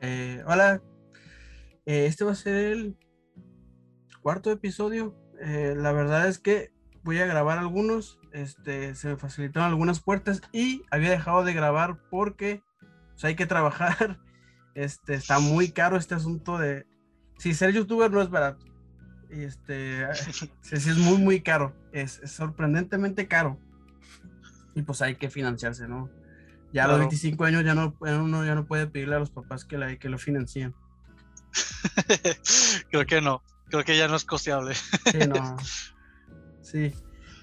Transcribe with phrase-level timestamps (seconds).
[0.00, 0.80] Eh, hola,
[1.84, 2.96] eh, este va a ser el
[4.22, 5.16] cuarto episodio.
[5.40, 6.72] Eh, la verdad es que
[7.02, 11.98] voy a grabar algunos, este, se me facilitaron algunas puertas y había dejado de grabar
[12.10, 12.62] porque
[13.12, 14.20] pues, hay que trabajar.
[14.74, 16.86] Este, está muy caro este asunto de...
[17.38, 18.64] Si ser youtuber no es barato.
[19.28, 21.74] Y este, sí, sí es muy, muy caro.
[21.90, 23.58] Es, es sorprendentemente caro.
[24.76, 26.08] Y pues hay que financiarse, ¿no?
[26.72, 27.08] Ya a los Claro.
[27.08, 30.08] 25 años ya no, uno ya no puede pedirle a los papás que, la, que
[30.08, 30.74] lo financien.
[32.90, 33.42] Creo que no.
[33.70, 34.74] Creo que ya no es costeable.
[34.74, 35.56] Sí, no.
[36.62, 36.92] Sí.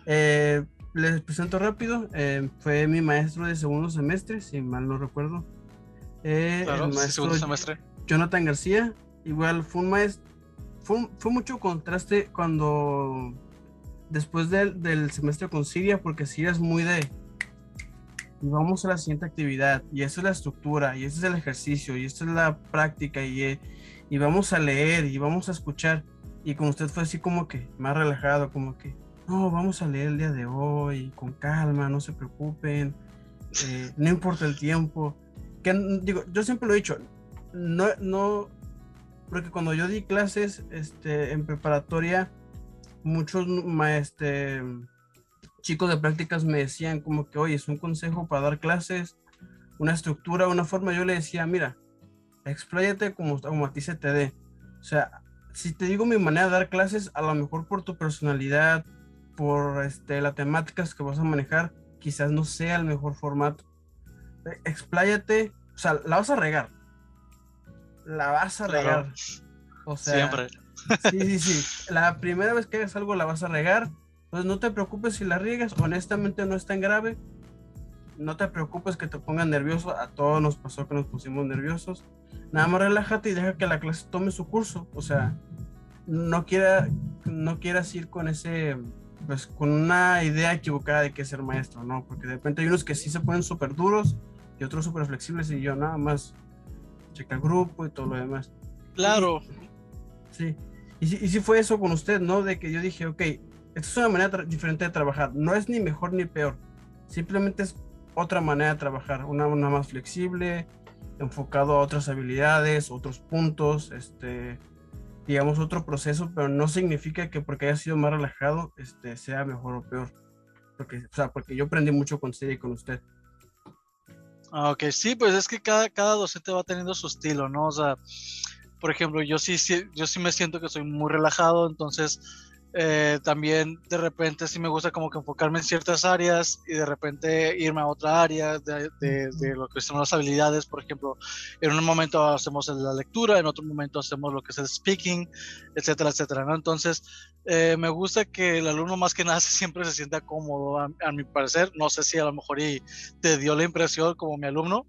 [0.06, 2.08] Eh, les presento rápido.
[2.14, 5.44] eh, fue mi maestro de segundo semestre, si mal no recuerdo.
[6.24, 7.80] Eh, Claro, el maestro segundo semestre.
[8.06, 8.94] Jonathan García.
[9.24, 10.24] Igual fue un maestro.
[10.84, 13.34] Fue, un- fue mucho contraste cuando.
[14.12, 17.10] Después del, del semestre con Siria, porque Siria es muy de.
[18.46, 19.82] Y vamos a la siguiente actividad.
[19.92, 20.96] Y esa es la estructura.
[20.96, 21.98] Y ese es el ejercicio.
[21.98, 23.24] Y esta es la práctica.
[23.26, 23.60] Y, eh,
[24.08, 25.06] y vamos a leer.
[25.06, 26.04] Y vamos a escuchar.
[26.44, 28.52] Y con usted fue así como que más relajado.
[28.52, 28.96] Como que.
[29.28, 31.12] No, vamos a leer el día de hoy.
[31.16, 31.90] Con calma.
[31.90, 32.94] No se preocupen.
[33.66, 35.18] eh, no importa el tiempo.
[35.64, 37.00] Que digo, yo siempre lo he dicho.
[37.52, 38.50] No, no.
[39.28, 42.30] Porque cuando yo di clases este, en preparatoria,
[43.02, 43.48] muchos
[43.90, 44.62] este,
[45.66, 49.18] chicos de prácticas me decían como que, oye, es un consejo para dar clases,
[49.80, 50.94] una estructura, una forma.
[50.94, 51.76] Yo le decía, mira,
[52.46, 54.32] expláyate como, como a ti se te dé.
[54.80, 57.98] O sea, si te digo mi manera de dar clases, a lo mejor por tu
[57.98, 58.86] personalidad,
[59.36, 63.64] por este, las temáticas que vas a manejar, quizás no sea el mejor formato.
[64.46, 66.70] Eh, Expláyate, o sea, la vas a regar.
[68.06, 68.82] La vas a Claro.
[68.84, 69.14] regar.
[69.86, 70.48] O sea, Siempre.
[71.10, 71.92] Sí, sí, sí.
[71.92, 73.90] La primera vez que hagas algo la vas a regar.
[74.36, 75.74] Pues no te preocupes si la riegas.
[75.80, 77.18] Honestamente no es tan grave.
[78.18, 79.98] No te preocupes que te pongan nervioso.
[79.98, 82.04] A todos nos pasó que nos pusimos nerviosos.
[82.52, 84.90] Nada más relájate y deja que la clase tome su curso.
[84.94, 85.38] O sea,
[86.06, 86.90] no quiera,
[87.24, 88.76] no quieras ir con ese,
[89.26, 92.04] pues con una idea equivocada de que ser maestro, ¿no?
[92.06, 94.18] Porque de repente hay unos que sí se ponen súper duros
[94.60, 96.34] y otros súper flexibles y yo nada más
[97.14, 98.52] checa el grupo y todo lo demás.
[98.96, 99.40] Claro.
[100.32, 100.58] Sí.
[101.00, 102.42] Y sí, y sí fue eso con usted, ¿no?
[102.42, 103.22] De que yo dije, ok,
[103.76, 105.36] esta es una manera diferente de trabajar.
[105.36, 106.58] No es ni mejor ni peor.
[107.08, 107.76] Simplemente es
[108.16, 109.26] otra manera de trabajar.
[109.26, 110.66] Una, una más flexible,
[111.20, 114.58] enfocado a otras habilidades, otros puntos, este,
[115.28, 119.76] digamos, otro proceso, pero no significa que porque haya sido más relajado, este, sea mejor
[119.76, 120.14] o peor.
[120.78, 123.02] Porque, o sea, porque yo aprendí mucho con usted y con usted.
[124.54, 127.68] Ah, Ok, sí, pues es que cada, cada docente va teniendo su estilo, ¿no?
[127.68, 127.98] O sea,
[128.80, 132.22] por ejemplo, yo sí, sí, yo sí me siento que soy muy relajado, entonces
[132.78, 136.86] eh, también de repente sí me gusta como que enfocarme en ciertas áreas y de
[136.86, 141.18] repente irme a otra área de, de- lo que son las habilidades, por ejemplo,
[141.62, 145.28] en un momento hacemos la lectura, en otro momento hacemos lo que es el speaking,
[145.74, 146.56] etcétera, etcétera, ¿no?
[146.56, 147.02] Entonces,
[147.46, 151.12] eh, me gusta que el alumno más que nada siempre se sienta cómodo, a, a
[151.14, 152.84] mi parecer, no sé si a lo mejor y
[153.22, 154.88] te dio la impresión como mi alumno,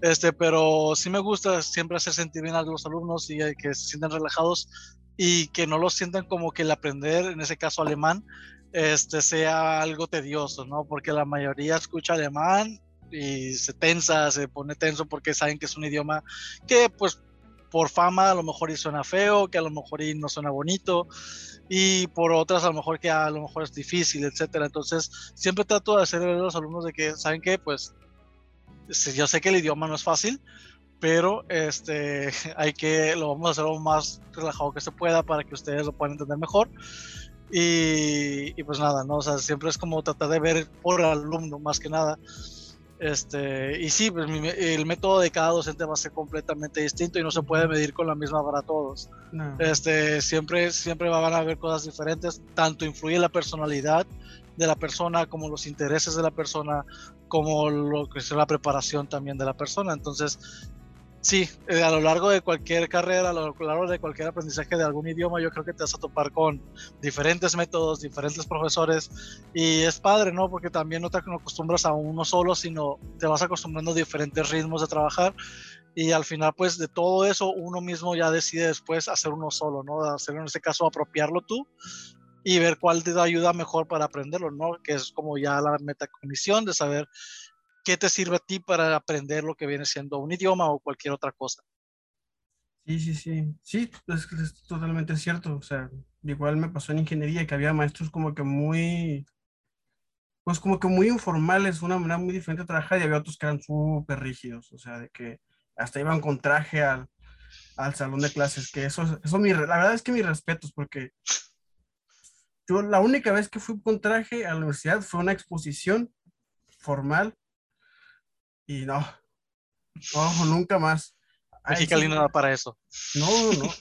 [0.00, 3.74] este, pero sí me gusta siempre hacer sentir bien a los alumnos y eh, que
[3.74, 4.68] se sientan relajados
[5.16, 8.24] y que no lo sientan como que el aprender, en ese caso alemán,
[8.72, 10.84] este, sea algo tedioso, ¿no?
[10.84, 15.76] Porque la mayoría escucha alemán y se tensa, se pone tenso porque saben que es
[15.76, 16.22] un idioma
[16.66, 17.22] que pues
[17.70, 20.50] por fama a lo mejor y suena feo, que a lo mejor y no suena
[20.50, 21.08] bonito
[21.68, 24.66] y por otras a lo mejor que a lo mejor es difícil, etcétera.
[24.66, 27.94] Entonces, siempre trato de hacer ver a los alumnos de que saben que pues
[29.14, 30.40] yo sé que el idioma no es fácil,
[31.00, 35.44] pero este hay que lo vamos a hacer lo más relajado que se pueda para
[35.44, 36.70] que ustedes lo puedan entender mejor.
[37.50, 39.16] Y, y pues nada, ¿no?
[39.18, 42.18] O sea, siempre es como tratar de ver por alumno más que nada.
[42.98, 47.18] Este, y sí, pues mi- el método de cada docente va a ser completamente distinto
[47.18, 49.08] y no se puede medir con la misma para todos.
[49.32, 49.56] No.
[49.60, 54.06] Este, siempre, siempre van a haber cosas diferentes, tanto influye la personalidad
[54.56, 56.84] de la persona, como los intereses de la persona,
[57.28, 59.92] como lo que es la preparación también de la persona.
[59.92, 60.38] Entonces,
[61.26, 64.84] sí, eh, a lo largo de cualquier carrera, a lo largo de cualquier aprendizaje de
[64.84, 66.62] algún idioma, yo creo que te vas a topar con
[67.02, 69.10] diferentes métodos, diferentes profesores,
[69.52, 70.48] y es padre, ¿no?
[70.48, 74.82] Porque también no te acostumbras a uno solo, sino te vas acostumbrando a diferentes ritmos
[74.82, 75.34] de trabajar
[75.96, 79.82] y al final pues de todo eso uno mismo ya decide después hacer uno solo,
[79.82, 80.02] ¿no?
[80.04, 81.66] Hacer en este caso apropiarlo tú
[82.44, 84.80] y ver cuál te ayuda mejor para aprenderlo, ¿no?
[84.84, 87.08] Que es como ya la metacognición de saber
[87.86, 91.14] qué te sirve a ti para aprender lo que viene siendo un idioma o cualquier
[91.14, 91.62] otra cosa.
[92.84, 93.54] Sí, sí, sí.
[93.62, 95.56] Sí, es, totalmente cierto.
[95.56, 95.88] O sea,
[96.24, 99.24] igual me pasó en ingeniería que había maestros como que muy,
[100.42, 103.46] pues como que muy informales, una manera muy diferente de trabajar y había otros que
[103.46, 104.72] eran súper rígidos.
[104.72, 105.38] O sea, de que
[105.76, 107.06] hasta iban con traje al,
[107.76, 111.12] al salón de clases, que eso, eso mi, la verdad es que mis respetos, porque
[112.68, 116.12] yo la única vez que fui con traje a la universidad fue una exposición
[116.80, 117.32] formal
[118.66, 119.06] y no,
[120.14, 121.16] no, nunca más.
[121.68, 122.78] Mexicali no da para eso.
[123.14, 123.74] No, no,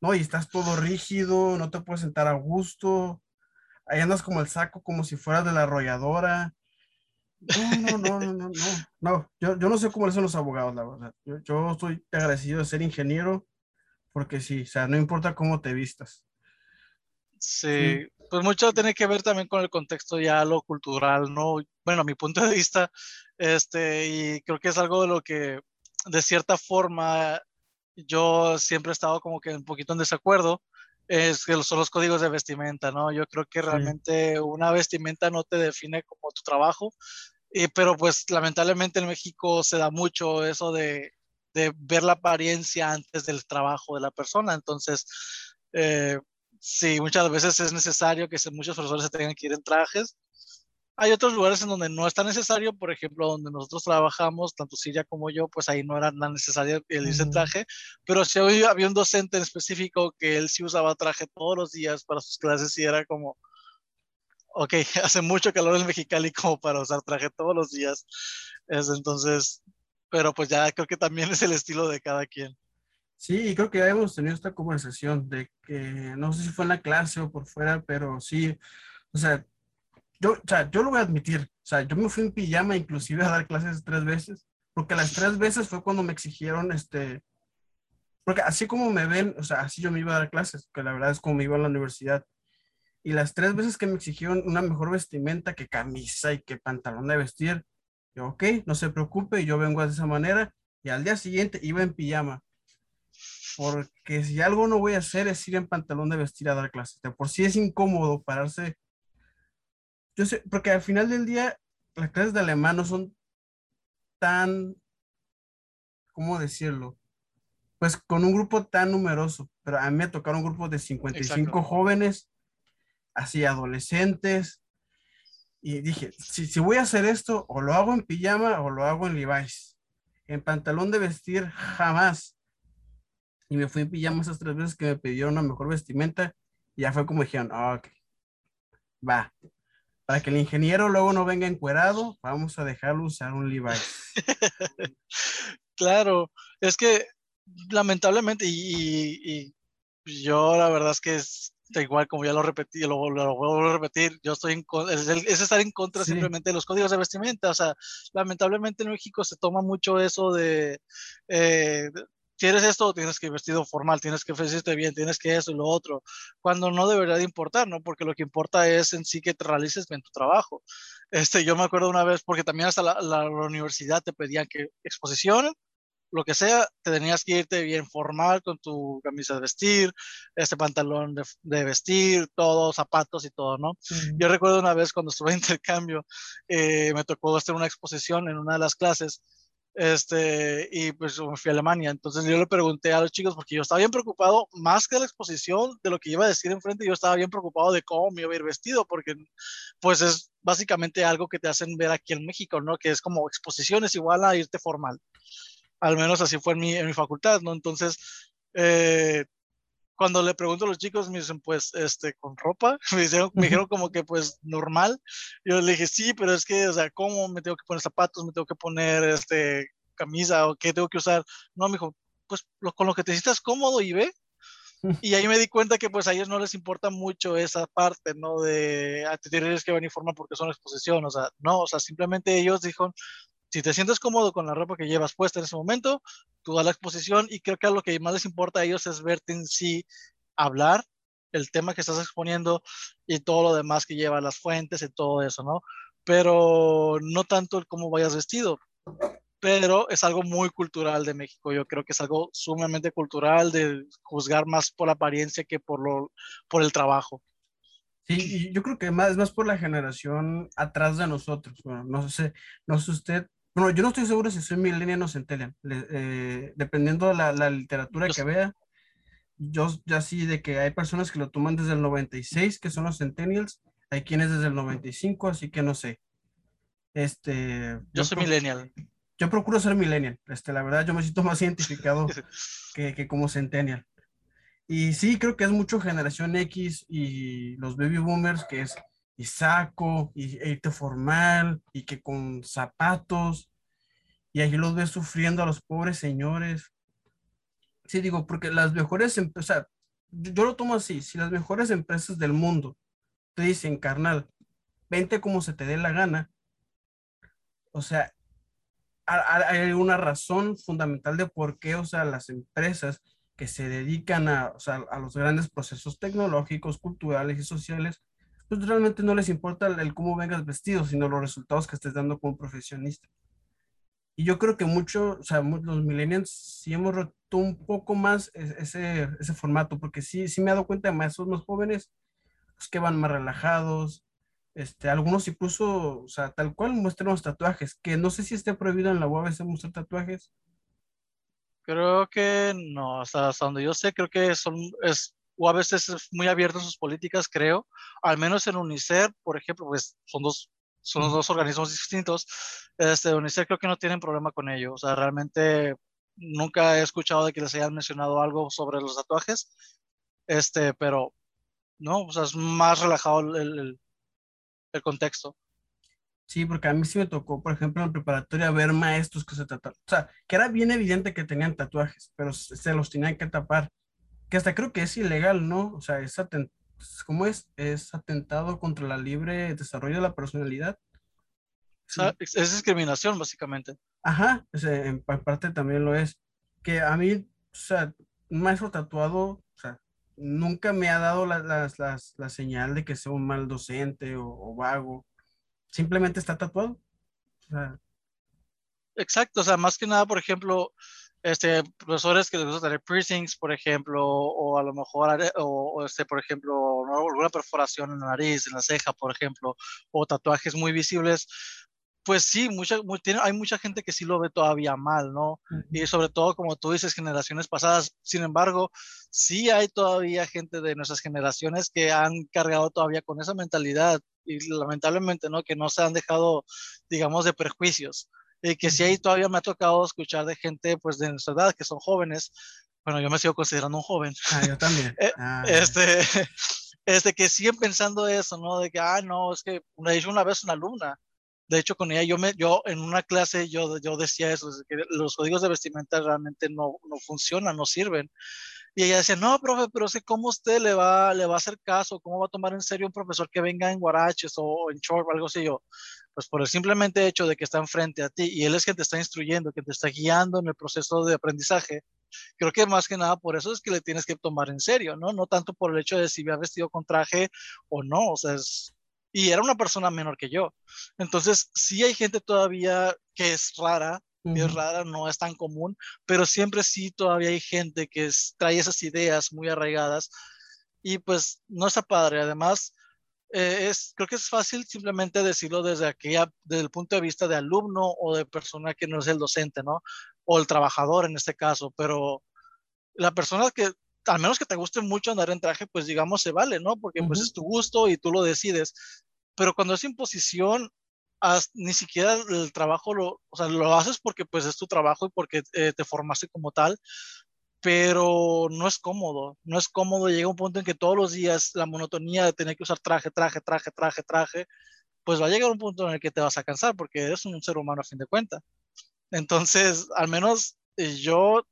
[0.00, 3.22] no, y estás todo rígido, no te puedes sentar a gusto,
[3.86, 6.54] ahí andas como el saco, como si fueras de la arrolladora.
[7.40, 8.50] No, no, no, no, no,
[9.00, 11.14] no, Yo, yo no sé cómo son los abogados, la verdad.
[11.24, 13.46] Yo, yo estoy agradecido de ser ingeniero,
[14.12, 16.24] porque sí, o sea, no importa cómo te vistas.
[17.38, 21.58] Sí, pues mucho tiene que ver también con el contexto ya lo cultural, ¿no?
[21.84, 22.90] Bueno, a mi punto de vista,
[23.38, 25.60] este, y creo que es algo de lo que
[26.06, 27.40] de cierta forma
[27.96, 30.62] yo siempre he estado como que un poquito en desacuerdo,
[31.08, 33.10] es que son los códigos de vestimenta, ¿no?
[33.12, 36.92] Yo creo que realmente una vestimenta no te define como tu trabajo,
[37.50, 41.12] y, pero pues lamentablemente en México se da mucho eso de,
[41.54, 45.06] de ver la apariencia antes del trabajo de la persona, entonces...
[45.72, 46.18] Eh,
[46.60, 50.16] sí, muchas veces es necesario que muchos profesores se tengan que ir en trajes.
[51.00, 54.74] Hay otros lugares en donde no es tan necesario, por ejemplo, donde nosotros trabajamos, tanto
[54.74, 57.66] Siria como yo, pues ahí no era tan necesario el irse en traje,
[58.04, 61.70] pero si había, había un docente en específico que él sí usaba traje todos los
[61.70, 63.36] días para sus clases y era como,
[64.48, 64.74] ok,
[65.04, 68.04] hace mucho calor en Mexicali como para usar traje todos los días.
[68.66, 69.62] Es entonces,
[70.10, 72.56] pero pues ya creo que también es el estilo de cada quien.
[73.16, 76.70] Sí, creo que ya hemos tenido esta conversación de que no sé si fue en
[76.70, 78.58] la clase o por fuera, pero sí,
[79.12, 79.44] o sea,
[80.18, 82.76] yo, o sea, yo lo voy a admitir, o sea, yo me fui en pijama
[82.76, 87.22] inclusive a dar clases tres veces, porque las tres veces fue cuando me exigieron, este,
[88.24, 90.82] porque así como me ven, o sea, así yo me iba a dar clases, que
[90.82, 92.24] la verdad es como me iba a la universidad,
[93.02, 97.06] y las tres veces que me exigieron una mejor vestimenta que camisa y que pantalón
[97.08, 97.64] de vestir,
[98.14, 101.82] yo, ok, no se preocupe, yo vengo de esa manera, y al día siguiente iba
[101.82, 102.42] en pijama
[103.58, 106.70] porque si algo no voy a hacer es ir en pantalón de vestir a dar
[106.70, 107.00] clases.
[107.02, 108.76] De por sí es incómodo pararse.
[110.18, 111.58] Yo sé, porque al final del día
[111.94, 113.16] las clases de alemán no son
[114.18, 114.74] tan,
[116.12, 116.98] ¿cómo decirlo?
[117.78, 122.28] Pues con un grupo tan numeroso, pero a mí me tocaron grupos de 55 jóvenes,
[123.14, 124.60] así adolescentes,
[125.62, 128.84] y dije, si, si voy a hacer esto, o lo hago en pijama o lo
[128.84, 129.78] hago en Levi's.
[130.26, 132.38] En pantalón de vestir, jamás
[133.48, 136.34] y me fui en pijama esas tres veces que me pidieron una mejor vestimenta
[136.76, 137.88] y ya fue como dijeron, ah, ok,
[139.08, 139.32] va.
[140.08, 144.14] Para que el ingeniero luego no venga encuerado, vamos a dejarlo usar un Levi's.
[145.76, 146.30] claro,
[146.62, 147.04] es que
[147.70, 149.54] lamentablemente, y,
[150.06, 154.18] yo la verdad es que es igual como ya lo repetí, lo, vuelvo a repetir,
[154.22, 157.54] yo estoy en es, es estar en contra simplemente de los códigos de vestimenta, o
[157.54, 157.74] sea,
[158.14, 160.80] lamentablemente en México se toma mucho eso de,
[161.28, 161.90] eh,
[162.38, 165.54] quieres esto, tienes que ir vestido formal, tienes que vestirte bien, tienes que eso y
[165.54, 166.02] lo otro,
[166.40, 167.82] cuando no debería de importar, ¿no?
[167.82, 170.62] Porque lo que importa es en sí que te realices bien tu trabajo.
[171.10, 174.68] Este, yo me acuerdo una vez, porque también hasta la, la, universidad te pedían que
[174.84, 175.52] exposición,
[176.10, 179.92] lo que sea, te tenías que irte bien formal con tu camisa de vestir,
[180.36, 183.72] este pantalón de, de vestir, todo, zapatos y todo, ¿no?
[184.18, 186.06] Yo recuerdo una vez cuando estuve en intercambio,
[186.48, 189.20] eh, me tocó hacer una exposición en una de las clases
[189.78, 191.90] este, y pues me fui a Alemania.
[191.90, 195.04] Entonces yo le pregunté a los chicos, porque yo estaba bien preocupado, más que la
[195.04, 198.22] exposición, de lo que iba a decir enfrente, yo estaba bien preocupado de cómo me
[198.22, 199.14] iba a ir vestido, porque
[199.80, 202.76] pues es básicamente algo que te hacen ver aquí en México, ¿no?
[202.76, 204.98] Que es como exposiciones igual a irte formal.
[205.80, 207.52] Al menos así fue en mi, en mi facultad, ¿no?
[207.52, 207.98] Entonces,
[208.54, 209.26] eh,
[209.98, 213.42] cuando le pregunto a los chicos, me dicen, pues, este, con ropa, me, dijeron, me
[213.42, 214.98] dijeron como que, pues, normal.
[215.44, 218.24] Yo le dije, sí, pero es que, o sea, ¿cómo me tengo que poner zapatos?
[218.24, 221.24] ¿Me tengo que poner, este, camisa o qué tengo que usar?
[221.56, 221.96] No, me dijo,
[222.28, 224.12] pues, lo, con lo que te sientas cómodo y ve.
[225.02, 228.12] Y ahí me di cuenta que, pues, a ellos no les importa mucho esa parte,
[228.14, 228.40] ¿no?
[228.40, 232.38] De, a ah, que venir forma porque son exposición, o sea, no, o sea, simplemente
[232.38, 232.92] ellos dijeron,
[233.50, 236.02] si te sientes cómodo con la ropa que llevas puesta en ese momento,
[236.42, 239.02] tú das la exposición y creo que lo que más les importa a ellos es
[239.02, 239.84] verte en sí
[240.36, 240.84] hablar,
[241.32, 242.62] el tema que estás exponiendo
[243.06, 245.60] y todo lo demás que lleva las fuentes y todo eso, ¿no?
[246.04, 248.58] Pero no tanto el cómo vayas vestido,
[249.40, 251.52] pero es algo muy cultural de México.
[251.52, 255.80] Yo creo que es algo sumamente cultural de juzgar más por la apariencia que por,
[255.80, 256.12] lo,
[256.48, 257.22] por el trabajo.
[258.04, 261.60] Sí, yo creo que más, más por la generación atrás de nosotros.
[261.62, 262.32] Bueno, no sé,
[262.66, 263.26] no sé usted,
[263.58, 267.50] bueno, yo no estoy seguro si soy millennial o centennial, eh, dependiendo de la, la
[267.50, 268.54] literatura que vea.
[269.36, 272.84] Yo ya sí de que hay personas que lo toman desde el 96, que son
[272.84, 273.60] los centennials,
[273.90, 276.00] hay quienes desde el 95, así que no sé.
[276.94, 278.72] Este, yo, soy millennial.
[279.18, 280.18] yo procuro ser millennial.
[280.26, 282.06] Este, la verdad, yo me siento más identificado
[282.74, 283.86] que, que como centennial.
[284.66, 288.74] Y sí, creo que es mucho generación X y los baby boomers, que es
[289.18, 293.50] y saco, y e irte formal, y que con zapatos,
[294.32, 296.72] y ahí los ves sufriendo a los pobres señores.
[297.84, 299.66] Sí, digo, porque las mejores empresas,
[300.10, 302.76] yo, yo, lo tomo así, si las mejores empresas del mundo
[303.34, 304.28] te dicen, carnal,
[304.88, 306.30] vente como se te dé la gana,
[307.72, 308.14] o sea,
[309.04, 313.02] hay una razón fundamental de por qué, o sea, las empresas
[313.36, 318.02] que se dedican a, o sea, a los grandes procesos tecnológicos, culturales y sociales,
[318.48, 322.18] pues realmente no les importa el, cómo vengas vestido, sino los resultados que estés dando
[322.18, 323.08] como profesionista.
[324.16, 328.30] Y yo creo que mucho, o sea, los millennials sí hemos roto un poco más
[328.34, 331.90] ese, ese formato, porque sí, sí me he dado cuenta de maestros más jóvenes
[332.56, 334.04] pues, que van más relajados,
[334.58, 338.54] este, algunos incluso, o sea, tal cual muestran los tatuajes, que no sé si esté
[338.54, 340.32] prohibido en la UABC mostrar tatuajes.
[341.62, 346.28] Creo que no, hasta, hasta donde yo sé, creo que son, es, UABC es muy
[346.28, 347.66] abierto en sus políticas, creo,
[348.02, 350.50] al menos en UNICEF, por ejemplo, pues son dos,
[350.82, 352.26] son dos organismos distintos,
[352.76, 355.74] este, UNICEF creo que no tienen problema con ello, o sea, realmente
[356.16, 359.56] nunca he escuchado de que les hayan mencionado algo sobre los tatuajes,
[360.26, 361.14] este, pero
[361.78, 363.80] no, o sea, es más relajado el, el
[364.72, 365.36] el contexto.
[366.26, 369.46] Sí, porque a mí sí me tocó, por ejemplo, en preparatoria ver maestros que se
[369.46, 369.78] tatuaban.
[369.86, 373.70] O sea, que era bien evidente que tenían tatuajes, pero se los tenían que tapar.
[374.28, 375.74] Que hasta creo que es ilegal, ¿no?
[375.74, 376.50] O sea, es atent
[377.06, 377.48] ¿cómo es?
[377.56, 380.78] Es atentado contra la libre desarrollo de la personalidad.
[381.86, 383.78] O sea, es discriminación, básicamente.
[384.02, 386.18] Ajá, en parte también lo es.
[386.62, 387.94] Que a mí, o sea,
[388.28, 389.80] un maestro tatuado, o sea,
[390.16, 391.38] nunca me ha dado la,
[391.78, 395.06] la, señal de que sea un mal docente o, vago.
[395.70, 396.80] Simplemente está tatuado.
[398.96, 400.72] Exacto, o sea, más que nada, por ejemplo,
[401.22, 406.04] este, profesores que les gusta tener piercings, por ejemplo, o a lo mejor, o, este,
[406.04, 409.56] por ejemplo, alguna perforación en la nariz, en la ceja, por ejemplo,
[409.90, 411.26] o tatuajes muy visibles,
[412.08, 415.40] pues sí, mucha, tiene, hay mucha gente que sí lo ve todavía mal, ¿no?
[415.70, 417.94] Y sobre todo, como tú dices, generaciones pasadas.
[418.00, 418.70] Sin embargo,
[419.10, 424.38] sí hay todavía gente de nuestras generaciones que han cargado todavía con esa mentalidad y
[424.48, 425.42] lamentablemente, ¿no?
[425.42, 426.46] Que no se han dejado,
[426.88, 428.08] digamos, de prejuicios.
[428.42, 431.54] Y que sí hay todavía me ha tocado escuchar de gente, pues, de nuestra edad,
[431.54, 432.32] que son jóvenes.
[432.84, 434.14] Bueno, yo me sigo considerando un joven.
[434.32, 434.94] Ah, yo también.
[435.00, 435.82] Eh, ah, este,
[436.86, 438.60] este, que siguen pensando eso, ¿no?
[438.60, 440.98] De que, ah, no, es que me dicho una vez una alumna,
[441.48, 444.76] de hecho, con ella yo, me, yo en una clase yo, yo decía eso, que
[444.90, 448.10] los códigos de vestimenta realmente no, no funcionan, no sirven.
[448.78, 451.58] Y ella decía, no, profe, pero sé cómo usted le va, le va a hacer
[451.64, 454.78] caso, cómo va a tomar en serio un profesor que venga en guaraches o en
[454.78, 455.42] short o algo así.
[455.42, 455.64] Yo,
[456.14, 458.76] pues por el simplemente hecho de que está enfrente a ti y él es quien
[458.76, 461.80] te está instruyendo, que te está guiando en el proceso de aprendizaje,
[462.36, 464.94] creo que más que nada por eso es que le tienes que tomar en serio,
[464.96, 465.12] ¿no?
[465.12, 467.30] No tanto por el hecho de si ha vestido con traje
[467.68, 468.76] o no, o sea, es,
[469.12, 470.54] y era una persona menor que yo.
[470.98, 476.26] Entonces, sí hay gente todavía que es rara, es rara, no es tan común, pero
[476.26, 480.10] siempre sí todavía hay gente que trae esas ideas muy arraigadas
[480.82, 482.20] y pues no está padre.
[482.22, 482.74] Además,
[483.32, 487.28] eh, es, creo que es fácil simplemente decirlo desde aquella, desde el punto de vista
[487.28, 489.82] de alumno o de persona que no es el docente, ¿no?
[490.24, 492.22] O el trabajador en este caso, pero
[492.94, 493.72] la persona que
[494.06, 496.76] al menos que te guste mucho andar en traje, pues digamos se vale, ¿no?
[496.76, 498.74] Porque pues es tu gusto y tú lo decides.
[499.34, 500.70] Pero cuando es imposición,
[501.54, 505.10] ni siquiera el trabajo lo, o sea, lo haces porque pues es tu trabajo y
[505.10, 506.78] porque eh, te formaste como tal,
[507.60, 510.08] pero no es cómodo, no es cómodo.
[510.08, 513.10] Llega un punto en que todos los días la monotonía de tener que usar traje,
[513.10, 514.46] traje, traje, traje, traje,
[515.04, 517.24] pues va a llegar un punto en el que te vas a cansar porque eres
[517.26, 518.42] un ser humano a fin de cuentas.
[519.10, 521.46] Entonces, al menos eh, yo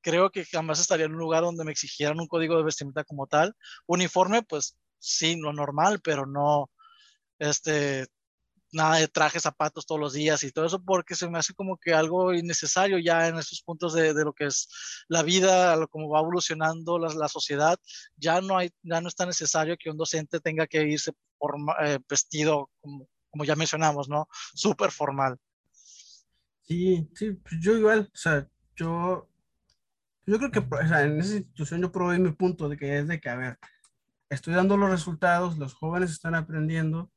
[0.00, 3.26] creo que jamás estaría en un lugar donde me exigieran un código de vestimenta como
[3.26, 3.54] tal.
[3.86, 6.70] Uniforme, pues sí, lo normal, pero no,
[7.38, 8.06] este,
[8.72, 11.76] nada de traje, zapatos todos los días y todo eso, porque se me hace como
[11.76, 14.68] que algo innecesario ya en esos puntos de, de lo que es
[15.08, 17.78] la vida, como va evolucionando la, la, sociedad,
[18.16, 21.54] ya no, hay, ya no es tan necesario que un docente tenga que irse por,
[21.82, 24.28] eh, vestido, como, como, ya mencionamos, ¿no?
[24.54, 25.38] Súper formal.
[26.62, 28.46] Sí, sí, pues yo igual, o sea,
[28.76, 29.28] yo
[30.28, 33.08] yo creo que o sea, en esa institución yo probé mi punto de que es
[33.08, 33.58] de que, a ver,
[34.28, 37.10] estoy dando los resultados, los jóvenes están aprendiendo,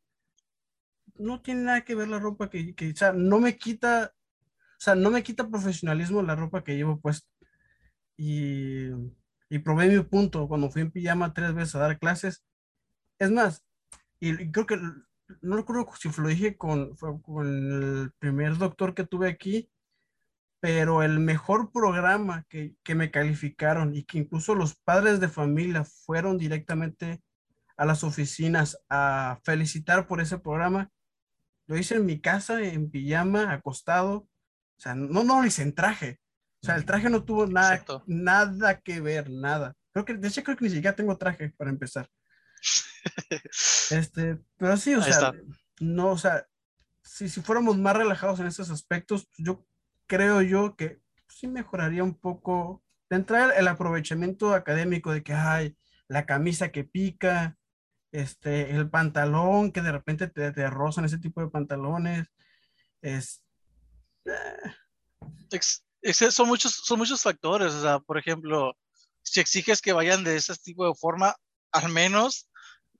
[1.21, 4.79] no tiene nada que ver la ropa que, que o sea, no me quita, o
[4.79, 7.27] sea, no me quita profesionalismo la ropa que llevo puesta.
[8.17, 8.89] Y,
[9.49, 12.43] y probé mi punto cuando fui en pijama tres veces a dar clases.
[13.19, 13.63] Es más,
[14.19, 14.79] y, creo que,
[15.41, 19.69] no recuerdo si lo dije con, con el primer doctor que tuve aquí,
[20.59, 25.83] pero el mejor programa que, que, me calificaron y que incluso los padres de familia
[25.83, 27.21] fueron directamente
[27.77, 30.91] a las oficinas a felicitar por ese programa,
[31.67, 35.75] lo hice en mi casa, en pijama, acostado, o sea, no, no lo hice en
[35.75, 36.19] traje,
[36.61, 39.73] o sea, el traje no tuvo nada, nada que ver, nada.
[39.93, 42.07] Creo que, de hecho, creo que ni siquiera tengo traje para empezar.
[43.89, 45.33] este, pero sí, o sea,
[45.79, 46.45] no, o sea,
[47.03, 49.65] si, si fuéramos más relajados en esos aspectos, yo
[50.05, 55.75] creo yo que sí mejoraría un poco de entrar el aprovechamiento académico de que hay
[56.07, 57.57] la camisa que pica,
[58.11, 62.27] este, el pantalón que de repente te, rozan ese tipo de pantalones.
[63.01, 63.43] Es,
[66.31, 67.73] son, muchos, son muchos factores.
[67.73, 68.73] O sea, por ejemplo,
[69.21, 71.35] si exiges que vayan de ese tipo de forma,
[71.71, 72.49] al menos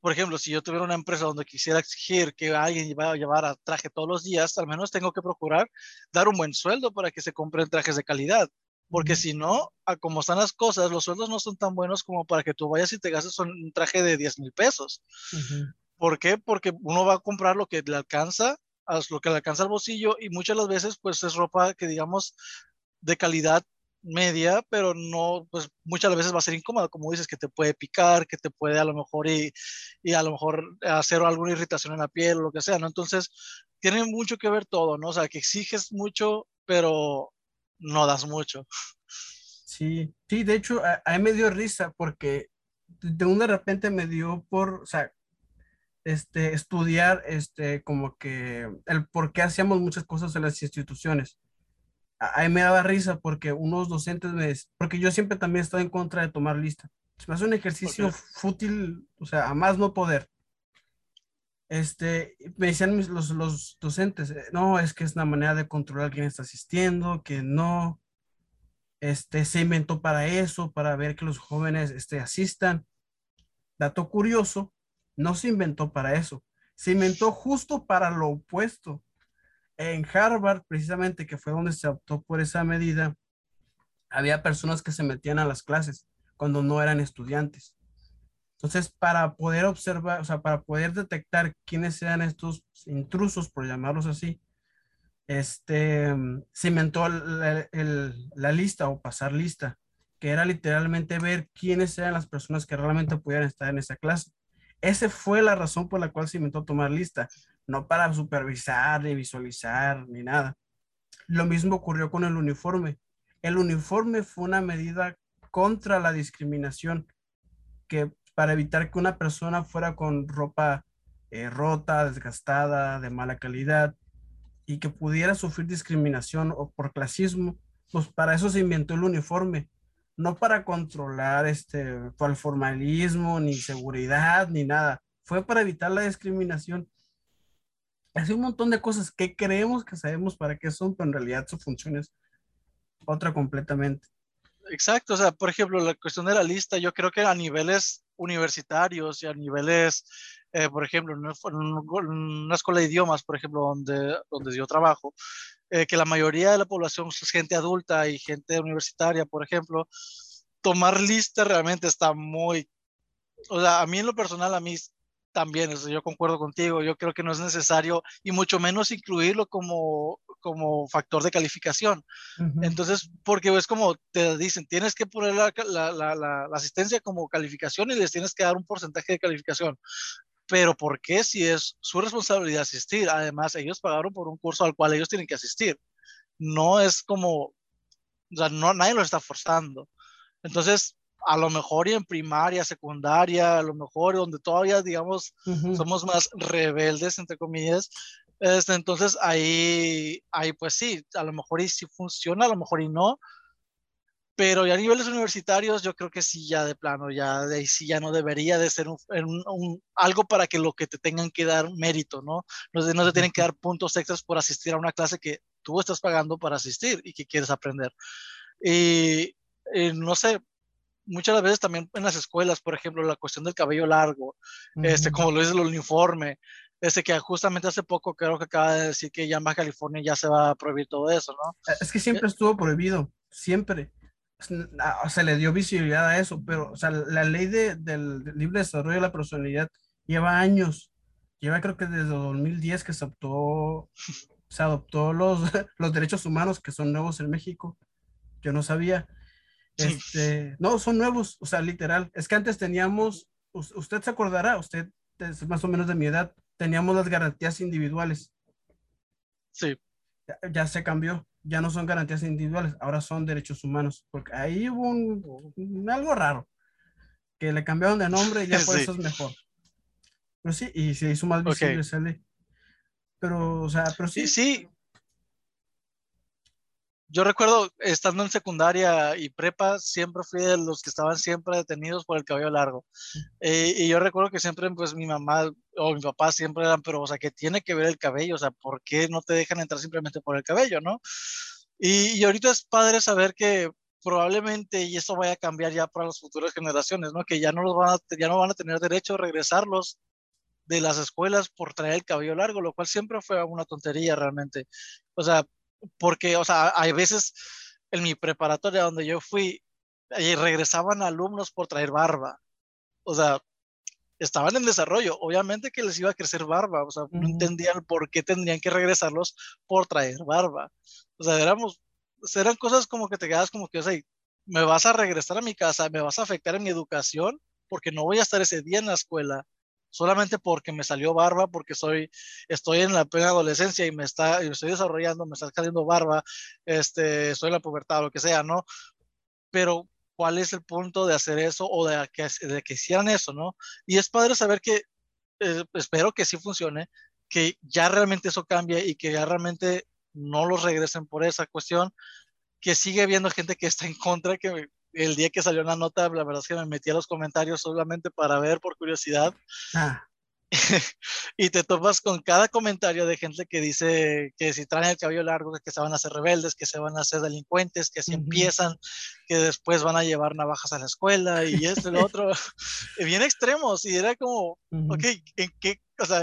[0.01, 3.55] por ejemplo, si yo tuviera una empresa donde quisiera exigir que alguien vaya a llevar
[3.63, 5.69] traje todos los días, al menos tengo que procurar
[6.11, 8.49] dar un buen sueldo para que se compren trajes de calidad.
[8.91, 12.25] Porque si no, a como están las cosas, los sueldos no son tan buenos como
[12.25, 15.01] para que tú vayas y te gastes un traje de 10 mil pesos.
[15.97, 16.37] ¿Por qué?
[16.37, 18.57] Porque uno va a comprar lo que le alcanza,
[19.09, 22.35] lo que le alcanza al bolsillo y muchas las veces pues es ropa que digamos
[22.99, 23.63] de calidad
[24.03, 27.73] media, pero no, pues muchas veces va a ser incómodo, como dices, que te puede
[27.73, 29.51] picar, que te puede a lo mejor y,
[30.03, 32.87] y, a lo mejor hacer alguna irritación en la piel o lo que sea, ¿no?
[32.87, 33.29] Entonces,
[33.79, 35.09] tiene mucho que ver todo, ¿no?
[35.09, 37.31] O sea, que exiges mucho, pero
[37.81, 38.65] no das mucho.
[39.07, 42.49] Sí, sí, de hecho, a, a mí me dio risa porque
[42.87, 45.11] de un de repente me dio por, o sea,
[46.03, 51.37] este, estudiar, este, como que el por qué hacíamos muchas cosas en las instituciones
[52.21, 56.21] ahí me daba risa porque unos docentes me porque yo siempre también estaba en contra
[56.21, 56.89] de tomar lista.
[57.17, 60.29] Se me hace un ejercicio fútil, o sea, a más no poder.
[61.71, 66.11] Este, me decían los, los docentes, eh, no, es que es una manera de controlar
[66.11, 68.01] quién está asistiendo, que no,
[68.99, 72.85] este, se inventó para eso, para ver que los jóvenes este, asistan.
[73.79, 74.73] Dato curioso,
[75.15, 76.43] no se inventó para eso,
[76.75, 79.01] se inventó justo para lo opuesto
[79.77, 83.15] en Harvard, precisamente, que fue donde se optó por esa medida,
[84.09, 86.05] había personas que se metían a las clases
[86.35, 87.77] cuando no eran estudiantes.
[88.61, 94.05] Entonces, para poder observar, o sea, para poder detectar quiénes eran estos intrusos, por llamarlos
[94.05, 94.39] así,
[95.27, 96.13] este,
[96.51, 99.79] se inventó la lista o pasar lista,
[100.19, 104.31] que era literalmente ver quiénes eran las personas que realmente pudieran estar en esa clase.
[104.79, 107.29] Esa fue la razón por la cual se inventó tomar lista,
[107.65, 110.55] no para supervisar, ni visualizar, ni nada.
[111.25, 112.99] Lo mismo ocurrió con el uniforme.
[113.41, 115.17] El uniforme fue una medida
[115.49, 117.07] contra la discriminación,
[117.87, 120.83] que para evitar que una persona fuera con ropa
[121.29, 123.93] eh, rota, desgastada, de mala calidad,
[124.65, 127.59] y que pudiera sufrir discriminación o por clasismo,
[127.91, 129.69] pues para eso se inventó el uniforme,
[130.17, 135.03] no para controlar este, el formalismo, ni seguridad, ni nada.
[135.23, 136.89] Fue para evitar la discriminación
[138.15, 141.45] Hace un montón de cosas que creemos que sabemos para qué son, pero en realidad
[141.47, 142.11] su función es
[143.05, 144.07] otra completamente.
[144.71, 148.03] Exacto, o sea, por ejemplo, la cuestión de la lista, yo creo que a niveles
[148.21, 150.05] universitarios y a niveles,
[150.53, 155.13] eh, por ejemplo, en una, escuela de idiomas, por ejemplo, donde, donde yo trabajo,
[155.69, 159.87] eh, que la mayoría de la población es gente adulta y gente universitaria, por ejemplo,
[160.61, 162.69] tomar lista realmente está muy,
[163.49, 164.75] o sea, a mí en lo personal, a mí
[165.31, 169.47] también, eso yo concuerdo contigo, yo creo que no es necesario y mucho menos incluirlo
[169.47, 172.03] como, como factor de calificación.
[172.61, 177.27] Entonces, porque es como te dicen, tienes que poner la, la, la, la, asistencia como
[177.27, 179.77] calificación y les tienes que dar un porcentaje de calificación.
[180.47, 183.09] Pero ¿por qué si es su responsabilidad asistir?
[183.09, 185.79] Además, ellos pagaron por un curso al cual ellos tienen que asistir.
[186.37, 187.55] No es como, o
[188.35, 189.87] sea, no, nadie lo está forzando.
[190.43, 195.33] Entonces, a lo mejor y en primaria, secundaria, a lo mejor donde todavía, digamos,
[195.75, 197.89] somos más rebeldes, entre comillas.
[198.39, 202.81] Este, entonces ahí, ahí, pues sí, a lo mejor y sí funciona, a lo mejor
[202.81, 203.19] y no.
[204.35, 207.67] Pero ya a niveles universitarios, yo creo que sí, ya de plano, ya de ahí
[207.67, 211.29] sí ya no debería de ser un, un, algo para que lo que te tengan
[211.29, 212.43] que dar mérito, ¿no?
[212.73, 215.79] No, no te tienen que dar puntos extras por asistir a una clase que tú
[215.79, 217.93] estás pagando para asistir y que quieres aprender.
[218.59, 219.35] Y,
[219.73, 220.39] y no sé,
[221.11, 224.35] muchas veces también en las escuelas, por ejemplo, la cuestión del cabello largo,
[224.81, 226.39] este, como lo es el uniforme,
[226.79, 230.01] este que justamente hace poco creo que acaba de decir que ya en Baja California
[230.03, 231.51] ya se va a prohibir todo eso, ¿no?
[231.71, 233.91] Eh, es que siempre estuvo prohibido, siempre.
[234.39, 238.95] Se le dio visibilidad a eso, pero o sea, la ley de, del libre desarrollo
[238.95, 239.67] de la personalidad
[240.07, 240.91] lleva años,
[241.39, 243.87] lleva creo que desde 2010 que se optó
[244.51, 245.39] se adoptó los,
[245.77, 247.77] los derechos humanos que son nuevos en México.
[248.41, 249.07] Yo no sabía.
[249.83, 252.09] Este, no, son nuevos, o sea, literal.
[252.13, 254.89] Es que antes teníamos, usted se acordará, usted
[255.19, 258.31] es más o menos de mi edad, teníamos las garantías individuales.
[259.51, 259.77] Sí.
[260.51, 264.89] Ya, se cambió, ya no son garantías individuales, ahora son derechos humanos, porque ahí hubo
[264.89, 266.47] un, algo raro,
[267.37, 269.31] que le cambiaron de nombre y ya por eso es mejor.
[270.41, 272.21] Pero sí, y se hizo más visible okay.
[273.19, 274.27] Pero, o sea, pero sí.
[274.27, 274.67] Sí,
[277.13, 282.05] Yo recuerdo estando en secundaria y prepa, siempre fui de los que estaban siempre detenidos
[282.05, 282.85] por el cabello largo.
[283.41, 287.01] Eh, y yo recuerdo que siempre, pues mi mamá o mi papá siempre eran, pero,
[287.01, 289.59] o sea, que tiene que ver el cabello, o sea, ¿por qué no te dejan
[289.59, 291.01] entrar simplemente por el cabello, no?
[291.77, 293.69] Y, y ahorita es padre saber que
[294.03, 297.23] probablemente, y eso vaya a cambiar ya para las futuras generaciones, ¿no?
[297.25, 299.99] Que ya no, los van a, ya no van a tener derecho a regresarlos
[300.65, 304.67] de las escuelas por traer el cabello largo, lo cual siempre fue una tontería realmente.
[305.15, 305.43] O sea,
[305.97, 307.33] porque, o sea, hay veces
[307.91, 309.61] en mi preparatoria donde yo fui,
[310.17, 312.39] y regresaban alumnos por traer barba.
[313.03, 313.39] O sea,
[314.19, 315.17] estaban en desarrollo.
[315.19, 316.83] Obviamente que les iba a crecer barba.
[316.83, 319.35] O sea, no entendían por qué tendrían que regresarlos
[319.67, 320.71] por traer barba.
[321.17, 321.81] O sea, éramos,
[322.35, 323.99] eran cosas como que te quedas como que, o sea,
[324.45, 327.91] me vas a regresar a mi casa, me vas a afectar en mi educación porque
[327.91, 329.45] no voy a estar ese día en la escuela
[329.91, 332.09] solamente porque me salió barba, porque soy,
[332.47, 336.23] estoy en la plena adolescencia y me está, y estoy desarrollando, me está saliendo barba,
[336.65, 338.65] este, estoy en la pubertad, lo que sea, ¿no?
[339.51, 343.33] Pero, ¿cuál es el punto de hacer eso o de que, de que hicieran eso,
[343.33, 343.55] ¿no?
[343.85, 344.83] Y es padre saber que,
[345.39, 346.89] eh, espero que sí funcione,
[347.29, 351.93] que ya realmente eso cambie y que ya realmente no los regresen por esa cuestión,
[352.59, 356.09] que sigue habiendo gente que está en contra, que el día que salió la nota,
[356.09, 359.33] la verdad es que me metí a los comentarios solamente para ver por curiosidad.
[359.73, 360.03] Ah.
[361.37, 365.23] y te topas con cada comentario de gente que dice que si traen el cabello
[365.23, 368.13] largo, que se van a hacer rebeldes, que se van a hacer delincuentes, que si
[368.13, 368.75] empiezan,
[369.31, 372.31] que después van a llevar navajas a la escuela y esto y lo otro.
[372.99, 373.85] Bien extremos.
[373.85, 374.57] Y era como,
[374.89, 375.05] ok,
[375.37, 376.21] ¿en qué o sea,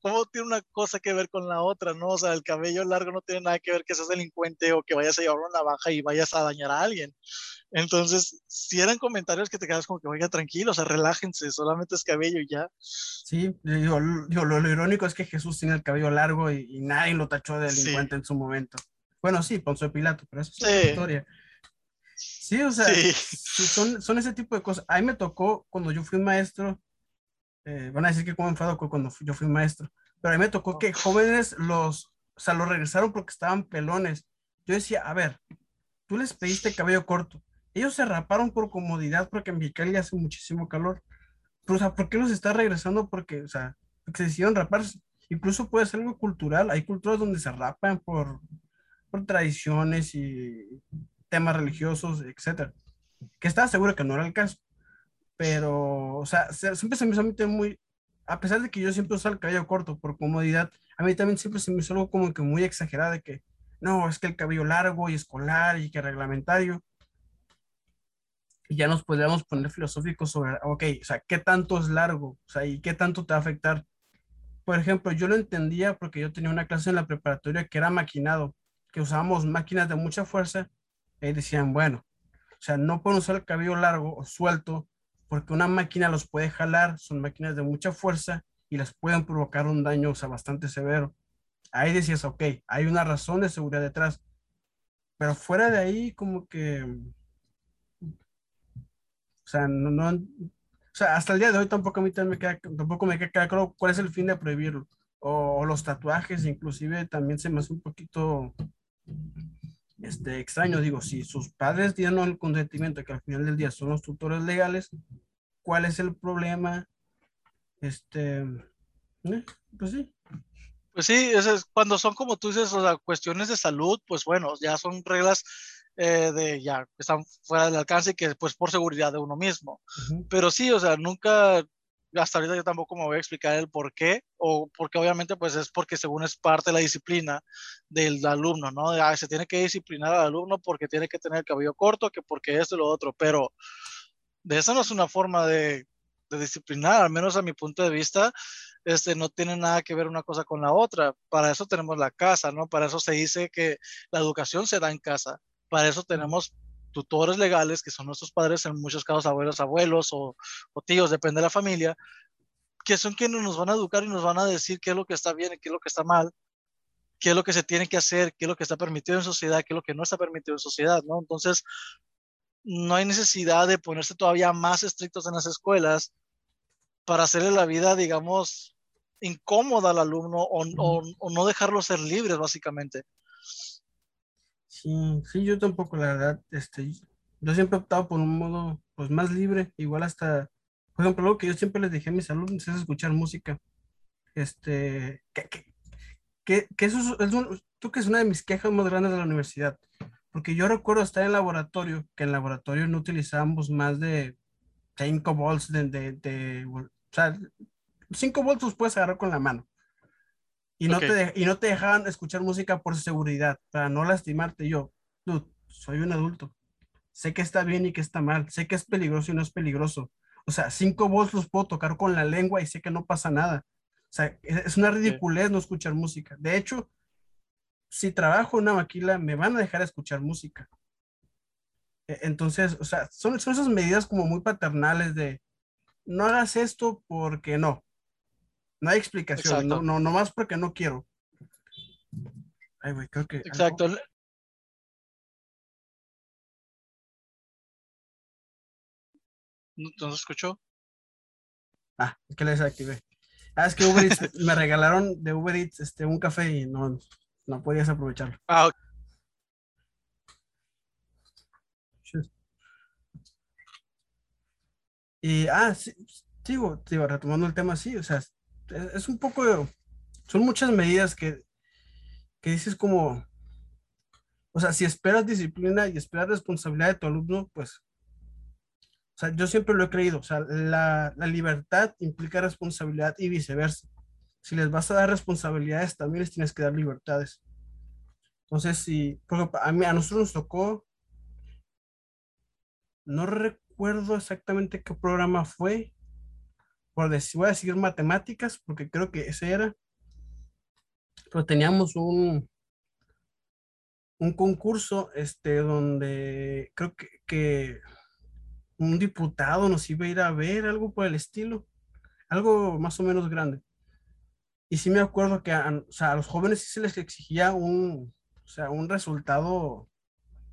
[0.00, 2.06] ¿cómo tiene una cosa que ver con la otra, no?
[2.08, 4.94] O sea, el cabello largo no tiene nada que ver que seas delincuente o que
[4.94, 7.14] vayas a llevar una navaja y vayas a dañar a alguien.
[7.70, 11.96] Entonces, si eran comentarios que te quedas como que, oiga, tranquilo, o sea, relájense, solamente
[11.96, 12.68] es cabello y ya.
[12.78, 17.58] Sí, yo, lo, irónico es que Jesús tiene el cabello largo y, nadie lo tachó
[17.58, 18.78] de delincuente en su momento.
[19.20, 21.26] Bueno, sí, Poncio Pilato, pero eso es otra historia.
[22.48, 24.82] Sí, o sea, Son, son ese tipo de cosas.
[24.88, 26.80] A mí me tocó cuando yo fui maestro,
[27.66, 30.48] eh, van a decir que como enfado cuando yo fui maestro, pero a mí me
[30.48, 34.26] tocó que jóvenes los, o sea, los regresaron porque estaban pelones.
[34.64, 35.38] Yo decía, a ver,
[36.06, 37.44] tú les pediste cabello corto.
[37.74, 41.02] Ellos se raparon por comodidad porque en Vicali hace muchísimo calor.
[41.66, 43.10] Pero, o sea, ¿por qué los está regresando?
[43.10, 43.76] Porque, o sea,
[44.14, 44.98] se decidieron raparse.
[45.28, 46.70] Incluso puede ser algo cultural.
[46.70, 48.40] Hay culturas donde se rapan por,
[49.10, 50.80] por tradiciones y
[51.28, 52.72] temas religiosos, etcétera.
[53.38, 54.56] Que estaba seguro que no era el caso.
[55.36, 57.78] Pero, o sea, siempre se me hizo muy,
[58.26, 61.38] a pesar de que yo siempre uso el cabello corto por comodidad, a mí también
[61.38, 63.42] siempre se me hizo algo como que muy exagerado de que,
[63.80, 66.82] no, es que el cabello largo y escolar y que reglamentario.
[68.68, 72.30] Y ya nos podríamos poner filosóficos sobre, ok, o sea, ¿qué tanto es largo?
[72.30, 73.86] O sea, ¿y qué tanto te va a afectar?
[74.64, 77.90] Por ejemplo, yo lo entendía porque yo tenía una clase en la preparatoria que era
[77.90, 78.54] maquinado,
[78.92, 80.68] que usábamos máquinas de mucha fuerza
[81.20, 82.04] y decían, bueno,
[82.52, 84.88] o sea, no pueden usar el cabello largo o suelto
[85.28, 89.66] porque una máquina los puede jalar, son máquinas de mucha fuerza y les pueden provocar
[89.66, 91.14] un daño, o sea, bastante severo.
[91.72, 94.22] Ahí decías, ok, hay una razón de seguridad detrás,
[95.18, 96.82] pero fuera de ahí, como que,
[98.02, 98.06] o
[99.44, 100.18] sea, no, no
[100.98, 103.46] o sea, hasta el día de hoy tampoco a mí me queda, tampoco me queda
[103.46, 104.88] claro cuál es el fin de prohibirlo.
[105.20, 108.52] O, los tatuajes, inclusive, también se me hace un poquito
[110.02, 110.80] este, extraño.
[110.80, 114.42] Digo, si sus padres dieron el consentimiento, que al final del día son los tutores
[114.42, 114.90] legales,
[115.62, 116.88] ¿cuál es el problema?
[117.80, 118.38] Este,
[119.24, 119.44] ¿eh?
[119.78, 120.12] pues sí.
[120.92, 124.54] Pues sí, es, cuando son como tú dices, o sea, cuestiones de salud, pues bueno,
[124.60, 125.44] ya son reglas
[125.96, 129.36] eh, de ya que están fuera del alcance y que pues por seguridad de uno
[129.36, 129.80] mismo.
[130.28, 131.64] Pero sí, o sea, nunca
[132.20, 135.54] hasta ahorita yo tampoco me voy a explicar el por qué, o porque obviamente pues
[135.56, 137.40] es porque según es parte de la disciplina
[137.88, 138.90] del alumno, ¿no?
[138.90, 142.22] Ah, se tiene que disciplinar al alumno porque tiene que tener el cabello corto, que
[142.22, 143.52] porque esto y lo otro, pero
[144.42, 145.86] de eso no es una forma de,
[146.30, 148.32] de disciplinar, al menos a mi punto de vista,
[148.84, 151.14] este, no tiene nada que ver una cosa con la otra.
[151.28, 152.66] Para eso tenemos la casa, ¿no?
[152.68, 153.78] Para eso se dice que
[154.10, 155.40] la educación se da en casa.
[155.68, 156.54] Para eso tenemos
[157.02, 160.36] tutores legales, que son nuestros padres, en muchos casos abuelos, abuelos o,
[160.84, 161.96] tíos, depende de la familia,
[162.84, 165.04] que son quienes nos van a educar y nos van a decir qué es lo
[165.04, 166.30] que está bien y qué es lo que está mal.
[167.20, 169.24] qué es lo que se tiene que hacer, qué es lo que está permitido en
[169.24, 171.18] sociedad, qué es lo que no está permitido en sociedad, ¿no?
[171.18, 171.64] Entonces,
[172.62, 176.12] no hay necesidad de ponerse todavía más estrictos en las escuelas
[177.04, 178.76] para hacerle la vida, digamos,
[179.20, 180.64] incómoda al alumno o,
[181.18, 183.02] o, no dejarlo ser libres, básicamente.
[184.68, 186.92] Sí, sí, yo tampoco, la verdad, este,
[187.40, 190.50] yo siempre he optado por un modo, pues, más libre, igual hasta,
[190.94, 193.58] por ejemplo, lo que yo siempre les dije a mis alumnos es escuchar música,
[194.34, 195.22] este,
[196.44, 197.60] que, que, eso es, un,
[197.92, 199.78] que es una de mis quejas más grandes de la universidad,
[200.30, 204.36] porque yo recuerdo estar en laboratorio, que en laboratorio no utilizábamos más de
[204.98, 207.38] 5 volts de, de, de, o sea,
[208.10, 209.66] 5 volts los puedes agarrar con la mano.
[210.78, 214.68] Y no, te, y no te dejaban escuchar música por seguridad, para no lastimarte.
[214.68, 214.92] Yo,
[215.26, 216.54] dude, soy un adulto.
[217.10, 218.48] Sé que está bien y que está mal.
[218.48, 220.12] Sé que es peligroso y no es peligroso.
[220.46, 223.30] O sea, 5 volts los puedo tocar con la lengua y sé que no pasa
[223.30, 223.66] nada.
[224.04, 226.36] O sea, es una ridiculez no escuchar música.
[226.38, 226.88] De hecho,
[227.90, 230.68] si trabajo en una maquila, me van a dejar escuchar música.
[232.06, 235.42] E, entonces, o sea, son, son esas medidas como muy paternales de
[236.06, 237.84] no hagas esto porque no.
[238.80, 241.06] No hay explicación, no, no, no más porque no quiero.
[242.80, 243.38] Ay, güey, creo que.
[243.38, 243.88] Exacto.
[249.76, 250.60] ¿No, se escuchó?
[251.98, 253.00] Ah, es que le desactivé.
[253.54, 256.98] Ah, es que Uber Eats, me regalaron de Uber Eats este, un café y no,
[257.46, 258.38] no podías aprovecharlo.
[258.48, 258.70] Ah,
[265.20, 265.92] Y, ah, sí,
[266.44, 268.22] sigo, sigo retomando el tema así, o sea,
[268.70, 269.68] es, un poco,
[270.26, 271.42] son muchas medidas que,
[272.40, 273.24] que dices como,
[274.52, 277.82] o sea, si esperas disciplina y esperas responsabilidad de tu alumno, pues,
[278.80, 283.28] o sea, yo siempre lo he creído, o sea, la, la libertad implica responsabilidad y
[283.28, 283.88] viceversa
[284.40, 287.42] si les vas a dar responsabilidades, también les tienes que dar libertades.
[288.44, 290.86] Entonces, si, a, mí, a nosotros nos tocó,
[293.04, 295.92] no recuerdo exactamente qué programa fue,
[297.34, 299.76] voy a decir matemáticas, porque creo que ese era,
[301.30, 302.48] pero teníamos un,
[304.18, 307.80] un concurso, este, donde creo que, que
[308.78, 311.66] un diputado nos iba a ir a ver, algo por el estilo,
[312.28, 313.62] algo más o menos grande.
[314.70, 318.12] Y sí me acuerdo que a los jóvenes sí se les exigía un,
[318.44, 319.88] o sea, un resultado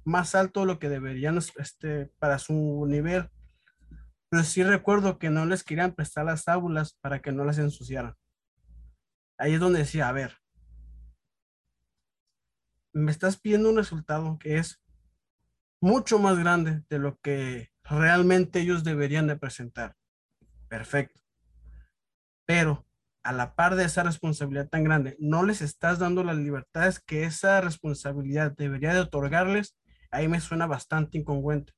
[0.05, 3.29] más alto de lo que deberían este, para su nivel.
[4.35, 8.15] Pero sí recuerdo que no les querían prestar las aulas para que no las ensuciaran.
[9.37, 10.39] Ahí es donde decía, a ver,
[12.91, 14.83] me estás pidiendo un resultado que es
[15.79, 19.95] mucho más grande de lo que realmente ellos deberían de presentar.
[20.67, 21.21] Perfecto.
[22.45, 22.85] Pero
[23.23, 27.23] a la par de esa responsabilidad tan grande, no les estás dando las libertades que
[27.23, 29.77] esa responsabilidad debería de otorgarles,
[30.11, 31.71] ahí me suena bastante incongruente.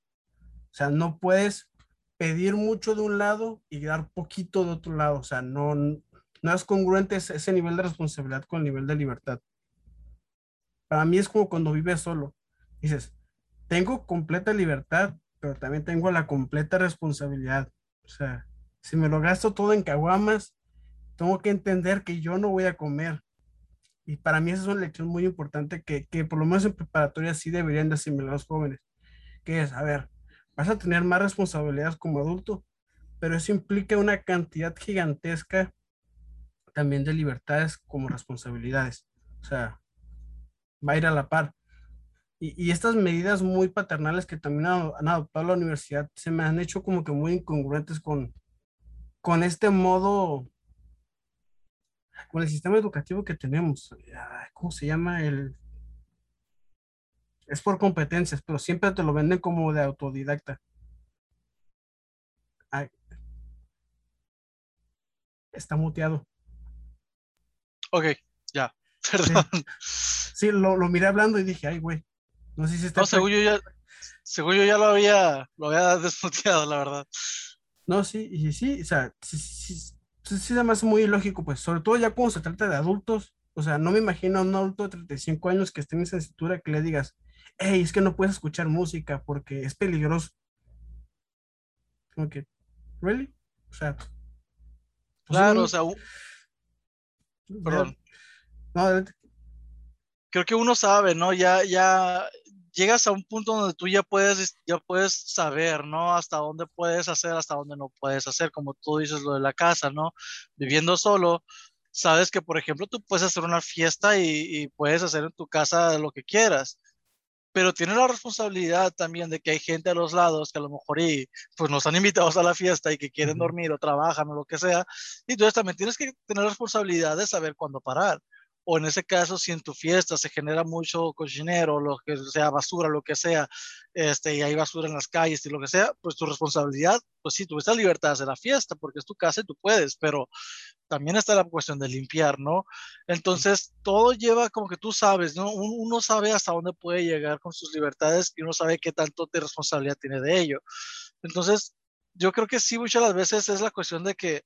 [0.71, 1.69] O sea, no puedes
[2.17, 5.19] pedir mucho de un lado y dar poquito de otro lado.
[5.19, 9.39] O sea, no, no es congruente ese, nivel de responsabilidad con el nivel de libertad.
[10.87, 12.35] Para mí es como cuando vives solo.
[12.81, 13.13] Dices,
[13.67, 17.69] tengo completa libertad, pero también tengo la completa responsabilidad.
[18.03, 18.47] O sea,
[18.81, 20.55] si me lo gasto todo en caguamas,
[21.15, 23.21] tengo que entender que yo no voy a comer.
[24.05, 26.73] Y para mí esa es una lección muy importante que, que por lo menos en
[26.73, 28.79] preparatoria sí deberían de asimilar los jóvenes.
[29.43, 30.09] Que es, a ver,
[30.57, 32.65] vas a tener más responsabilidades como adulto,
[33.19, 35.73] pero eso implica una cantidad gigantesca
[36.73, 39.07] también de libertades como responsabilidades.
[39.41, 39.79] O sea,
[40.87, 41.53] va a ir a la par.
[42.39, 46.59] Y, estas medidas muy paternales que también han, han, adoptado la universidad se me han
[46.59, 48.31] hecho como que muy incongruentes con,
[49.21, 50.47] con este modo
[52.29, 53.95] con el sistema educativo que tenemos.
[54.53, 55.23] ¿Cómo se llama?
[55.23, 55.55] El...
[57.47, 60.61] Es por competencias, pero siempre te lo venden como de autodidacta.
[65.57, 66.23] Está muteado.
[67.91, 68.05] Ok,
[68.53, 68.75] ya,
[69.11, 69.43] perdón.
[69.79, 72.05] Sí, lo, lo, miré hablando y dije, ay, güey.
[72.55, 73.01] No sé si está.
[73.01, 73.59] No, según yo ya,
[74.21, 77.07] según yo ya lo había, lo había desmuteado, la verdad.
[77.87, 79.75] No, sí, y sí, o sea, sí, sí,
[80.23, 83.33] sí, sí, además es muy lógico, pues, sobre todo ya cuando se trata de adultos,
[83.53, 86.21] o sea, no me imagino a un adulto de 35 años que esté en esa
[86.21, 87.15] cintura que le digas,
[87.57, 90.29] hey, es que no puedes escuchar música porque es peligroso.
[92.13, 92.45] Como que,
[93.01, 93.33] ¿really?
[93.69, 93.95] O sea.
[93.95, 94.09] Pues,
[95.27, 95.81] claro, o sea.
[97.63, 97.97] Perdón.
[98.73, 99.05] No,
[100.29, 101.33] Creo que uno sabe, ¿no?
[101.33, 102.29] Ya, ya,
[102.77, 106.13] llegas a un punto donde tú ya puedes, ya puedes saber, ¿no?
[106.13, 109.51] Hasta dónde puedes hacer, hasta dónde no puedes hacer, como tú dices lo de la
[109.51, 110.11] casa, ¿no?
[110.55, 111.43] Viviendo solo,
[111.91, 115.97] sabes que, por ejemplo, tú puedes hacer una fiesta y, puedes hacer en tu casa
[115.97, 116.79] lo que quieras,
[117.51, 120.69] pero tienes la responsabilidad también de que hay gente a los lados que a lo
[120.69, 124.27] mejor y, pues nos han invitado a la fiesta y que quieren dormir o trabajan
[124.29, 124.85] o lo que sea,
[125.25, 128.19] y entonces también tienes que tener la responsabilidad de saber cuándo parar
[128.69, 132.49] o en ese caso, si en tu fiesta se genera mucho cochinero, lo que sea
[132.49, 133.47] basura, lo que sea,
[133.93, 137.35] este, y hay basura en las calles y lo que sea, pues tu responsabilidad, pues
[137.35, 139.95] sí, tuviste la libertad de hacer la fiesta porque es tu casa y tú puedes,
[139.95, 140.27] pero
[140.89, 142.65] también está la cuestión de limpiar, ¿no?
[143.07, 145.49] Entonces, todo lleva como que tú sabes, ¿no?
[145.53, 149.39] Uno sabe hasta dónde puede llegar con sus libertades y uno sabe qué tanto de
[149.39, 150.59] responsabilidad tiene de ello.
[151.23, 151.73] Entonces,
[152.15, 154.41] yo creo que sí, muchas las veces es la cuestión de que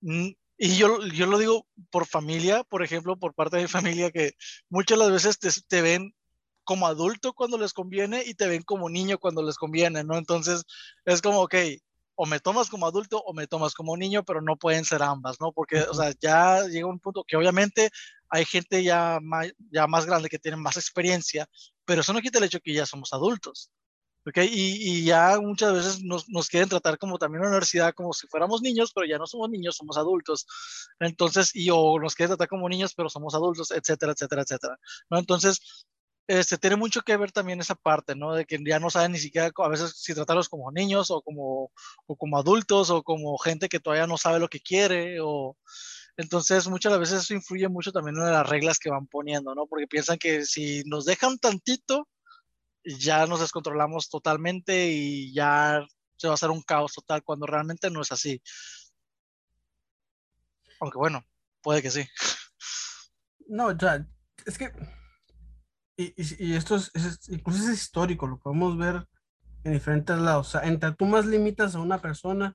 [0.00, 4.10] mm, y yo, yo lo digo por familia, por ejemplo, por parte de mi familia,
[4.10, 4.32] que
[4.68, 6.12] muchas las veces te, te ven
[6.64, 10.18] como adulto cuando les conviene y te ven como niño cuando les conviene, ¿no?
[10.18, 10.64] Entonces
[11.04, 11.54] es como, ok,
[12.16, 15.40] o me tomas como adulto o me tomas como niño, pero no pueden ser ambas,
[15.40, 15.52] ¿no?
[15.52, 17.90] Porque, o sea, ya llega un punto que obviamente
[18.28, 21.46] hay gente ya más, ya más grande que tiene más experiencia,
[21.84, 23.70] pero eso no quita el hecho que ya somos adultos.
[24.36, 28.62] Y, ya muchas veces nos, nos, quieren tratar como también una universidad como si fuéramos
[28.62, 30.46] niños, pero ya no somos niños, somos adultos.
[31.00, 34.78] Entonces, y o nos quieren tratar como niños, pero somos adultos, etcétera, etcétera, etcétera.
[35.10, 35.86] Entonces,
[36.28, 38.34] este, tiene mucho que ver también esa parte, ¿no?
[38.34, 41.72] De que ya no saben ni siquiera a veces si tratarlos como niños o como,
[42.06, 45.56] o como adultos o como gente que todavía no sabe lo que quiere o...
[46.18, 49.66] Entonces, muchas veces eso influye mucho también en las reglas que van poniendo, ¿no?
[49.66, 52.08] Porque piensan que si nos dejan tantito,
[52.96, 57.90] ya nos descontrolamos totalmente y ya se va a hacer un caos total cuando realmente
[57.90, 58.42] no es así.
[60.80, 61.24] Aunque bueno,
[61.60, 62.06] puede que sí.
[63.48, 64.06] No, ya,
[64.46, 64.72] es que,
[65.96, 66.90] y, esto es,
[67.28, 69.06] incluso es histórico, lo podemos ver
[69.64, 70.48] en diferentes lados.
[70.48, 72.54] O sea, entre tú más limitas a una persona,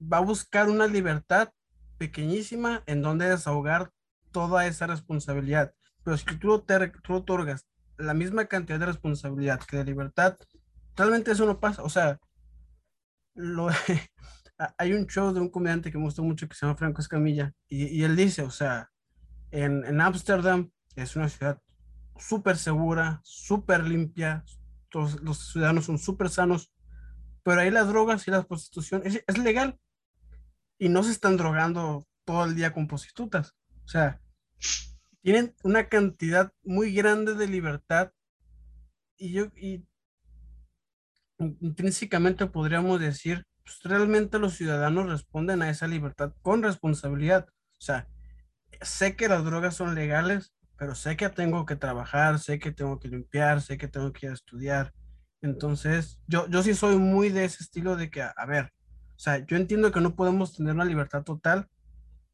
[0.00, 1.52] va a buscar una libertad
[1.98, 3.90] pequeñísima en donde desahogar
[4.32, 5.74] toda esa responsabilidad.
[6.04, 7.66] Pero si tú, te, tú otorgas
[8.00, 10.36] la misma cantidad de responsabilidad que de libertad,
[10.96, 11.82] realmente eso no pasa.
[11.82, 12.18] O sea,
[13.34, 13.68] lo,
[14.78, 17.52] hay un show de un comediante que me gustó mucho que se llama Franco Escamilla
[17.68, 18.90] y, y él dice, o sea,
[19.52, 21.60] en Ámsterdam es una ciudad
[22.20, 24.44] súper segura, súper limpia,
[24.90, 26.72] todos los ciudadanos son súper sanos,
[27.42, 29.78] pero ahí las drogas y la prostitución es, es legal
[30.78, 33.54] y no se están drogando todo el día con prostitutas.
[33.84, 34.20] O sea,
[35.22, 38.12] tienen una cantidad muy grande de libertad
[39.16, 39.86] y yo y
[41.60, 47.46] intrínsecamente podríamos decir, pues realmente los ciudadanos responden a esa libertad con responsabilidad.
[47.48, 48.08] O sea,
[48.82, 52.98] sé que las drogas son legales, pero sé que tengo que trabajar, sé que tengo
[52.98, 54.92] que limpiar, sé que tengo que ir a estudiar.
[55.42, 59.18] Entonces, yo, yo sí soy muy de ese estilo de que, a, a ver, o
[59.22, 61.68] sea, yo entiendo que no podemos tener una libertad total,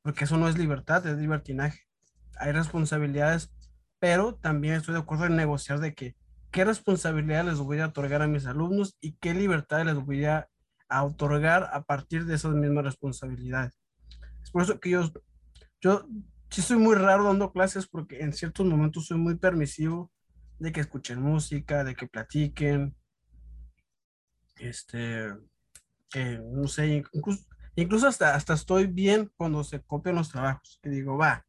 [0.03, 1.86] porque eso no es libertad, es libertinaje
[2.39, 3.53] hay responsabilidades,
[3.99, 6.17] pero también estoy de acuerdo en negociar de que
[6.51, 10.49] qué responsabilidad les voy a otorgar a mis alumnos y qué libertad les voy a,
[10.89, 13.77] otorgar a partir de esas mismas responsabilidades.
[14.43, 15.13] Es por eso que yo,
[15.81, 16.07] yo
[16.49, 20.13] sí soy muy raro dando clases porque en ciertos momentos soy muy permisivo
[20.61, 22.95] de que escuchen música, de que platiquen,
[24.57, 25.35] este,
[26.09, 27.45] que no sé, incluso,
[27.75, 31.45] incluso hasta, hasta estoy bien cuando se copian los trabajos, que digo, va,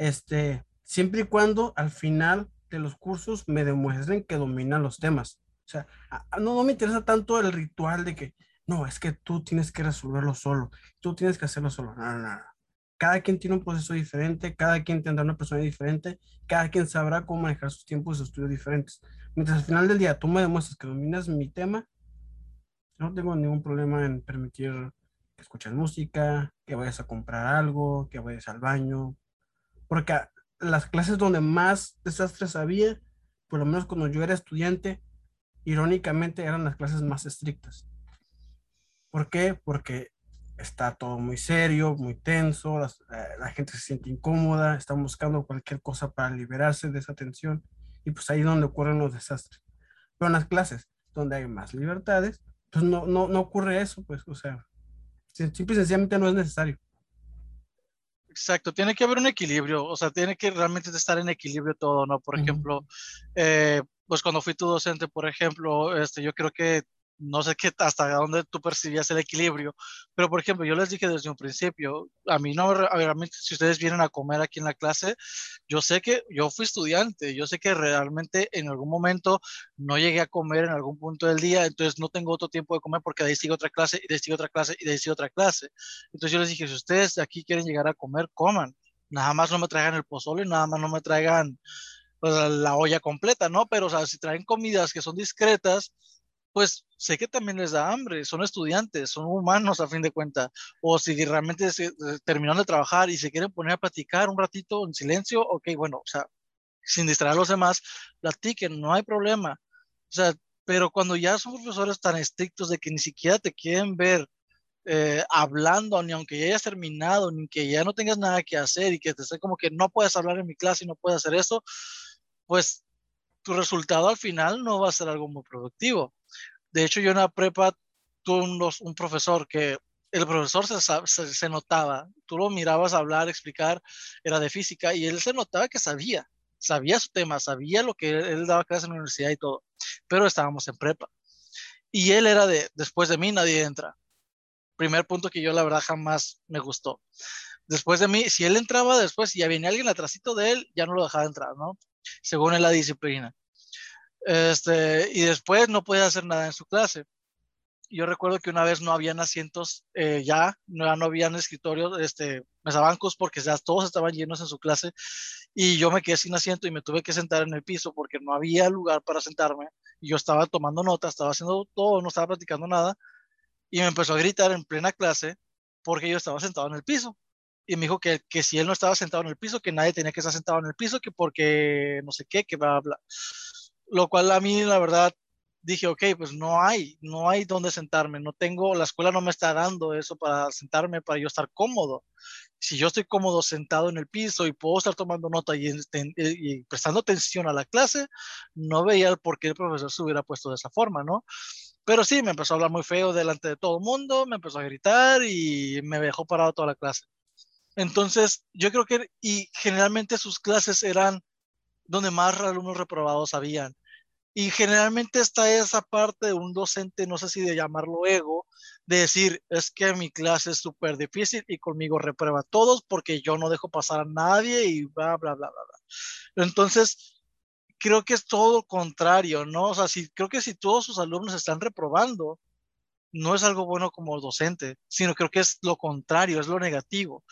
[0.00, 5.38] este, siempre y cuando al final de los cursos me demuestren que dominan los temas.
[5.66, 5.86] O sea,
[6.40, 8.34] no, me interesa tanto el ritual de que,
[8.66, 11.94] no, es que tú tienes que resolverlo solo, tú tienes que hacerlo solo.
[11.94, 12.40] No, no, no.
[12.96, 17.26] Cada quien tiene un proceso diferente, cada quien tendrá una persona diferente, cada quien sabrá
[17.26, 19.02] cómo manejar sus tiempos y sus estudios diferentes.
[19.34, 21.86] Mientras al final del día tú me demuestras que dominas mi tema,
[22.96, 24.72] no tengo ningún problema en permitir
[25.36, 29.16] que escuches música, que vayas a comprar algo, que vayas al baño,
[29.90, 30.14] porque
[30.60, 33.00] las clases donde más desastres había,
[33.48, 35.02] por lo menos cuando yo era estudiante,
[35.64, 37.88] irónicamente eran las clases más estrictas.
[39.10, 39.60] ¿Por qué?
[39.64, 40.12] Porque
[40.58, 42.88] está todo muy serio, muy tenso, eh,
[43.40, 47.64] la gente se siente incómoda, están buscando cualquier cosa para liberarse de esa tensión
[48.04, 49.60] y pues ahí es donde ocurren los desastres.
[50.18, 52.40] Pero en las clases donde hay más libertades,
[52.70, 54.64] pues no, no, no ocurre eso, pues, o sea,
[55.32, 56.78] simple y sencillamente no es necesario.
[58.30, 62.06] Exacto, tiene que haber un equilibrio, o sea, tiene que realmente estar en equilibrio todo,
[62.06, 62.20] ¿no?
[62.20, 62.86] Por ejemplo,
[63.34, 66.82] eh, pues cuando fui tu docente, por ejemplo, este, yo creo que
[67.20, 69.74] no sé qué, hasta dónde tú percibías el equilibrio,
[70.14, 73.14] pero por ejemplo, yo les dije desde un principio, a mí no, a ver, a
[73.30, 75.14] si ustedes vienen a comer aquí en la clase,
[75.68, 79.40] yo sé que yo fui estudiante, yo sé que realmente en algún momento
[79.76, 82.80] no llegué a comer en algún punto del día, entonces no tengo otro tiempo de
[82.80, 84.92] comer porque de ahí sigue otra clase, y de ahí sigue otra clase, y de
[84.92, 85.68] ahí sigue otra clase.
[86.12, 88.74] Entonces yo les dije, si ustedes aquí quieren llegar a comer, coman.
[89.10, 91.58] Nada más no me traigan el pozole, nada más no me traigan
[92.20, 93.66] pues, la olla completa, ¿no?
[93.66, 95.92] Pero, o sea, si traen comidas que son discretas,
[96.52, 100.48] pues sé que también les da hambre, son estudiantes, son humanos a fin de cuentas,
[100.82, 101.92] o si realmente se,
[102.24, 105.98] terminan de trabajar y se quieren poner a platicar un ratito en silencio, ok, bueno,
[105.98, 106.26] o sea,
[106.82, 107.82] sin distraer a los demás,
[108.20, 109.52] platiquen, no hay problema.
[109.52, 110.34] O sea,
[110.64, 114.26] pero cuando ya son profesores tan estrictos de que ni siquiera te quieren ver
[114.86, 118.92] eh, hablando, ni aunque ya hayas terminado, ni que ya no tengas nada que hacer
[118.92, 121.18] y que te esté como que no puedes hablar en mi clase y no puedes
[121.18, 121.62] hacer eso,
[122.46, 122.84] pues
[123.42, 126.14] tu resultado al final no va a ser algo muy productivo.
[126.72, 127.76] De hecho, yo en la prepa
[128.22, 128.42] tuve
[128.80, 129.78] un, profesor que
[130.12, 133.80] el profesor se, se, notaba, tú lo mirabas hablar, explicar,
[134.24, 138.10] era de física y él se notaba que sabía, sabía su tema, sabía lo que
[138.10, 139.64] él, daba clases en la universidad y todo,
[140.08, 141.08] pero estábamos en prepa.
[141.92, 143.96] Y él era de, después de mí nadie entra.
[144.76, 147.00] Primer punto que yo la verdad jamás me gustó.
[147.66, 150.86] Después de mí, si él entraba después y ya venía alguien atrásito de él, ya
[150.86, 151.78] no lo dejaba entrar, ¿no?
[152.22, 153.34] Según la disciplina.
[154.22, 157.04] Este, y después no podía hacer nada en su clase.
[157.88, 162.44] Yo recuerdo que una vez no habían asientos eh, ya, no, no habían escritorios, este,
[162.62, 164.92] mesabancos, porque ya todos estaban llenos en su clase
[165.54, 168.18] y yo me quedé sin asiento y me tuve que sentar en el piso porque
[168.20, 169.66] no había lugar para sentarme.
[170.00, 172.96] Y yo estaba tomando notas, estaba haciendo todo, no estaba platicando nada
[173.70, 175.36] y me empezó a gritar en plena clase
[175.82, 177.16] porque yo estaba sentado en el piso.
[177.66, 179.92] Y me dijo que, que si él no estaba sentado en el piso, que nadie
[179.92, 182.98] tenía que estar sentado en el piso, que porque no sé qué, que bla, bla
[183.90, 185.12] lo cual a mí la verdad
[185.62, 189.30] dije, ok, pues no hay, no hay dónde sentarme, no tengo, la escuela no me
[189.30, 192.04] está dando eso para sentarme, para yo estar cómodo.
[192.58, 195.70] Si yo estoy cómodo sentado en el piso y puedo estar tomando nota y,
[196.16, 198.06] y prestando atención a la clase,
[198.54, 201.24] no veía el por qué el profesor se hubiera puesto de esa forma, ¿no?
[201.84, 204.58] Pero sí, me empezó a hablar muy feo delante de todo el mundo, me empezó
[204.58, 207.04] a gritar y me dejó parado toda la clase.
[207.76, 211.20] Entonces, yo creo que, y generalmente sus clases eran
[211.90, 213.74] donde más alumnos reprobados habían.
[214.32, 218.46] Y generalmente está esa parte de un docente, no sé si de llamarlo ego,
[218.86, 223.20] de decir, es que mi clase es súper difícil y conmigo reprueba a todos porque
[223.22, 226.44] yo no dejo pasar a nadie y bla, bla, bla, bla, bla.
[226.44, 227.20] Entonces,
[227.78, 229.64] creo que es todo contrario, ¿no?
[229.64, 232.38] O sea, si, creo que si todos sus alumnos están reprobando,
[233.12, 237.24] no es algo bueno como docente, sino creo que es lo contrario, es lo negativo.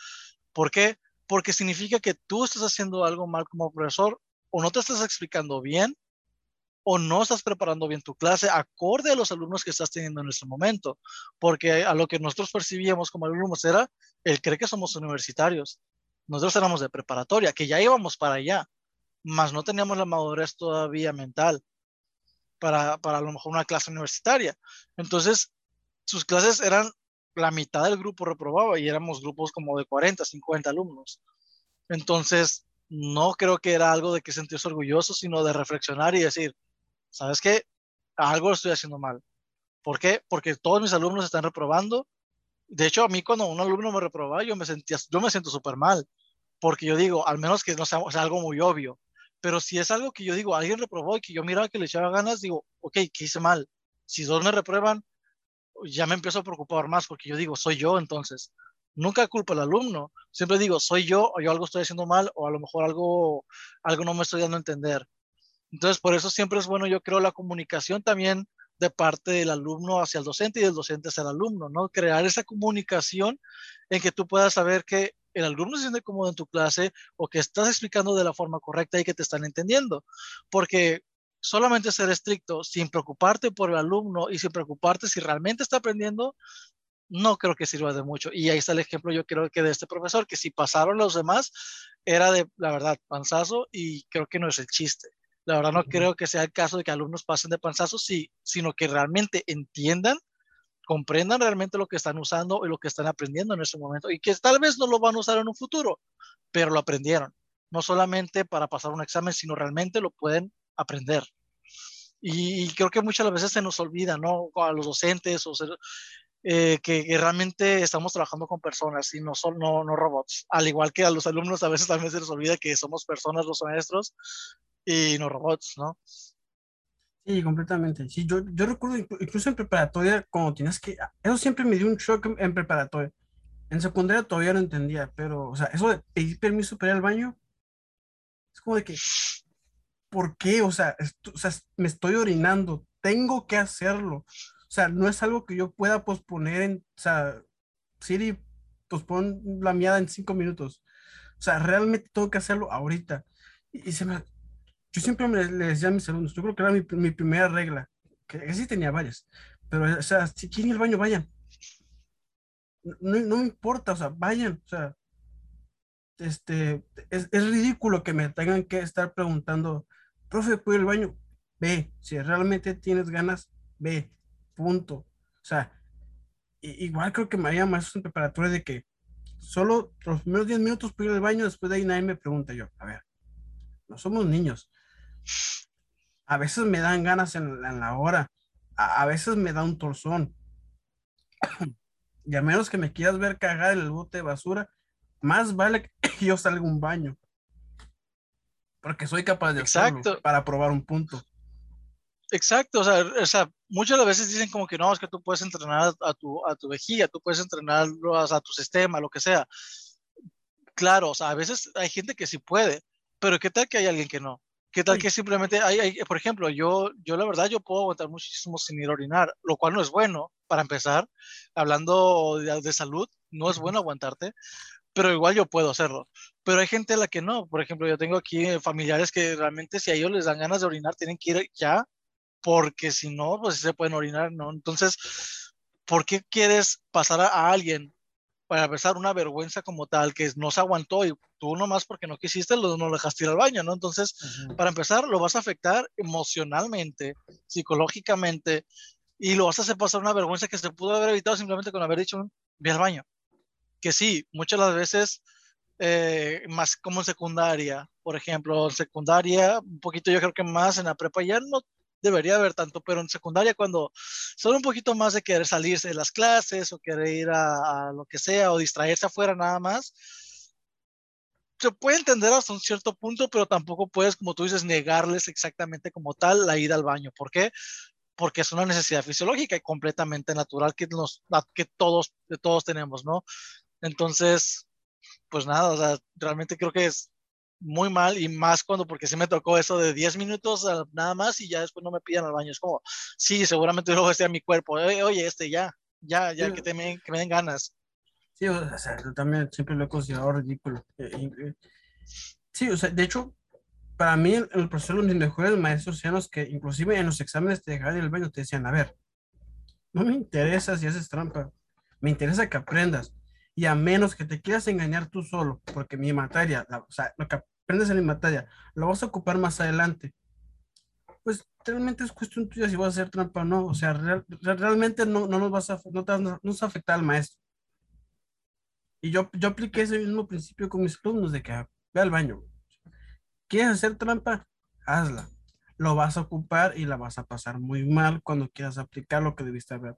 [0.51, 0.97] ¿Por qué?
[1.27, 4.19] Porque significa que tú estás haciendo algo mal como profesor
[4.51, 5.95] o no te estás explicando bien
[6.83, 10.29] o no estás preparando bien tu clase acorde a los alumnos que estás teniendo en
[10.29, 10.97] este momento,
[11.37, 13.89] porque a lo que nosotros percibíamos como alumnos era
[14.23, 15.79] el creer que somos universitarios.
[16.27, 18.67] Nosotros éramos de preparatoria, que ya íbamos para allá,
[19.23, 21.61] más no teníamos la madurez todavía mental
[22.59, 24.57] para, para a lo mejor una clase universitaria.
[24.97, 25.51] Entonces,
[26.05, 26.89] sus clases eran
[27.35, 31.21] la mitad del grupo reprobaba y éramos grupos como de 40, 50 alumnos.
[31.87, 36.55] Entonces, no creo que era algo de que sentirse orgulloso, sino de reflexionar y decir,
[37.09, 37.63] ¿sabes qué?
[38.17, 39.21] Algo estoy haciendo mal.
[39.83, 40.23] ¿Por qué?
[40.27, 42.07] Porque todos mis alumnos están reprobando.
[42.67, 45.49] De hecho, a mí cuando un alumno me reprobaba, yo me sentía, yo me siento
[45.49, 46.07] súper mal,
[46.59, 48.99] porque yo digo, al menos que no sea, algo muy obvio.
[49.41, 51.85] Pero si es algo que yo digo, alguien reprobó y que yo miraba que le
[51.85, 53.69] echaba ganas, digo, ok, ¿qué hice mal?
[54.05, 55.03] Si dos me reprueban,
[55.85, 58.51] ya me empiezo a preocupar más porque yo digo, soy yo entonces.
[58.99, 62.47] Nunca culpo al alumno, siempre digo, soy yo o yo algo estoy haciendo mal o
[62.47, 63.45] a lo mejor algo,
[63.81, 65.07] algo no me estoy dando a entender.
[65.71, 68.45] Entonces, por eso siempre es bueno, yo creo, la comunicación también
[68.77, 71.87] de parte del alumno hacia el docente y del docente hacia el alumno, ¿no?
[71.87, 73.39] Crear esa comunicación
[73.89, 77.29] en que tú puedas saber que el alumno se siente cómodo en tu clase o
[77.29, 80.03] que estás explicando de la forma correcta y que te están entendiendo.
[80.49, 81.03] Porque
[81.39, 86.35] solamente ser estricto sin preocuparte por el alumno y sin preocuparte si realmente está aprendiendo,
[87.09, 88.29] no creo que sirva de mucho.
[88.31, 91.15] Y ahí está el ejemplo, yo creo que de este profesor, que si pasaron los
[91.15, 91.51] demás,
[92.05, 95.09] era de, la verdad, panzazo y creo que no es el chiste.
[95.45, 98.31] La verdad no creo que sea el caso de que alumnos pasen de panzazo, sí,
[98.43, 100.17] sino que realmente entiendan,
[100.85, 104.19] comprendan realmente lo que están usando y lo que están aprendiendo en ese momento y
[104.19, 105.99] que tal vez no lo van a usar en un futuro,
[106.51, 107.33] pero lo aprendieron.
[107.71, 111.23] No solamente para pasar un examen, sino realmente lo pueden aprender.
[112.21, 114.49] Y, creo que muchas veces se nos olvida, ¿no?
[114.55, 115.53] A los docentes o
[116.43, 120.45] eh, que, realmente estamos trabajando con personas y no, son, no, no robots.
[120.49, 123.45] Al igual que a los alumnos a veces también se les olvida que somos personas
[123.45, 124.15] los maestros
[124.85, 125.97] y no robots, ¿no?
[127.25, 128.09] Sí, completamente.
[128.09, 131.97] Sí, yo, yo recuerdo incluso en preparatoria, como tienes que, eso siempre me dio un
[131.97, 133.11] shock en, preparatoria.
[133.69, 137.01] En secundaria todavía no entendía, pero, o sea, eso de pedir permiso para ir al
[137.01, 137.37] baño,
[138.51, 138.95] es como de que,
[140.09, 140.61] ¿por qué?
[140.63, 140.95] O sea,
[141.31, 144.25] o sea, me estoy orinando, tengo que hacerlo.
[144.69, 147.41] O sea, no es algo que yo pueda posponer en, o sea,
[147.99, 148.37] Siri,
[148.87, 150.83] pospon la miada en cinco minutos.
[151.39, 153.25] O sea, realmente tengo que hacerlo ahorita.
[153.71, 154.23] Y, se me,
[154.93, 157.47] yo siempre me, le decía a mis alumnos, yo creo que era mi, mi primera
[157.47, 157.89] regla,
[158.27, 159.27] que, sí tenía varias,
[159.69, 161.27] pero, o sea, si quieren ir al baño, vayan.
[162.83, 164.95] No, no me importa, o sea, vayan, o sea,
[166.19, 169.87] este, es, es, ridículo que me tengan que estar preguntando,
[170.29, 171.17] profe, ¿puedo ir al baño?
[171.59, 174.11] Ve, si realmente tienes ganas, ve,
[174.59, 174.95] punto.
[174.95, 175.71] O sea,
[176.59, 178.85] igual creo que me había más en preparatoria de que
[179.39, 182.53] solo los primeros 10 minutos puedo ir al baño, después de ahí nadie me pregunta
[182.53, 183.01] yo, a ver,
[183.87, 184.69] no somos niños.
[186.25, 188.27] A veces me dan ganas en, la hora,
[188.75, 190.35] a, veces me da un torzón.
[192.25, 194.69] y a menos que me quieras ver cagar en el bote de basura,
[195.21, 197.17] más vale que yo salga un baño.
[198.81, 201.23] Porque soy capaz de hacerlo para probar un punto.
[202.31, 205.21] Exacto, o sea, o sea, muchas las veces dicen como que no, es que tú
[205.21, 209.19] puedes entrenar a tu, a tu vejiga, tú puedes entrenar a tu sistema, lo que
[209.19, 209.47] sea.
[210.75, 212.81] Claro, o sea, a veces hay gente que sí puede,
[213.19, 214.41] pero ¿qué tal que hay alguien que no?
[214.71, 218.07] ¿Qué tal que simplemente hay, hay, por ejemplo, yo, yo la verdad, yo puedo aguantar
[218.09, 221.07] muchísimo sin ir a orinar, lo cual no es bueno, para empezar,
[221.55, 224.33] hablando de, de salud, no es bueno aguantarte,
[224.93, 226.07] pero igual yo puedo hacerlo.
[226.43, 227.47] Pero hay gente a la que no.
[227.47, 230.67] Por ejemplo, yo tengo aquí familiares que realmente si a ellos les dan ganas de
[230.67, 231.85] orinar, tienen que ir ya,
[232.41, 234.51] porque si no, pues se pueden orinar, ¿no?
[234.51, 234.97] Entonces,
[235.85, 237.93] ¿por qué quieres pasar a, alguien
[238.47, 242.17] para empezar una vergüenza como tal que no se aguantó y tú nomás porque no
[242.17, 243.73] quisiste lo, no lo dejaste ir al baño, ¿no?
[243.73, 244.15] Entonces,
[244.57, 247.13] para empezar, lo vas a afectar emocionalmente,
[247.47, 248.65] psicológicamente
[249.19, 251.83] y lo vas a hacer pasar una vergüenza que se pudo haber evitado simplemente con
[251.83, 253.03] haber dicho, ve al baño.
[253.81, 255.21] Que sí, muchas las veces,
[255.77, 260.77] eh, más como en secundaria, por ejemplo, en secundaria, un poquito yo creo que más
[260.77, 261.61] en la prepa ya no
[262.01, 265.93] debería haber tanto, pero en secundaria cuando son un poquito más de querer salirse de
[265.93, 269.93] las clases o querer ir a, lo que sea o distraerse afuera nada más,
[271.59, 275.91] se puede entender hasta un cierto punto, pero tampoco puedes, como tú dices, negarles exactamente
[275.91, 277.11] como tal la ida al baño.
[277.15, 277.51] ¿Por qué?
[278.15, 281.23] Porque es una necesidad fisiológica y completamente natural que, nos,
[281.53, 283.25] que todos, todos tenemos, ¿no?
[283.81, 284.67] Entonces,
[285.29, 287.11] pues nada, o sea, realmente creo que es
[287.59, 291.13] muy mal y más cuando, porque sí me tocó eso de 10 minutos ah, nada
[291.15, 292.51] más y ya después no me pidan al baño.
[292.51, 292.81] Es como,
[293.17, 294.73] sí, seguramente luego esté a mi cuerpo.
[294.73, 297.75] Oye, este ya, ya, ya, que, te me, que me den ganas.
[298.33, 300.85] Sí, o sea, yo también siempre lo he considerado ridículo.
[300.97, 301.53] Eh,
[302.53, 303.35] sí, o sea, de hecho,
[303.97, 307.61] para mí el proceso de los mejores maestros eran los que inclusive en los exámenes
[307.61, 308.95] te dejaban el baño, te decían, a ver,
[309.91, 311.51] no me interesa si haces trampa,
[311.99, 313.13] me interesa que aprendas
[313.55, 317.27] y a menos que te quieras engañar tú solo, porque mi materia, o sea, lo
[317.27, 320.15] que aprendes materia, lo vas a ocupar más adelante,
[321.23, 325.05] pues realmente es cuestión tuya si vas a hacer trampa o no, o sea, realmente
[325.05, 327.39] no, no nos vas a, no, te, no nos afecta al maestro.
[329.01, 332.09] Y yo, yo apliqué ese mismo principio con mis alumnos de que ah, ve al
[332.09, 332.41] baño.
[333.47, 334.47] ¿Quieres hacer trampa?
[334.85, 335.29] Hazla.
[335.77, 339.35] Lo vas a ocupar y la vas a pasar muy mal cuando quieras aplicar lo
[339.35, 339.95] que debiste haber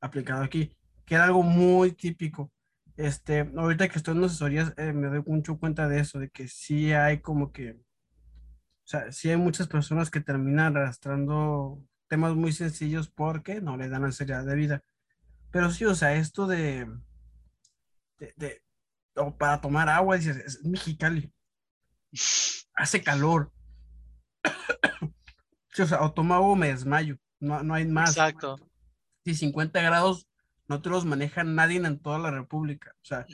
[0.00, 0.74] aplicado aquí,
[1.04, 2.50] que era algo muy típico
[2.96, 6.48] este, ahorita que estoy en asesorías, eh, me doy mucho cuenta de eso, de que
[6.48, 12.52] sí hay como que, o sea, sí hay muchas personas que terminan arrastrando temas muy
[12.52, 14.82] sencillos porque no le dan la seriedad de vida.
[15.50, 16.86] Pero sí, o sea, esto de,
[18.36, 18.62] de,
[19.16, 21.32] o para tomar agua, dices, es Mexicali,
[22.74, 23.52] hace calor.
[25.72, 28.10] sí, o sea, o tomo agua o me desmayo, no, no hay más.
[28.10, 28.58] Exacto.
[29.24, 30.26] Si 50 grados
[30.72, 32.94] no te los maneja nadie en toda la República.
[33.02, 33.26] O sea,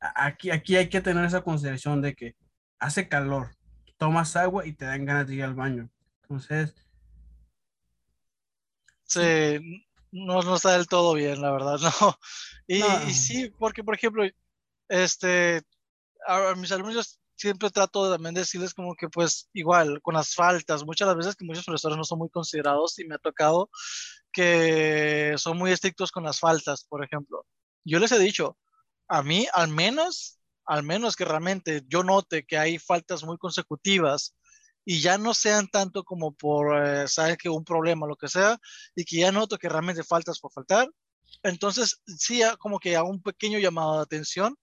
[0.00, 2.34] aquí, aquí hay que tener esa consideración de que
[2.80, 3.56] hace calor,
[3.96, 5.88] tomas agua y te dan ganas de ir al baño.
[6.22, 6.74] Entonces.
[9.04, 12.18] Sí, no, no está del todo bien, la verdad, no.
[12.66, 14.24] Y, sí, porque, por ejemplo,
[14.88, 15.62] este,
[16.26, 20.84] a, mis alumnos siempre trato también de decirles como que pues igual con las faltas,
[20.84, 23.70] muchas las veces que muchos profesores no son muy considerados y me ha tocado
[24.32, 27.46] que son muy estrictos con las faltas, por ejemplo.
[27.84, 28.58] Yo les he dicho,
[29.08, 34.34] a mí al menos, al menos que realmente yo note que hay faltas muy consecutivas
[34.84, 38.58] y ya no sean tanto como por, eh, saber que un problema, lo que sea,
[38.94, 40.88] y que ya noto que realmente faltas por faltar,
[41.42, 44.56] entonces sí, como que hago un pequeño llamado de atención.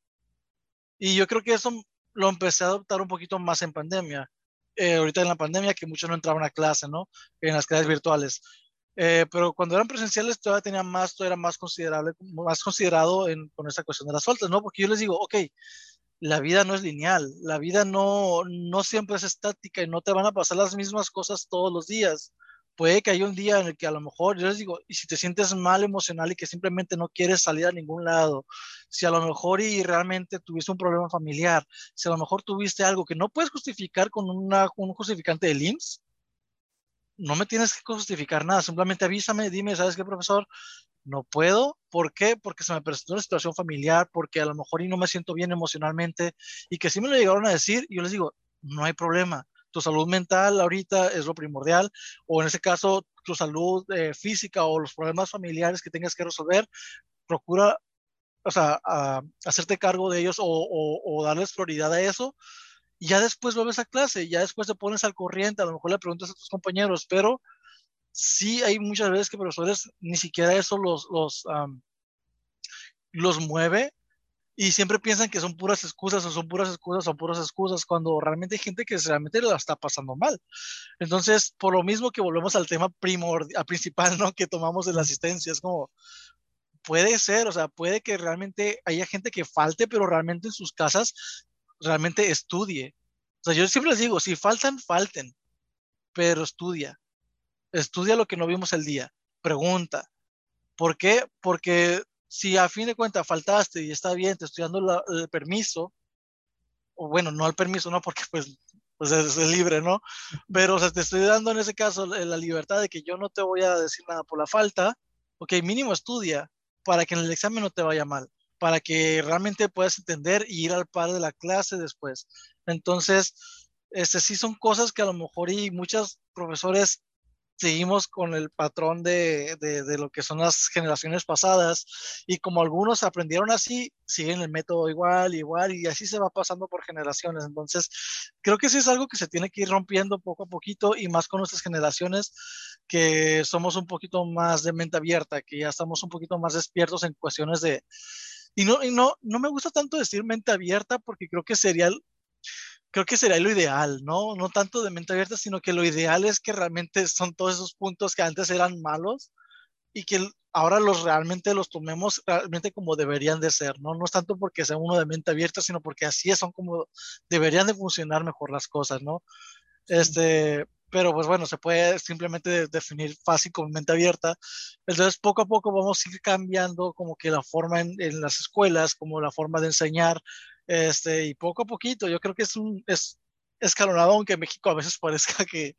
[0.98, 1.72] Y yo creo que eso
[2.14, 4.30] lo empecé a adoptar un poquito más en pandemia,
[4.76, 7.10] eh, ahorita en la pandemia que muchos no entraban a clase, ¿no?
[7.42, 8.42] En las clases virtuales.
[8.96, 13.50] Eh, pero cuando eran presenciales todavía tenía más, todavía era más considerable, más considerado en,
[13.56, 14.62] con esta cuestión de las faltas, ¿no?
[14.62, 15.36] Porque yo les digo, ok,
[16.20, 20.14] la vida no es lineal, la vida no, no siempre es estática y no te
[20.14, 22.34] van a pasar las mismas cosas todos los días.
[22.76, 24.96] Puede que haya un día en el que a lo mejor, yo les digo, y
[24.96, 28.46] si te sientes mal emocional y que simplemente no quieres salir a ningún lado,
[28.90, 32.84] si a lo mejor y realmente tuviste un problema familiar, si a lo mejor tuviste
[32.84, 36.02] algo que no puedes justificar con una, un justificante de IMSS,
[37.18, 40.48] no me tienes que justificar nada, simplemente avísame, dime, ¿sabes qué, profesor?
[41.04, 41.78] No puedo.
[41.90, 42.38] ¿Por qué?
[42.38, 45.34] Porque se me presentó una situación familiar, porque a lo mejor y no me siento
[45.34, 46.34] bien emocionalmente
[46.70, 49.46] y que sí me lo llegaron a decir yo les digo, no hay problema.
[49.74, 51.92] Tu salud mental ahorita es lo primordial
[52.28, 56.24] o en ese caso tu salud eh, física o los problemas familiares que tengas que
[56.24, 56.68] resolver,
[57.26, 57.78] procura,
[58.44, 58.80] o sea,
[59.46, 62.36] hacerte cargo de ellos o, o darles prioridad a eso
[63.00, 65.92] y ya después vuelves a clase, ya después te pones al corriente, a lo mejor
[65.92, 67.42] le preguntas a tus compañeros, pero
[68.14, 71.44] sí hay muchas veces que profesores ni siquiera eso los, los,
[73.12, 73.94] los mueve
[74.56, 78.20] y siempre piensan que son puras excusas o son puras excusas o puras excusas cuando
[78.20, 80.40] realmente hay gente que realmente la está pasando mal.
[81.00, 84.32] Entonces, por lo mismo que volvemos al tema primordial, principal, ¿no?
[84.32, 85.90] Que tomamos de la asistencia, es como,
[86.84, 90.72] puede ser, o sea, puede que realmente haya gente que falte, pero realmente en sus
[90.72, 91.14] casas
[91.80, 92.96] realmente estudie.
[93.42, 95.34] O sea, yo siempre les digo, si faltan, falten,
[96.14, 97.00] pero estudia.
[97.72, 99.12] Estudia lo que no vimos el día.
[99.42, 100.10] Pregunta.
[100.76, 101.26] ¿Por qué?
[101.42, 102.04] Porque
[102.34, 105.94] si a fin de cuentas faltaste y está bien, te estoy dando el permiso,
[106.96, 108.58] o bueno, no el permiso, no, porque pues,
[108.98, 110.02] pues es, libre, ¿no?
[110.52, 113.30] Pero, o sea, te estoy dando en ese caso la libertad de que yo no
[113.30, 114.96] te voy a decir nada por la falta,
[115.38, 116.50] ok, mínimo estudia
[116.84, 118.28] para que en el examen no te vaya mal
[118.58, 122.28] para que realmente puedas entender y ir al par de la clase después.
[122.66, 123.36] Entonces,
[123.92, 127.04] este, sí son cosas que a lo mejor y muchos profesores
[127.56, 133.04] seguimos con el patrón de, de, lo que son las generaciones pasadas y como algunos
[133.04, 137.46] aprendieron así, siguen el método igual, igual y así se va pasando por generaciones.
[137.46, 137.90] Entonces,
[138.42, 141.08] creo que sí es algo que se tiene que ir rompiendo poco a poquito y
[141.08, 142.34] más con nuestras generaciones
[142.88, 147.04] que somos un poquito más de mente abierta, que ya estamos un poquito más despiertos
[147.04, 147.84] en cuestiones de,
[148.56, 151.90] y no, y no, no me gusta tanto decir mente abierta porque creo que sería
[152.94, 154.36] creo que sería lo ideal, ¿no?
[154.36, 157.74] No tanto de mente abierta, sino que lo ideal es que realmente son todos esos
[157.74, 159.32] puntos que antes eran malos
[159.94, 163.96] y que ahora los realmente los tomemos realmente como deberían de ser, ¿no?
[163.96, 166.88] No es tanto porque sea uno de mente abierta, sino porque así son como
[167.30, 169.24] deberían de funcionar mejor las cosas, ¿no?
[169.88, 174.36] Este, pero pues bueno, se puede simplemente definir fácil como mente abierta.
[174.86, 178.40] Entonces, poco a poco vamos a ir cambiando como que la forma en, en las
[178.40, 180.22] escuelas, como la forma de enseñar,
[180.68, 183.20] este, y poco a poquito, yo creo que es un, es
[183.64, 185.46] escalonado, aunque México a veces parezca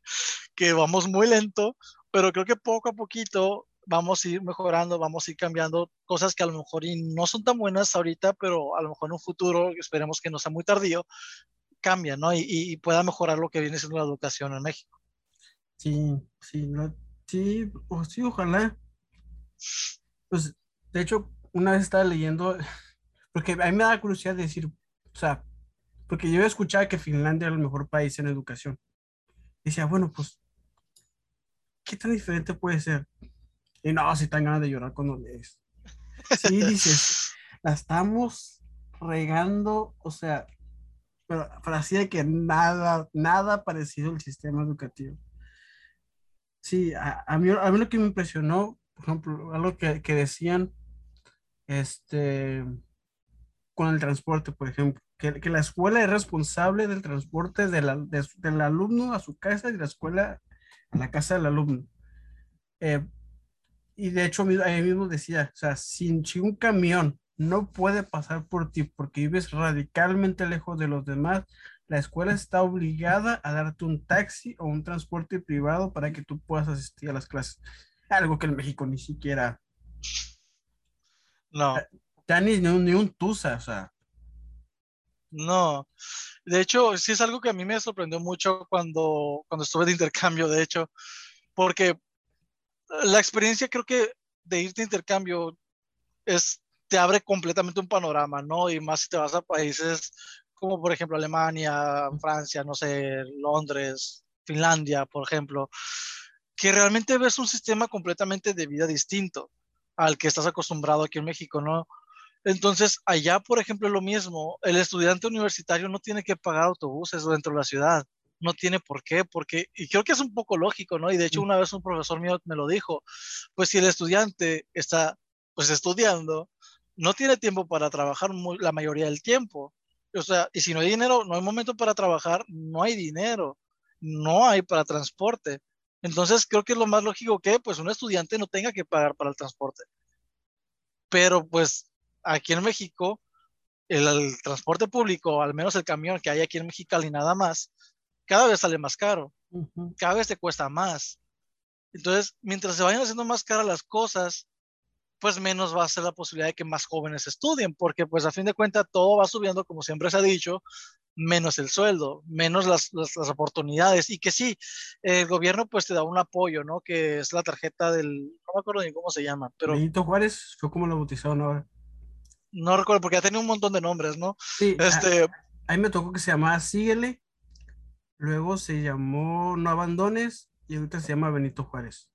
[0.55, 1.75] que, vamos muy lento,
[2.11, 6.33] pero creo que poco a poquito vamos a ir mejorando, vamos a ir cambiando cosas
[6.33, 6.83] que a lo mejor
[7.13, 10.39] no son tan buenas ahorita, pero a lo mejor en un futuro, esperemos que no
[10.39, 11.05] sea muy tardío,
[11.81, 12.33] cambia, ¿no?
[12.33, 14.99] Y, pueda mejorar lo que viene siendo la educación en México.
[15.77, 16.71] Sí, sí,
[17.27, 17.71] sí,
[18.09, 18.75] sí, ojalá.
[20.29, 20.55] Pues,
[20.91, 22.57] de hecho, una vez estaba leyendo,
[23.35, 24.71] porque a mí me da curiosidad decir, o
[25.11, 25.43] sea,
[26.07, 28.79] porque yo he escuchado que Finlandia era el mejor país en educación.
[29.61, 30.41] Decía, bueno, pues,
[31.83, 33.05] ¿qué tan diferente puede ser?
[33.83, 35.59] Y no, si tan ganas de llorar cuando lees.
[36.39, 38.63] Sí, dices, la estamos
[39.01, 40.47] regando, o sea,
[41.27, 41.49] pero,
[41.91, 45.17] de que nada, nada parecido al sistema educativo.
[46.61, 50.73] Sí, a, mí, a mí lo que me impresionó, por ejemplo, algo que, que decían,
[51.67, 52.63] este,
[53.75, 57.97] con el transporte, por ejemplo, que, que la escuela es responsable del transporte de la,
[57.97, 60.41] del alumno a su casa y de la escuela
[60.91, 61.85] a la casa del alumno.
[62.79, 63.05] Eh,
[63.95, 68.45] y de hecho, ahí mismo decía, o sea, si, si un camión no puede pasar
[68.47, 71.43] por ti porque vives radicalmente lejos de los demás,
[71.87, 76.39] la escuela está obligada a darte un taxi o un transporte privado para que tú
[76.39, 77.61] puedas asistir a las clases.
[78.09, 79.61] Algo que en México ni siquiera.
[81.51, 81.77] No.
[82.27, 83.93] Ni, ni, un, tusa, o sea.
[85.31, 85.87] No.
[86.45, 89.91] De hecho, sí es algo que a mí me sorprendió mucho cuando, cuando estuve de
[89.91, 90.89] intercambio, de hecho,
[91.53, 91.99] porque
[93.03, 94.11] la experiencia creo que
[94.43, 95.57] de ir de intercambio
[96.25, 98.69] es, te abre completamente un panorama, ¿no?
[98.69, 100.11] Y más si te vas a países
[100.55, 105.69] como por ejemplo Alemania, Francia, no sé, Londres, Finlandia, por ejemplo,
[106.55, 109.51] que realmente ves un sistema completamente de vida distinto
[109.97, 111.87] al que estás acostumbrado aquí en México, ¿no?
[112.45, 117.51] Entonces, allá, por ejemplo, lo mismo, el estudiante universitario no tiene que pagar autobuses dentro
[117.53, 118.05] de la ciudad.
[118.39, 121.11] no tiene por qué, porque, y creo que es un poco lógico, ¿no?
[121.11, 123.03] Y de hecho una vez un profesor mío me lo dijo,
[123.55, 125.17] pues si el estudiante está,
[125.55, 126.49] pues estudiando,
[126.95, 129.73] no tiene tiempo para trabajar la mayoría del tiempo.
[130.13, 133.57] O sea, y si no hay dinero, no hay momento para trabajar, no hay dinero,
[133.99, 135.59] no hay para transporte.
[136.01, 139.15] Entonces creo que es lo más lógico que pues un estudiante no tenga que pagar
[139.15, 139.83] para el transporte.
[141.09, 141.85] Pero pues
[142.25, 143.21] aquí en México,
[143.87, 147.71] el, transporte público, al menos el camión que hay aquí en México y nada más,
[148.25, 149.33] cada vez sale más caro,
[149.97, 151.19] cada vez te cuesta más.
[151.93, 154.47] Entonces, mientras se vayan haciendo más caras las cosas,
[155.19, 158.31] pues menos va a ser la posibilidad de que más jóvenes estudien, porque pues a
[158.31, 160.61] fin de cuentas todo va subiendo, como siempre se ha dicho,
[161.15, 164.57] menos el sueldo, menos las, las, oportunidades, y que sí,
[165.01, 166.81] el gobierno pues te da un apoyo, ¿no?
[166.81, 169.73] Que es la tarjeta del, no me acuerdo ni cómo se llama, pero...
[169.73, 171.67] Benito Juárez fue como lo bautizaron ahora.
[172.55, 174.37] No recuerdo, porque ha tenido un montón de nombres, ¿no?
[174.39, 175.27] Sí, este...
[175.67, 177.21] a, mí me tocó que se llamaba Síguele,
[178.17, 182.09] luego se llamó No Abandones, y ahorita se llama Benito Juárez.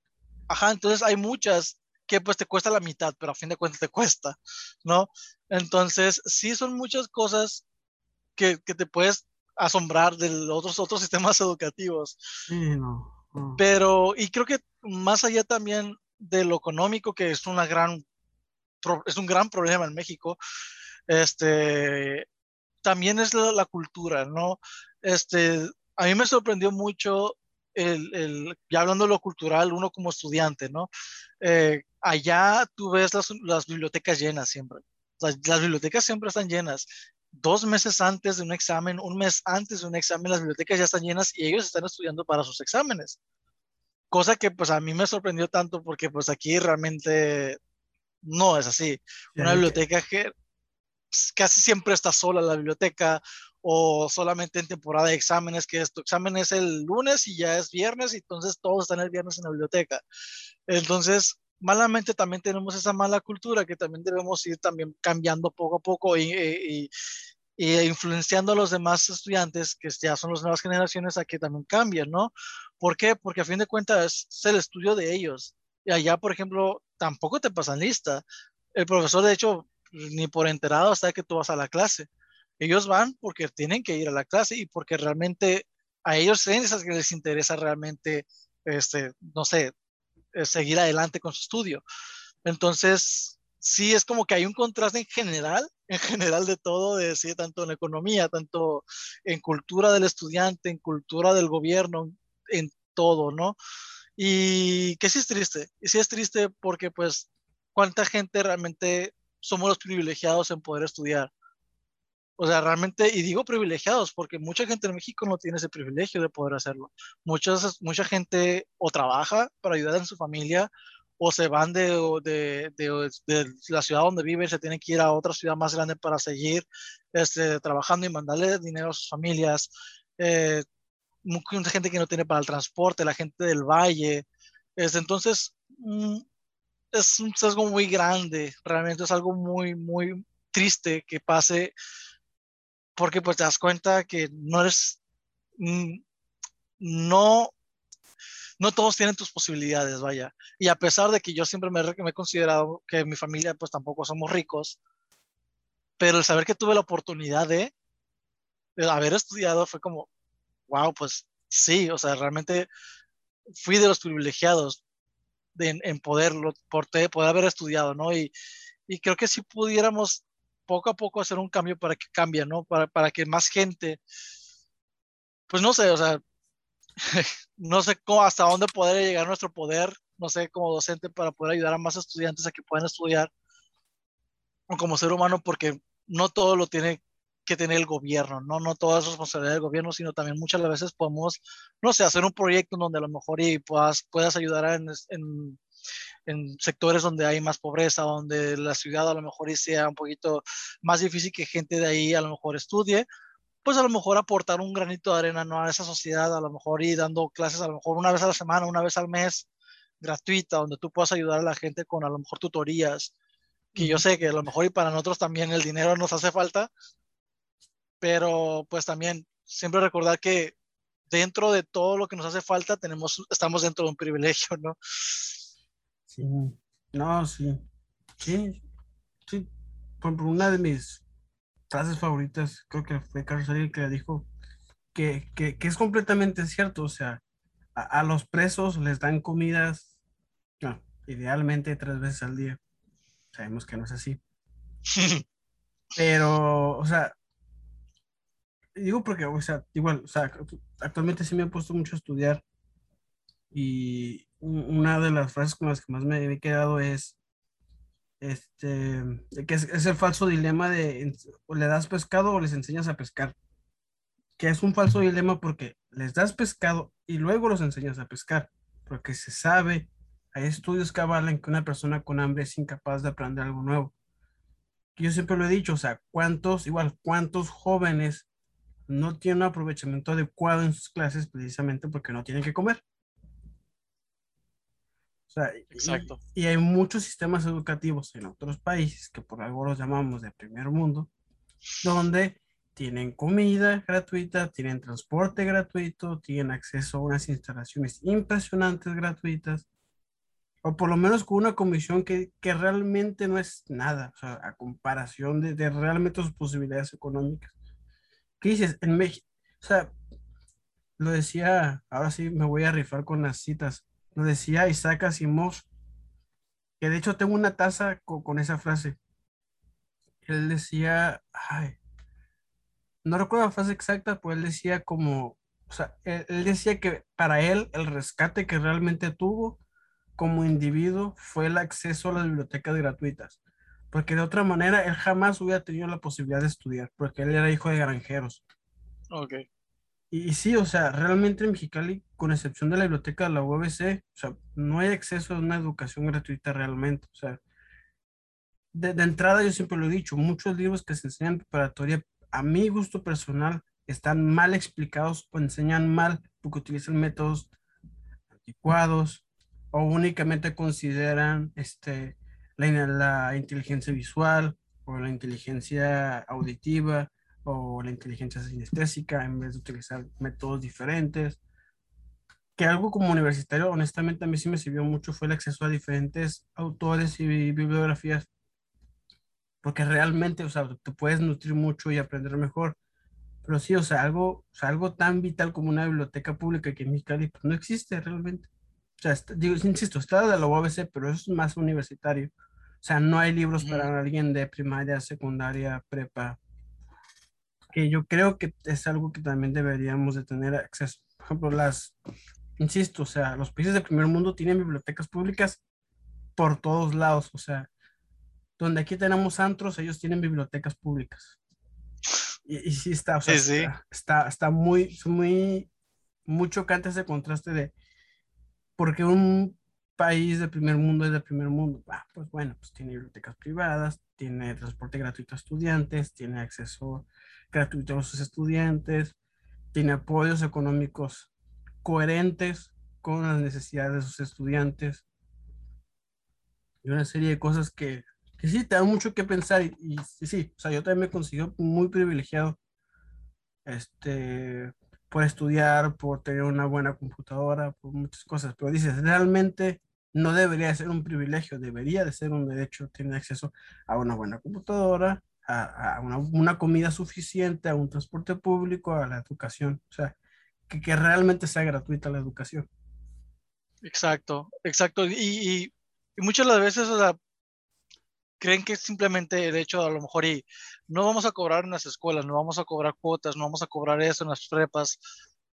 [0.47, 3.79] Ajá, entonces hay muchas que pues te cuesta la mitad, pero a fin de cuentas
[3.79, 4.37] te cuesta,
[4.83, 5.09] ¿no?
[5.47, 7.65] Entonces, sí son muchas cosas
[8.35, 12.17] que, que te puedes asombrar de otros, otros sistemas educativos.
[12.47, 17.65] Sí, no, Pero, y creo que más allá también de lo económico, que es una
[17.65, 18.05] gran,
[19.05, 20.37] es un gran problema en México,
[21.07, 22.27] este,
[22.81, 24.59] también es la, la cultura, ¿no?
[25.01, 27.35] Este, a mí me sorprendió mucho
[27.73, 30.89] el, el, ya hablando de lo cultural, uno como estudiante, ¿no?
[31.39, 34.79] Eh, allá tú ves las, las, bibliotecas llenas siempre.
[35.19, 36.85] las bibliotecas siempre están llenas.
[37.31, 40.85] Dos meses antes de un examen, un mes antes de un examen, las bibliotecas ya
[40.85, 43.19] están llenas y ellos están estudiando para sus exámenes.
[44.09, 47.57] Cosa que pues a mí me sorprendió tanto porque pues aquí realmente
[48.21, 48.99] no es así.
[49.35, 50.31] Una biblioteca que
[51.35, 53.21] casi siempre está sola la biblioteca
[53.61, 57.69] o solamente en temporada de exámenes, que tu examen es el lunes y ya es
[57.69, 60.01] viernes, y entonces todos están el viernes en la biblioteca.
[60.67, 65.79] Entonces, malamente también tenemos esa mala cultura que también debemos ir también cambiando poco a
[65.79, 66.89] poco y, y,
[67.55, 71.63] y influenciando a los demás estudiantes, que ya son las nuevas generaciones, a que también
[71.65, 72.33] cambien, ¿no?
[72.79, 73.15] ¿Por qué?
[73.15, 75.55] Porque a fin de cuentas es el estudio de ellos.
[75.85, 78.21] Y allá, por ejemplo, tampoco te pasan lista.
[78.75, 82.09] El profesor, de hecho, ni por enterado hasta que tú vas a la clase.
[82.59, 85.65] Ellos van porque tienen que ir a la clase y porque realmente
[86.03, 88.27] a ellos que les interesa realmente,
[88.65, 89.71] este, no sé,
[90.33, 91.83] eh, seguir adelante con su estudio.
[92.43, 97.15] Entonces, sí es como que hay un contraste en general, en general de todo, de
[97.15, 98.85] sí, tanto en economía, tanto
[99.23, 102.11] en cultura del estudiante, en cultura del gobierno,
[102.49, 103.55] en todo, ¿no?
[104.23, 107.31] Y que sí es triste, y sí es triste porque pues
[107.73, 111.31] cuánta gente realmente somos los privilegiados en poder estudiar.
[112.35, 116.21] O sea, realmente, y digo privilegiados, porque mucha gente en México no tiene ese privilegio
[116.21, 116.91] de poder hacerlo.
[117.23, 120.69] Muchas, mucha gente o trabaja para ayudar en su familia,
[121.17, 121.89] o se van de,
[122.23, 125.95] de, de, la ciudad donde viven, se tienen que ir a otra ciudad más grande
[125.95, 126.63] para seguir
[127.11, 129.71] este, trabajando y mandarle dinero a sus familias.
[130.19, 130.63] Eh,
[131.23, 134.25] mucha gente que no tiene para el transporte, la gente del valle.
[134.75, 136.19] Este, entonces, mm,
[136.91, 141.73] es un sesgo muy grande, realmente es algo muy, muy triste que pase
[142.95, 145.01] porque pues te das cuenta que no eres,
[145.57, 145.99] mm,
[146.79, 147.49] no,
[148.59, 150.35] no todos tienen tus posibilidades, vaya.
[150.59, 153.71] Y a pesar de que yo siempre me, me he considerado que mi familia pues
[153.71, 154.79] tampoco somos ricos,
[155.97, 157.73] pero el saber que tuve la oportunidad de,
[158.75, 160.09] de haber estudiado fue como,
[160.71, 162.67] wow, pues sí, o sea, realmente
[163.55, 164.83] fui de los privilegiados
[165.53, 168.13] de, en, poderlo, por poder haber estudiado, ¿no?
[168.13, 168.31] Y,
[168.87, 170.25] y creo que si pudiéramos
[170.65, 172.63] poco a poco hacer un cambio para que cambie, ¿no?
[172.63, 173.99] Para, para que más gente,
[175.47, 176.21] pues no sé, o sea,
[177.57, 181.53] no sé cómo, hasta dónde poder llegar nuestro poder, no sé, como docente, para poder
[181.53, 183.31] ayudar a más estudiantes a que puedan estudiar,
[184.67, 187.03] o como ser humano, porque no todo lo tiene
[187.45, 190.93] que tener el gobierno, no, no toda es responsabilidad del gobierno, sino también muchas veces
[190.93, 191.41] podemos,
[191.81, 195.57] no sé, hacer un proyecto donde a lo mejor y puedas, puedas ayudar en, en
[196.25, 200.43] en sectores donde hay más pobreza, donde la ciudad a lo mejor sea un poquito
[200.81, 203.05] más difícil que gente de ahí a lo mejor estudie,
[203.63, 205.61] pues a lo mejor aportar un granito de arena ¿no?
[205.61, 208.27] a esa sociedad, a lo mejor y dando clases a lo mejor una vez a
[208.27, 209.47] la semana, una vez al mes,
[209.99, 213.13] gratuita, donde tú puedas ayudar a la gente con a lo mejor tutorías,
[213.73, 216.31] que yo sé que a lo mejor y para nosotros también el dinero nos hace
[216.31, 216.71] falta,
[218.01, 220.55] pero pues también siempre recordar que
[221.09, 224.75] dentro de todo lo que nos hace falta tenemos, estamos dentro de un privilegio, ¿no?
[224.81, 226.23] Sí,
[226.93, 227.61] no, sí,
[228.17, 228.61] sí,
[229.27, 229.47] sí,
[230.01, 231.05] por una de mis
[231.69, 234.27] frases favoritas, creo que fue Carlos Sagan que dijo,
[234.93, 237.21] que, que, que es completamente cierto, o sea,
[237.75, 239.99] a, a los presos les dan comidas,
[240.59, 242.57] no, idealmente tres veces al día.
[243.31, 244.19] Sabemos que no es así.
[245.95, 247.13] Pero, o sea,
[248.75, 250.31] digo porque, o sea, igual, o sea,
[250.79, 252.43] actualmente sí me he puesto mucho a estudiar
[253.51, 257.17] y una de las frases con las que más me he quedado es,
[258.19, 259.03] este,
[259.47, 261.13] que es, es el falso dilema de,
[261.47, 263.35] o le das pescado o les enseñas a pescar,
[264.37, 268.49] que es un falso dilema porque les das pescado y luego los enseñas a pescar,
[268.85, 269.89] porque se sabe,
[270.33, 273.93] hay estudios que avalan que una persona con hambre es incapaz de aprender algo nuevo.
[274.95, 278.27] Yo siempre lo he dicho, o sea, ¿cuántos, igual, cuántos jóvenes
[278.91, 282.83] no tienen un aprovechamiento adecuado en sus clases precisamente porque no tienen que comer?
[285.27, 286.19] O sea, Exacto.
[286.33, 290.31] Y, y, hay muchos sistemas educativos en otros países que por algo los llamamos de
[290.31, 291.09] primer mundo,
[291.83, 292.41] donde
[292.73, 299.67] tienen comida gratuita, tienen transporte gratuito, tienen acceso a unas instalaciones impresionantes gratuitas,
[300.63, 304.39] o por lo menos con una comisión que, que realmente no es nada, o sea,
[304.43, 307.51] a comparación de, de realmente sus posibilidades económicas.
[308.41, 308.77] ¿Qué dices?
[308.81, 309.25] En México,
[309.61, 309.93] o sea,
[310.97, 315.55] lo decía, ahora sí me voy a rifar con las citas lo decía Isaac Asimov,
[316.79, 318.97] que de hecho tengo una taza con, esa frase.
[320.21, 321.77] Él decía, ay,
[323.03, 325.37] no recuerdo la frase exacta, pues él decía como,
[325.67, 329.59] o sea, él, decía que para él el rescate que realmente tuvo
[330.15, 333.41] como individuo fue el acceso a las bibliotecas gratuitas,
[333.91, 337.51] porque de otra manera él jamás hubiera tenido la posibilidad de estudiar, porque él era
[337.51, 338.43] hijo de granjeros.
[339.09, 339.33] Ok.
[340.09, 343.43] Y, y, sí, o sea, realmente en Mexicali, con excepción de la biblioteca de la
[343.43, 347.07] UABC, o sea, no hay acceso a una educación gratuita realmente.
[347.11, 347.39] O sea,
[348.73, 352.01] de, de, entrada yo siempre lo he dicho, muchos libros que se enseñan en preparatoria,
[352.31, 357.49] a mi gusto personal, están mal explicados o enseñan mal porque utilizan métodos
[358.29, 359.25] anticuados
[359.71, 362.17] o únicamente consideran este,
[362.57, 367.09] la, la inteligencia visual o la inteligencia auditiva
[367.43, 371.39] o la inteligencia sinestésica en vez de utilizar métodos diferentes.
[372.55, 375.69] Que algo como universitario, honestamente, a mí sí me sirvió mucho fue el acceso a
[375.69, 378.27] diferentes autores y bibliografías,
[379.61, 382.77] porque realmente, o sea, te puedes nutrir mucho y aprender mejor.
[383.43, 386.83] Pero sí, o sea, algo, o sea, algo tan vital como una biblioteca pública que
[386.83, 388.47] en Mexicali pues, no existe realmente.
[389.01, 392.29] O sea, está, digo, insisto, está de la UABC, pero es más universitario.
[392.37, 396.39] O sea, no hay libros para alguien de primaria, secundaria, prepa,
[397.71, 400.99] que yo creo que es algo que también deberíamos de tener acceso.
[401.17, 401.95] Por ejemplo, las,
[402.59, 405.63] insisto, o sea, los países del primer mundo tienen bibliotecas públicas
[406.35, 407.71] por todos lados, o sea,
[408.59, 411.39] donde aquí tenemos antros, ellos tienen bibliotecas públicas.
[412.43, 413.55] Y, y sí está, o sea, sí, sí.
[413.55, 415.71] Está, está, está, muy, muy,
[416.23, 417.73] muy chocante ese contraste de
[418.81, 419.55] porque un
[419.95, 421.83] país del primer mundo es del primer mundo.
[421.87, 427.05] Ah, pues bueno, pues tiene bibliotecas privadas, tiene transporte gratuito a estudiantes, tiene acceso
[427.51, 429.15] gratuito a sus estudiantes,
[429.71, 431.31] tiene apoyos económicos
[431.83, 432.71] coherentes
[433.01, 435.05] con las necesidades de sus estudiantes
[436.81, 438.03] y una serie de cosas que,
[438.39, 441.11] que sí te dan mucho que pensar y, y, sí, o sea, yo también me
[441.11, 442.59] considero muy privilegiado
[443.63, 444.73] este,
[445.11, 449.81] por estudiar, por tener una buena computadora, por muchas cosas, pero dices, realmente
[450.13, 453.51] no debería ser un privilegio, debería de ser un derecho tener acceso
[453.87, 459.81] a una buena computadora, a, una, comida suficiente, a un transporte público, a la educación.
[459.89, 460.15] O sea,
[460.69, 462.69] que, realmente sea gratuita la educación.
[463.81, 465.05] Exacto, exacto.
[465.05, 465.73] Y, y,
[466.15, 467.17] y muchas de las veces, o sea,
[468.41, 470.43] creen que simplemente, de hecho, a lo mejor, y
[470.87, 473.67] no vamos a cobrar en las escuelas, no vamos a cobrar cuotas, no vamos a
[473.67, 474.99] cobrar eso en las prepas,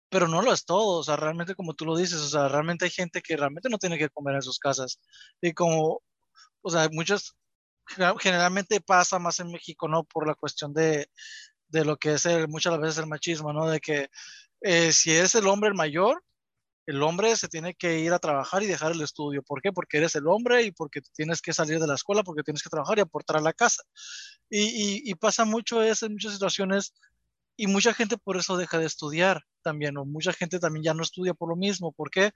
[0.10, 2.86] pero no lo es todo, o sea, realmente como tú lo dices, o sea, realmente
[2.86, 5.00] hay gente que realmente no tiene que comer en sus casas.
[5.42, 6.04] Y como,
[6.62, 7.36] o sea, muchas,
[8.20, 10.04] generalmente pasa más en México, ¿no?
[10.04, 11.10] Por la cuestión de,
[11.70, 13.68] de lo que es el, muchas veces el machismo, ¿no?
[13.68, 14.10] De que
[14.62, 16.24] eh, si es el hombre el mayor,
[16.86, 19.42] el hombre se tiene que ir a trabajar y dejar el estudio.
[19.44, 19.72] ¿Por qué?
[19.72, 22.70] Porque eres el hombre y porque tienes que salir de la escuela, porque tienes que
[22.70, 23.84] trabajar y aportar a la casa.
[24.50, 26.94] Y, y, y pasa mucho eso en muchas situaciones
[27.58, 31.04] y mucha gente por eso deja de estudiar también, o mucha gente también ya no
[31.04, 31.92] estudia por lo mismo.
[31.92, 32.32] ¿Por qué?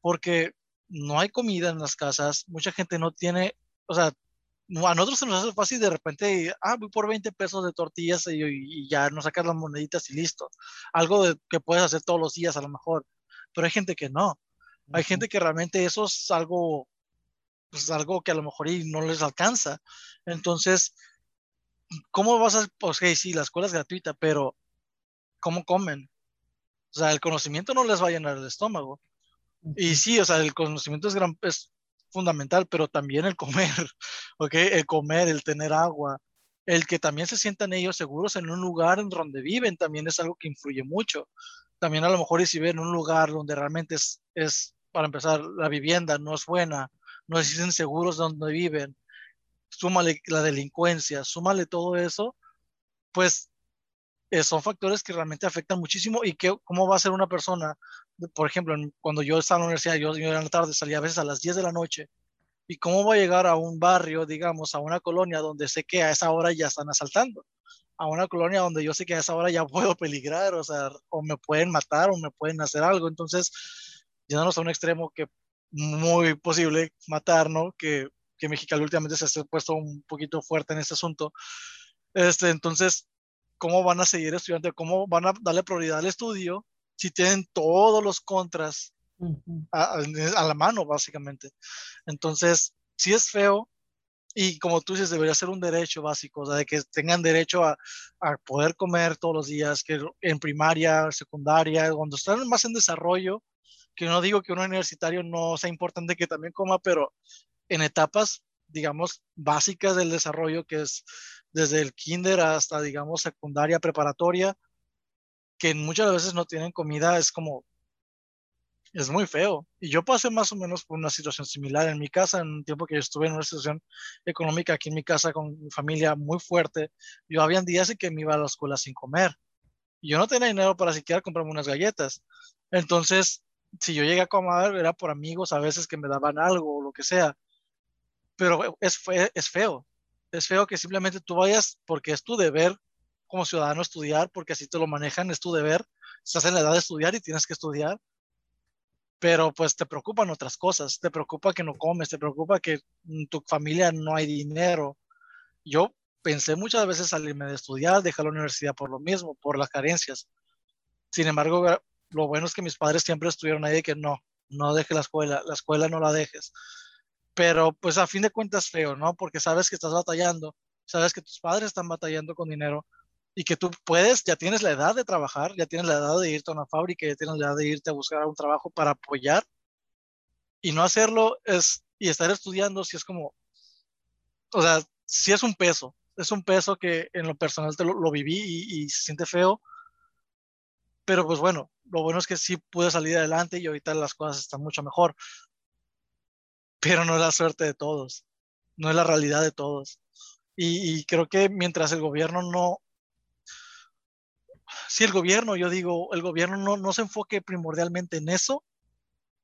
[0.00, 0.52] Porque
[0.88, 5.26] no hay comida en las casas, mucha gente no tiene, o sea, a nosotros se
[5.26, 9.10] nos hace fácil de repente, ah, voy por 20 pesos de tortillas y, y ya
[9.10, 10.48] no sacas las moneditas y listo.
[10.92, 13.04] Algo que puedes hacer todos los días a lo mejor,
[13.54, 14.38] pero hay gente que no.
[14.92, 15.06] Hay uh -huh.
[15.06, 16.88] gente que realmente eso es algo,
[17.70, 19.80] pues algo que a lo mejor no les alcanza.
[20.26, 20.94] Entonces,
[22.10, 24.56] ¿cómo vas a, pues hey, sí, la escuela es gratuita, pero
[25.40, 26.10] ¿cómo comen?
[26.94, 29.00] O sea, el conocimiento no les va a llenar el estómago.
[29.76, 31.72] Y sí, o sea, el conocimiento es, gran, es
[32.10, 33.70] fundamental, pero también el comer,
[34.38, 34.54] ¿ok?
[34.54, 36.18] El comer, el tener agua,
[36.66, 40.20] el que también se sientan ellos seguros en un lugar en donde viven también es
[40.20, 41.28] algo que influye mucho.
[41.84, 45.42] También a lo mejor y si ven un lugar donde realmente es, es, para empezar,
[45.42, 46.90] la vivienda no es buena,
[47.26, 48.96] no se sienten seguros donde viven,
[49.68, 52.36] súmale la delincuencia, súmale todo eso,
[53.12, 53.50] pues
[54.30, 57.76] eh, son factores que realmente afectan muchísimo y que, cómo va a ser una persona,
[58.32, 61.02] por ejemplo, cuando yo estaba en la universidad, yo, yo en la tarde salía a
[61.02, 62.08] veces a las 10 de la noche,
[62.66, 66.02] y cómo va a llegar a un barrio, digamos, a una colonia donde sé que
[66.02, 67.44] a esa hora ya están asaltando,
[67.98, 70.90] a una colonia donde yo sé que a esa hora ya puedo peligrar, o sea,
[71.08, 73.50] o me pueden matar o me pueden hacer algo, entonces,
[74.26, 75.26] llegamos a un extremo que
[75.70, 77.74] muy posible matar, ¿no?
[77.76, 81.32] Que, que Mexicali últimamente se ha puesto un poquito fuerte en este asunto.
[82.14, 83.08] Este, entonces,
[83.58, 84.72] ¿cómo van a seguir estudiando?
[84.72, 86.64] ¿Cómo van a darle prioridad al estudio
[86.96, 88.92] si tienen todos los contras
[89.72, 91.50] a, a, la mano, básicamente?
[92.06, 93.68] Entonces, sí es feo.
[94.34, 97.64] Y como tú dices, debería ser un derecho básico, o sea, de que tengan derecho
[97.64, 97.76] a,
[98.20, 103.42] a poder comer todos los días, que en primaria, secundaria, cuando están más en desarrollo,
[103.94, 107.12] que no digo que un universitario no sea importante que también coma, pero
[107.68, 111.04] en etapas, digamos, básicas del desarrollo, que es
[111.52, 114.56] desde el kinder hasta, digamos, secundaria, preparatoria,
[115.58, 117.64] que muchas veces no tienen comida, es como,
[118.94, 119.66] es muy feo.
[119.80, 122.64] Y yo pasé más o menos por una situación similar en mi casa, en un
[122.64, 123.82] tiempo que yo estuve en una situación
[124.24, 126.90] económica aquí en mi casa con mi familia muy fuerte.
[127.28, 129.32] Yo había días en que me iba a la escuela sin comer.
[130.00, 132.22] Y yo no tenía dinero para siquiera comprarme unas galletas.
[132.70, 133.42] Entonces,
[133.80, 136.82] si yo llegué a comer, era por amigos a veces que me daban algo o
[136.82, 137.36] lo que sea.
[138.36, 139.00] Pero es,
[139.34, 139.84] es feo.
[140.30, 142.76] Es feo que simplemente tú vayas porque es tu deber
[143.26, 145.84] como ciudadano estudiar, porque así te lo manejan, es tu deber.
[146.24, 147.98] Estás en la edad de estudiar y tienes que estudiar.
[149.24, 151.00] Pero pues te preocupan otras cosas.
[151.00, 154.98] Te preocupa que no comes, te preocupa que en tu familia no hay dinero.
[155.64, 159.70] Yo pensé muchas veces salirme de estudiar, dejar la universidad por lo mismo, por las
[159.70, 160.28] carencias.
[161.10, 161.64] Sin embargo,
[162.10, 164.18] lo bueno es que mis padres siempre estuvieron ahí de que no,
[164.50, 166.52] no dejes la escuela, la escuela no la dejes.
[167.32, 169.14] Pero pues a fin de cuentas feo, ¿no?
[169.14, 170.54] Porque sabes que estás batallando,
[170.84, 172.84] sabes que tus padres están batallando con dinero
[173.34, 176.30] y que tú puedes, ya tienes la edad de trabajar, ya tienes la edad de
[176.30, 178.92] irte a una fábrica, ya tienes la edad de irte a buscar un trabajo para
[178.92, 179.44] apoyar
[180.60, 183.34] y no hacerlo es, y estar estudiando, si es como,
[184.52, 187.94] o sea, si es un peso, es un peso que en lo personal te lo,
[187.94, 189.60] lo viví y, y se siente feo,
[191.04, 194.40] pero pues bueno, lo bueno es que sí pude salir adelante y ahorita las cosas
[194.40, 195.14] están mucho mejor.
[196.80, 198.24] Pero no es la suerte de todos,
[198.76, 200.00] no es la realidad de todos.
[200.56, 202.78] Y, y creo que mientras el gobierno no,
[204.88, 208.64] si el gobierno, yo digo, el gobierno no, no se enfoque primordialmente en eso,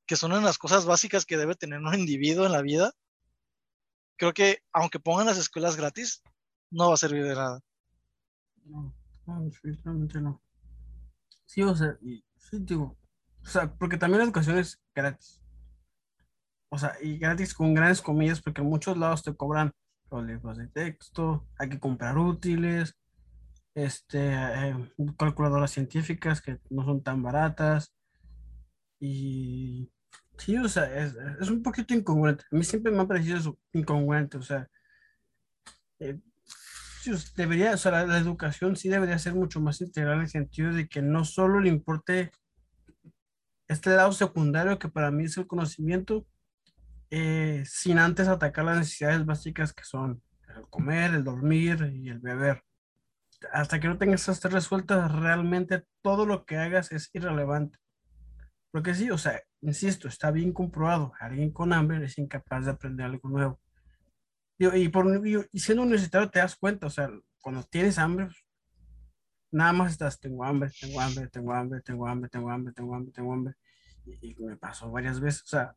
[0.06, 2.92] que son las cosas básicas que debe tener un individuo en la vida,
[4.16, 6.22] creo que aunque pongan las escuelas gratis,
[6.70, 7.60] no va a servir de nada.
[8.64, 8.94] No,
[9.26, 10.42] no, definitivamente no.
[11.46, 12.96] Sí, o sea, y, sí, digo,
[13.42, 15.40] o sea, porque también la educación es gratis.
[16.68, 19.72] O sea, y gratis con grandes comillas, porque en muchos lados te cobran
[20.10, 22.96] los libros de texto, hay que comprar útiles,
[23.84, 24.74] este, eh,
[25.18, 27.94] calculadoras científicas que no son tan baratas.
[28.98, 29.90] Y
[30.38, 32.44] sí, o sea, es, es un poquito incongruente.
[32.50, 34.68] A mí siempre me ha parecido eso, incongruente, o sea,
[36.00, 36.18] eh,
[37.36, 40.88] debería, o sea, la, educación sí debería ser mucho más integral en el sentido de
[40.88, 42.30] que no solo le importe
[43.68, 46.26] este lado secundario que para mí es el conocimiento,
[47.10, 50.22] eh, sin antes atacar las necesidades básicas que son
[50.56, 52.62] el comer, el dormir y el beber.
[53.52, 57.78] Hasta que no tengas estas tres resueltas, realmente todo lo que hagas es irrelevante.
[58.70, 63.06] Porque sí, o sea, insisto, está bien comprobado, alguien con hambre es incapaz de aprender
[63.06, 63.60] algo nuevo.
[64.58, 67.08] Y, por, y siendo universitario te das cuenta, o sea,
[67.40, 68.28] cuando tienes hambre,
[69.50, 73.12] nada más estás, tengo hambre, tengo hambre, tengo hambre, tengo hambre, tengo hambre, tengo hambre,
[73.12, 73.54] tengo hambre.
[74.20, 75.74] Y, me pasó varias veces, o sea,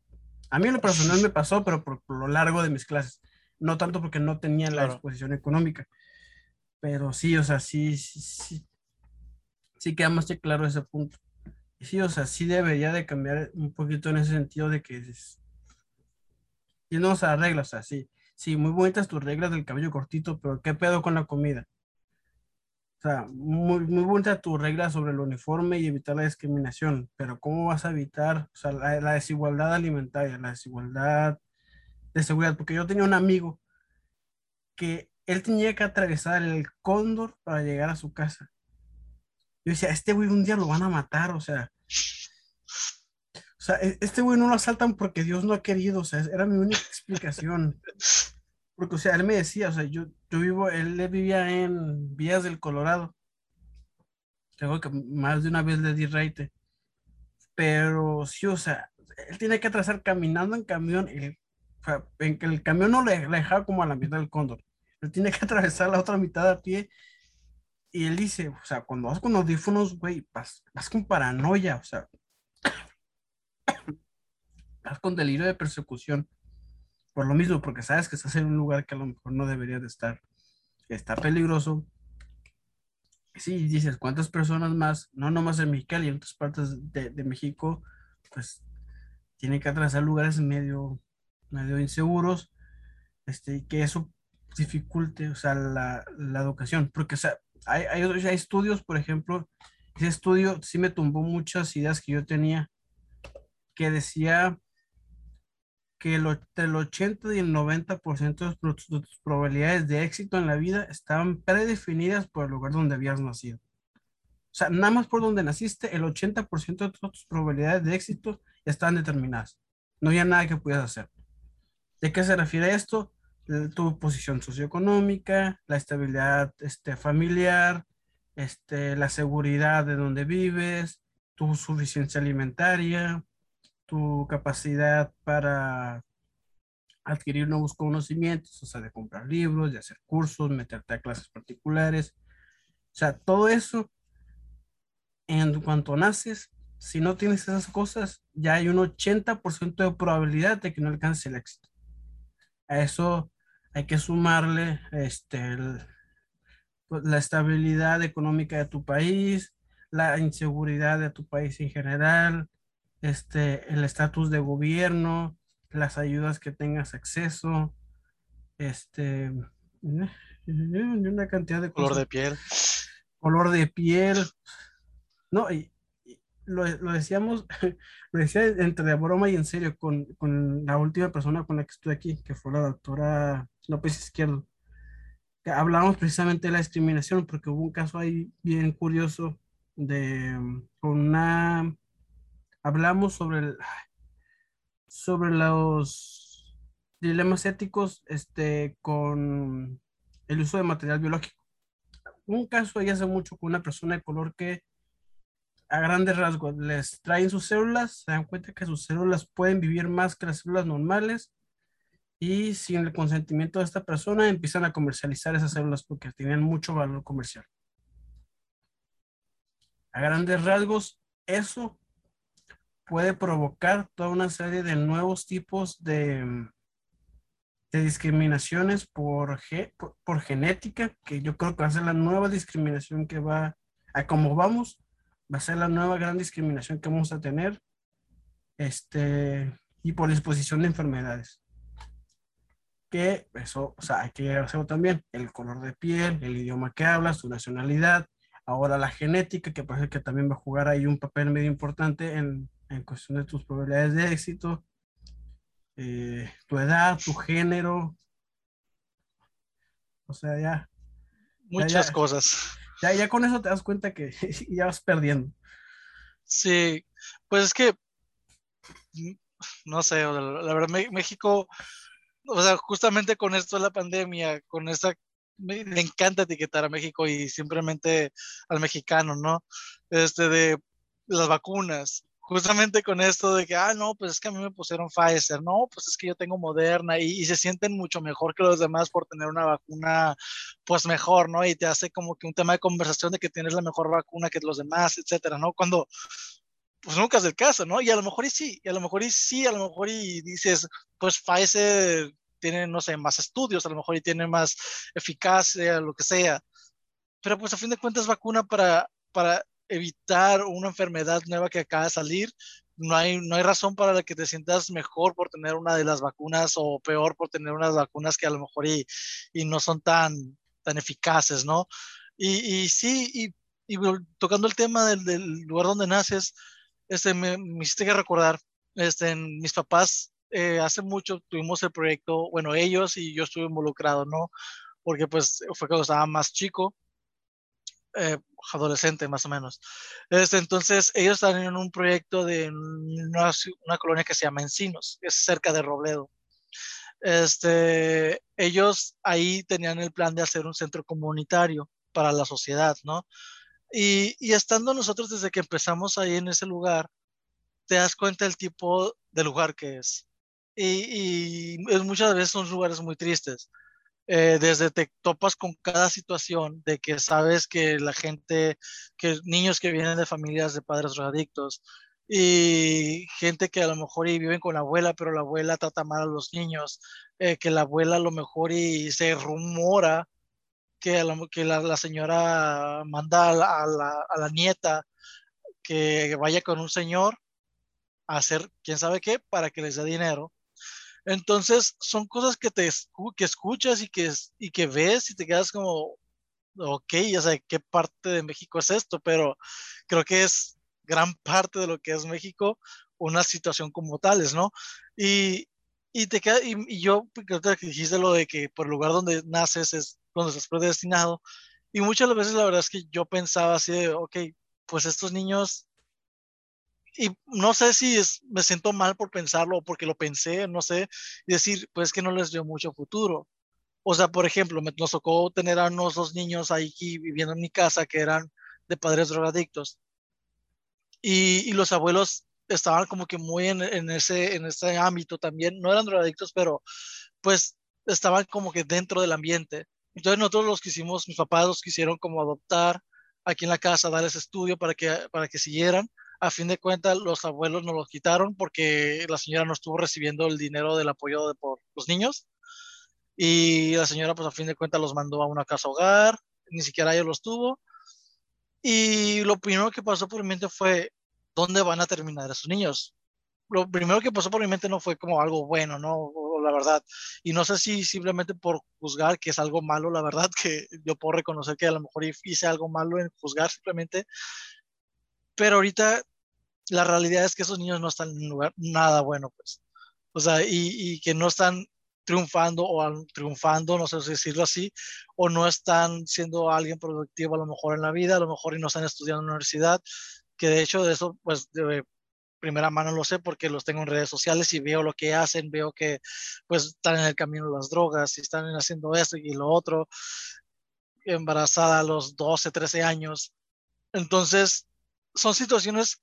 [0.50, 3.20] a mí en lo personal me pasó, pero por lo largo de mis clases,
[3.58, 5.88] no tanto porque no tenía la disposición económica.
[6.84, 8.66] Pero sí, o sea, sí, sí, sí,
[9.78, 11.16] sí queda más que claro ese punto.
[11.80, 15.40] Sí, o sea, sí debería de cambiar un poquito en ese sentido de que es,
[16.90, 19.90] y no, o sea, reglas, o sea, sí, sí, muy bonitas tus reglas del cabello
[19.90, 21.66] cortito, pero ¿qué pedo con la comida?
[22.98, 27.40] O sea, muy, muy bonita tu regla sobre el uniforme y evitar la discriminación, pero
[27.40, 31.38] ¿cómo vas a evitar o sea, la, la, desigualdad alimentaria, la desigualdad
[32.12, 32.58] de seguridad?
[32.58, 33.58] Porque yo tenía un amigo
[34.76, 38.50] que él tenía que atravesar el cóndor para llegar a su casa.
[39.64, 41.72] Yo decía, este güey un día lo van a matar, o sea.
[43.58, 46.20] O sea, e, este güey no lo asaltan porque Dios no ha querido, o sea,
[46.20, 47.80] era mi única explicación.
[48.74, 52.42] Porque, o sea, él me decía, o sea, yo, yo vivo, él vivía en Vías
[52.42, 53.14] del Colorado.
[54.58, 56.52] Creo que más de una vez le di raite.
[57.54, 58.90] Pero sí, o sea,
[59.28, 61.08] él tiene que atravesar caminando en camión.
[61.08, 61.38] Y,
[62.18, 64.62] en que el camión no le, le dejaba como a la mitad del cóndor.
[65.04, 66.90] Él tiene que atravesar la otra mitad a pie
[67.94, 71.84] y él dice, o sea, cuando vas con audífonos, güey, vas, vas con paranoia, o
[71.84, 72.08] sea,
[74.82, 76.28] vas con delirio de persecución.
[77.12, 79.46] Por lo mismo, porque sabes que estás en un lugar que a lo mejor no
[79.46, 80.20] deberías de estar.
[80.88, 81.86] Está peligroso.
[83.36, 85.08] Sí, dices, ¿cuántas personas más?
[85.12, 87.84] No nomás en Mexicali, en otras partes de, de México,
[88.32, 88.64] pues
[89.36, 91.00] tienen que atravesar lugares medio,
[91.50, 92.52] medio inseguros,
[93.26, 94.12] este, que eso
[94.56, 96.90] dificulte, o sea, la, la educación.
[96.92, 99.48] Porque, o sea, hay, hay, hay, estudios, por ejemplo,
[99.96, 102.70] ese estudio sí me tumbó muchas ideas que yo tenía,
[103.74, 104.58] que decía
[105.98, 106.26] que el,
[106.56, 112.26] el 80 y el 90% de tus probabilidades de éxito en la vida estaban predefinidas
[112.26, 113.58] por el lugar donde habías nacido.
[113.58, 118.94] O sea, nada más por donde naciste, el 80% de tus probabilidades de éxito estaban
[118.94, 119.58] determinadas.
[120.00, 121.10] No había nada que pudieras hacer.
[122.00, 123.12] ¿De qué se refiere esto?
[123.74, 127.84] Tu posición socioeconómica, la estabilidad este, familiar,
[128.36, 131.00] este, la seguridad de donde vives,
[131.34, 133.22] tu suficiencia alimentaria,
[133.86, 136.02] tu capacidad para
[137.04, 142.14] adquirir nuevos conocimientos, o sea, de comprar libros, de hacer cursos, meterte a clases particulares.
[142.92, 143.90] O sea, todo eso,
[145.26, 150.72] en cuanto naces, si no tienes esas cosas, ya hay un 80% de probabilidad de
[150.72, 151.68] que no alcances el éxito.
[152.68, 153.30] A eso
[153.74, 155.58] hay que sumarle este,
[156.88, 159.52] pues, la estabilidad económica de tu país,
[159.90, 162.48] la inseguridad de tu país en general,
[163.02, 165.36] este, el estatus de gobierno,
[165.70, 167.74] las ayudas que tengas acceso,
[168.58, 169.32] este,
[169.82, 172.38] una cantidad de color de piel.
[173.18, 174.24] Color de piel.
[175.32, 175.73] No, y,
[176.46, 177.46] lo, lo, decíamos,
[178.12, 181.72] lo decía entre broma y en serio con, con, la última persona con la que
[181.72, 184.46] estuve aquí, que fue la doctora López Izquierdo.
[185.42, 189.38] Que hablamos precisamente de la discriminación, porque hubo un caso ahí bien curioso
[189.76, 190.38] de
[190.80, 191.76] una...
[192.62, 193.58] Hablamos sobre, el,
[194.86, 196.56] sobre los
[197.00, 199.80] dilemas éticos este, con
[200.28, 201.44] el uso de material biológico.
[202.26, 204.62] Un caso ahí hace mucho con una persona de color que
[205.68, 209.88] a grandes rasgos les traen sus células, se dan cuenta que sus células pueden vivir
[209.88, 211.32] más que las células normales
[212.20, 216.74] y sin el consentimiento de esta persona empiezan a comercializar esas células porque tienen mucho
[216.74, 217.44] valor comercial.
[219.92, 221.78] A grandes rasgos, eso
[222.86, 226.46] puede provocar toda una serie de nuevos tipos de,
[227.72, 229.40] de discriminaciones por,
[229.76, 233.56] por, por, genética, que yo creo que va a ser la nueva discriminación que va
[233.94, 234.78] a como vamos,
[235.32, 237.60] va a ser la nueva gran discriminación que vamos a tener,
[238.58, 241.44] este, y por disposición de enfermedades
[242.94, 246.84] que eso, o sea, hay que hacerlo también, el color de piel, el idioma que
[246.84, 248.06] hablas, tu nacionalidad,
[248.46, 252.14] ahora la genética, que parece que también va a jugar ahí un papel medio importante
[252.14, 254.64] en, en cuestión de tus probabilidades de éxito,
[255.74, 257.96] eh, tu edad, tu género,
[260.06, 260.70] o sea, ya.
[261.50, 262.56] Muchas cosas.
[262.82, 264.10] Ya, ya con eso te das cuenta que
[264.48, 265.32] ya vas perdiendo.
[266.24, 266.84] Sí,
[267.28, 267.74] pues es que,
[269.64, 271.48] no sé, la verdad, México
[272.26, 274.94] o sea, justamente con esto de la pandemia, con esa,
[275.36, 278.12] me, encanta etiquetar a México y simplemente
[278.48, 279.44] al mexicano, ¿no?
[279.90, 280.58] Este de
[281.06, 282.04] las vacunas.
[282.26, 285.42] Justamente con esto de que, ah, no, pues es que a mí me pusieron Pfizer,
[285.42, 288.88] no, pues es que yo tengo Moderna y, se sienten mucho mejor que los demás
[288.88, 290.16] por tener una vacuna,
[290.64, 291.44] pues mejor, ¿no?
[291.44, 294.30] Y te hace como que un tema de conversación de que tienes la mejor vacuna
[294.30, 295.52] que los demás, etcétera, ¿no?
[295.52, 295.86] Cuando
[296.80, 297.80] pues nunca es el caso, ¿no?
[297.82, 299.88] Y a lo mejor y sí, y a lo mejor y sí, a lo mejor
[299.90, 300.66] y dices,
[300.98, 304.56] pues Pfizer tiene, no sé, más estudios, a lo mejor y tiene más
[304.94, 306.40] eficacia, lo que sea.
[307.22, 311.84] Pero pues a fin de cuentas vacuna para, para evitar una enfermedad nueva que acaba
[311.84, 312.30] de salir,
[312.76, 315.84] no hay, no hay razón para la que te sientas mejor por tener una de
[315.84, 318.84] las vacunas o peor por tener unas vacunas que a lo mejor y,
[319.32, 321.68] y no son tan, tan eficaces, ¿no?
[322.16, 323.34] Y, y sí, y,
[324.18, 326.34] tocando el tema del, del, lugar donde naces,
[326.88, 328.38] este, me, me hiciste que recordar,
[328.74, 334.04] este, mis papás eh, hace mucho tuvimos el proyecto, bueno, ellos y yo estuve involucrado,
[334.04, 334.30] ¿no?
[334.82, 336.74] Porque pues fue cuando estaba más chico.
[337.96, 338.18] Eh,
[338.52, 339.60] adolescente más o menos.
[340.10, 343.30] Este, entonces ellos están en un proyecto de una,
[343.66, 346.10] una, colonia que se llama Encinos, es cerca de Robledo.
[347.00, 353.06] Este, ellos ahí tenían el plan de hacer un centro comunitario para la sociedad, ¿no?
[353.72, 356.88] Y, y estando nosotros desde que empezamos ahí en ese lugar,
[357.66, 360.06] te das cuenta del tipo de lugar que es.
[360.56, 363.50] Y, y muchas veces son lugares muy tristes.
[364.06, 368.58] Eh, desde te topas con cada situación de que sabes que la gente,
[368.98, 371.62] que niños que vienen de familias de padres drogadictos
[372.06, 375.84] y gente que a lo mejor y viven con la abuela, pero la abuela trata
[375.84, 376.80] mal a los niños,
[377.18, 380.06] eh, que la abuela a lo mejor y se rumora
[380.80, 384.82] que, la, que la, señora manda a la, a la nieta
[385.62, 387.18] que vaya con un señor
[388.06, 390.33] a hacer quién sabe qué para que les dé dinero
[391.04, 392.70] entonces, son cosas que te
[393.16, 395.96] que escuchas y que, y que ves y te quedas como,
[396.58, 399.36] ok, ya sé qué parte de México es esto, pero
[399.86, 402.58] creo que es gran parte de lo que es México
[402.98, 404.50] una situación como tales, ¿no?
[404.96, 405.48] Y,
[405.92, 409.22] y te queda, y, yo creo que dijiste lo de que por el lugar donde
[409.26, 411.22] naces es donde estás predestinado.
[411.72, 414.16] Y muchas veces la verdad es que yo pensaba así de, ok,
[414.66, 415.66] pues estos niños
[416.96, 420.62] y no sé si es, me siento mal por pensarlo o porque lo pensé, no
[420.62, 420.88] sé,
[421.26, 423.28] y decir, pues que no les dio mucho futuro.
[423.82, 427.40] O sea, por ejemplo, me, nos tocó tener a unos dos niños ahí viviendo en
[427.40, 428.30] mi casa que eran
[428.68, 429.78] de padres drogadictos.
[431.02, 435.60] Y, y los abuelos estaban como que muy en, en, ese, en ese ámbito también.
[435.60, 436.62] No eran drogadictos, pero
[437.20, 437.56] pues
[437.86, 439.66] estaban como que dentro del ambiente.
[439.94, 442.80] Entonces nosotros los quisimos, mis papás los quisieron como adoptar
[443.24, 445.88] aquí en la casa, darles estudio para que, para que siguieran
[446.24, 450.26] a fin de cuentas los abuelos nos los quitaron porque la señora no estuvo recibiendo
[450.26, 452.26] el dinero del apoyo de, por los niños
[453.14, 456.18] y la señora pues a fin de cuentas los mandó a una casa hogar,
[456.50, 457.60] ni siquiera ella los tuvo
[458.62, 460.90] y lo primero que pasó por mi mente fue
[461.34, 462.94] ¿dónde van a terminar esos niños?
[463.50, 466.10] Lo primero que pasó por mi mente no fue como algo bueno, ¿no?
[466.42, 466.82] La verdad.
[467.22, 470.96] Y no sé si simplemente por juzgar que es algo malo, la verdad, que yo
[470.96, 474.06] puedo reconocer que a lo mejor hice algo malo en juzgar simplemente,
[475.34, 476.02] pero ahorita
[476.70, 479.60] la realidad es que esos niños no están en un lugar nada bueno, pues.
[480.12, 481.66] O sea, y, y que no están
[482.04, 484.72] triunfando o triunfando, no sé si decirlo así,
[485.16, 488.54] o no están siendo alguien productivo a lo mejor en la vida, a lo mejor
[488.54, 489.80] y no están estudiando en la universidad,
[490.36, 491.82] que de hecho de eso, pues de
[492.40, 495.50] primera mano lo sé porque los tengo en redes sociales y veo lo que hacen,
[495.50, 496.00] veo que
[496.46, 499.88] pues están en el camino de las drogas y están haciendo esto y lo otro,
[501.06, 503.32] embarazada a los 12, 13 años.
[503.92, 504.66] Entonces,
[505.14, 506.02] son situaciones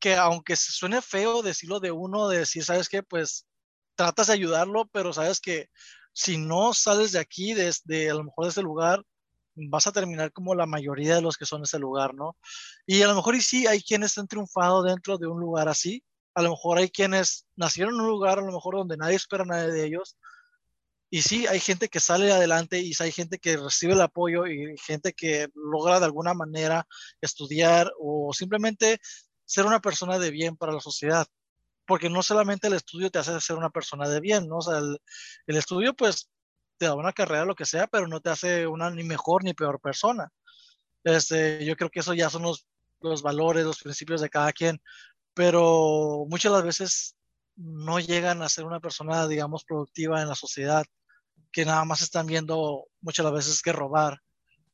[0.00, 3.02] que aunque se suene feo decirlo de uno, de decir, ¿sabes qué?
[3.02, 3.46] Pues
[3.94, 5.68] tratas de ayudarlo, pero sabes que
[6.12, 9.02] si no sales de aquí, desde a lo mejor de ese lugar,
[9.54, 12.36] vas a terminar como la mayoría de los que son ese lugar, ¿no?
[12.86, 16.02] Y a lo mejor y sí, hay quienes han triunfado dentro de un lugar así,
[16.34, 19.44] a lo mejor hay quienes nacieron en un lugar a lo mejor donde nadie espera
[19.44, 20.16] nada de ellos,
[21.12, 24.78] y sí, hay gente que sale adelante y hay gente que recibe el apoyo y
[24.78, 26.86] gente que logra de alguna manera
[27.20, 29.00] estudiar o simplemente
[29.50, 31.26] ser una persona de bien para la sociedad.
[31.84, 34.58] Porque no solamente el estudio te hace ser una persona de bien, ¿no?
[34.58, 35.00] O el,
[35.56, 36.30] estudio pues
[36.76, 39.52] te da una carrera, lo que sea, pero no te hace una ni mejor ni
[39.52, 40.30] peor persona.
[41.02, 44.80] Este, yo creo que eso ya son los, valores, los principios de cada quien,
[45.34, 47.16] pero muchas las veces
[47.56, 50.86] no llegan a ser una persona, digamos, productiva en la sociedad
[51.50, 54.22] que nada más están viendo muchas las veces que robar,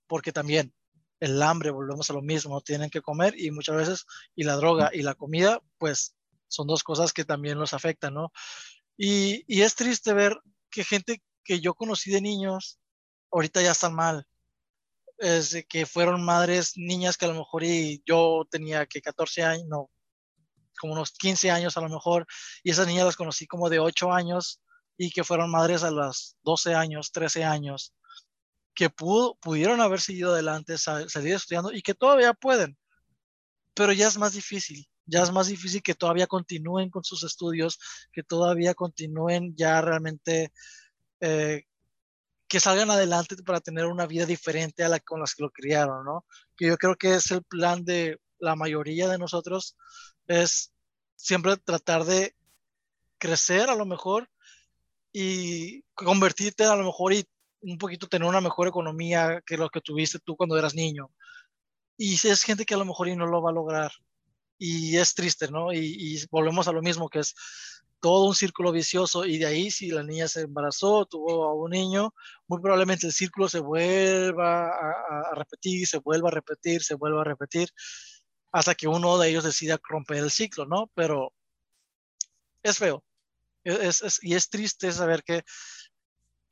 [0.07, 0.75] porque también
[1.21, 4.91] el hambre, volvemos a lo mismo, tienen que comer y muchas veces, y la droga
[4.93, 6.15] y la comida, pues
[6.49, 8.33] son dos cosas que también los afectan, ¿no?
[8.97, 10.39] Y, y es triste ver
[10.71, 12.79] que gente que yo conocí de niños,
[13.31, 14.27] ahorita ya están mal.
[15.19, 19.67] Es que fueron madres, niñas que a lo mejor y yo tenía que 14 años,
[19.69, 19.91] no,
[20.79, 22.27] como unos 15 años a lo mejor,
[22.63, 24.61] y esas niñas las conocí como de 8 años
[24.99, 27.95] y que fueron madres a los 12 años, 13 años,
[28.77, 32.79] que pudo, pudieron haber seguido adelante, seguir estudiando y que todavía pueden,
[33.75, 37.79] pero ya es más difícil, ya es más difícil que todavía continúen con sus estudios,
[38.13, 40.53] que todavía continúen ya realmente,
[41.21, 41.65] eh,
[42.49, 46.05] que salgan adelante para tener una vida diferente a la con las que lo criaron,
[46.05, 46.27] ¿no?
[46.55, 49.77] Que yo creo que es el plan de la mayoría de nosotros,
[50.27, 50.73] es
[51.17, 52.37] siempre tratar de
[53.19, 54.29] crecer a lo mejor
[55.13, 57.25] y convertirte a lo mejor y
[57.67, 61.11] un poquito tener una mejor economía que lo que tuviste tú cuando eras niño.
[61.99, 63.93] Y es gente que a lo mejor y no lo va a lograr.
[64.59, 65.73] y es triste, ¿no?
[65.73, 67.35] Y, volvemos a lo mismo, que es
[68.01, 71.71] todo un círculo vicioso y de ahí si la niña se embarazó, tuvo a un
[71.71, 72.15] niño,
[72.47, 77.25] muy probablemente el círculo se vuelva a, repetir, se vuelva a repetir, se vuelva a
[77.25, 77.69] repetir,
[78.53, 80.91] hasta que uno de ellos decida romper el ciclo, ¿no?
[80.95, 81.33] Pero
[82.63, 83.05] es feo.
[83.65, 85.43] Es, y es triste saber que,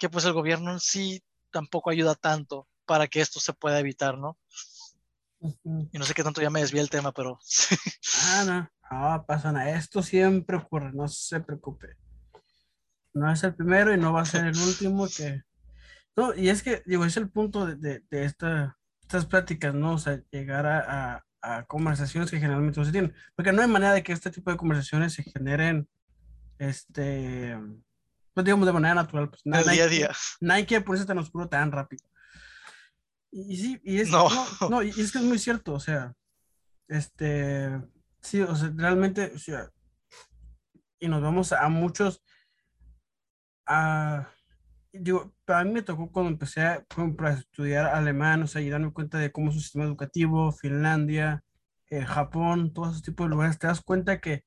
[0.04, 4.18] que pues el gobierno en sí tampoco ayuda tanto para que esto se pueda evitar,
[4.18, 4.36] ¿no?
[5.40, 7.38] Y no sé qué tanto ya me desvía el tema, pero...
[8.26, 9.70] ah, no, no pasa nada.
[9.70, 11.96] Esto siempre ocurre, no se preocupe.
[13.14, 15.42] No es el primero y no va a ser el último que...
[16.14, 19.94] No, y es que, digo, es el punto de, de, esta, estas pláticas, ¿no?
[19.94, 23.14] O sea, llegar a, a, conversaciones que generalmente no se tienen.
[23.34, 25.88] Porque no hay manera de que este tipo de conversaciones se generen,
[26.58, 27.56] este,
[28.34, 29.30] pues digamos, de manera natural.
[29.30, 30.10] Pues, el día a día.
[30.40, 32.04] Nadie quiere ponerse tan oscuro tan rápido.
[33.30, 34.28] Y, sí, y es, no.
[34.70, 36.14] No, y es que es muy cierto, o sea,
[36.86, 37.68] este,
[38.20, 39.70] sí, o sea, realmente, o sea,
[41.00, 42.22] y nos vamos a, muchos,
[43.66, 44.28] a,
[44.92, 46.86] digo, para mí me tocó cuando empecé a,
[47.36, 51.42] estudiar alemán, o sea, y darme cuenta de cómo es su sistema educativo, Finlandia,
[51.90, 54.44] eh, Japón, todos esos tipos de lugares, te das cuenta que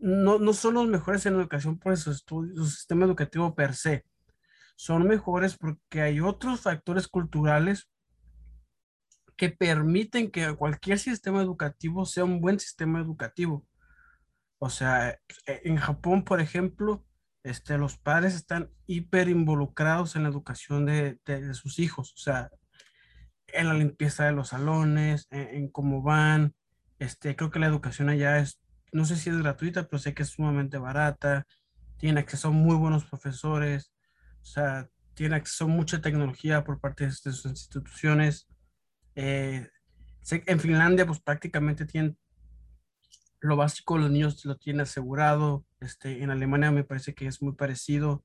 [0.00, 4.04] no, no son los mejores en educación por su, su sistema educativo per se,
[4.76, 7.88] son mejores porque hay otros factores culturales
[9.36, 13.66] que permiten que cualquier sistema educativo sea un buen sistema educativo.
[14.58, 15.10] O sea,
[15.46, 17.04] e, en Japón, por ejemplo,
[17.42, 21.18] este, los padres están hiper involucrados en la educación de,
[21.54, 22.50] sus hijos, o sea,
[23.48, 26.54] en la limpieza de los salones, en, en, cómo van.
[26.98, 28.60] Este, creo que la educación allá es,
[28.92, 31.46] no sé si es gratuita, pero sé que es sumamente barata.
[31.98, 33.92] Tienen acceso a muy buenos profesores.
[34.42, 38.48] O sea, tiene acceso a mucha tecnología por parte de sus instituciones.
[39.14, 39.68] Eh,
[40.30, 42.18] en Finlandia, pues prácticamente tienen
[43.40, 45.64] lo básico, los niños lo tienen asegurado.
[45.80, 48.24] Este, en Alemania me parece que es muy parecido.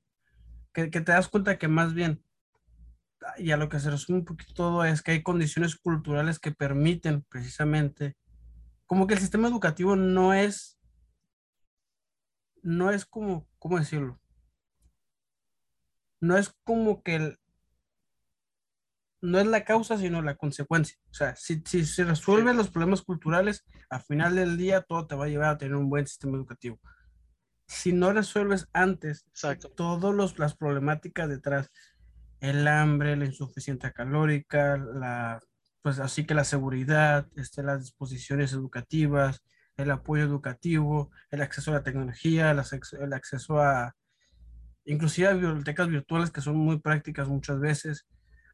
[0.73, 2.23] Que, que te das cuenta que más bien,
[3.37, 6.51] y a lo que se resume un poquito todo, es que hay condiciones culturales que
[6.51, 8.15] permiten precisamente,
[8.91, 10.77] como que el sistema educativo no es,
[12.61, 14.19] no es como, ¿cómo decirlo?
[16.19, 17.37] no es como que
[19.21, 20.97] no es la causa, sino la consecuencia.
[21.09, 25.15] O sea, si, si se resuelven los problemas culturales, al final del día todo te
[25.15, 26.77] va a llevar a tener un buen sistema educativo.
[27.67, 29.25] Si no resuelves antes
[29.77, 31.71] todas las problemáticas detrás,
[32.41, 35.39] el hambre, la insuficiencia calórica, la,
[35.81, 39.41] pues así que la seguridad, este, las disposiciones educativas,
[39.77, 43.95] el apoyo educativo, el acceso a la tecnología, el acceso a,
[44.85, 48.05] inclusive bibliotecas virtuales que son muy prácticas muchas veces,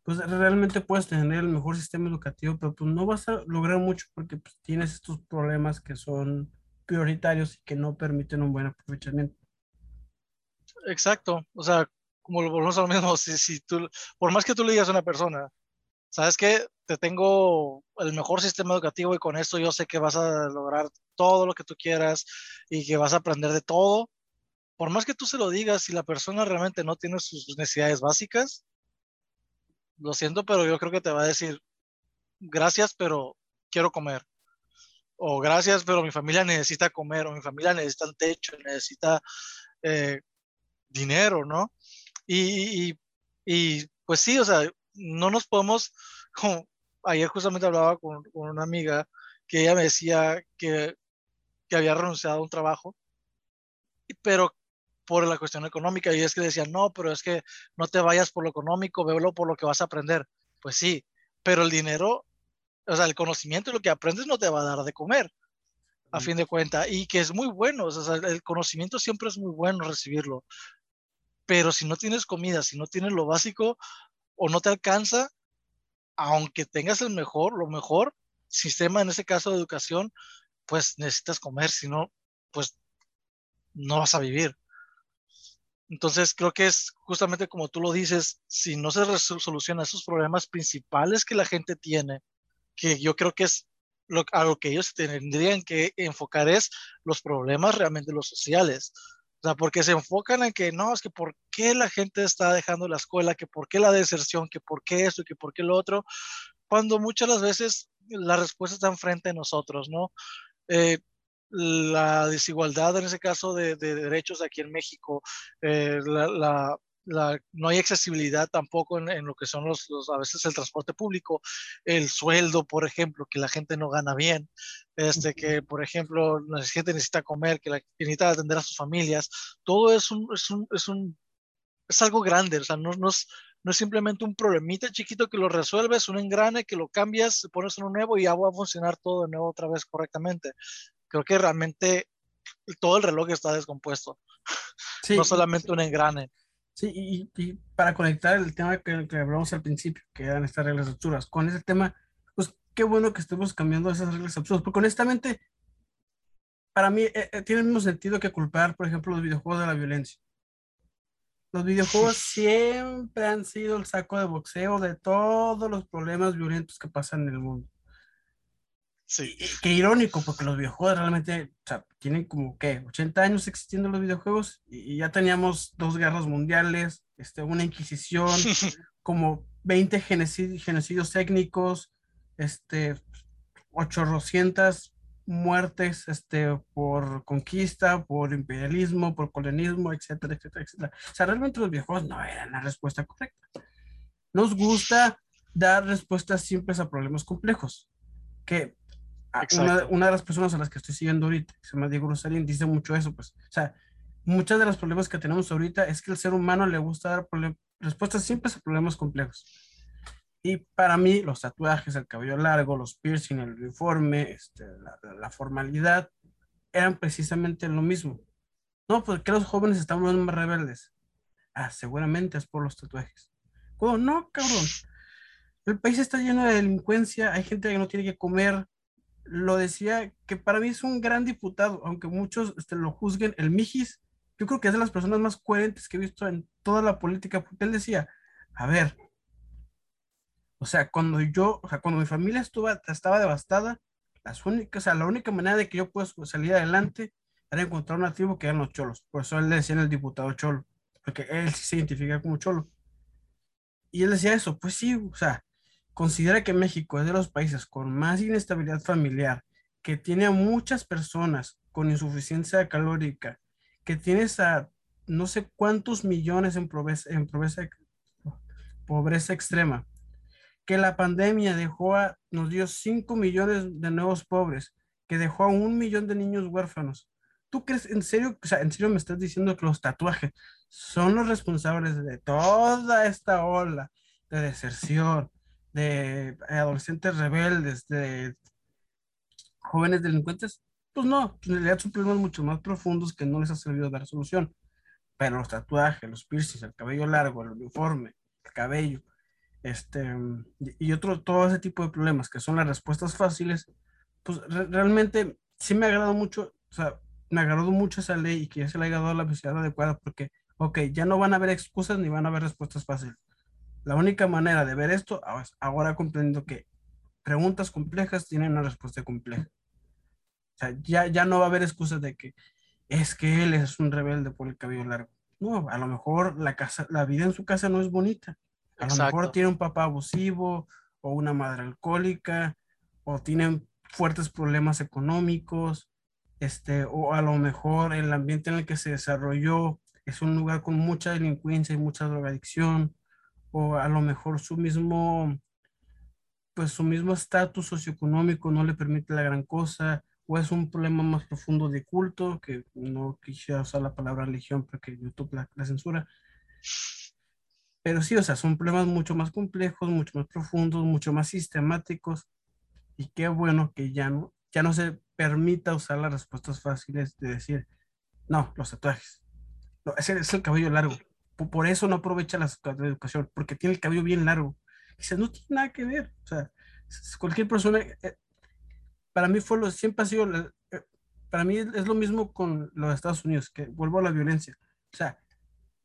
[0.03, 4.05] pues realmente puedes tener el mejor sistema educativo, pero pues no vas a lograr mucho
[4.13, 6.49] porque pues, tienes estos problemas que son
[6.85, 9.35] prioritarios y que no permiten un buen aprovechamiento.
[10.85, 11.89] Exacto, o sea,
[12.21, 14.87] como lo volvemos a lo mismo, si, si tú, por más que tú le digas
[14.87, 15.49] a una persona,
[16.09, 16.65] ¿sabes qué?
[16.85, 20.89] Te tengo el mejor sistema educativo y con esto yo sé que vas a lograr
[21.15, 22.25] todo lo que tú quieras
[22.69, 24.09] y que vas a aprender de todo,
[24.77, 27.99] por más que tú se lo digas, si la persona realmente no tiene sus necesidades
[27.99, 28.63] básicas,
[29.97, 31.59] lo siento, pero yo creo que te va a decir,
[32.39, 33.35] gracias, pero
[33.71, 34.21] quiero comer.
[35.15, 39.19] O gracias, pero mi familia necesita comer, o mi familia necesita un techo, necesita
[39.81, 40.21] eh,
[40.89, 41.71] dinero, ¿no?
[42.27, 42.93] Y,
[44.05, 45.93] pues sí, o sea, no nos podemos,
[46.33, 46.67] como
[47.03, 49.07] ayer justamente hablaba con, con una amiga
[49.47, 50.95] que ella me decía que,
[51.69, 52.95] que había renunciado a un trabajo,
[54.21, 54.53] pero
[55.05, 57.41] por la cuestión económica y es que decían, no, pero es que
[57.77, 60.27] no te vayas por lo económico, véelo por lo que vas a aprender.
[60.61, 61.05] Pues sí,
[61.43, 62.25] pero el dinero,
[62.85, 65.31] o sea, el conocimiento y lo que aprendes no te va a dar de comer,
[66.11, 69.37] a fin de cuentas, y que es muy bueno, o sea, el conocimiento siempre es
[69.37, 70.43] muy bueno recibirlo,
[71.45, 73.77] pero si no tienes comida, si no tienes lo básico
[74.37, 75.29] o no te alcanza,
[76.15, 78.15] aunque tengas el mejor, lo mejor
[78.47, 80.13] sistema, en ese caso de educación,
[80.65, 82.11] pues necesitas comer, si no,
[82.51, 82.77] pues
[83.73, 84.55] no vas a vivir.
[85.89, 90.47] Entonces creo que es justamente como tú lo dices, si no se solucionan esos problemas
[90.47, 92.21] principales que la gente tiene,
[92.75, 93.67] que yo creo que es
[94.31, 96.69] a lo que ellos tendrían que enfocar es
[97.03, 98.93] los problemas realmente los sociales.
[99.43, 102.53] O sea, porque se enfocan en que no, es que por qué la gente está
[102.53, 105.63] dejando la escuela, que por qué la deserción, que por qué esto, que por qué
[105.63, 106.03] lo otro,
[106.67, 110.11] cuando muchas las veces la respuesta está enfrente de nosotros, ¿no?
[110.67, 110.97] Eh,
[111.49, 115.21] la desigualdad en ese caso de, derechos aquí en México,
[115.61, 116.75] eh, la,
[117.07, 121.41] no hay accesibilidad tampoco en, lo que son los, a veces el transporte público,
[121.85, 124.49] el sueldo, por ejemplo, que la gente no gana bien,
[124.95, 129.29] este, que por ejemplo la gente necesita comer, que la necesita atender a sus familias,
[129.63, 131.17] todo es un, es un, es un
[131.89, 133.27] es algo grande, o sea, no, no, es,
[133.63, 137.77] no es simplemente un problemita chiquito que lo resuelves, un engrane que lo cambias, pones
[137.77, 140.51] uno nuevo y ya va a funcionar todo de nuevo otra vez correctamente.
[141.07, 142.09] Creo que realmente
[142.79, 144.19] todo el reloj está descompuesto,
[145.09, 146.29] no solamente un engrane.
[146.77, 146.91] Sí,
[147.35, 151.25] y, para conectar el tema que, que, hablamos al principio, que eran estas reglas absurdas,
[151.25, 151.95] con ese tema,
[152.35, 155.41] pues qué bueno que estemos cambiando esas reglas absurdas, porque honestamente,
[156.73, 159.65] para mí eh, eh, tiene el mismo sentido que culpar, por ejemplo, los videojuegos de
[159.65, 160.19] la violencia.
[161.51, 166.89] Los videojuegos siempre han sido el saco de boxeo de todos los problemas violentos que
[166.89, 167.67] pasan en el mundo.
[169.09, 169.37] Sí.
[169.61, 172.83] qué irónico, porque los videojuegos realmente o sea, tienen como, ¿qué?
[172.87, 178.29] 80 años existiendo los videojuegos y, ya teníamos dos guerras mundiales, este, una inquisición,
[179.01, 181.93] como 20 genocidios, genocidios técnicos,
[182.37, 182.95] este,
[183.71, 184.93] 800
[185.25, 190.91] muertes este, por conquista, por imperialismo, por colonialismo, etcétera, etcétera, etcétera.
[191.11, 193.47] O sea, realmente los videojuegos no eran la respuesta correcta.
[194.33, 195.17] Nos gusta
[195.53, 197.89] dar respuestas simples a problemas complejos,
[198.45, 198.75] que
[199.57, 202.45] una, una, de las personas a las que estoy siguiendo ahorita, se llama Diego Rosalín,
[202.45, 203.73] dice mucho eso, pues, o sea,
[204.27, 207.27] muchos de los problemas que tenemos ahorita es que el ser humano le gusta dar
[207.79, 209.45] respuestas simples a problemas complejos.
[210.43, 214.65] Y para mí, los tatuajes, el cabello largo, los piercing, el uniforme, este,
[215.19, 216.09] la, formalidad,
[216.71, 218.19] eran precisamente lo mismo.
[218.87, 220.93] No, porque los jóvenes estamos más rebeldes?
[221.53, 223.31] Ah, seguramente es por los tatuajes.
[223.77, 223.97] ¿Cómo?
[223.97, 224.65] No, cabrón.
[225.65, 228.65] El país está lleno de delincuencia, hay gente que no tiene que comer,
[229.29, 233.51] lo decía que para mí es un gran diputado, aunque muchos este, lo juzguen, el
[233.51, 234.01] Mijis,
[234.37, 236.99] yo creo que es de las personas más coherentes que he visto en toda la
[236.99, 238.07] política, porque él decía,
[238.53, 238.95] a ver,
[240.59, 243.79] o sea, cuando yo, o sea, cuando mi familia estuvo, estaba devastada,
[244.23, 247.13] las únicas, o sea, la única manera de que yo pueda salir adelante
[247.49, 250.33] era encontrar una tribu que eran los cholos, por eso él le decía el diputado
[250.33, 250.65] cholo,
[251.03, 252.69] porque él sí se identifica como cholo.
[253.91, 255.45] Y él decía eso, pues sí, o sea,
[255.97, 259.43] considera que México es de los países con más inestabilidad familiar,
[259.81, 263.39] que tiene a muchas personas con insuficiencia calórica,
[263.83, 264.69] que tiene a
[265.07, 267.25] no sé cuántos millones en pobreza, en
[268.85, 269.87] pobreza, extrema,
[270.67, 271.95] que la pandemia dejó
[272.29, 274.75] nos dio 5 millones de nuevos pobres,
[275.07, 277.09] que dejó a un millón de niños huérfanos.
[277.49, 280.29] ¿Tú crees en serio, o sea, en serio me estás diciendo que los tatuajes
[280.69, 283.89] son los responsables de toda esta ola
[284.29, 285.31] de deserción,
[285.77, 288.35] de adolescentes rebeldes, de
[289.59, 293.55] jóvenes delincuentes, pues no, en realidad son problemas mucho más profundos que no les ha
[293.55, 294.53] servido dar solución.
[295.17, 299.03] Pero los tatuajes, los piercings, el cabello largo, el uniforme, el cabello,
[299.61, 300.15] este,
[300.79, 303.71] y otro, todo ese tipo de problemas que son las respuestas fáciles,
[304.23, 306.99] pues realmente sí me ha agradado mucho, o sea,
[307.29, 309.97] me agradó mucho esa ley y que ya se le haya dado la velocidad adecuada
[309.99, 313.15] porque, ok, ya no van a haber excusas ni van a haber respuestas fáciles.
[313.87, 316.67] La única manera de ver esto, ah, ahora comprendo que
[317.23, 319.47] preguntas complejas tienen una respuesta compleja.
[319.47, 322.35] O sea, ya, ya no va a haber excusas de que
[322.89, 325.09] es que él es un rebelde por el cabello largo.
[325.39, 328.37] No, a lo mejor la, casa, la vida en su casa no es bonita.
[328.77, 330.67] A lo mejor tiene un papá abusivo
[330.99, 332.57] o una madre alcohólica
[333.05, 335.89] o tienen fuertes problemas económicos,
[336.41, 340.61] este, o a lo mejor el ambiente en el que se desarrolló es un lugar
[340.61, 342.96] con mucha delincuencia y mucha drogadicción,
[343.51, 345.37] o a lo mejor su mismo,
[346.53, 351.03] pues su mismo estatus socioeconómico no le permite la gran cosa, o es un problema
[351.03, 355.65] más profundo de culto, que no quisiera usar la palabra religión porque YouTube la, la
[355.65, 356.07] censura.
[357.81, 362.27] Pero sí, o sea, son problemas mucho más complejos, mucho más profundos, mucho más sistemáticos,
[362.97, 367.29] y qué bueno que ya no, ya no se permita usar las respuestas fáciles de
[367.29, 367.67] decir,
[368.27, 369.23] no, los tatuajes,
[369.85, 370.95] no, ese es el cabello largo,
[371.45, 372.49] por eso no aprovecha la,
[372.85, 374.57] educación, porque tiene el cabello bien largo.
[374.97, 376.11] Dice, no tiene nada que ver.
[376.23, 376.51] O sea,
[377.19, 378.15] cualquier persona, eh,
[379.13, 380.27] para mí fue lo, siempre ha sido,
[380.71, 380.81] eh,
[381.29, 384.57] para mí es lo mismo con los Estados Unidos, que vuelvo a la violencia.
[384.91, 385.19] O sea,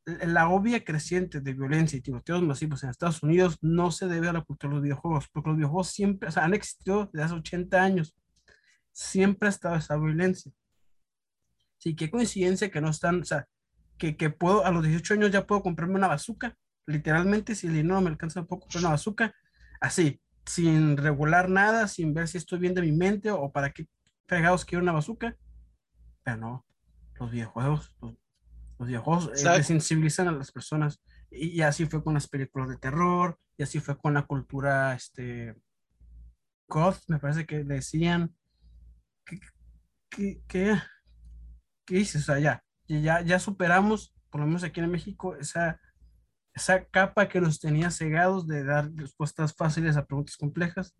[0.04, 4.32] la obvia creciente de violencia y tiroteos masivos en Estados Unidos no se debe a
[4.32, 7.34] la cultura de los videojuegos, porque los videojuegos siempre, o sea, han existido desde hace
[7.34, 8.14] 80 años.
[8.90, 10.52] Siempre ha estado esa violencia.
[11.78, 13.48] Sí, qué coincidencia que no están, o sea,
[13.98, 16.56] que, puedo, a los 18 años ya puedo comprarme una bazooka,
[16.86, 19.34] literalmente, si el dinero me alcanza, puedo comprar una bazooka,
[19.80, 23.86] así, sin regular nada, sin ver si estoy bien de mi mente o para qué
[24.26, 25.36] fregados quiero una bazooka.
[26.24, 26.66] Pero no,
[27.18, 28.16] los videojuegos, los,
[28.88, 31.00] videojuegos eh, desensibilizan a las personas.
[31.30, 35.54] Y, así fue con las películas de terror, y así fue con la cultura, este,
[36.68, 38.34] goth, me parece que decían,
[39.24, 39.38] que,
[40.10, 40.76] que, que,
[41.86, 42.22] ¿qué dices?
[42.22, 45.80] O sea, ya, ya, ya superamos, por lo menos aquí en México, esa,
[46.54, 50.94] esa capa que nos tenía cegados de dar respuestas fáciles a preguntas complejas.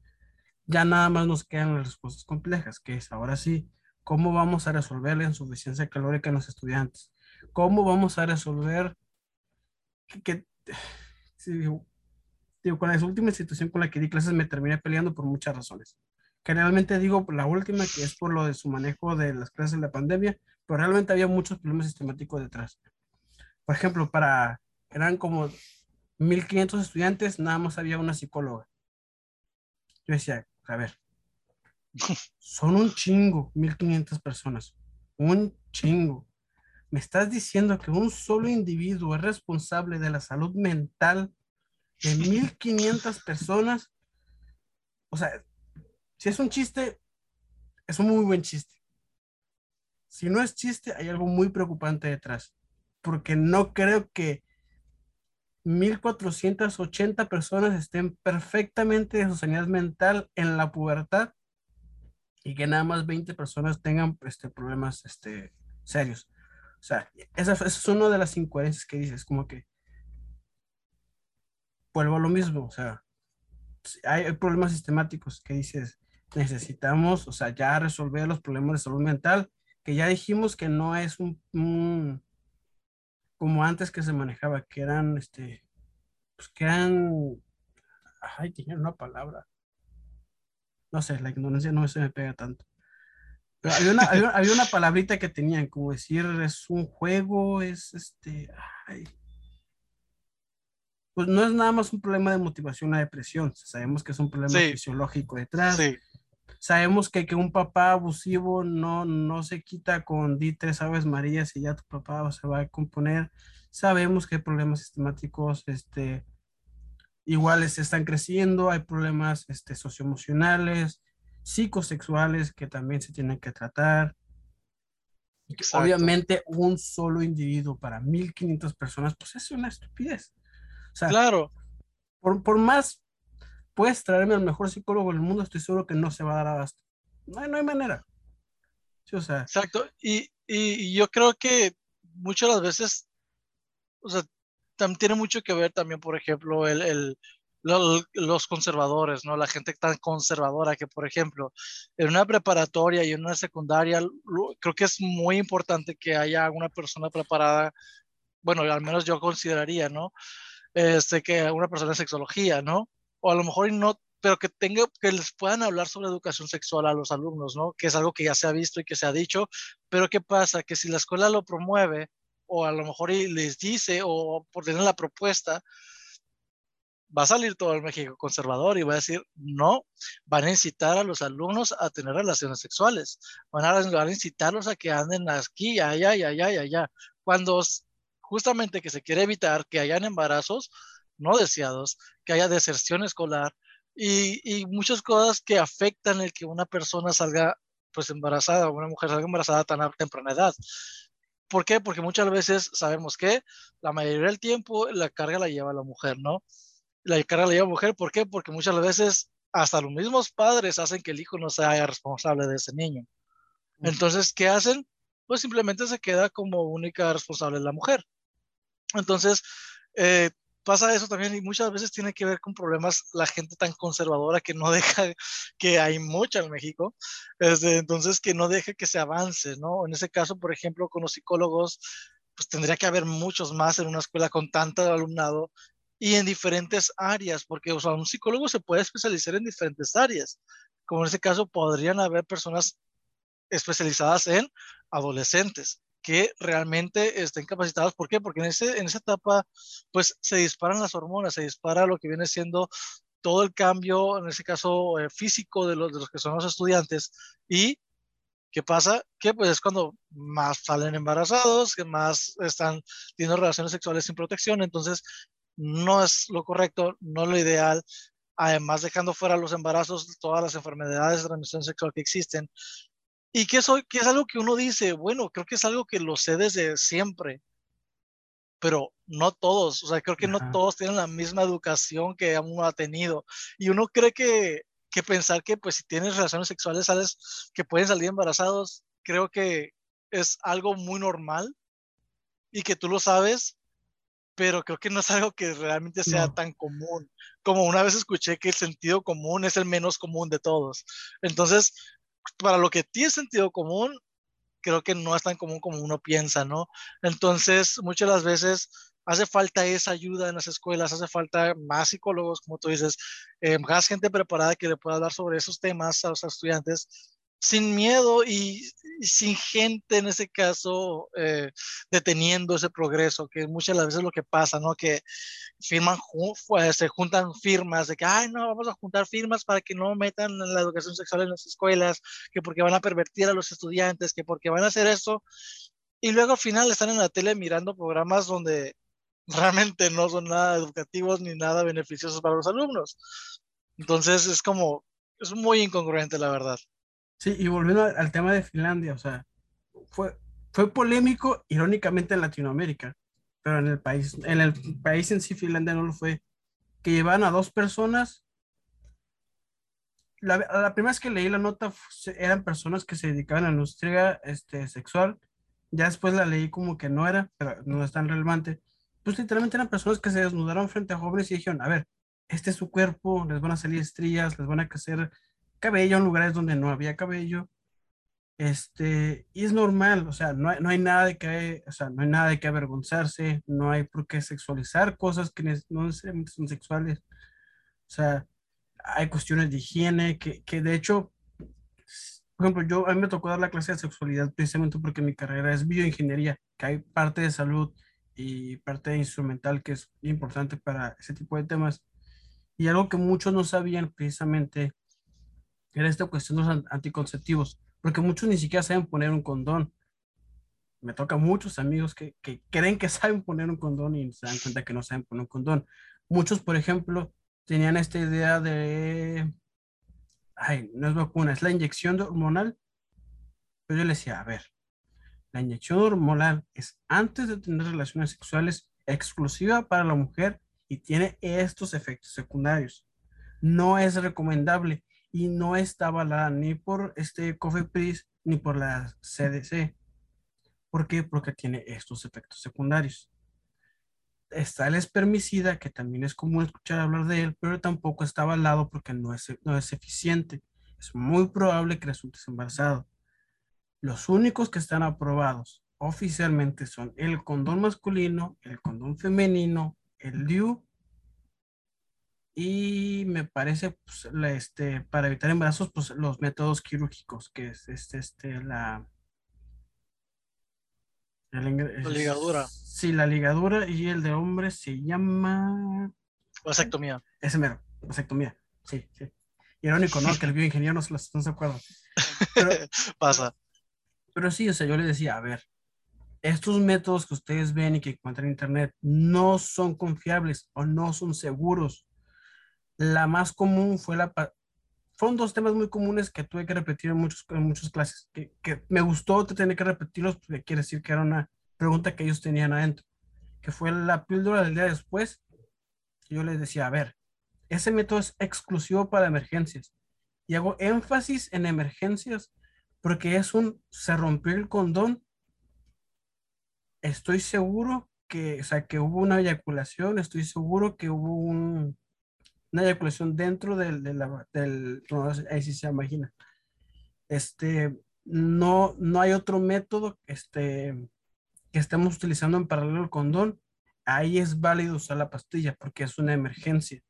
[0.67, 3.69] Ya nada más nos quedan las respuestas complejas, que es ahora sí,
[4.05, 7.13] ¿cómo vamos a resolver la insuficiencia calórica en los estudiantes?
[7.53, 8.97] ¿Cómo vamos a resolver
[10.25, 10.47] que,
[11.47, 11.87] digo,
[12.79, 15.97] con la última institución con la que di clases me terminé peleando por muchas razones.
[16.45, 19.87] Generalmente digo la última que es por lo de su manejo de las clases de
[19.87, 20.37] la pandemia,
[20.67, 22.81] pero realmente había muchos problemas sistemáticos detrás.
[23.65, 24.61] Por ejemplo, para,
[24.91, 25.51] eran como
[26.19, 28.69] 1500 estudiantes, nada más había una psicóloga.
[30.07, 30.99] Yo decía, a ver,
[32.39, 34.75] son un chingo, 1500 personas,
[35.17, 36.27] un chingo.
[36.91, 41.33] ¿Me estás diciendo que un solo individuo es responsable de la salud mental
[42.03, 43.91] de 1500 personas?
[45.09, 45.43] O sea,
[46.19, 47.01] si es un chiste,
[47.87, 48.82] es un muy buen chiste.
[50.13, 52.55] Si no es chiste, hay algo muy preocupante detrás.
[53.01, 54.45] Porque no creo que
[55.65, 61.33] 1480 personas estén perfectamente de su sanidad mental en la pubertad
[62.45, 66.29] y que nada más 20 personas tengan este, problemas este, serios.
[66.79, 69.65] O sea, esa, es una de las incoherencias que dices, como que
[71.95, 73.03] vuelvo a lo mismo, o sea,
[74.05, 75.99] hay, problemas sistemáticos que dices,
[76.35, 79.51] necesitamos, o sea, ya resolver los problemas de salud mental,
[79.85, 82.23] que ya dijimos que no es un,
[83.37, 85.65] como antes que se manejaba, que eran, este,
[86.37, 87.43] pues que eran,
[88.39, 89.47] ay, tenía una palabra.
[90.93, 92.65] No sé, la ignorancia no se me pega tanto
[93.71, 98.51] había una, había, una, palabrita que tenían, como decir, es un juego, es este,
[101.15, 103.53] pues no es nada más un problema de motivación, la depresión.
[103.55, 105.79] Sabemos que es un problema fisiológico detrás.
[106.59, 111.57] Sabemos que, que, un papá abusivo no, no se quita con di tres aves marías
[111.57, 113.31] y ya tu papá se va a componer.
[113.71, 116.25] Sabemos que hay problemas sistemáticos, este,
[117.25, 121.03] iguales están creciendo, hay problemas este, socioemocionales,
[121.43, 124.17] psicosexuales que también se tienen que tratar.
[125.75, 130.33] Obviamente un solo individuo para 1500 personas, pues es una estupidez.
[130.93, 131.53] O sea, claro.
[132.21, 133.02] Por, por más
[133.75, 136.47] puedes traerme al mejor psicólogo del mundo, estoy seguro que no se va a dar
[136.49, 136.83] abasto.
[137.27, 138.05] No no hay manera.
[139.05, 139.17] Sí.
[139.17, 139.87] Exacto.
[140.01, 141.73] Y, y, yo creo que
[142.15, 143.09] muchas veces,
[144.01, 144.23] o sea,
[144.77, 147.19] también tiene mucho que ver también, por ejemplo, el, el,
[147.63, 149.37] los, conservadores, ¿no?
[149.37, 151.53] La gente tan conservadora que, por ejemplo,
[151.97, 154.01] en una preparatoria y en una secundaria,
[154.61, 157.73] creo que es muy importante que haya una persona preparada,
[158.43, 160.13] bueno, al menos yo consideraría, ¿no?
[160.75, 162.89] Este, que una persona de sexología, ¿no?
[163.23, 166.87] O a lo mejor no, pero que tenga, que les puedan hablar sobre educación sexual
[166.87, 167.73] a los alumnos, ¿no?
[167.79, 169.49] Que es algo que ya se ha visto y que se ha dicho,
[169.89, 170.63] pero ¿qué pasa?
[170.63, 172.09] Que si la escuela lo promueve,
[172.47, 175.63] o a lo mejor les dice, o por tener la propuesta,
[177.17, 179.87] va a salir todo el México conservador y va a decir, no,
[180.25, 183.19] van a incitar a los alumnos a tener relaciones sexuales,
[183.51, 186.91] van a, van a incitarlos a que anden aquí, allá, allá, y allá,
[187.23, 187.61] cuando
[188.21, 190.71] justamente que se quiere evitar que hayan embarazos
[191.19, 193.55] no deseados, que haya deserción escolar
[193.95, 197.57] y, y muchas cosas que afectan el que una persona salga
[197.93, 200.55] pues embarazada, una mujer salga embarazada tan a temprana edad.
[201.49, 201.81] ¿Por qué?
[201.81, 203.43] Porque muchas veces sabemos que
[203.83, 206.43] la mayoría del tiempo la carga la lleva la mujer, ¿no?
[207.05, 207.95] la carga la lleva mujer.
[207.95, 208.27] ¿Por qué?
[208.27, 212.57] Porque muchas veces hasta los mismos padres hacen que el hijo no sea responsable de
[212.57, 213.07] ese niño.
[213.81, 214.87] Entonces, ¿qué hacen?
[215.27, 218.05] Pues simplemente se queda como única responsable la mujer.
[218.95, 219.43] Entonces,
[219.95, 220.31] eh,
[220.65, 224.41] pasa eso también y muchas veces tiene que ver con problemas la gente tan conservadora
[224.41, 225.13] que no deja,
[225.59, 226.95] que hay mucha en México,
[227.39, 229.87] este, entonces que no deja que se avance, ¿no?
[229.87, 231.79] En ese caso, por ejemplo, con los psicólogos,
[232.35, 235.51] pues tendría que haber muchos más en una escuela con tanto alumnado
[235.99, 240.41] y en diferentes áreas, porque o sea, un psicólogo se puede especializar en diferentes áreas.
[240.85, 242.79] Como en este caso, podrían haber personas
[243.51, 244.49] especializadas en
[244.91, 247.95] adolescentes que realmente estén capacitados.
[247.95, 248.21] ¿Por qué?
[248.21, 249.45] Porque en, ese, en esa etapa,
[249.93, 252.69] pues se disparan las hormonas, se dispara lo que viene siendo
[253.21, 256.45] todo el cambio, en ese caso eh, físico de los, de los que son los
[256.45, 257.13] estudiantes.
[257.49, 257.79] Y
[258.51, 259.03] ¿qué pasa?
[259.19, 262.83] Que pues es cuando más salen embarazados, que más están
[263.17, 264.63] teniendo relaciones sexuales sin protección.
[264.63, 265.03] Entonces,
[265.57, 267.83] no es lo correcto, no lo ideal,
[268.37, 272.49] además dejando fuera los embarazos, todas las enfermedades de transmisión sexual que existen.
[273.33, 276.01] Y que, eso, que es algo que uno dice, bueno, creo que es algo que
[276.01, 277.41] lo sé desde siempre,
[278.59, 282.65] pero no todos, o sea, creo que no todos tienen la misma educación que uno
[282.65, 283.25] ha tenido.
[283.59, 287.89] Y uno cree que, que pensar que pues si tienes relaciones sexuales, sales que pueden
[287.89, 289.71] salir embarazados, creo que
[290.11, 291.57] es algo muy normal
[292.53, 293.57] y que tú lo sabes,
[294.35, 297.11] pero creo que no es algo que realmente sea tan común.
[297.43, 300.85] Como una vez escuché que el sentido común es el menos común de todos.
[301.23, 301.73] Entonces,
[302.39, 303.97] para lo que tiene sentido común,
[304.63, 306.69] creo que no es tan común como uno piensa, ¿no?
[307.03, 308.69] Entonces, muchas las veces
[309.05, 312.97] hace falta esa ayuda en las escuelas, hace falta más psicólogos, como tú dices,
[313.41, 316.89] eh, más gente preparada que le pueda hablar sobre esos temas a los estudiantes
[317.43, 318.63] sin miedo y,
[319.01, 321.51] sin gente en ese caso eh,
[321.91, 324.75] deteniendo ese progreso, que muchas de las veces lo que pasa, ¿no?
[324.77, 325.01] Que
[325.61, 325.99] firman,
[326.73, 330.39] se juntan firmas de que, ay, no, vamos a juntar firmas para que no metan
[330.39, 332.01] la educación sexual en las escuelas,
[332.31, 335.25] que porque van a pervertir a los estudiantes, que porque van a hacer eso.
[336.01, 338.75] Y luego al final están en la tele mirando programas donde
[339.27, 342.97] realmente no son nada educativos ni nada beneficiosos para los alumnos.
[343.79, 344.85] Entonces es como,
[345.19, 346.59] es muy incongruente la verdad.
[347.23, 349.25] Sí, y volviendo al tema de Finlandia, o sea,
[349.93, 350.19] fue,
[350.53, 352.97] fue polémico irónicamente en Latinoamérica,
[353.43, 356.21] pero en el país, en el país en sí Finlandia no lo fue,
[356.83, 358.25] que llevaban a dos personas.
[360.19, 361.73] La, la primera vez que leí la nota
[362.19, 365.17] eran personas que se dedicaban a la industria este, sexual,
[365.71, 368.61] ya después la leí como que no era, pero no es tan relevante.
[369.05, 371.87] Pues literalmente eran personas que se desnudaron frente a jóvenes y dijeron, a ver,
[372.27, 375.13] este es su cuerpo, les van a salir estrías, les van a crecer
[375.63, 377.49] cabello en lugares donde no había cabello.
[378.39, 381.91] Este, y es normal, o sea, no hay, no hay nada de que, o sea,
[381.91, 386.33] no hay nada de que avergonzarse, no hay por qué sexualizar cosas que no necesariamente
[386.33, 386.99] son sexuales.
[387.01, 388.27] O sea,
[388.85, 391.13] hay cuestiones de higiene que, que de hecho,
[392.37, 395.15] por ejemplo, yo a mí me tocó dar la clase de sexualidad precisamente porque mi
[395.15, 397.73] carrera es bioingeniería, que hay parte de salud
[398.15, 401.85] y parte instrumental que es importante para ese tipo de temas.
[402.57, 404.73] Y algo que muchos no sabían precisamente
[405.75, 409.73] era esta cuestión de los anticonceptivos, porque muchos ni siquiera saben poner un condón.
[410.81, 414.39] Me toca muchos amigos que, que creen que saben poner un condón y se dan
[414.39, 415.67] cuenta que no saben poner un condón.
[416.09, 419.33] Muchos, por ejemplo, tenían esta idea de,
[420.37, 422.59] ay, no es vacuna, es la inyección hormonal.
[423.67, 424.43] Pero yo les decía, a ver,
[425.33, 431.19] la inyección hormonal es antes de tener relaciones sexuales exclusiva para la mujer y tiene
[431.21, 432.87] estos efectos secundarios.
[433.41, 439.77] No es recomendable y no está avalada ni por este COFEPRIS ni por la CDC.
[440.71, 441.05] ¿Por qué?
[441.05, 443.11] Porque tiene estos efectos secundarios.
[444.31, 448.71] Está el espermicida, que también es común escuchar hablar de él, pero tampoco está avalado
[448.71, 450.43] porque no es, no es eficiente.
[450.79, 452.89] Es muy probable que resultes embarazado.
[453.83, 460.65] Los únicos que están aprobados oficialmente son el condón masculino, el condón femenino, el DIU
[462.35, 467.99] y me parece, pues, este, para evitar embarazos, pues los métodos quirúrgicos, que es este,
[467.99, 468.87] este, la...
[471.31, 472.47] La, ligadura.
[472.47, 475.93] Sí, la ligadura y el de hombre se llama...
[476.45, 477.03] Vasectomía.
[477.21, 479.11] Ese mero, vasectomía, sí, sí.
[479.61, 480.19] Irónico, ¿no?
[480.19, 481.59] que el bioingeniero no se, no se acuerda.
[482.99, 483.35] Pasa.
[484.15, 485.43] Pero sí, o sea, yo le decía, a ver,
[486.23, 490.93] estos métodos que ustedes ven y que encuentran en internet no son confiables o no
[490.93, 491.87] son seguros
[492.77, 494.13] la más común fue la...
[494.95, 498.33] Fueron dos temas muy comunes que tuve que repetir en, muchos, en muchas clases, que,
[498.43, 502.21] que me gustó tener que repetirlos porque quiere decir que era una pregunta que ellos
[502.21, 502.85] tenían adentro,
[503.41, 505.23] que fue la píldora del día después.
[506.09, 506.97] Yo les decía, a ver,
[507.49, 509.75] ese método es exclusivo para emergencias.
[510.27, 512.33] Y hago énfasis en emergencias
[512.81, 515.05] porque es un, se rompió el condón.
[516.83, 521.79] Estoy seguro que, o sea, que hubo una eyaculación, estoy seguro que hubo un,
[522.53, 524.83] una eyaculación dentro del, del,
[525.31, 526.13] ahí sí se imagina.
[527.09, 527.75] Este,
[528.05, 530.89] no, no hay otro método este,
[531.51, 533.41] que estemos utilizando en paralelo al condón.
[533.85, 536.83] Ahí es válido usar la pastilla porque es una emergencia,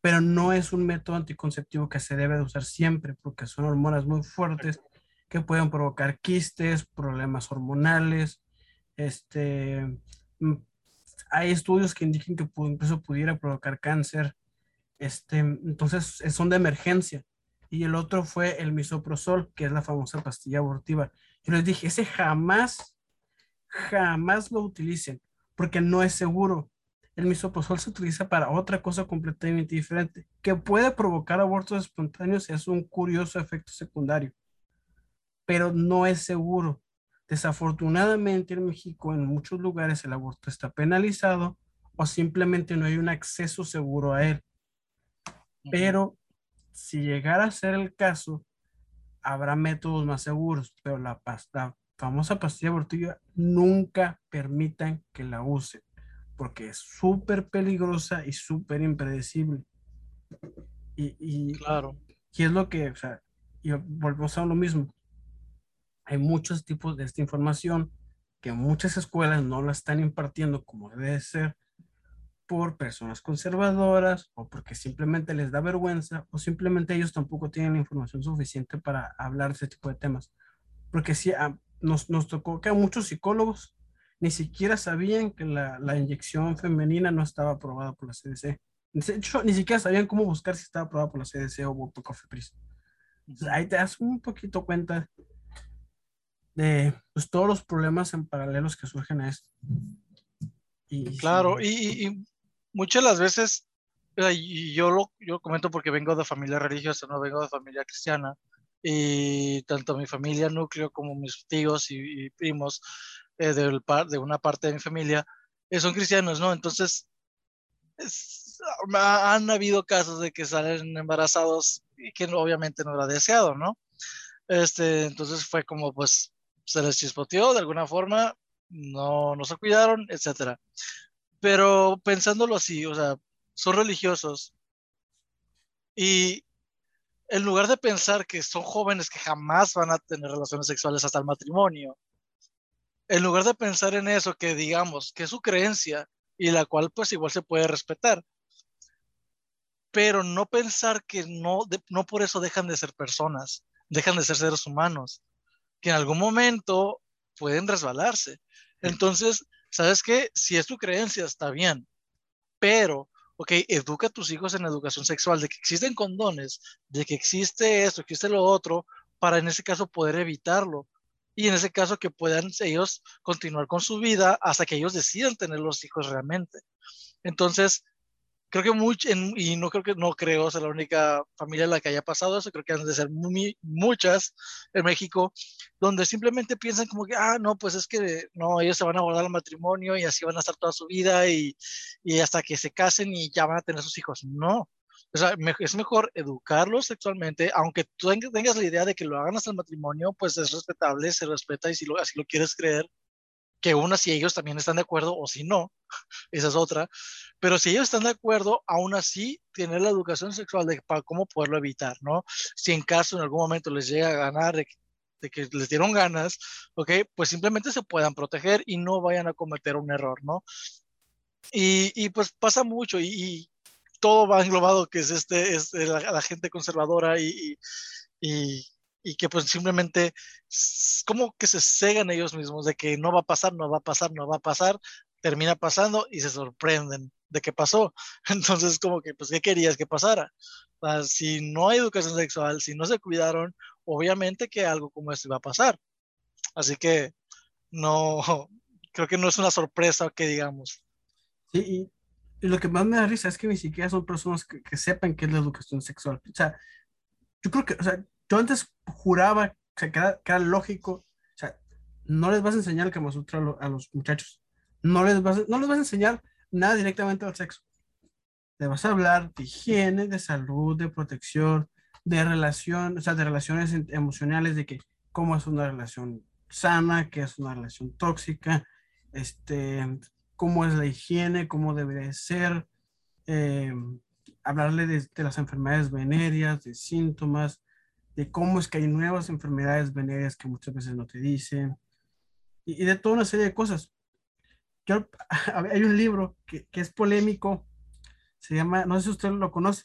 [0.00, 4.06] pero no es un método anticonceptivo que se debe de usar siempre porque son hormonas
[4.06, 4.80] muy fuertes
[5.28, 8.42] que pueden provocar quistes, problemas hormonales.
[8.96, 9.98] Este,
[10.40, 10.54] mm,
[11.30, 14.34] hay estudios que indican que incluso pudiera provocar cáncer
[15.04, 17.24] este, entonces son de emergencia.
[17.70, 21.10] Y el otro fue el misoprostol, que es la famosa pastilla abortiva.
[21.42, 22.96] Yo les dije, ese jamás,
[23.66, 25.20] jamás lo utilicen,
[25.54, 26.70] porque no es seguro.
[27.16, 32.66] El misoprostol se utiliza para otra cosa completamente diferente, que puede provocar abortos espontáneos, es
[32.66, 34.32] un curioso efecto secundario,
[35.44, 36.80] pero no es seguro.
[37.28, 41.56] Desafortunadamente en México, en muchos lugares el aborto está penalizado
[41.96, 44.42] o simplemente no hay un acceso seguro a él.
[45.70, 46.16] Pero
[46.72, 48.44] si llegara a ser el caso,
[49.22, 55.82] habrá métodos más seguros, pero la, pasta, famosa pastilla abortiva nunca permitan que la usen,
[56.36, 59.64] porque es súper peligrosa y súper impredecible.
[60.96, 61.96] Y, y, claro.
[62.32, 63.22] Y es lo que, o sea,
[63.62, 64.94] y volvemos a lo mismo.
[66.04, 67.90] Hay muchos tipos de esta información
[68.42, 71.56] que muchas escuelas no la están impartiendo como debe ser
[72.46, 77.78] por personas conservadoras o porque simplemente les da vergüenza o simplemente ellos tampoco tienen la
[77.78, 80.32] información suficiente para hablar de ese tipo de temas.
[80.90, 83.74] Porque si ah, nos, nos, tocó que muchos psicólogos
[84.20, 88.60] ni siquiera sabían que la, la, inyección femenina no estaba aprobada por la CDC.
[88.92, 92.04] De hecho, ni siquiera sabían cómo buscar si estaba aprobada por la CDC o por
[92.04, 92.54] Cofepris.
[93.50, 95.08] ahí te das un poquito cuenta
[96.54, 99.48] de pues, todos los problemas en paralelos que surgen a esto.
[100.88, 101.66] Y, claro, y,
[102.06, 102.24] y,
[102.74, 103.66] muchas de las veces,
[104.16, 108.34] y yo lo, yo comento porque vengo de familia religiosa, no vengo de familia cristiana,
[108.82, 112.82] y tanto mi familia núcleo como mis tíos y, primos
[113.38, 113.80] eh, de,
[114.10, 115.26] de una parte de mi familia
[115.70, 116.52] eh, son cristianos, ¿no?
[116.52, 117.08] Entonces,
[118.94, 123.78] han habido casos de que salen embarazados y que obviamente no era deseado, ¿no?
[124.48, 126.32] Este, entonces fue como, pues,
[126.64, 128.34] se les chispoteó de alguna forma,
[128.68, 130.60] no, no se cuidaron, etcétera.
[131.44, 133.16] Pero pensándolo así, o sea,
[133.52, 134.54] son religiosos
[135.94, 136.42] y
[137.28, 141.18] en lugar de pensar que son jóvenes que jamás van a tener relaciones sexuales hasta
[141.18, 141.98] el matrimonio,
[143.08, 146.08] en lugar de pensar en eso, que digamos que es su creencia
[146.38, 148.24] y la cual pues igual se puede respetar,
[149.90, 154.36] pero no pensar que no, no por eso dejan de ser personas, dejan de ser
[154.36, 155.20] seres humanos,
[155.82, 157.02] que en algún momento
[157.36, 158.40] pueden resbalarse.
[158.80, 160.30] Entonces, ¿sabes qué?
[160.34, 161.86] Si es tu creencia, está bien,
[162.60, 167.14] pero ok, educa a tus hijos en educación sexual, de que existen condones, de que
[167.14, 168.86] existe esto, existe lo otro,
[169.18, 170.86] para en ese caso poder evitarlo.
[171.34, 175.34] Y en ese caso que puedan ellos continuar con su vida hasta que ellos decidan
[175.34, 176.60] tener los hijos realmente.
[177.24, 177.82] Entonces,
[178.54, 181.80] creo que mucho, y no creo que no creo ser la única familia en la
[181.80, 184.32] que haya pasado eso, creo que han de ser muchas
[184.72, 185.32] en México,
[185.80, 189.00] donde simplemente piensan como que, ah, no, pues es que no, ellos se van a
[189.00, 191.56] guardar el matrimonio y así van a estar toda su vida y,
[192.04, 194.22] y hasta que se casen y ya van a tener sus hijos.
[194.22, 194.70] No.
[195.12, 199.36] O sea, es mejor educarlos sexualmente, aunque tú tengas la idea de que lo hagan
[199.36, 202.88] hasta el matrimonio, pues es respetable, se respeta y si lo, así lo quieres creer,
[203.64, 205.72] que una si ellos también están de acuerdo o si no,
[206.30, 206.86] esa es otra,
[207.40, 211.24] pero si ellos están de acuerdo, aún así tener la educación sexual de para cómo
[211.24, 212.24] poderlo evitar, ¿no?
[212.54, 214.66] Si en caso en algún momento les llega a ganar de,
[215.30, 216.38] que les dieron ganas,
[216.74, 216.90] ¿ok?
[217.14, 220.44] Pues simplemente se puedan proteger y no vayan a cometer un error, ¿no?
[221.50, 223.50] Y, y pues pasa mucho y, y,
[223.98, 227.56] todo va englobado que es este, es la, gente conservadora y,
[228.20, 228.66] y
[229.04, 230.14] y que pues simplemente
[231.06, 233.80] como que se cegan ellos mismos de que no va a pasar, no va a
[233.80, 234.80] pasar, no va a pasar,
[235.20, 237.94] termina pasando y se sorprenden de qué pasó.
[238.28, 240.32] Entonces como que pues ¿qué querías que pasara?
[241.04, 243.54] si no hay educación sexual, si no se cuidaron,
[243.84, 245.78] obviamente que algo como esto iba a pasar.
[246.54, 247.14] Así que
[247.70, 248.20] no,
[248.92, 250.82] creo que no es una sorpresa que digamos.
[251.52, 251.90] Sí,
[252.40, 254.76] y, lo que más me da risa es que ni siquiera son personas que, que
[254.76, 256.20] sepan qué es la educación sexual.
[256.26, 256.54] O sea,
[257.42, 261.56] yo creo que, o sea, yo antes juraba que era, lógico, o sea,
[262.04, 264.40] no les vas a enseñar el Kama Sutra a, los muchachos,
[264.82, 267.60] no les, vas, no les vas a enseñar nada directamente al sexo.
[268.58, 271.68] Le vas a hablar de higiene, de salud, de protección,
[272.04, 274.78] de relación, o sea, de relaciones emocionales, de que
[275.10, 278.64] cómo es una relación sana, qué es una relación tóxica,
[279.12, 279.98] este,
[280.36, 282.66] cómo es la higiene, cómo debe ser,
[283.26, 283.72] eh,
[284.44, 287.60] hablarle de, de, las enfermedades venéreas, de síntomas,
[288.16, 291.76] de cómo es que hay nuevas enfermedades venéreas que muchas veces no te dicen,
[292.64, 293.92] y, de toda una serie de cosas.
[294.86, 295.08] Yo,
[295.70, 297.66] hay un libro que, que, es polémico,
[298.38, 299.84] se llama, no sé si usted lo conoce,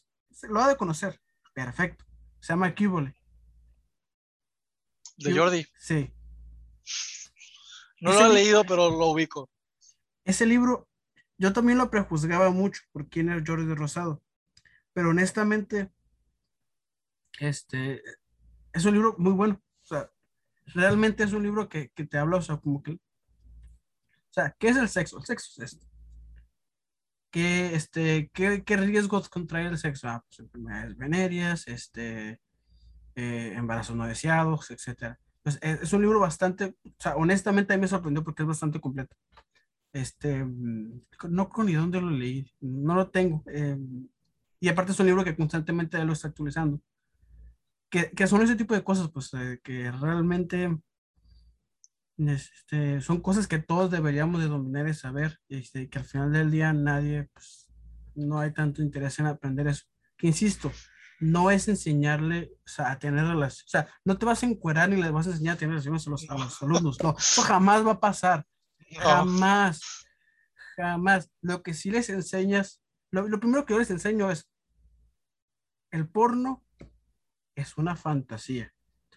[0.49, 1.19] lo ha de conocer,
[1.53, 2.06] perfecto,
[2.39, 3.15] se llama Cubole.
[5.18, 5.65] De Jordi.
[5.77, 6.11] Sí.
[7.99, 9.49] No lo he leído, pero lo ubico.
[10.23, 10.88] Ese libro,
[11.38, 14.22] yo también lo prejuzgaba mucho por quién era Jordi Rosado,
[14.93, 15.91] pero honestamente,
[17.39, 18.01] este,
[18.73, 19.61] es un libro muy bueno.
[19.83, 20.09] O sea,
[20.67, 22.99] realmente es un libro que, que, te habla, o sea, como que, o
[24.31, 25.17] sea, ¿qué es el sexo?
[25.17, 25.87] El sexo es esto.
[27.31, 30.09] ¿Qué, este, qué, qué riesgos contrae el sexo?
[30.09, 32.41] Ah, pues enfermedades venéreas, este,
[33.15, 35.19] eh, embarazos no deseados, etcétera.
[35.43, 38.47] Pues es, es un libro bastante, o sea, honestamente a mí me sorprendió porque es
[38.47, 39.15] bastante completo.
[39.93, 43.43] Este, mm, no con ni dónde lo leí, no lo tengo.
[43.47, 43.77] eh,
[44.61, 46.81] y aparte es un libro que constantemente lo está actualizando.
[47.89, 50.77] Que, que son ese tipo de cosas, pues, eh, que realmente
[52.17, 56.51] este, son cosas que todos deberíamos de dominar y saber, este, que al final del
[56.51, 57.67] día nadie, pues,
[58.15, 59.85] no hay tanto interés en aprender eso.
[60.17, 60.71] Que insisto,
[61.19, 64.89] no es enseñarle, o sea, a tener relaciones, o sea, no te vas a encuerar
[64.89, 67.41] ni les vas a enseñar a tener relaciones a los, a los alumnos, no, eso
[67.41, 68.45] jamás va a pasar,
[68.97, 69.81] jamás,
[70.75, 71.29] jamás.
[71.41, 74.49] Lo que sí les enseñas, lo, lo primero que yo les enseño es,
[75.91, 76.63] el porno
[77.60, 78.73] es una fantasía,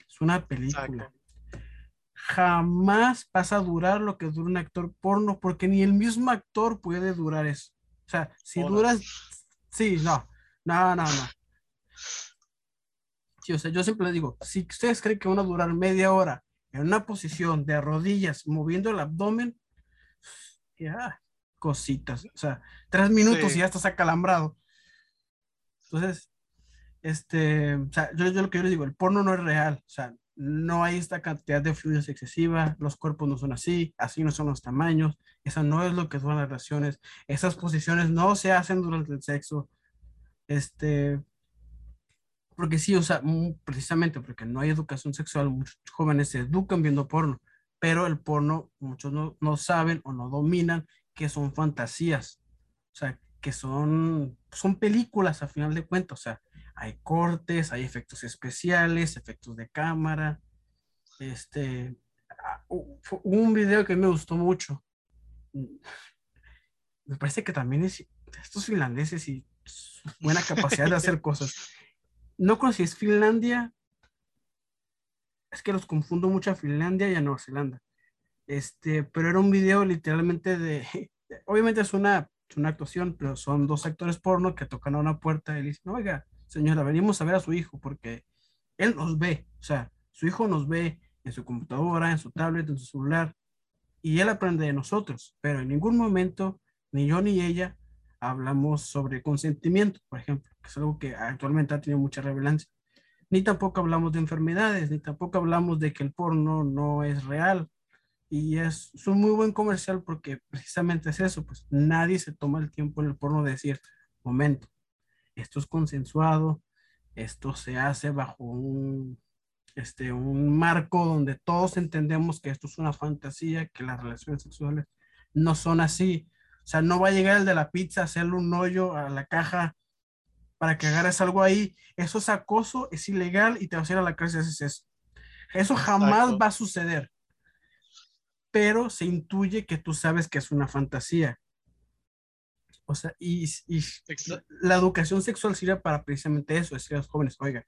[0.09, 0.85] es una película.
[0.87, 1.19] Exacto.
[2.15, 6.81] Jamás vas a durar lo que dura un actor porno, porque ni el mismo actor
[6.81, 7.73] puede durar eso.
[8.07, 8.73] O sea, si Horas.
[8.73, 9.01] duras,
[9.71, 10.29] sí, no,
[10.65, 11.29] no, no, no.
[13.45, 16.13] Sí, o sea, yo siempre les digo, si ustedes creen que van a durar media
[16.13, 19.59] hora en una posición de rodillas, moviendo el abdomen,
[20.79, 21.21] ya,
[21.59, 22.25] cositas.
[22.27, 23.59] O sea, tres minutos Sí.
[23.59, 24.57] y ya estás acalambrado.
[25.85, 26.31] Entonces,
[27.03, 29.83] este, o sea, yo, yo lo que yo les digo, el porno no es real.
[29.85, 34.25] O sea, no hay esta cantidad de fluidos excesiva, los cuerpos no son así, así
[34.25, 38.35] no son los tamaños, eso no es lo que son las relaciones, esas posiciones no
[38.35, 39.69] se hacen durante el sexo.
[40.49, 41.21] Este,
[42.57, 46.83] porque sí, o sea, mm, precisamente porque no hay educación sexual, muchos jóvenes se educan
[46.83, 47.41] viendo porno,
[47.79, 52.41] pero el porno muchos no, no saben o no dominan que son fantasías,
[52.93, 56.41] o sea, que son, son películas a final de cuentas, o sea,
[56.83, 60.41] hay cortes, hay efectos especiales, efectos de cámara,
[61.21, 61.97] este,
[62.45, 64.83] ah, un video que me gustó mucho,
[65.53, 65.77] Mm,
[67.05, 68.07] me parece que también es
[68.43, 71.71] estos finlandeses y su buena capacidad de hacer cosas.
[72.39, 73.73] No si es Finlandia,
[75.51, 77.83] es que los confundo mucho a Finlandia y a Nueva Zelanda.
[78.47, 81.11] Este, pero era un video literalmente de,
[81.47, 85.59] obviamente es una, una actuación, pero son dos actores porno que tocan a una puerta
[85.59, 88.27] y le dicen, oiga, señora, venimos a ver a su hijo porque
[88.77, 92.69] él nos ve, o sea, su hijo nos ve en su computadora, en su tablet,
[92.69, 93.35] en su celular,
[94.03, 96.61] y él aprende de nosotros, pero en ningún momento,
[96.91, 97.79] ni yo ni ella,
[98.21, 102.69] hablamos sobre consentimiento, por ejemplo, que es algo que actualmente ha tenido mucha relevancia.
[103.31, 107.69] Ni tampoco hablamos de enfermedades, ni tampoco hablamos de que el porno no es real.
[108.29, 112.61] Y es, es un muy buen comercial porque precisamente es eso, pues nadie se toma
[112.61, 113.81] el tiempo en el porno de decir,
[114.23, 114.69] momento,
[115.35, 116.63] esto es consensuado,
[117.15, 119.21] esto se hace bajo un,
[119.75, 124.87] este, un marco donde todos entendemos que esto es una fantasía, que las relaciones sexuales
[125.35, 126.29] no son así.
[126.65, 129.09] O sea, no va a llegar el de la pizza a hacerle un hoyo a
[129.09, 129.75] la caja
[130.59, 131.75] para que agarres algo ahí.
[131.97, 134.61] Eso es acoso, es ilegal y te vas a ir a la cárcel si haces
[134.61, 134.85] eso.
[135.55, 136.39] Eso jamás Exacto.
[136.39, 137.11] va a suceder.
[138.51, 141.41] Pero se intuye que tú sabes que es una fantasía.
[142.93, 143.47] O sea, y,
[144.61, 147.65] la educación sexual sirve para precisamente eso, decir a los jóvenes, oigan,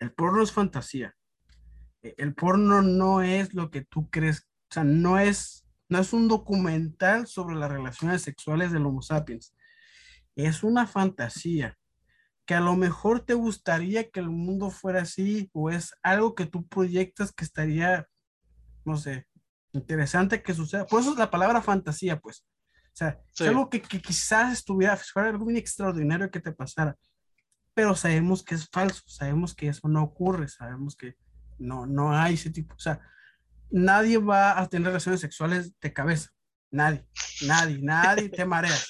[0.00, 1.14] el porno es fantasía.
[2.02, 6.12] E- El porno no es lo que tú crees, o sea, no es, no es
[6.12, 9.54] un documental sobre las relaciones sexuales del Homo sapiens.
[10.34, 11.78] Es una fantasía
[12.46, 16.46] que a lo mejor te gustaría que el mundo fuera así o es algo que
[16.46, 18.08] tú proyectas que estaría,
[18.84, 19.26] no sé,
[19.72, 20.86] interesante que suceda.
[20.86, 22.44] Por eso es la palabra fantasía, pues.
[22.96, 23.44] O sea, Sí.
[23.44, 26.96] es algo que, que quizás estuviera, fuera algo muy extraordinario que te pasara,
[27.74, 31.14] pero sabemos que es falso, sabemos que eso no ocurre, sabemos que
[31.58, 32.98] no, no hay ese tipo, o sea,
[33.70, 36.30] nadie va a tener relaciones sexuales de cabeza,
[36.70, 37.04] nadie,
[37.42, 38.88] nadie, nadie te mareas.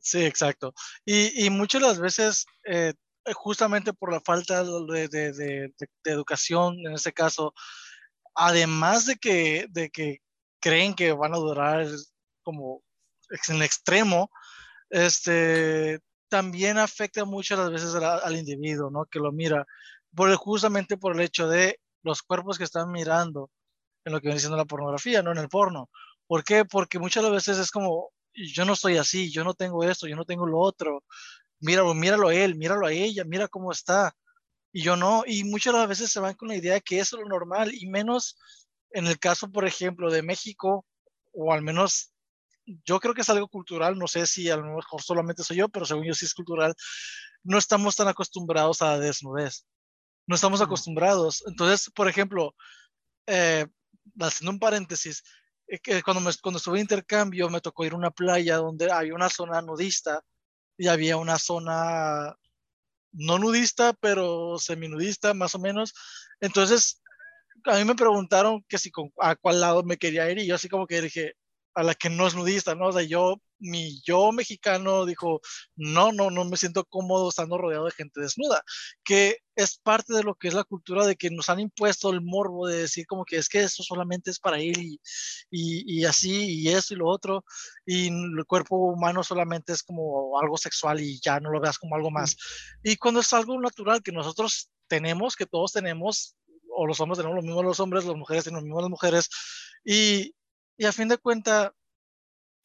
[0.00, 0.74] Sí, exacto.
[1.06, 2.92] Y, y muchas de las veces, eh,
[3.32, 5.74] justamente por la falta de, de- de- de-
[6.04, 7.54] de educación, en este caso,
[8.34, 10.18] además de que, de que
[10.60, 11.86] creen que van a durar
[12.42, 12.82] como
[13.48, 14.30] en extremo,
[14.90, 19.06] este, también afecta muchas las veces al individuo, ¿no?
[19.06, 19.66] Que lo mira,
[20.14, 23.50] por el- justamente por el hecho de los cuerpos que están mirando
[24.04, 25.90] en lo que viene siendo la pornografía, no en el porno.
[26.26, 26.64] ¿Por qué?
[26.64, 30.06] Porque muchas de las veces es como, yo no estoy así, yo no tengo esto,
[30.06, 31.04] yo no tengo lo otro.
[31.60, 34.14] Míralo, míralo a él, míralo a ella, mira cómo está.
[34.72, 37.16] Y yo no, y muchas de las veces se van con la idea que eso
[37.16, 38.36] es lo normal, y menos
[38.90, 40.86] en el caso, por ejemplo, de México,
[41.32, 42.13] o al menos
[42.66, 45.68] yo creo que es algo cultural, no sé si a lo mejor solamente soy yo,
[45.68, 46.74] pero según yo sí es cultural,
[47.42, 49.66] no estamos tan acostumbrados a la desnudez,
[50.26, 51.44] no estamos acostumbrados.
[51.46, 52.54] Entonces, por ejemplo,
[53.26, 53.66] eh,
[54.20, 55.22] haciendo un paréntesis,
[55.66, 58.90] eh, que cuando, me, cuando estuve en intercambio me tocó ir a una playa donde
[58.90, 60.22] había una zona nudista
[60.76, 62.36] y había una zona
[63.12, 65.94] no nudista, pero seminudista más o menos.
[66.40, 67.02] Entonces,
[67.64, 70.56] a mí me preguntaron que si con, a cuál lado me quería ir y yo
[70.56, 71.34] así como que dije,
[71.74, 72.88] a la que no es nudista, ¿no?
[72.88, 75.40] O sea, yo, mi yo mexicano dijo,
[75.76, 78.62] no, no, no me siento cómodo estando rodeado de gente desnuda,
[79.04, 82.20] que es parte de lo que es la cultura de que nos han impuesto el
[82.20, 85.00] morbo de decir como que es que esto solamente es para él y,
[85.50, 87.44] y, y así, y eso y lo otro,
[87.84, 91.96] y el cuerpo humano solamente es como algo sexual y ya no lo veas como
[91.96, 92.36] algo más.
[92.82, 96.36] Y cuando es algo natural que nosotros tenemos, que todos tenemos,
[96.76, 99.28] o los hombres tenemos lo mismo los hombres, las mujeres tienen lo mismo las mujeres,
[99.84, 100.34] y,
[100.76, 101.72] y a fin de cuentas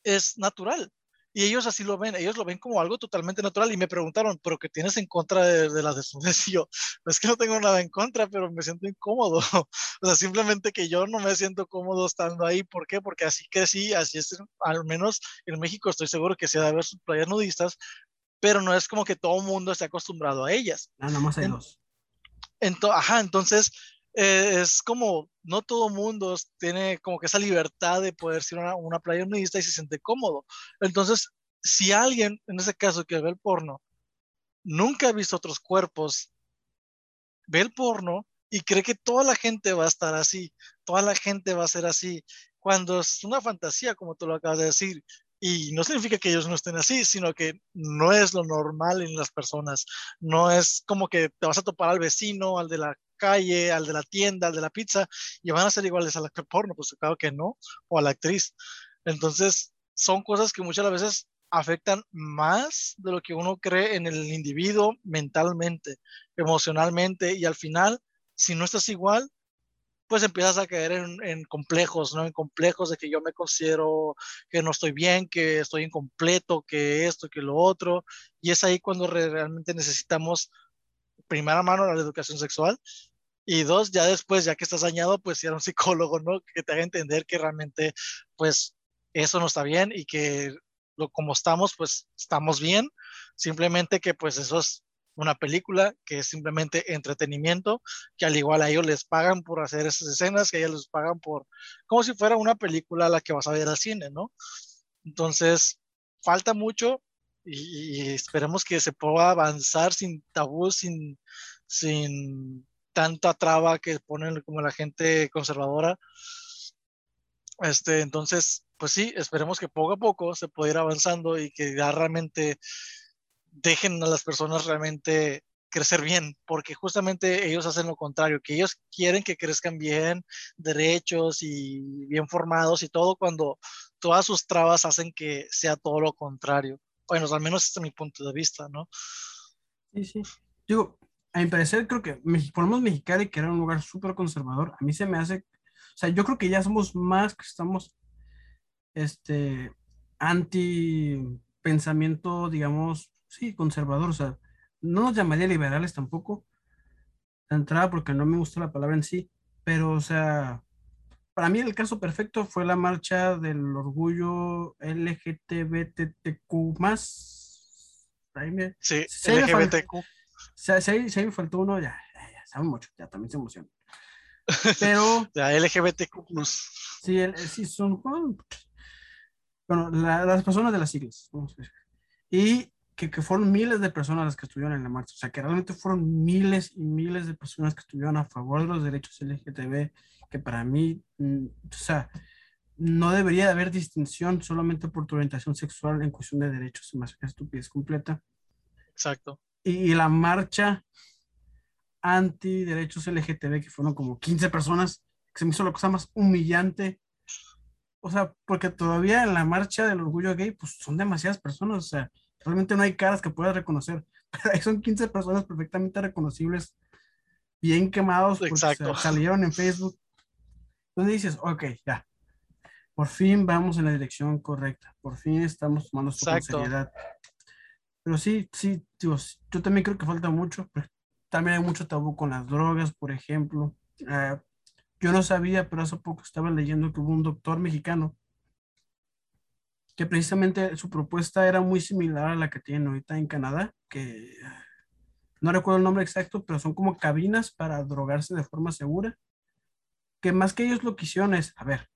[0.04, 0.92] es natural.
[1.32, 3.72] Y ellos así lo ven, ellos lo ven como algo totalmente natural.
[3.72, 6.48] Y me preguntaron, ¿pero qué tienes en contra de, de las desnudes?
[6.48, 6.68] Y yo,
[7.06, 9.38] es que no tengo nada en contra, pero me siento incómodo.
[10.02, 12.64] o sea, simplemente que yo no me siento cómodo estando ahí.
[12.64, 13.00] ¿Por qué?
[13.00, 16.64] Porque así que sí, así es, al menos en México estoy seguro que se ha
[16.64, 17.78] de haber sus playas nudistas,
[18.40, 20.90] pero no es como que todo el mundo esté acostumbrado a ellas.
[20.98, 21.80] Ah, nada más hay En- dos.
[22.60, 23.72] Ento- ajá, entonces
[24.14, 28.76] eh, es como, no todo mundo tiene como que esa libertad de poder a una,
[28.76, 30.46] una playa nudista y se siente cómodo.
[30.82, 31.30] Entonces,
[31.64, 33.82] si alguien, en ese caso que ve el porno,
[34.64, 36.32] nunca ha visto otros cuerpos,
[37.48, 40.54] ve el porno y cree que toda la gente va a estar así,
[40.86, 42.24] toda la gente va a ser así,
[42.60, 45.04] cuando es una fantasía, como tú lo acabas de decir.
[45.42, 49.16] Y no significa que ellos no estén así, sino que no es lo normal en
[49.16, 49.86] las personas.
[50.20, 53.86] No es como que te vas a topar al vecino, al de la calle, al
[53.86, 55.08] de la tienda, al de la pizza,
[55.44, 58.12] y van a ser iguales al actor porno, pues claro que no, o a la
[58.12, 58.56] actriz.
[59.06, 64.16] Entonces, son cosas que muchas veces afectan más de lo que uno cree en el
[64.34, 65.98] individuo mentalmente,
[66.38, 68.00] emocionalmente, y al final,
[68.36, 69.30] si no estás igual,
[70.10, 72.26] pues empiezas a caer en, en, complejos, ¿no?
[72.26, 74.16] En complejos de que yo me considero
[74.50, 78.04] que no estoy bien, que estoy incompleto, que esto, que lo otro,
[78.42, 80.50] y es ahí cuando re realmente necesitamos,
[81.28, 82.80] primera mano, la educación sexual,
[83.52, 86.40] y dos, ya después, ya que estás dañado, pues a un psicólogo, ¿no?
[86.54, 87.96] Que te haga entender que realmente,
[88.36, 88.76] pues,
[89.12, 90.54] eso no está bien y que
[90.98, 92.88] lo, como estamos, pues, estamos bien,
[93.36, 94.84] simplemente que, pues, eso es
[95.16, 97.82] una película que es simplemente entretenimiento,
[98.18, 100.88] que al igual a ellos les pagan por hacer esas escenas, que a ellos les
[100.88, 101.48] pagan por,
[101.88, 104.32] como si fuera una película la que vas a ver al cine, ¿no?
[105.04, 105.80] Entonces,
[106.22, 107.02] falta mucho
[107.44, 111.18] y, y esperemos que se pueda avanzar sin tabú, sin,
[111.66, 112.69] sin
[113.00, 115.98] tanta traba que ponen como la gente conservadora.
[117.62, 121.78] Este, entonces, pues sí, esperemos que poco a poco se pueda ir avanzando y que
[121.78, 122.60] ya realmente
[123.52, 128.78] dejen a las personas realmente crecer bien, porque justamente ellos hacen lo contrario, que ellos
[128.92, 130.26] quieren que crezcan bien,
[130.58, 133.60] derechos y bien formados y todo, cuando
[134.00, 136.82] todas sus trabas hacen que sea todo lo contrario.
[137.08, 138.90] Bueno, al menos este es mi punto de vista, ¿no?
[139.94, 140.22] Sí, sí.
[140.68, 141.00] Digo,
[141.34, 142.16] a mi parecer, creo que
[142.54, 145.36] por lo menos Mexicali, que era un lugar súper conservador, a mí se me hace,
[145.36, 147.96] o sea, yo creo que ya somos más que estamos,
[148.96, 149.72] este,
[150.18, 151.22] anti
[151.62, 154.38] pensamiento, digamos, sí, conservador, o sea,
[154.82, 156.46] no nos llamaría liberales tampoco,
[157.50, 159.30] de entrada, porque no me gusta la palabra en sí,
[159.64, 160.64] pero, o sea,
[161.40, 168.10] para mí el caso perfecto fue la marcha del orgullo LGTBTQ más.
[168.34, 168.76] Ahí me,
[170.56, 171.10] sí, si LGBTQ.
[171.10, 173.68] Si, me faltó uno, ya, ya, ya, saben mucho, ya también se emociona.
[174.80, 175.30] Pero.
[175.34, 176.46] la LGBTQ.
[177.04, 178.02] Sí, el, sí son.
[178.02, 181.30] Bueno, la, las personas de las siglas.
[181.32, 181.72] Vamos a ver.
[182.30, 185.14] Y que, que, fueron miles de personas las que estuvieron en la marcha.
[185.16, 188.68] O sea, que realmente fueron miles y miles de personas que estuvieron a favor de
[188.68, 189.92] los derechos LGTB,
[190.30, 192.10] que para mí, o sea,
[192.80, 196.96] no debería de haber distinción solamente por tu orientación sexual en cuestión de derechos, es
[196.96, 198.22] más que estupidez completa.
[198.90, 199.40] Exacto.
[199.70, 200.84] Y, y, la marcha
[202.02, 206.10] anti derechos LGTB, que fueron como 15 personas, que se me hizo la cosa más
[206.14, 207.00] humillante.
[208.02, 211.88] O sea, porque todavía en la marcha del orgullo gay, pues son demasiadas personas, o
[211.88, 212.12] sea,
[212.44, 216.76] realmente no hay caras que puedas reconocer, pero ahí son 15 personas perfectamente reconocibles,
[217.62, 218.96] bien quemados, porque Exacto.
[218.96, 220.00] salieron en Facebook.
[220.96, 222.06] Entonces dices, ok, ya,
[222.94, 226.92] por fin vamos en la dirección correcta, por fin estamos tomando esto con seriedad.
[228.10, 229.16] Pero sí, sí, tío,
[229.52, 230.68] yo también creo que falta mucho.
[231.30, 233.76] También hay mucho tabú con las drogas, por ejemplo.
[234.02, 234.40] Uh,
[235.00, 238.18] yo no sabía, pero hace poco estaba leyendo que hubo un doctor mexicano
[239.96, 244.34] que precisamente su propuesta era muy similar a la que tienen ahorita en Canadá, que
[245.40, 249.20] no recuerdo el nombre exacto, pero son como cabinas para drogarse de forma segura.
[250.20, 251.88] Que más que ellos lo que hicieron es, a ver,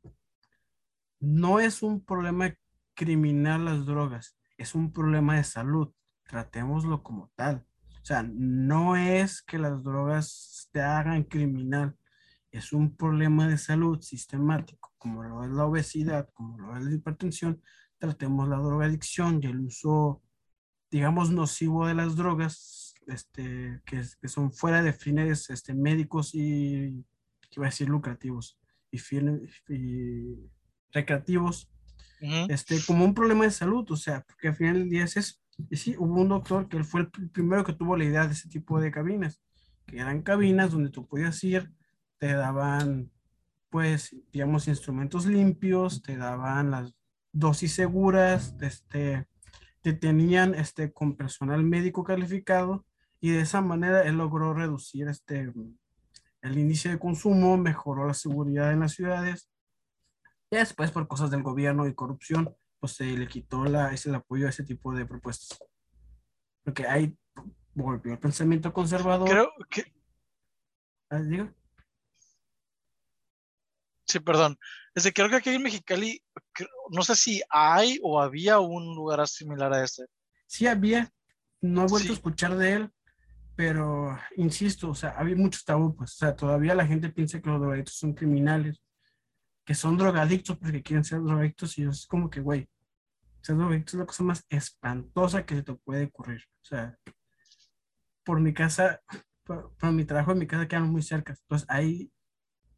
[1.19, 2.53] no es un problema
[2.93, 5.91] criminal las drogas, es un problema de salud.
[6.25, 7.65] Tratémoslo como tal.
[8.01, 11.95] O sea, no es que las drogas te hagan criminal,
[12.51, 16.93] es un problema de salud sistemático, como lo es la obesidad, como lo es la
[16.93, 17.61] hipertensión,
[17.97, 20.21] tratemos la drogadicción y el uso,
[20.91, 27.05] digamos, nocivo de las drogas, este, que, que son fuera de fines este, médicos y,
[27.49, 28.59] que iba a decir, lucrativos
[28.91, 28.99] y,
[29.69, 30.51] y
[30.91, 31.71] recreativos,
[32.49, 35.42] este, como un problema de salud, o sea, porque al final del día es eso.
[35.69, 38.33] Y sí, hubo un doctor que él fue el primero que tuvo la idea de
[38.33, 39.41] ese tipo de cabinas,
[39.85, 41.71] que eran cabinas donde tú podías ir,
[42.17, 43.11] te daban,
[43.69, 46.95] pues, digamos, instrumentos limpios, te daban las
[47.31, 49.27] dosis seguras, este,
[49.81, 52.85] te tenían este, con personal médico calificado
[53.19, 55.51] y de esa manera él logró reducir este,
[56.41, 59.49] el índice de consumo, mejoró la seguridad en las ciudades.
[60.49, 64.45] Y después, por cosas del gobierno y corrupción, pues se le quitó la, ese apoyo
[64.45, 65.57] a ese tipo de propuestas.
[66.65, 67.17] Porque ahí
[67.73, 69.29] volvió el pensamiento conservador.
[69.29, 69.85] Creo que.
[71.09, 71.21] Ah.
[74.05, 74.59] Sí, perdón.
[74.93, 76.21] Desde creo que aquí en Mexicali,
[76.91, 80.03] no sé si hay o había un lugar similar a este.
[80.45, 81.09] Sí había,
[81.61, 82.91] no he vuelto a escuchar de él,
[83.55, 87.49] pero insisto, o sea, había muchos tabú, pues, o sea, todavía la gente piensa que
[87.49, 88.81] los drogadictos son criminales,
[89.63, 92.67] que son drogadictos porque quieren ser drogadictos y es como que, güey,
[93.43, 96.41] es la cosa más espantosa que se te puede ocurrir.
[96.61, 96.97] O sea,
[98.23, 99.01] por mi casa,
[99.43, 102.11] por, mi trabajo en mi casa quedan muy cerca, entonces ahí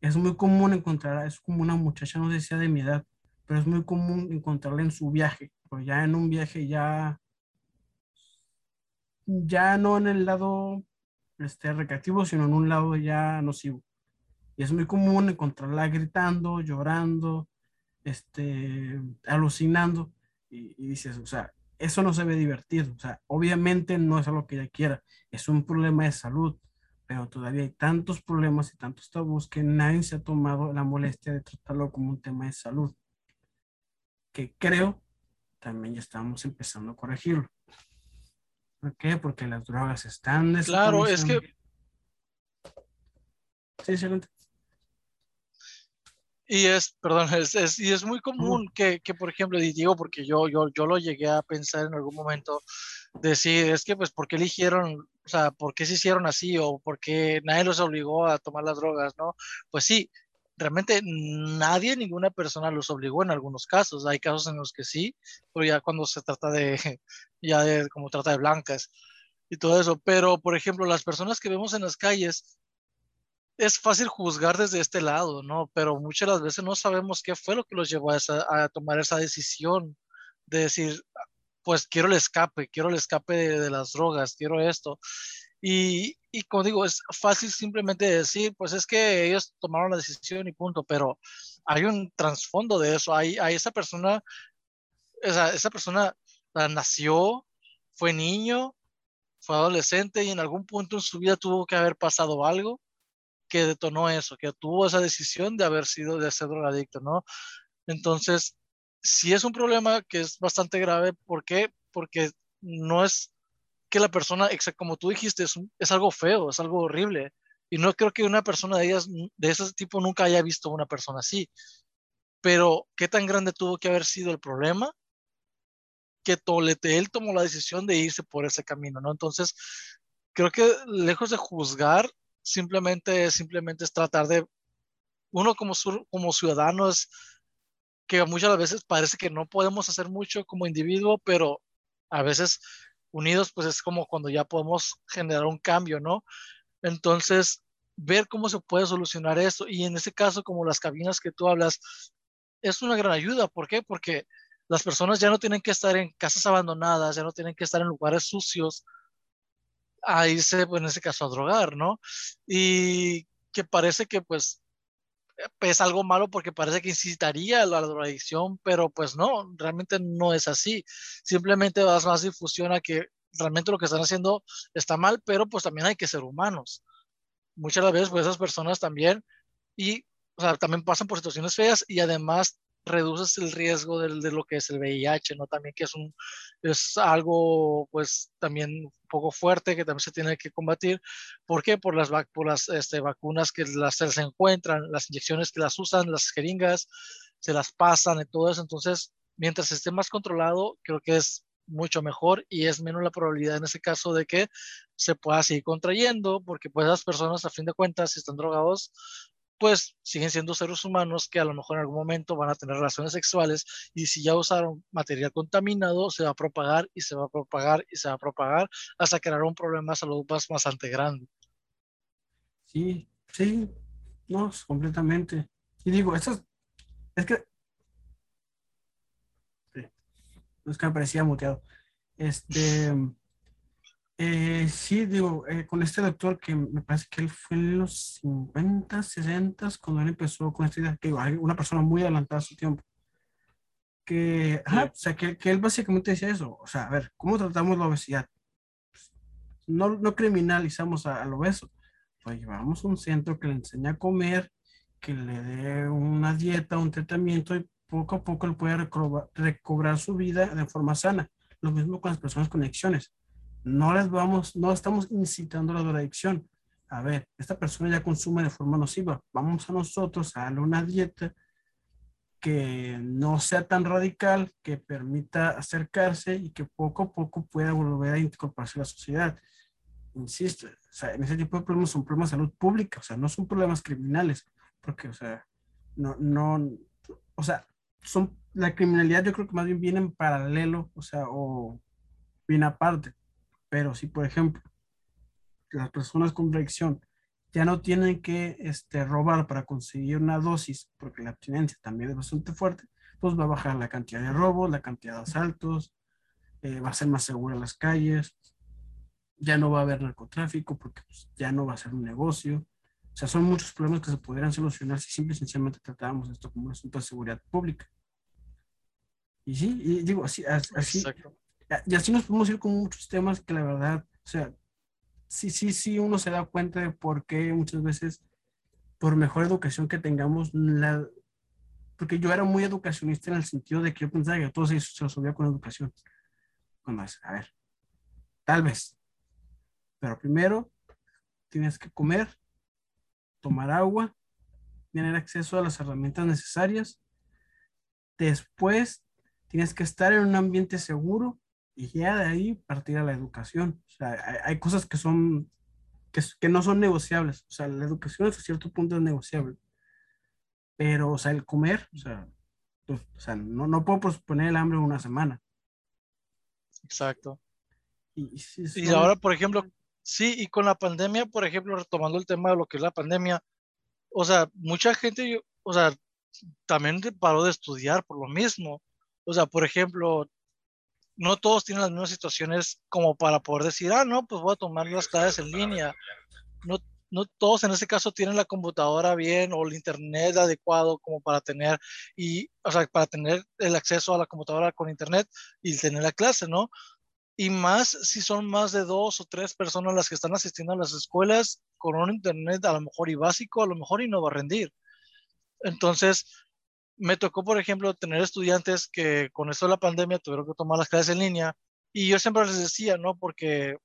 [0.02, 3.04] es muy común encontrar, es como una muchacha, no sé si sea de mi edad,
[3.46, 7.20] pero es muy común encontrarla en su viaje, o ya en un viaje ya,
[9.26, 10.84] ya no en el lado
[11.38, 13.84] este, recreativo, sino en un lado ya nocivo.
[14.58, 17.48] Y es muy común encontrarla gritando, llorando,
[18.04, 20.14] este, alucinando,
[20.56, 24.28] y, y dices, o sea, eso no se ve divertido, o sea, obviamente no es
[24.28, 26.58] algo que ella quiera, es un problema de salud,
[27.06, 31.34] pero todavía hay tantos problemas y tantos tabús que nadie se ha tomado la molestia
[31.34, 32.96] de tratarlo como un tema de salud,
[34.32, 35.02] que creo
[35.60, 37.48] también ya estamos empezando a corregirlo.
[38.80, 39.18] ¿Por qué?
[39.18, 40.54] Porque las drogas están...
[40.64, 41.40] Claro, es que...
[43.84, 44.28] Sí, excelente.
[46.48, 50.26] Y es, perdón, es, es, y es muy común que, que, por ejemplo, digo, porque
[50.26, 52.62] yo, yo, yo lo llegué a pensar en algún momento,
[53.22, 56.78] decir, es que, pues, ¿por qué eligieron o sea, ¿por qué se hicieron así o
[56.80, 59.36] por qué nadie los obligó a tomar las drogas, no?
[59.72, 60.10] Pues sí,
[60.58, 64.06] realmente nadie, ninguna persona los obligó en algunos casos.
[64.06, 65.16] Hay casos en los que sí,
[65.54, 66.78] pero ya cuando se trata de,
[67.42, 68.92] ya de como trata de blancas
[69.50, 69.98] y todo eso.
[70.04, 72.60] Pero, por ejemplo, las personas que vemos en las calles,
[73.58, 75.70] es fácil juzgar desde este lado, ¿no?
[75.74, 79.18] Pero muchas las veces no sabemos qué fue lo que los llevó a, tomar esa
[79.18, 79.98] decisión
[80.46, 81.04] de decir,
[81.64, 85.00] pues quiero el escape, quiero el escape de, las drogas, quiero esto.
[85.62, 90.48] Y, y, como digo, es fácil simplemente decir, pues es que ellos tomaron la decisión
[90.48, 91.18] y punto, pero
[91.66, 94.24] hay un trasfondo de eso, hay, hay esa persona,
[95.22, 96.16] esa persona
[96.54, 97.46] nació,
[97.96, 98.76] fue niño,
[99.40, 102.80] fue adolescente y en algún punto en su vida tuvo que haber pasado algo
[103.48, 107.24] que detonó eso, que tuvo esa decisión de haber sido, de ser drogadicto, ¿no?
[107.88, 108.56] Entonces,
[109.06, 111.14] si es un problema que es bastante grave.
[111.26, 111.72] ¿Por qué?
[111.92, 112.32] Porque
[112.62, 113.32] no es
[113.90, 117.32] que la persona, como tú dijiste, es, es algo feo, es algo horrible.
[117.70, 120.88] Y no creo que una persona de, ellas, de ese tipo nunca haya visto una
[120.88, 121.50] persona así.
[122.42, 124.92] Pero, ¿qué tan grande tuvo que haber sido el problema?
[126.24, 129.12] Que Tolete, él tomó la decisión de irse por ese camino, ¿no?
[129.12, 129.54] Entonces,
[130.34, 132.10] creo que lejos de juzgar,
[132.46, 134.46] simplemente, simplemente es tratar de,
[135.32, 135.74] uno como,
[136.10, 136.90] como ciudadano
[138.08, 141.62] que muchas veces parece que no podemos hacer mucho como individuo, pero
[142.10, 142.60] a veces
[143.12, 146.24] unidos pues es como cuando ya podemos generar un cambio, ¿no?
[146.82, 147.64] Entonces,
[147.98, 151.48] ver cómo se puede solucionar eso y en ese caso como las cabinas que tú
[151.50, 151.80] hablas
[152.62, 153.82] es una gran ayuda, ¿por qué?
[153.82, 154.26] Porque
[154.68, 157.82] las personas ya no tienen que estar en casas abandonadas, ya no tienen que estar
[157.82, 158.86] en lugares sucios
[160.06, 162.00] a irse, pues, en ese caso, a drogar, ¿no?
[162.48, 164.62] Y que parece que pues
[165.62, 170.34] es algo malo porque parece que incitaría a la drogadicción, pero pues no, realmente no
[170.34, 170.84] es así.
[171.24, 175.64] Simplemente das más difusión a que realmente lo que están haciendo está mal, pero pues
[175.64, 176.84] también hay que ser humanos.
[177.56, 179.24] Muchas veces pues esas personas también
[179.76, 180.06] y
[180.38, 184.58] o sea, también pasan por situaciones feas y además reduces el riesgo de, lo que
[184.58, 185.48] es el VIH, ¿no?
[185.48, 186.14] También que es, un,
[186.62, 191.02] es algo, pues, también un poco fuerte que también se tiene que combatir.
[191.46, 191.78] ¿Por qué?
[191.78, 196.12] Por las, por las este, vacunas que las, se encuentran, las inyecciones que las usan,
[196.12, 196.88] las jeringas,
[197.40, 198.62] se las pasan y todo eso.
[198.62, 203.58] Entonces, mientras esté más controlado, creo que es mucho mejor y es menos la probabilidad
[203.58, 204.48] en ese caso de que
[204.96, 208.92] se pueda seguir contrayendo, porque pues las personas a fin de cuentas, si están drogados,
[209.58, 212.76] pues siguen siendo seres humanos que a lo mejor en algún momento van a tener
[212.76, 217.26] relaciones sexuales y si ya usaron material contaminado, se va a propagar y se va
[217.26, 220.90] a propagar y se va a propagar hasta crear un problema de salud más bastante
[220.90, 221.28] grande.
[222.66, 223.70] Sí, sí,
[224.28, 225.48] no, completamente.
[225.84, 226.44] Y digo, eso
[227.16, 227.46] es, que...
[229.74, 229.82] Sí,
[230.66, 231.62] es que me parecía muteado.
[232.18, 232.94] Este...
[234.18, 238.20] Eh, sí, digo, eh, con este doctor que me parece que él fue en los
[238.22, 242.56] 50, 60, cuando él empezó con esta idea, que una persona muy adelantada a su
[242.56, 242.82] tiempo.
[244.06, 247.78] Que, o sea, que, que, él básicamente decía eso, o sea, a ver, ¿cómo tratamos
[247.78, 248.28] la obesidad?
[248.92, 249.12] Pues,
[249.68, 251.72] no, no criminalizamos al obeso,
[252.24, 254.52] pues llevamos un centro que le enseña a comer,
[255.00, 259.98] que le dé una dieta, un tratamiento y poco a poco él puede recobrar, recobrar
[260.00, 261.30] su vida de forma sana.
[261.62, 263.12] Lo mismo con las personas con adicciones
[263.66, 266.48] no les vamos, no estamos incitando a la drogadicción.
[266.88, 269.20] A ver, esta persona ya consume de forma nociva.
[269.34, 271.34] Vamos a nosotros a darle una dieta
[272.40, 278.14] que no sea tan radical, que permita acercarse y que poco a poco pueda volver
[278.14, 279.38] a incorporarse a la sociedad.
[280.14, 283.18] Insisto, o sea, en ese tipo de problemas son problemas de salud pública, o sea,
[283.18, 284.48] no son problemas criminales,
[284.80, 285.44] porque, o sea,
[285.96, 286.70] no, no,
[287.34, 287.68] o sea,
[288.04, 291.82] son, la criminalidad yo creo que más bien viene en paralelo, o sea, o
[292.48, 293.16] viene aparte.
[293.76, 294.64] Pero si, por ejemplo,
[295.70, 297.06] las personas con adicción
[297.52, 302.16] ya no tienen que este, robar para conseguir una dosis, porque la abstinencia también es
[302.16, 302.86] bastante fuerte,
[303.20, 305.94] pues va a bajar la cantidad de robos, la cantidad de asaltos,
[306.62, 308.38] eh, va a ser más segura las calles,
[309.36, 312.66] ya no va a haber narcotráfico porque pues, ya no va a ser un negocio.
[313.14, 316.50] O sea, son muchos problemas que se podrían solucionar si simple y sencillamente tratábamos esto
[316.50, 317.92] como un asunto de seguridad pública.
[319.44, 321.04] Y sí, y digo, así, así,
[321.86, 324.54] y así nos podemos ir con muchos temas que la verdad, o sea,
[325.28, 328.22] sí, sí, sí, uno se da cuenta de por qué muchas veces,
[329.00, 331.06] por mejor educación que tengamos, la,
[331.98, 334.76] porque yo era muy educacionista en el sentido de que yo pensaba que todo se,
[334.76, 335.94] resolvía con educación.
[336.84, 337.54] Cuando es, a ver,
[338.44, 338.98] tal vez,
[340.00, 340.72] pero primero
[341.50, 342.28] tienes que comer,
[343.42, 344.16] tomar agua,
[344.92, 347.02] tener acceso a las herramientas necesarias.
[348.18, 349.04] Después
[349.48, 351.40] tienes que estar en un ambiente seguro
[351.76, 353.84] y ya de ahí partir a la educación.
[353.88, 355.52] O sea, hay, cosas que son,
[356.12, 357.46] que, que, no son negociables.
[357.50, 359.58] O sea, la educación hasta cierto punto es negociable.
[360.78, 362.28] Pero, o sea, el comer, o sea,
[362.86, 365.42] pues, o sea no, no puedo posponer el hambre una semana.
[366.84, 367.40] Exacto.
[368.16, 369.66] Y, y ahora, por ejemplo,
[370.02, 372.92] sí, y con la pandemia, por ejemplo, retomando el tema de lo que es la
[372.92, 373.44] pandemia,
[374.10, 375.94] o sea, mucha gente, o sea,
[376.66, 378.82] también paró de estudiar por lo mismo.
[379.26, 380.30] O sea, por ejemplo,
[381.18, 384.58] no todos tienen las mismas situaciones como para poder decir, ah, no, pues voy a
[384.58, 385.96] tomar las clases en línea.
[386.66, 386.78] No,
[387.10, 391.42] no todos en ese caso tienen la computadora bien o el internet adecuado como para
[391.42, 391.80] tener
[392.16, 395.28] y, o sea, para tener el acceso a la computadora con internet
[395.62, 396.70] y tener la clase, ¿no?
[397.38, 400.78] Y más si son más de dos o tres personas las que están asistiendo a
[400.78, 404.22] las escuelas con un internet a lo mejor y básico, a lo mejor y no
[404.22, 404.72] va a rendir.
[405.62, 406.26] Entonces,
[406.98, 410.78] me tocó, por ejemplo, tener estudiantes que con esto de la pandemia tuvieron que tomar
[410.78, 411.54] las clases en línea
[411.94, 413.18] y yo siempre les decía, ¿no?
[413.18, 413.78] Porque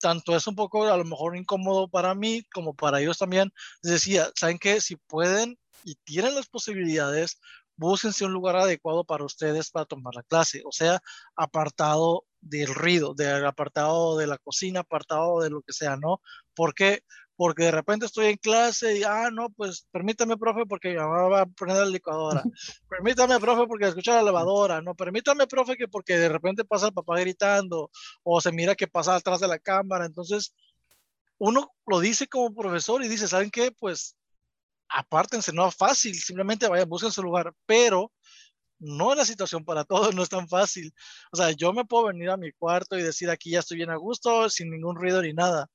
[0.00, 3.52] tanto es un poco a lo mejor incómodo para mí como para ellos también.
[3.82, 4.80] Les decía, ¿saben qué?
[4.80, 7.40] Si pueden y tienen las posibilidades,
[7.76, 11.00] búsquense un lugar adecuado para ustedes para tomar la clase, o sea,
[11.34, 16.20] apartado del ruido, del apartado de la cocina, apartado de lo que sea, ¿no?
[16.54, 17.04] Porque
[17.40, 21.22] porque de repente estoy en clase y, ah, no, pues permítame, profe, porque mi mamá
[21.22, 22.42] va a poner la licuadora.
[22.90, 24.82] permítame, profe, porque escucha la lavadora.
[24.82, 27.90] No, permítame, profe, que porque de repente pasa el papá gritando
[28.24, 30.04] o se mira que pasa atrás de la cámara.
[30.04, 30.54] Entonces,
[31.38, 33.72] uno lo dice como profesor y dice, ¿saben qué?
[33.72, 34.18] Pues
[34.90, 38.12] apártense, no es fácil, simplemente vayan, busquen su lugar, pero
[38.78, 40.92] no es la situación para todos, no es tan fácil.
[41.32, 43.88] O sea, yo me puedo venir a mi cuarto y decir aquí ya estoy bien
[43.88, 45.68] a gusto, sin ningún ruido ni nada,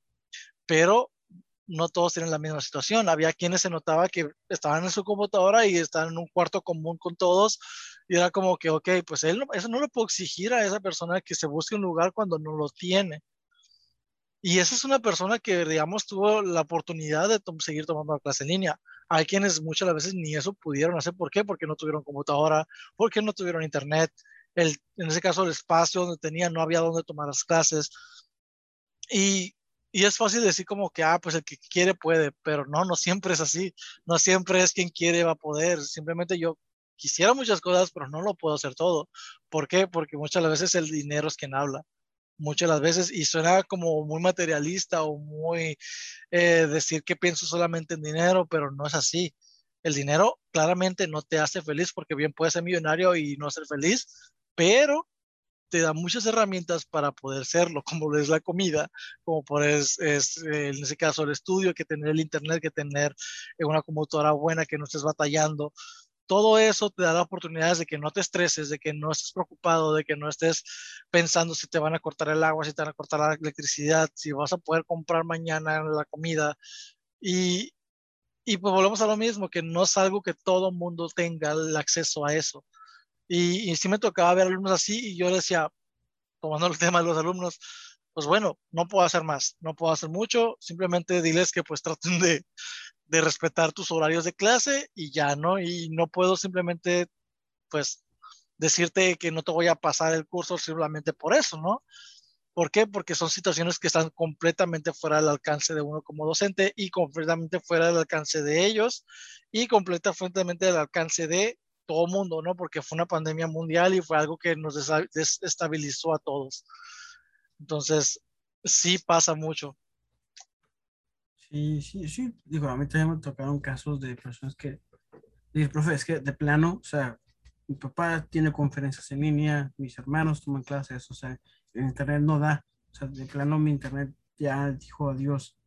[0.68, 1.10] pero
[1.68, 3.10] no todos tienen la misma situación.
[3.10, 6.98] Había quienes se notaba que estaban en su computadora y estaban en un cuarto común
[6.98, 7.60] con todos
[8.08, 11.22] y era como que, ok, pues él, eso no lo puedo exigir a esa persona
[11.22, 13.22] que se busque un lugar cuando no lo tiene.
[14.42, 18.44] Y esa es una persona que, digamos, tuvo la oportunidad de seguir tomando la clase
[18.44, 18.80] en línea.
[19.10, 21.16] Hay quienes muchas veces ni eso pudieron hacer.
[21.16, 21.44] ¿Por qué?
[21.44, 24.12] Porque no tuvieron computadora, porque no tuvieron internet.
[24.54, 27.90] El, en ese caso, el espacio donde tenían no había donde tomar las clases.
[29.10, 29.55] Y
[29.96, 32.98] y es fácil decir como que, ah, pues el que quiere puede, pero no, no
[32.98, 33.74] siempre es así.
[34.06, 35.82] No siempre es quien quiere va a poder.
[35.82, 36.58] Simplemente yo
[36.98, 39.08] quisiera muchas cosas, pero no lo puedo hacer todo.
[39.48, 39.88] ¿Por qué?
[39.88, 41.82] Porque muchas veces el dinero es quien habla.
[42.38, 45.78] muchas las veces y suena como muy materialista o muy
[46.32, 49.34] eh, decir que pienso solamente en dinero, pero no es así.
[49.84, 53.66] El dinero claramente no te hace feliz porque bien puedes ser millonario y no ser
[53.68, 54.08] feliz,
[54.56, 55.08] pero
[55.70, 58.90] te da muchas herramientas para poder serlo, como es la comida,
[59.24, 63.16] como por es, es, en ese caso el estudio, que tener el internet, que tener
[63.60, 65.74] una computadora buena, que no estés batallando,
[66.28, 69.94] todo eso te da oportunidades de que no te estreses, de que no estés preocupado,
[69.94, 70.64] de que no estés
[71.12, 74.10] pensando si te van a cortar el agua, si te van a cortar la electricidad,
[74.14, 76.56] si vas a poder comprar mañana la comida.
[77.22, 77.72] Y,
[78.46, 81.76] y pues volvemos a lo mismo, que no es algo que todo mundo tenga el
[81.78, 82.66] acceso a eso.
[83.28, 85.70] Y, y sí me tocaba ver alumnos así y yo decía,
[86.42, 87.60] tomando el tema de los alumnos,
[88.14, 92.20] pues bueno, no puedo hacer más, no puedo hacer mucho, simplemente diles que pues traten
[92.20, 92.44] de,
[93.06, 95.60] de respetar tus horarios de clase y ya, ¿no?
[95.60, 97.08] Y no puedo simplemente,
[97.70, 98.04] pues,
[98.58, 101.84] decirte que no te voy a pasar el curso simplemente por eso, ¿no?
[102.54, 102.88] ¿Por qué?
[102.88, 107.60] Porque son situaciones que están completamente fuera del alcance de uno como docente y completamente
[107.60, 109.06] fuera del alcance de ellos
[109.52, 112.56] y completamente del alcance de todo mundo, ¿no?
[112.56, 114.76] Porque fue una pandemia mundial y fue algo que nos
[115.14, 116.66] desestabilizó a todos.
[117.60, 118.22] Entonces,
[118.64, 119.78] sí pasa mucho.
[121.50, 122.34] Sí, sí, sí.
[122.44, 124.82] Digo, a mí también me tocaron casos de personas que,
[125.54, 127.20] dije, profe, es que de plano, o sea,
[127.68, 131.40] mi papá tiene conferencias en línea, mis hermanos toman clases, o sea,
[131.74, 135.58] el internet no da, o sea, de plano mi internet ya dijo adiós.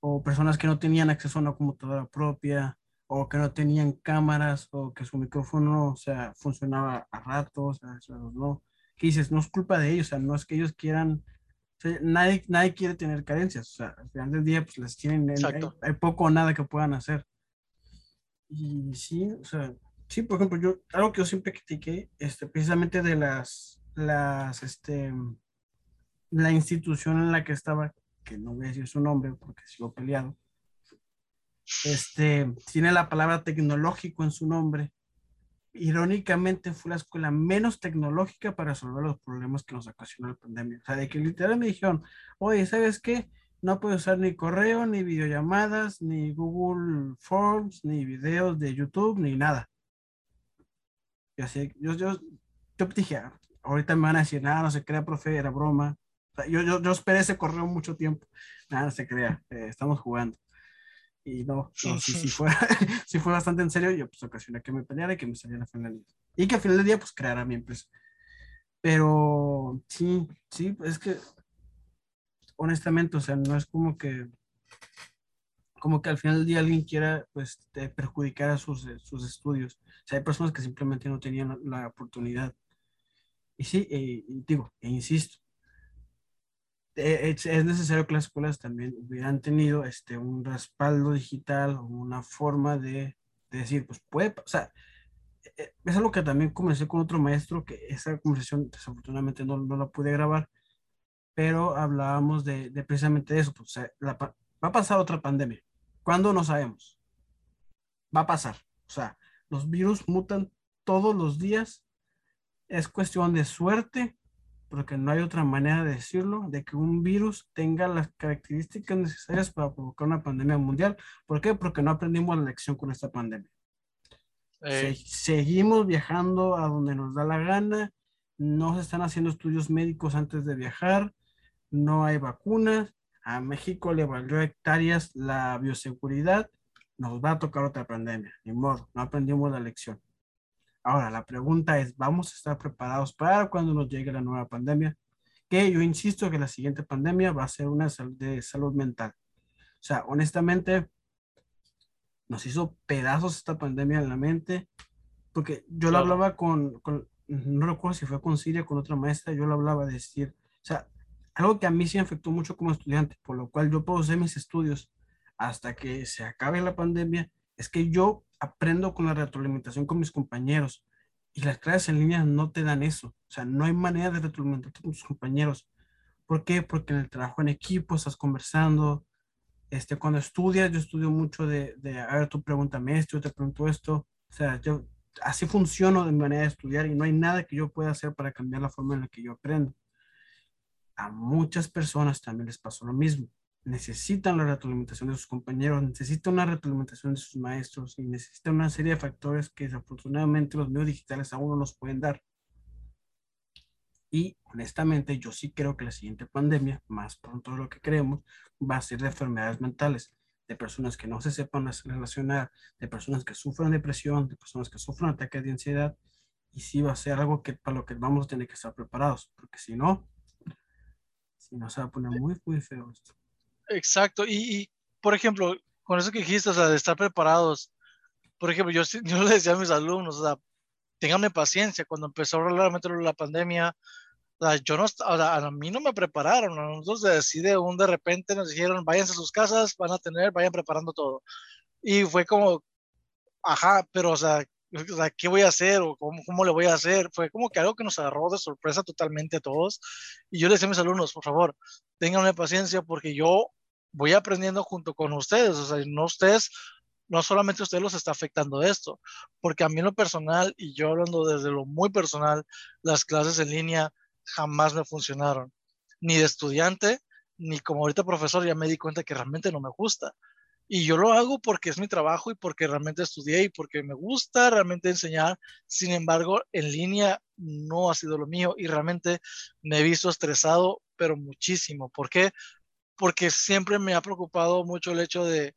[0.00, 2.76] O personas que no tenían acceso a una computadora propia,
[3.06, 8.00] o que no tenían cámaras, o que su micrófono, o sea, funcionaba a ratos, o
[8.00, 8.62] sea, no.
[8.96, 11.22] Que dices, no es culpa de ellos, o sea, no es que ellos quieran
[12.00, 13.70] nadie, nadie quiere tener carencias.
[13.70, 15.34] O sea, al final del día, pues las tienen,
[15.82, 17.26] hay, poco o nada que puedan hacer.
[18.48, 19.74] Y sí, o sea,
[20.08, 25.12] sí, por ejemplo, yo, algo que yo siempre critiqué, este, precisamente de las, las, este,
[26.30, 29.92] la institución en la que estaba, que no voy a decir su nombre porque sigo
[29.92, 30.36] peleado,
[31.84, 34.92] este, tiene la palabra tecnológico en su nombre
[35.74, 40.78] irónicamente fue la escuela menos tecnológica para resolver los problemas que nos ocasionó la pandemia.
[40.78, 42.04] O sea, de que literalmente me dijeron,
[42.38, 43.28] oye, ¿sabes qué?
[43.60, 49.36] No puedo usar ni correo, ni videollamadas, ni Google Forms, ni videos de YouTube, ni
[49.36, 49.68] nada.
[51.36, 52.20] Y así, yo, yo,
[52.78, 53.32] yo dije, ah,
[53.62, 55.96] ahorita me van a decir, nada, no se crea, profe, era broma.
[56.48, 58.26] yo, yo, yo esperé ese correo mucho tiempo.
[58.70, 60.36] Nada, no se crea, eh, estamos jugando.
[61.24, 62.50] Y no, no sí, sí, fue,
[63.06, 63.90] sí fue bastante en serio.
[63.90, 66.16] Yo pues ocasioné que me peleara y que me saliera final día.
[66.36, 67.86] Y que al final del día pues creara mi empresa.
[68.80, 71.16] Pero sí, sí, es que
[72.56, 74.28] honestamente, o sea, no es como que
[75.84, 79.74] como que al final del día alguien quiera pues perjudicar a sus, sus estudios.
[79.76, 82.54] O sea, hay personas que simplemente no tenían la, oportunidad.
[83.58, 85.43] Y sí, eh, digo, e insisto,
[86.96, 92.22] eh, es, necesario que las escuelas también hubieran tenido este, un respaldo digital o una
[92.22, 93.16] forma de,
[93.50, 94.72] decir, pues puede, o sea,
[95.56, 99.76] eh, es algo que también comencé con otro maestro, que esa conversación desafortunadamente no, no
[99.76, 100.48] la pude grabar,
[101.34, 105.60] pero hablábamos de, de precisamente eso, pues, va a pasar otra pandemia.
[106.02, 106.32] ¿Cuándo?
[106.32, 106.98] No sabemos.
[108.14, 108.56] Va a pasar.
[108.86, 109.18] O sea,
[109.48, 110.52] los virus mutan
[110.84, 111.82] todos los días.
[112.68, 114.16] Es cuestión de suerte
[114.74, 119.52] porque no hay otra manera de decirlo, de que un virus tenga las características necesarias
[119.52, 120.96] para provocar una pandemia mundial.
[121.26, 121.54] ¿Por qué?
[121.54, 123.48] Porque no aprendimos la lección con esta pandemia.
[124.96, 127.92] seguimos viajando a donde nos da la gana,
[128.36, 131.14] no se están haciendo estudios médicos antes de viajar,
[131.70, 132.92] no hay vacunas,
[133.22, 136.50] a México le valió hectáreas la bioseguridad,
[136.98, 140.00] nos va a tocar otra pandemia, ni modo, no aprendimos la lección.
[140.84, 144.94] Ahora, la pregunta es, ¿vamos a estar preparados para cuando nos llegue la nueva pandemia?
[145.48, 149.14] Que yo insisto que la siguiente pandemia va a ser una de salud mental.
[149.56, 150.90] O sea, honestamente,
[152.28, 154.68] nos hizo pedazos esta pandemia en la mente,
[155.32, 159.32] porque yo lo hablaba con, con, no recuerdo si fue con Siria, con otra maestra,
[159.32, 160.86] yo lo hablaba de decir, o sea,
[161.34, 164.18] algo que a mí sí afectó mucho como estudiante, por lo cual yo puedo hacer
[164.18, 164.92] mis estudios
[165.38, 170.10] hasta que se acabe la pandemia, es que yo aprendo con la retroalimentación con mis
[170.12, 170.84] compañeros.
[171.32, 173.08] Y las clases en línea no te dan eso.
[173.08, 175.68] O sea, no hay manera de retroalimentarte con tus compañeros.
[176.26, 176.62] ¿Por qué?
[176.62, 179.04] Porque en el trabajo en equipo estás conversando.
[179.70, 183.30] Este, cuando estudias, yo estudio mucho de, de a ver, tú pregúntame esto, yo te
[183.30, 184.06] pregunto esto.
[184.28, 184.86] O sea, yo
[185.22, 188.32] así funciono de manera de estudiar y no hay nada que yo pueda hacer para
[188.32, 189.74] cambiar la forma en la que yo aprendo.
[190.96, 193.28] A muchas personas también les pasó lo mismo
[193.64, 198.70] necesitan la retroalimentación de sus compañeros, necesitan una retroalimentación de sus maestros y necesitan una
[198.70, 202.22] serie de factores que desafortunadamente los medios digitales aún no nos pueden dar.
[204.10, 208.20] Y honestamente, yo sí creo que la siguiente pandemia, más pronto de lo que creemos,
[208.62, 210.14] va a ser de enfermedades mentales,
[210.46, 214.78] de personas que no se sepan relacionar, de personas que sufren depresión, de personas que
[214.78, 215.96] sufren ataques de ansiedad.
[216.52, 218.72] Y sí va a ser algo que para lo que vamos a tener que estar
[218.74, 220.06] preparados, porque si no,
[221.36, 223.14] si no se va a poner muy, muy feo esto.
[223.68, 224.24] Exacto.
[224.26, 224.68] Y,
[225.00, 227.70] por ejemplo, con eso que dijiste, o sea, de estar preparados,
[228.38, 230.36] por ejemplo, yo, yo le decía a mis alumnos, o sea,
[230.98, 231.84] ténganme paciencia.
[231.86, 233.76] Cuando empezó realmente la pandemia,
[234.38, 237.56] o sea, yo no, o sea, a mí no me prepararon, a nosotros se decide
[237.58, 241.22] un de repente nos dijeron, váyanse a sus casas, van a tener, vayan preparando todo.
[241.82, 242.64] Y fue como,
[243.42, 244.44] ajá, pero o sea,
[244.74, 247.08] o sea ¿qué voy a hacer o cómo, cómo le voy a hacer?
[247.12, 249.80] Fue como que algo que nos agarró de sorpresa totalmente a todos.
[250.30, 251.56] Y yo les decía a mis alumnos, por favor,
[251.98, 253.48] ténganme paciencia porque yo
[253.92, 256.50] voy aprendiendo junto con ustedes, o sea, no ustedes
[257.08, 259.00] no solamente a ustedes los está afectando esto,
[259.40, 262.44] porque a mí en lo personal, y yo hablando desde lo muy personal,
[262.82, 263.92] las clases en línea
[264.24, 265.52] jamás me funcionaron,
[266.00, 267.00] ni de estudiante,
[267.36, 270.12] ni como ahorita profesor, ya me di cuenta que realmente no me gusta.
[270.66, 273.94] Y yo lo hago porque es mi trabajo y porque realmente estudié y porque me
[273.94, 275.38] gusta realmente enseñar.
[275.66, 279.18] Sin embargo, en línea no ha sido lo mío y realmente
[279.62, 281.90] me he visto estresado, pero muchísimo.
[281.90, 282.30] ¿Por qué?
[282.96, 285.54] Porque siempre me ha preocupado mucho el hecho de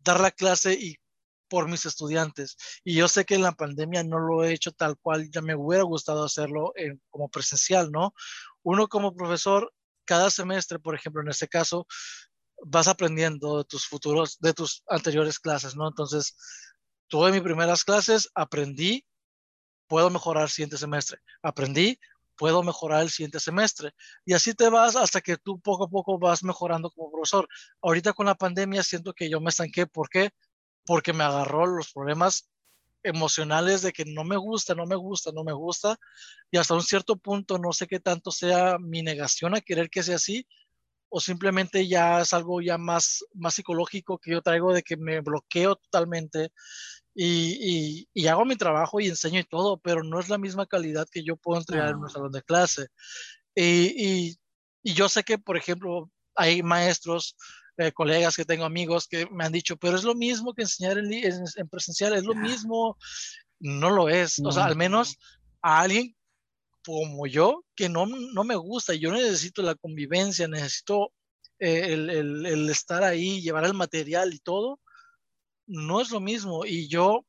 [0.00, 0.96] dar la clase y
[1.48, 2.56] por mis estudiantes.
[2.84, 5.54] Y yo sé que en la pandemia no lo he hecho tal cual ya me
[5.54, 6.72] hubiera gustado hacerlo
[7.10, 8.14] como presencial, ¿no?
[8.62, 9.72] Uno como profesor,
[10.04, 11.86] cada semestre, por ejemplo, en este caso,
[12.64, 15.88] vas aprendiendo de tus futuros, de tus anteriores clases, ¿no?
[15.88, 16.36] Entonces,
[17.08, 19.04] tuve mis primeras clases, aprendí,
[19.86, 21.18] puedo mejorar el siguiente semestre.
[21.42, 21.98] Aprendí,
[22.36, 23.92] puedo mejorar el siguiente semestre.
[24.24, 27.48] Y así te vas hasta que tú poco a poco vas mejorando como profesor.
[27.82, 29.86] Ahorita con la pandemia siento que yo me estanqué.
[29.86, 30.30] ¿Por qué?
[30.88, 32.48] porque me agarró los problemas
[33.02, 35.98] emocionales de que no me gusta, no me gusta, no me gusta,
[36.50, 40.02] y hasta un cierto punto no sé qué tanto sea mi negación a querer que
[40.02, 40.46] sea así,
[41.08, 45.20] o simplemente ya es algo ya más, más psicológico que yo traigo de que me
[45.20, 46.50] bloqueo totalmente
[47.20, 51.08] y, y, hago mi trabajo y enseño y todo, pero no es la misma calidad
[51.10, 52.86] que yo puedo entregar en un salón de clase.
[53.56, 54.36] Y,
[54.84, 57.36] y, yo sé que, por ejemplo, hay maestros
[57.76, 60.96] eh, colegas que tengo amigos que me han dicho, pero es lo mismo que enseñar
[60.98, 62.96] en, en, presencial, es lo mismo.
[63.58, 64.38] No lo es.
[64.44, 65.18] o sea, al menos
[65.60, 66.14] a alguien
[66.84, 71.12] como yo, que no, no me gusta, yo necesito la convivencia, necesito
[71.58, 74.80] eh, el, el, el, estar ahí, llevar el material y todo,
[75.66, 76.64] no es lo mismo.
[76.64, 77.26] Y yo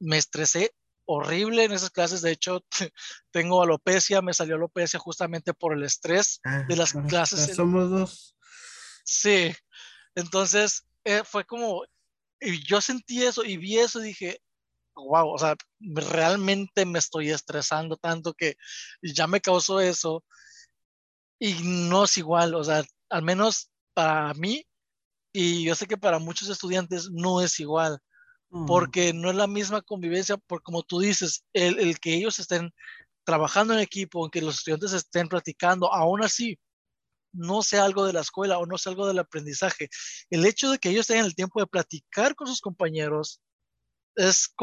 [0.00, 0.72] me estresé
[1.04, 2.22] horrible en esas clases.
[2.22, 2.64] De hecho,
[3.30, 7.54] tengo alopecia, me salió alopecia justamente por el estrés ah, de las clases.
[7.54, 8.36] Somos dos.
[9.04, 9.54] Sí,
[10.14, 11.84] entonces eh, fue como,
[12.40, 14.40] y yo sentí eso y vi eso y dije,
[14.94, 18.56] wow, o sea, realmente me estoy estresando tanto que
[19.02, 20.24] ya me causó eso
[21.38, 24.64] y no es igual, o sea, al menos para mí
[25.32, 27.98] y yo sé que para muchos estudiantes no es igual,
[28.50, 28.66] mm.
[28.66, 32.72] porque no es la misma convivencia, por como tú dices, el, el que ellos estén
[33.24, 36.58] trabajando en equipo, que los estudiantes estén platicando, aún así,
[37.32, 39.88] no sea algo de la escuela o no sea algo del aprendizaje.
[40.28, 43.40] El hecho de que ellos tengan el tiempo de platicar con sus compañeros
[44.16, 44.54] es,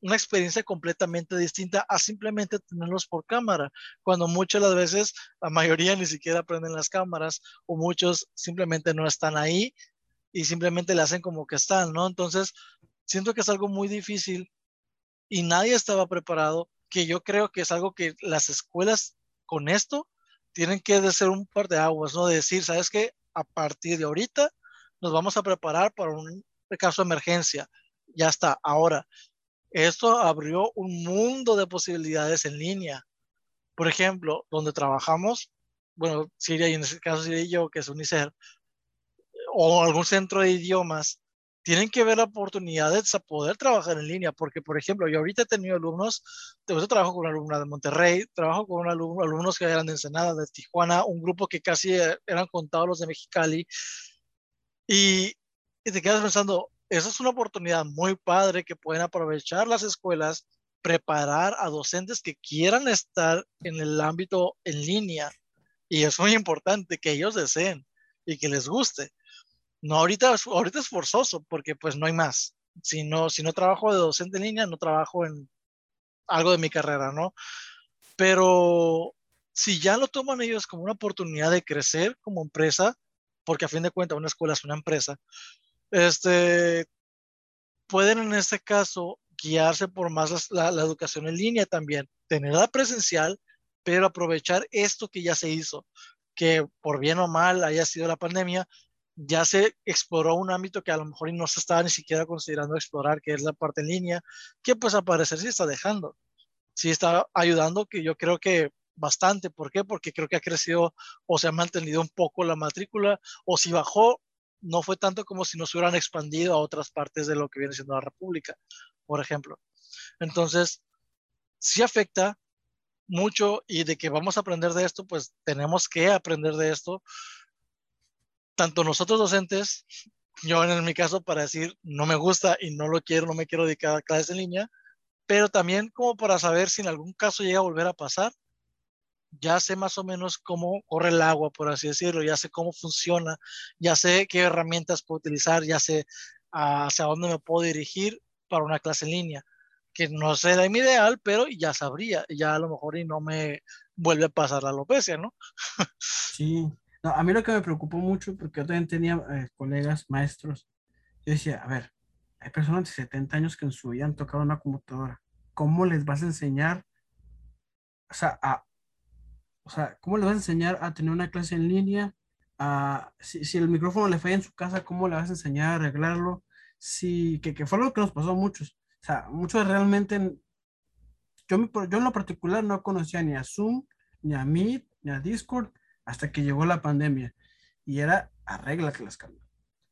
[0.00, 3.70] una experiencia completamente distinta a simplemente tenerlos por cámara,
[4.02, 9.06] cuando muchas las veces la mayoría ni siquiera prenden las cámaras o muchos simplemente no
[9.06, 9.74] están ahí
[10.32, 12.06] y simplemente le hacen como que están, ¿no?
[12.06, 12.52] Entonces,
[13.04, 14.50] siento que es algo muy difícil
[15.28, 20.08] y nadie estaba preparado, que yo creo que es algo que las escuelas con esto
[20.52, 22.26] tienen que ser un par de aguas, ¿no?
[22.26, 23.12] De decir, ¿sabes qué?
[23.34, 24.50] A partir de ahorita
[25.00, 26.44] nos vamos a preparar para un
[26.78, 27.68] caso de emergencia.
[28.14, 28.58] Ya está.
[28.62, 29.06] Ahora,
[29.70, 33.04] esto abrió un mundo de posibilidades en línea.
[33.74, 35.50] Por ejemplo, donde trabajamos,
[35.96, 38.32] bueno, Siria y en este caso Siria y yo, que es UNICEF,
[39.52, 41.20] o algún centro de idiomas,
[41.64, 45.46] tienen que ver oportunidades a poder trabajar en línea, porque, por ejemplo, yo ahorita he
[45.46, 46.22] tenido alumnos,
[46.68, 51.04] yo trabajo con alumna de Monterrey, trabajo con alumnos que eran de Ensenada, de Tijuana,
[51.04, 51.94] un grupo que casi
[52.26, 53.66] eran contados los de Mexicali,
[54.86, 55.32] y,
[55.84, 60.46] y te quedas pensando, esa es una oportunidad muy padre que pueden aprovechar las escuelas,
[60.82, 65.30] preparar a docentes que quieran estar en el ámbito en línea,
[65.88, 67.86] y es muy importante que ellos deseen
[68.26, 69.12] y que les guste
[69.84, 72.56] no, ahorita, ahorita es forzoso porque pues no hay más.
[72.82, 75.46] Si no, si no trabajo de docente en línea, no trabajo en
[76.26, 77.34] algo de mi carrera, ¿no?
[78.16, 79.12] Pero
[79.52, 82.96] si ya lo toman ellos como una oportunidad de crecer como empresa,
[83.44, 85.18] porque a fin de cuentas una escuela es una empresa,
[85.90, 86.86] este,
[87.86, 93.38] pueden en este caso guiarse por más la, educación en línea también, tener la presencial,
[93.82, 95.86] pero aprovechar esto que ya se hizo,
[96.34, 98.66] que por bien o mal haya sido la pandemia,
[99.16, 102.76] ya se exploró un ámbito que a lo mejor no se estaba ni siquiera considerando
[102.76, 104.20] explorar, que es la parte en línea,
[104.62, 106.16] que pues al parecer sí está dejando,
[106.74, 109.50] sí está ayudando, que yo creo que bastante.
[109.50, 109.84] ¿Por qué?
[109.84, 110.94] Porque creo que ha crecido
[111.26, 114.20] o se ha mantenido un poco la matrícula, o si bajó,
[114.64, 117.74] no fue tanto como si nos hubieran expandido a otras partes de lo que viene
[117.74, 118.54] siendo la República,
[119.06, 119.60] por ejemplo.
[120.18, 120.82] Entonces,
[121.58, 122.38] sí afecta
[123.06, 127.02] mucho y de que vamos a aprender de esto, pues tenemos que aprender de esto,
[128.54, 129.84] tanto nosotros docentes,
[130.42, 133.46] yo en mi caso para decir no me gusta y no lo quiero, no me
[133.46, 134.68] quiero dedicar a clases en línea,
[135.26, 138.32] pero también como para saber si en algún caso llega a volver a pasar,
[139.40, 142.72] ya sé más o menos cómo corre el agua, por así decirlo, ya sé cómo
[142.72, 143.36] funciona,
[143.78, 146.06] ya sé qué herramientas puedo utilizar, ya sé
[146.52, 149.42] hacia dónde me puedo dirigir para una clase en línea,
[149.92, 153.62] que no será mi ideal, pero ya sabría, ya a lo mejor y no me
[153.96, 155.34] vuelve a pasar la alopecia, ¿no?
[155.98, 156.66] sí,
[157.02, 160.68] a mí lo que me preocupó mucho, porque yo también tenía eh, colegas, maestros,
[161.26, 161.90] yo decía, a ver,
[162.40, 165.20] hay personas de 70 años que en su vida han tocado una computadora,
[165.54, 166.84] ¿cómo les vas a enseñar?
[168.10, 168.64] O sea, a,
[169.64, 172.14] o sea, ¿cómo le vas a enseñar a tener una clase en línea?
[173.18, 176.44] si, el micrófono le falla en su casa, ¿cómo le vas a enseñar a arreglarlo?
[176.78, 178.76] Si, que, que fue lo que nos pasó a muchos.
[179.02, 180.36] O sea, muchos realmente,
[181.48, 183.84] yo, yo en lo particular no conocía ni a Zoom,
[184.22, 185.72] ni a Meet, ni a Discord,
[186.04, 187.34] hasta que llegó la pandemia.
[187.84, 189.18] Y era, arréglate las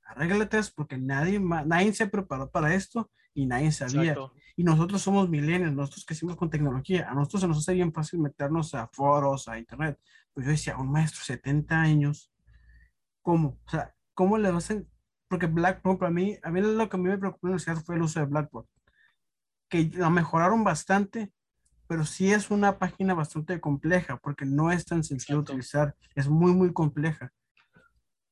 [0.05, 4.15] Arréglate porque nadie, nadie se preparó para esto y nadie sabía.
[4.57, 7.93] Y nosotros somos milenios, nosotros que hicimos con tecnología, a nosotros se nos hace bien
[7.93, 9.99] fácil meternos a foros, a internet.
[10.33, 12.33] Pues yo decía, un maestro 70 años,
[13.23, 13.59] ¿cómo?
[13.65, 14.61] O sea, ¿cómo le a...?
[15.29, 17.83] Porque Blackboard, para mí, a mí lo que a mí me preocupó en la universidad
[17.83, 18.67] fue el uso de Blackboard,
[19.71, 21.33] que la mejoraron bastante,
[21.87, 26.29] pero sí es una página bastante compleja, porque no es tan sencillo de utilizar, es
[26.29, 27.33] muy, muy compleja,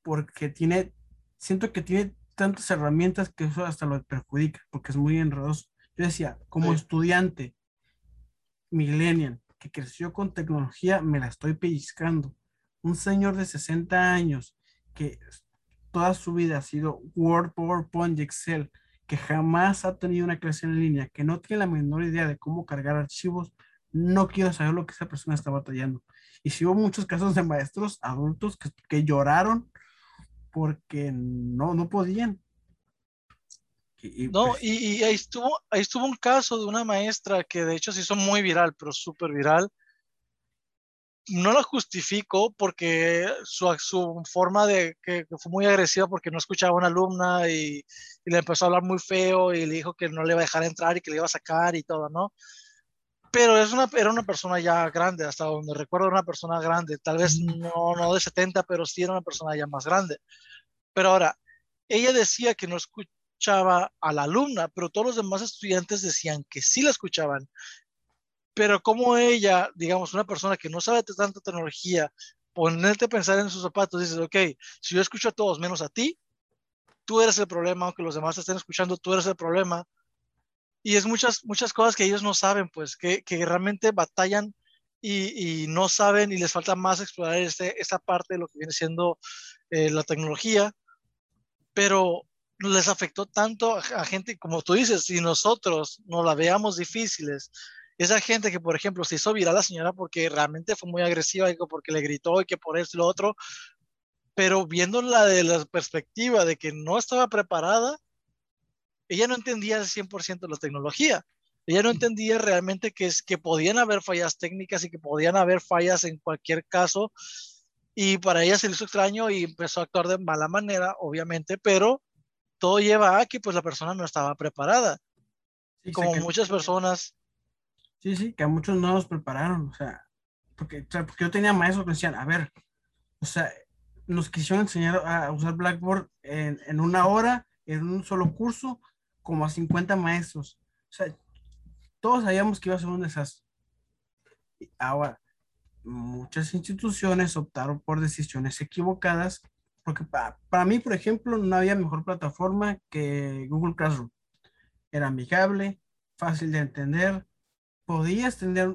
[0.03, 0.93] porque tiene,
[1.39, 5.70] siento que tiene tantas herramientas que eso hasta lo perjudica, porque es muy enredoso.
[5.97, 7.55] Yo decía, como estudiante
[8.71, 12.35] millennial que creció con tecnología, me la estoy pellizcando.
[12.83, 14.57] Un señor de 60 años
[14.95, 15.19] que
[15.91, 18.71] toda su vida ha sido Word, PowerPoint y Excel,
[19.07, 22.39] que jamás ha tenido una clase en línea, que no tiene la menor idea de
[22.39, 23.53] cómo cargar archivos,
[23.93, 26.03] no quiero saber lo que esa persona está batallando.
[26.43, 29.71] Y si hubo muchos casos de maestros adultos que, que lloraron
[30.53, 32.41] porque no, no podían.
[34.03, 37.93] No, pues y, ahí, estuvo, ahí estuvo un caso de una maestra que de hecho
[37.93, 39.69] se hizo muy viral, pero súper viral.
[41.29, 46.73] No la justifico porque su, su forma de que, fue muy agresiva porque no escuchaba
[46.73, 47.85] a una alumna y,
[48.25, 50.45] y, le empezó a hablar muy feo y le dijo que no le iba a
[50.45, 52.33] dejar entrar y que le iba a sacar y todo, ¿no?
[53.31, 57.19] Pero es una, era una persona ya grande, hasta donde recuerdo una persona grande, tal
[57.19, 60.19] vez no, no de 70, pero sí era una persona ya más grande.
[60.93, 61.37] Pero ahora,
[61.89, 66.63] ella decía que no escuchaba a la alumna, pero todos los demás estudiantes decían que
[66.63, 67.49] sí la escuchaban.
[68.55, 72.13] Pero como ella, digamos, una persona que no sabe tanta tecnología,
[72.53, 74.37] ponerte a pensar en sus zapatos, dices, ok,
[74.81, 76.19] si yo escucho a todos menos a ti,
[77.05, 79.87] tú eres el problema, aunque los demás estén escuchando, tú eres el problema
[80.83, 84.55] y es muchas, muchas cosas que ellos no saben, pues, que, que realmente batallan
[85.01, 88.59] y, y, no saben y les falta más explorar este, esta parte de lo que
[88.59, 89.19] viene siendo
[89.71, 90.73] eh, la tecnología,
[91.73, 92.23] pero
[92.61, 97.51] les afectó tanto a, gente, como tú dices, si nosotros no la veamos difíciles,
[97.97, 101.51] esa gente que, por ejemplo, se hizo viral la señora porque realmente fue muy agresiva
[101.51, 103.37] y porque le gritó y que por esto y lo otro,
[104.35, 107.99] pero viéndola de la perspectiva de que no estaba preparada,
[109.09, 111.27] ella no entendía el 100% la tecnología.
[111.67, 115.61] Ella no entendía realmente que, es, que podían haber fallas técnicas y que podían haber
[115.61, 117.13] fallas en cualquier caso.
[117.95, 121.59] Y para ella se le hizo extraño y empezó a actuar de mala manera, obviamente,
[121.59, 122.01] pero
[122.61, 124.99] todo lleva a que pues la persona no estaba preparada.
[125.93, 127.17] como muchas personas.
[127.99, 130.07] Sí, sí, que a muchos no los prepararon, o sea,
[130.57, 132.53] porque, porque yo tenía maestros que decían, a ver,
[133.19, 133.51] o sea,
[134.07, 138.81] nos quisieron enseñar a usar Blackboard en, en una hora, en un solo curso,
[139.23, 140.59] como a 50 maestros.
[140.89, 141.15] O sea,
[142.01, 143.45] todos sabíamos que iba a ser un desastre.
[144.79, 145.21] Ahora,
[145.85, 149.43] muchas instituciones optaron por decisiones equivocadas,
[149.83, 154.11] porque para, mí, por ejemplo, no había mejor plataforma que Google Classroom.
[154.93, 155.81] Era amigable,
[156.17, 157.27] fácil de entender,
[157.85, 158.75] podías tener,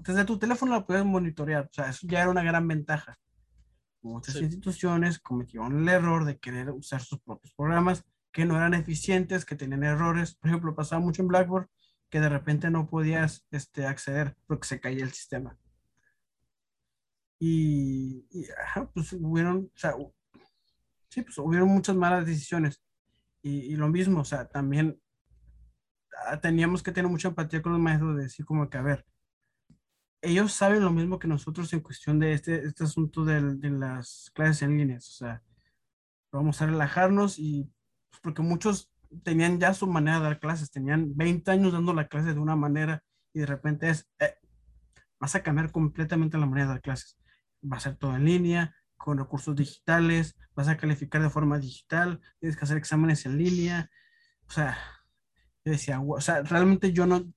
[0.00, 3.18] desde tu teléfono la podías monitorear, o sea, eso ya era una gran ventaja.
[4.02, 9.44] Muchas instituciones cometieron el error de querer usar sus propios programas que no eran eficientes,
[9.44, 10.36] que tenían errores.
[10.36, 11.68] Por ejemplo, pasaba mucho en Blackboard
[12.08, 15.56] que de repente no podías este, acceder porque se caía el sistema.
[17.38, 18.26] y,
[18.94, 19.94] pues hubieron, o sea,
[21.10, 22.82] sí, pues hubieron muchas malas decisiones.
[23.42, 25.00] Y, lo mismo, o sea, también
[26.26, 29.06] ah, teníamos que tener mucha empatía con los maestros de decir como que, a ver,
[30.22, 34.30] ellos saben lo mismo que nosotros en cuestión de este, este asunto de, de las
[34.34, 34.98] clases en línea.
[34.98, 35.42] O sea,
[36.32, 37.72] vamos a relajarnos y
[38.10, 38.92] pues, porque muchos
[39.24, 42.56] tenían ya su manera de dar clases, tenían 20 años dando la clase de una
[42.56, 44.34] manera y de repente es, eh,
[45.18, 47.18] vas a cambiar completamente la manera de dar clases.
[47.62, 52.20] Va a ser todo en línea, con recursos digitales, vas a calificar de forma digital,
[52.38, 53.90] tienes que hacer exámenes en línea.
[54.46, 54.76] O sea,
[55.64, 57.32] yo decía, o sea, realmente yo no,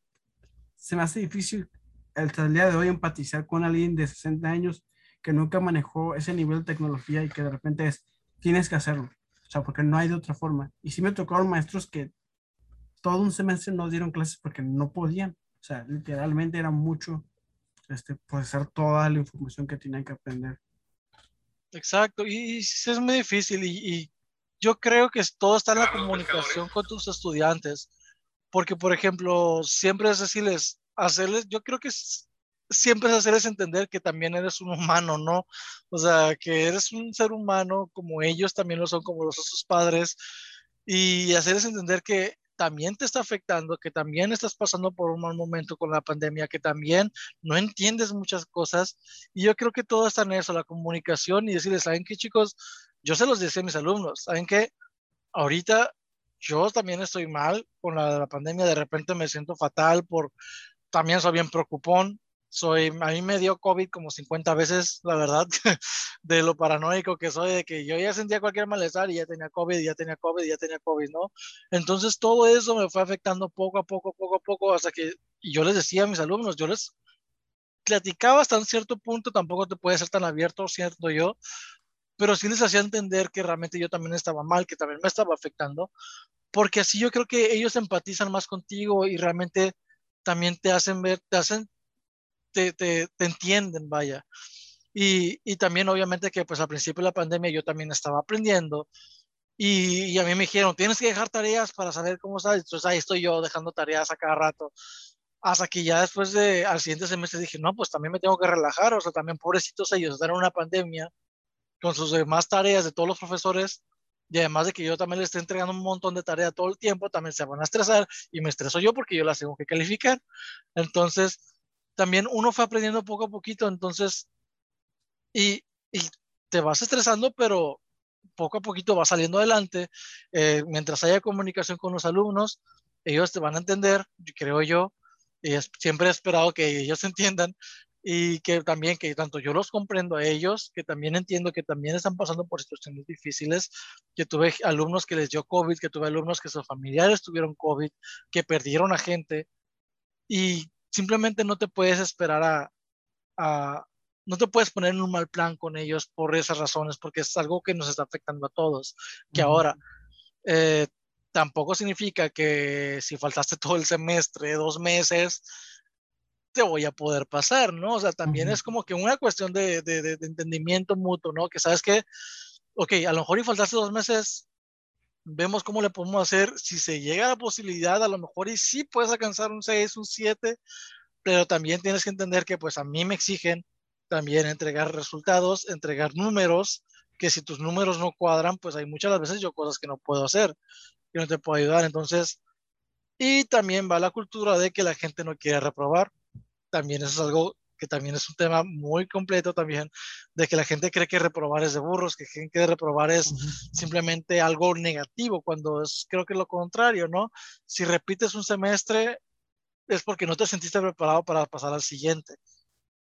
[0.76, 1.70] se me hace difícil
[2.16, 4.86] hasta el día de hoy empatizar con alguien de 60 años
[5.22, 8.06] que nunca manejó ese nivel de tecnología y que de repente es,
[8.42, 9.10] tienes que hacerlo.
[9.48, 10.70] O sea, porque no hay de otra forma.
[10.82, 12.12] Y sí me tocaron maestros que
[13.02, 15.32] todo un semestre no dieron clases porque no podían.
[15.32, 17.24] O sea, literalmente era mucho
[17.88, 20.60] este, procesar toda la información que tenían que aprender.
[21.74, 24.12] Exacto, y, es muy difícil y, y,
[24.60, 27.90] yo creo que todo está en la comunicación con tus estudiantes,
[28.50, 31.90] porque por ejemplo, siempre es decirles, hacerles, yo creo que
[32.70, 35.46] siempre es hacerles entender que también eres un humano, ¿no?
[35.90, 39.64] O sea, que eres un ser humano como ellos también lo son, como los sus
[39.66, 40.16] padres,
[40.86, 45.36] y hacerles entender que también te está afectando, que también estás pasando por un mal
[45.36, 47.12] momento con la pandemia, que también
[47.42, 48.98] no entiendes muchas cosas.
[49.34, 52.56] Y yo creo que todo está en eso, la comunicación y decirles, ¿saben qué chicos?
[53.02, 54.70] Yo se los decía a mis alumnos, ¿saben qué?
[55.34, 55.92] Ahorita
[56.40, 60.32] yo también estoy mal con la, la pandemia, de repente me siento fatal por
[60.90, 62.18] también soy bien preocupón.
[62.56, 65.48] Soy, a mí me dio COVID como 50 veces, la verdad,
[66.22, 69.50] de lo paranoico que soy, de que yo ya sentía cualquier malestar y ya tenía
[69.50, 71.32] COVID, ya tenía COVID, ya tenía COVID, ¿no?
[71.72, 75.64] Entonces todo eso me fue afectando poco a poco, poco a poco, hasta que yo
[75.64, 76.92] les decía a mis alumnos, yo les
[77.84, 81.38] platicaba hasta un cierto punto, tampoco te puede ser tan abierto, cierto yo,
[82.18, 85.34] pero sí les hacía entender que realmente yo también estaba mal, que también me estaba
[85.34, 85.92] afectando,
[86.52, 89.74] porque así yo creo que ellos empatizan más contigo y realmente
[90.24, 91.68] también te hacen ver, te hacen,
[92.54, 94.26] te, te, te entienden, vaya.
[94.94, 98.88] Y, y, también obviamente que pues al principio de la pandemia yo también estaba aprendiendo
[99.58, 102.58] y, y, a mí me dijeron, tienes que dejar tareas para saber cómo estás.
[102.58, 104.72] Entonces ahí estoy yo dejando tareas a cada rato.
[105.42, 108.48] Hasta que ya después de, al siguiente semestre dije, no, pues también me tengo que
[108.48, 108.94] relajar.
[108.94, 111.10] O sea, también pobrecitos ellos, están en una pandemia
[111.82, 113.84] con sus demás tareas de todos los profesores
[114.30, 116.78] y además de que yo también le estoy entregando un montón de tarea todo el
[116.78, 119.66] tiempo, también se van a estresar y me estreso yo porque yo las tengo que
[119.66, 120.20] calificar.
[120.76, 121.53] Entonces,
[121.96, 124.28] también uno fue aprendiendo poco a poquito, entonces,
[125.34, 126.02] y, y
[126.50, 127.82] te vas estresando, pero
[128.36, 129.90] poco a poquito va saliendo adelante.
[130.32, 132.62] Eh, mientras haya comunicación con los alumnos,
[133.06, 134.06] ellos te van a entender,
[134.36, 134.94] creo yo,
[135.42, 137.54] y es, siempre he esperado que ellos entiendan
[138.06, 141.96] y que también que tanto yo los comprendo a ellos, que también entiendo que también
[141.96, 143.70] están pasando por situaciones difíciles,
[144.16, 147.90] que tuve alumnos que les dio COVID, que tuve alumnos que sus familiares tuvieron COVID,
[148.30, 149.48] que perdieron a gente
[150.28, 152.72] y simplemente no te puedes esperar a,
[153.38, 153.86] a
[154.26, 157.36] no te puedes poner en un mal plan con ellos por esas razones, porque es
[157.36, 158.96] algo que nos está afectando a todos,
[159.34, 159.48] que uh -huh.
[159.48, 159.76] ahora
[160.46, 160.88] eh,
[161.32, 165.42] tampoco significa que si faltaste todo el semestre, dos meses,
[166.54, 167.96] te voy a poder pasar, ¿no?
[167.96, 168.54] O sea, también uh -huh.
[168.54, 171.50] es como que una cuestión de, de, de, entendimiento mutuo, ¿no?
[171.50, 172.04] Que sabes que,
[172.76, 174.48] ok, a lo mejor y faltaste dos meses,
[175.26, 178.58] vemos cómo le podemos hacer, si se llega a la posibilidad, a lo mejor y
[178.58, 180.58] sí puedes alcanzar un 6, un 7,
[181.24, 183.66] pero también tienes que entender que pues a mí me exigen
[184.10, 186.84] también entregar resultados, entregar números,
[187.18, 190.26] que si tus números no cuadran, pues hay muchas veces yo cosas que no puedo
[190.26, 190.54] hacer,
[191.12, 192.42] que no te puedo ayudar, entonces,
[193.18, 196.12] y también va la cultura de que la gente no quiere reprobar,
[196.70, 199.90] también eso es algo que también es un tema muy completo también,
[200.34, 203.28] de que la gente cree que reprobar es de burros, que creen que reprobar es
[203.28, 203.70] uh -huh.
[203.74, 207.30] simplemente algo negativo, cuando es creo que lo contrario, ¿no?
[207.66, 209.20] Si repites un semestre
[209.90, 212.36] es porque no te sentiste preparado para pasar al siguiente.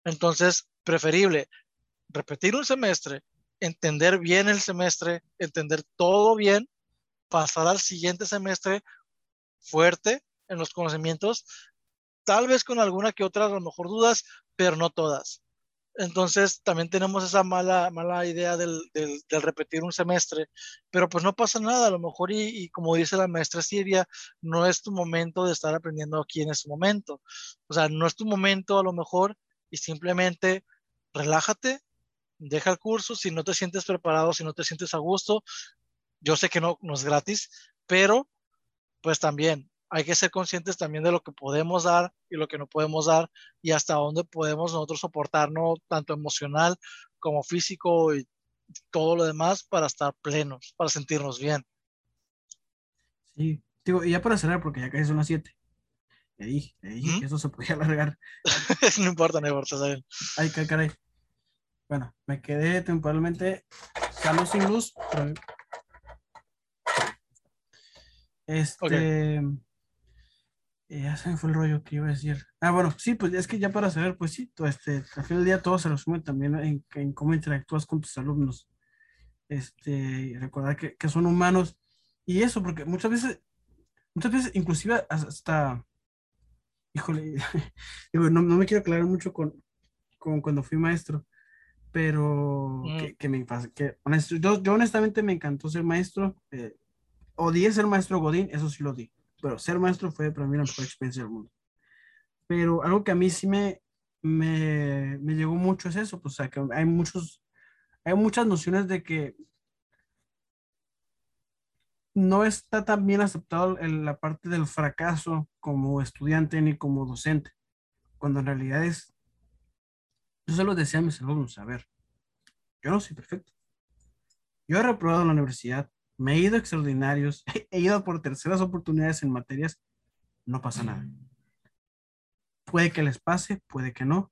[0.04, 1.48] Entonces, preferible
[2.10, 3.22] repetir un semestre,
[3.60, 6.68] entender bien el semestre, entender todo bien,
[7.30, 8.82] pasar al siguiente semestre
[9.60, 11.46] fuerte en los conocimientos,
[12.24, 14.24] tal vez con alguna que otra, a lo mejor dudas,
[14.56, 15.42] pero no todas.
[15.96, 20.48] Entonces también tenemos esa mala, mala idea del, del, repetir un semestre,
[20.90, 24.08] pero pues no pasa nada, a lo mejor y, y, como dice la maestra Silvia,
[24.42, 27.22] no es tu momento de estar aprendiendo aquí en este momento.
[27.68, 29.38] O sea, no es tu momento a lo mejor
[29.70, 30.64] y simplemente
[31.14, 31.82] relájate,
[32.38, 35.44] deja el curso, si no te sientes preparado, si no te sientes a gusto,
[36.22, 37.50] yo sé que no, no es gratis,
[37.86, 38.30] pero
[39.02, 42.58] pues también hay que ser conscientes también de lo que podemos dar y lo que
[42.58, 43.30] no podemos dar
[43.62, 46.78] y hasta dónde podemos nosotros soportarnos tanto emocional
[47.20, 48.26] como físico y
[48.90, 51.66] todo lo demás para estar plenos, para sentirnos bien.
[53.36, 55.54] Sí, digo, y ya para cerrar, porque ya casi son las 7.
[56.38, 58.18] Le dije, le dije que eso se podía alargar.
[58.98, 59.76] no importa, no importa.
[60.38, 60.90] Ay, caray.
[61.90, 63.66] Bueno, me quedé temporalmente
[64.24, 64.94] calor sin luz.
[68.48, 69.42] Este.
[70.92, 72.46] Eh, ya se me fue el rollo que iba a decir.
[72.60, 75.38] Ah, bueno, sí, pues es que ya para saber, pues sí, todo este, al final
[75.38, 78.70] del día todo se resume también en, en cómo interactúas con tus alumnos.
[79.48, 81.80] Este, recordar que, que, son humanos.
[82.26, 83.42] Y eso, porque muchas veces,
[84.14, 85.82] muchas veces, inclusive hasta,
[86.92, 87.36] híjole,
[88.12, 89.64] digo, no, no, me quiero aclarar mucho con,
[90.18, 91.26] con cuando fui maestro,
[91.94, 92.98] pero mm.
[92.98, 93.98] que, que, me que
[94.42, 96.36] yo, yo, honestamente me encantó ser maestro.
[96.52, 96.76] Eh,
[97.36, 99.10] odié ser maestro Godín, eso sí lo di
[99.42, 101.52] pero ser maestro fue para mí la mejor experiencia del mundo.
[102.48, 103.82] Pero algo que a mí sí me,
[104.22, 107.42] me, me llegó mucho es eso, pues, que hay muchos,
[108.04, 109.36] hay muchas nociones de que
[112.14, 117.52] no está tan bien aceptado en la parte del fracaso como estudiante ni como docente,
[118.18, 119.14] cuando en realidad es,
[120.46, 121.88] yo se lo decía a mis alumnos, a ver,
[122.84, 123.54] yo no soy perfecto.
[124.68, 125.90] Yo he reprobado en la universidad,
[126.22, 129.82] me he ido extraordinarios, he ido por terceras oportunidades en materias,
[130.46, 131.08] no pasa nada.
[132.66, 134.32] Puede que les pase, puede que no.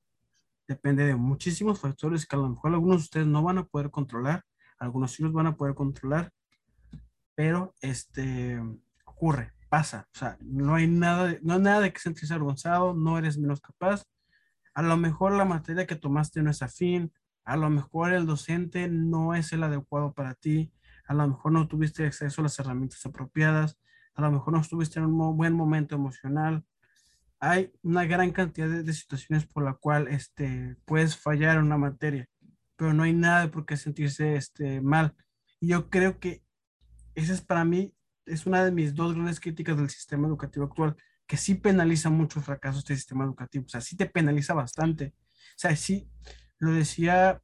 [0.67, 3.89] Depende de muchísimos factores que a lo mejor algunos de ustedes no van a poder
[3.89, 4.45] controlar,
[4.77, 6.31] algunos sí los van a poder controlar,
[7.33, 8.61] pero este
[9.03, 10.07] ocurre, pasa.
[10.13, 13.61] O sea, no hay nada, no hay nada de que sentirse avergonzado, no eres menos
[13.61, 14.03] capaz.
[14.75, 17.11] A lo mejor la materia que tomaste no es afín,
[17.45, 20.71] a lo mejor el docente no es el adecuado para ti,
[21.09, 23.79] a lo mejor no tuviste acceso a las herramientas apropiadas,
[24.13, 26.63] a lo mejor no estuviste en un buen momento emocional.
[27.39, 32.29] Hay una gran cantidad de, situaciones por la cual este, puedes fallar en una materia,
[32.75, 35.15] pero no hay nada por qué sentirse este, mal.
[35.59, 36.43] Y yo creo que
[37.15, 37.91] esa es para mí,
[38.27, 42.37] es una de mis dos grandes críticas del sistema educativo actual, que sí penaliza mucho
[42.37, 45.15] el fracaso este sistema educativo, o sea, sí te penaliza bastante.
[45.15, 46.07] O sea, sí,
[46.59, 47.41] lo decía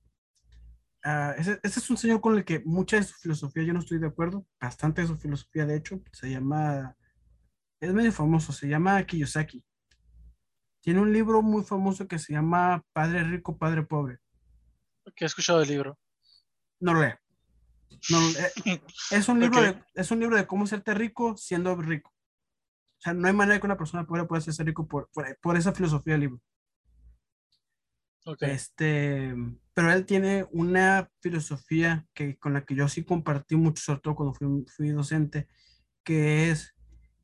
[1.06, 3.80] Uh, ese, ese, es un señor con el que mucha de su filosofía yo no
[3.80, 6.98] estoy de acuerdo, bastante de su filosofía de hecho, se llama,
[7.80, 9.64] es medio famoso, se llama Kiyosaki.
[10.82, 14.17] Tiene un libro muy famoso que se llama Padre Rico, Padre Pobre.
[15.16, 16.00] ¿Qué he escuchado del libro?
[16.80, 17.19] No lo leo.
[18.09, 18.19] No,
[19.11, 19.74] es, un libro okay.
[19.74, 22.11] de, es un libro de cómo serte rico siendo rico.
[22.98, 25.56] O sea, no hay manera que una persona pobre pueda ser rico por, por, por
[25.56, 26.42] esa filosofía del libro.
[28.25, 28.50] Okay.
[28.50, 29.35] Este,
[29.76, 34.16] pero él tiene una filosofía que, con la que yo sí compartí mucho, sobre todo
[34.16, 35.50] cuando fui, fui docente,
[36.06, 36.76] que es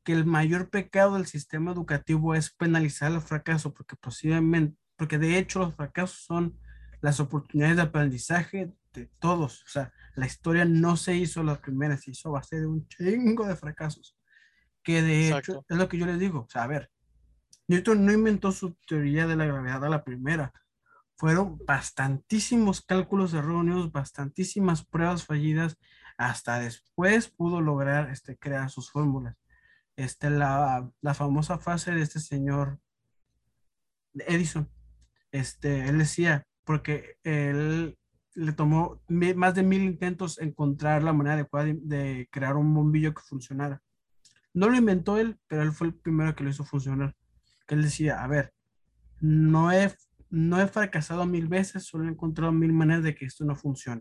[0.04, 5.38] que el mayor pecado del sistema educativo es penalizar el fracaso, porque posiblemente, porque de
[5.38, 6.58] hecho los fracasos son
[7.00, 9.62] las oportunidades de aprendizaje de todos.
[9.62, 12.86] O sea, la historia no se hizo la primera, se hizo a base de un
[12.86, 14.14] chingo de fracasos.
[14.82, 15.52] Que de Exacto.
[15.52, 16.40] hecho, es lo que yo les digo.
[16.40, 16.90] O sea, a ver,
[17.66, 20.52] Newton no inventó su teoría de la gravedad a la primera
[21.16, 25.78] fueron bastantísimos cálculos erróneos, bastantísimas pruebas fallidas,
[26.16, 29.36] hasta después pudo lograr este, crear sus fórmulas.
[29.96, 32.80] Este, la, la famosa fase de este señor
[34.14, 34.68] Edison,
[35.30, 37.96] este, él decía, porque él
[38.34, 43.22] le tomó más de mil intentos encontrar la manera adecuada de, crear un bombillo que
[43.22, 43.82] funcionara.
[44.54, 47.14] No lo inventó él, pero él fue el primero que lo hizo funcionar.
[47.66, 48.52] Que él decía, a ver,
[49.20, 49.94] no he
[50.32, 54.00] no he fracasado mil veces, solo he encontrado mil maneras de que esto no funcione.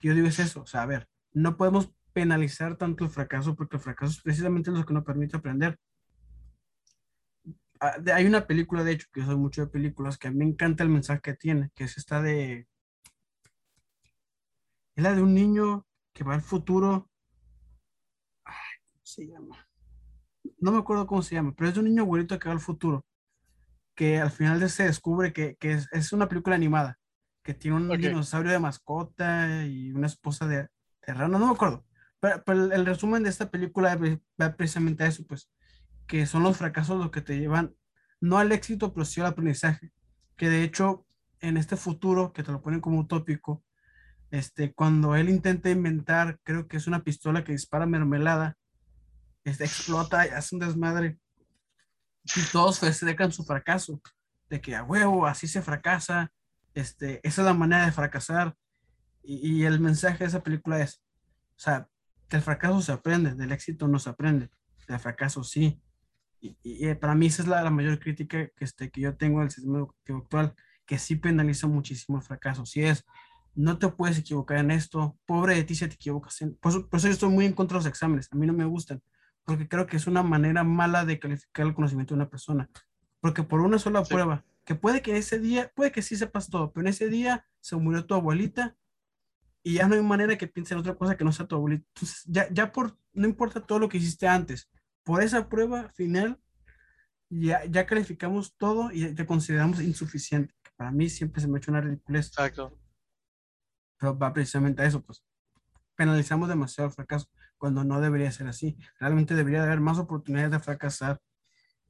[0.00, 3.76] Yo digo es eso, o sea, a ver, no podemos penalizar tanto el fracaso porque
[3.76, 5.78] el fracaso es precisamente lo que nos permite aprender.
[7.80, 10.38] Ah, hay una película, de hecho, que yo soy mucho de películas, que a mí
[10.38, 12.66] me encanta el mensaje que tiene, que es esta de...
[14.96, 17.08] Es la de un niño que va al futuro.
[18.44, 19.68] ¿Cómo se llama?
[20.58, 22.60] No me acuerdo cómo se llama, pero es de un niño güerito que va al
[22.60, 23.04] futuro
[24.00, 26.98] que al final se descubre que, que es, es, una película animada,
[27.42, 27.98] que tiene un okay.
[27.98, 30.68] dinosaurio de mascota y una esposa de,
[31.06, 31.84] de rana, no me acuerdo.
[32.18, 34.00] Pero, pero el, el, resumen de esta película
[34.40, 35.50] va precisamente a eso, pues,
[36.06, 37.74] que son los fracasos los que te llevan,
[38.22, 39.92] no al éxito, pero sí al aprendizaje.
[40.34, 41.04] Que de hecho,
[41.40, 43.62] en este futuro, que te lo ponen como utópico,
[44.30, 48.56] este, cuando él intenta inventar, creo que es una pistola que dispara mermelada,
[49.44, 51.18] este, explota y hace un desmadre
[52.24, 54.00] y todos festejan su fracaso,
[54.48, 56.32] de que a huevo, así se fracasa,
[56.74, 58.56] este, esa es la manera de fracasar.
[59.22, 61.02] Y, y, el mensaje de esa película es,
[61.56, 61.88] o sea,
[62.28, 64.50] del fracaso se aprende, del éxito no se aprende,
[64.88, 65.80] del fracaso sí.
[66.40, 69.50] Y, para mí esa es la, la, mayor crítica que, este, que yo tengo del
[69.50, 70.54] sistema educativo actual,
[70.86, 72.64] que sí penaliza muchísimo el fracaso.
[72.64, 73.04] Si es,
[73.54, 76.40] no te puedes equivocar en esto, pobre de ti si te equivocas.
[76.40, 78.64] En, por, eso yo estoy muy en contra de los exámenes, a mí no me
[78.64, 79.02] gustan,
[79.44, 82.70] porque creo que es una manera mala de calificar el conocimiento de una persona.
[83.20, 86.72] Porque por una sola prueba, que puede que ese día, puede que sí sepas todo,
[86.72, 88.76] pero en ese día se murió tu abuelita
[89.62, 91.84] y ya no hay manera que piense en otra cosa que no sea tu abuelita.
[91.94, 94.70] Entonces, ya, ya por, no importa todo lo que hiciste antes,
[95.04, 96.40] por esa prueba final,
[97.28, 100.54] ya, ya calificamos todo y te consideramos insuficiente.
[100.76, 102.28] Para mí siempre se me ha hecho una ridiculez.
[102.28, 102.78] Exacto.
[103.98, 105.22] Pero va precisamente a eso, pues
[105.94, 107.28] penalizamos demasiado el fracaso
[107.60, 108.76] cuando no debería ser así.
[108.98, 111.20] Realmente debería haber más oportunidades de fracasar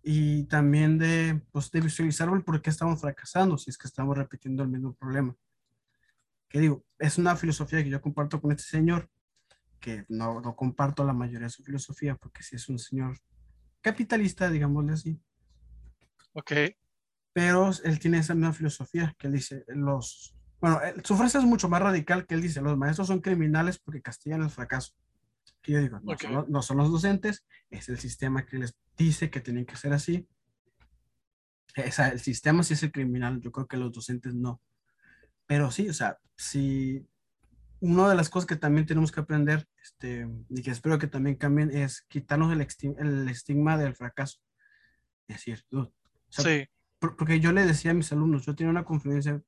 [0.03, 4.19] y también de, pues, de visualizar el por qué estamos fracasando, si es que estamos
[4.19, 5.35] repitiendo el mismo problema.
[6.49, 9.09] Que digo, es una filosofía que yo comparto con este señor,
[9.79, 13.17] que no, no comparto la mayoría de su filosofía, porque si es un señor
[13.81, 15.23] capitalista, digámosle así.
[16.33, 16.53] Ok.
[17.33, 21.69] Pero él tiene esa misma filosofía, que él dice, los, bueno, su frase es mucho
[21.69, 24.95] más radical que él dice, los maestros son criminales porque castigan el fracaso.
[25.63, 29.31] Que yo digo, no, son, no son los docentes, es el sistema que les dice
[29.31, 30.27] que tienen que ser así.
[31.77, 34.61] O sea, el sistema sí es el criminal, yo creo que los docentes no.
[35.47, 37.07] Pero sí, o sea, si
[37.81, 41.37] una de las cosas que también tenemos que aprender, este, y que espero que también
[41.37, 42.67] cambien, es quitarnos el,
[42.99, 44.41] el estigma del fracaso.
[45.27, 45.65] Es decir,
[46.29, 46.69] sí.
[46.99, 49.43] porque yo le decía a mis alumnos, yo tenía una conferencia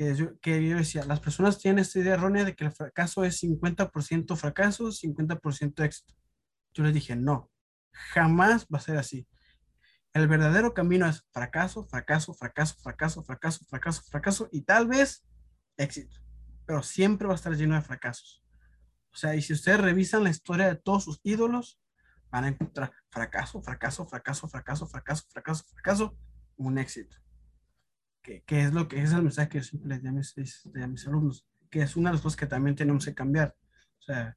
[0.00, 3.22] que yo, que yo decía, las personas tienen esta idea errónea de que el fracaso
[3.22, 6.14] es 50% fracaso, 50% éxito.
[6.72, 7.50] Yo les dije, no,
[7.92, 9.28] jamás va a ser así.
[10.14, 15.22] El verdadero camino es fracaso, fracaso, fracaso, fracaso, fracaso, fracaso, fracaso y tal vez
[15.76, 16.16] éxito.
[16.64, 18.42] Pero siempre va a estar lleno de fracasos.
[19.12, 21.78] O sea, y si ustedes revisan la historia de todos sus ídolos,
[22.30, 26.16] van a encontrar fracaso, fracaso, fracaso, fracaso, fracaso, fracaso, fracaso,
[26.56, 27.18] un éxito.
[28.22, 30.34] Que, es lo que es el mensaje que yo siempre les doy a mis,
[30.82, 33.56] a mis alumnos, que es una de las cosas que también tenemos que cambiar.
[33.98, 34.36] O sea,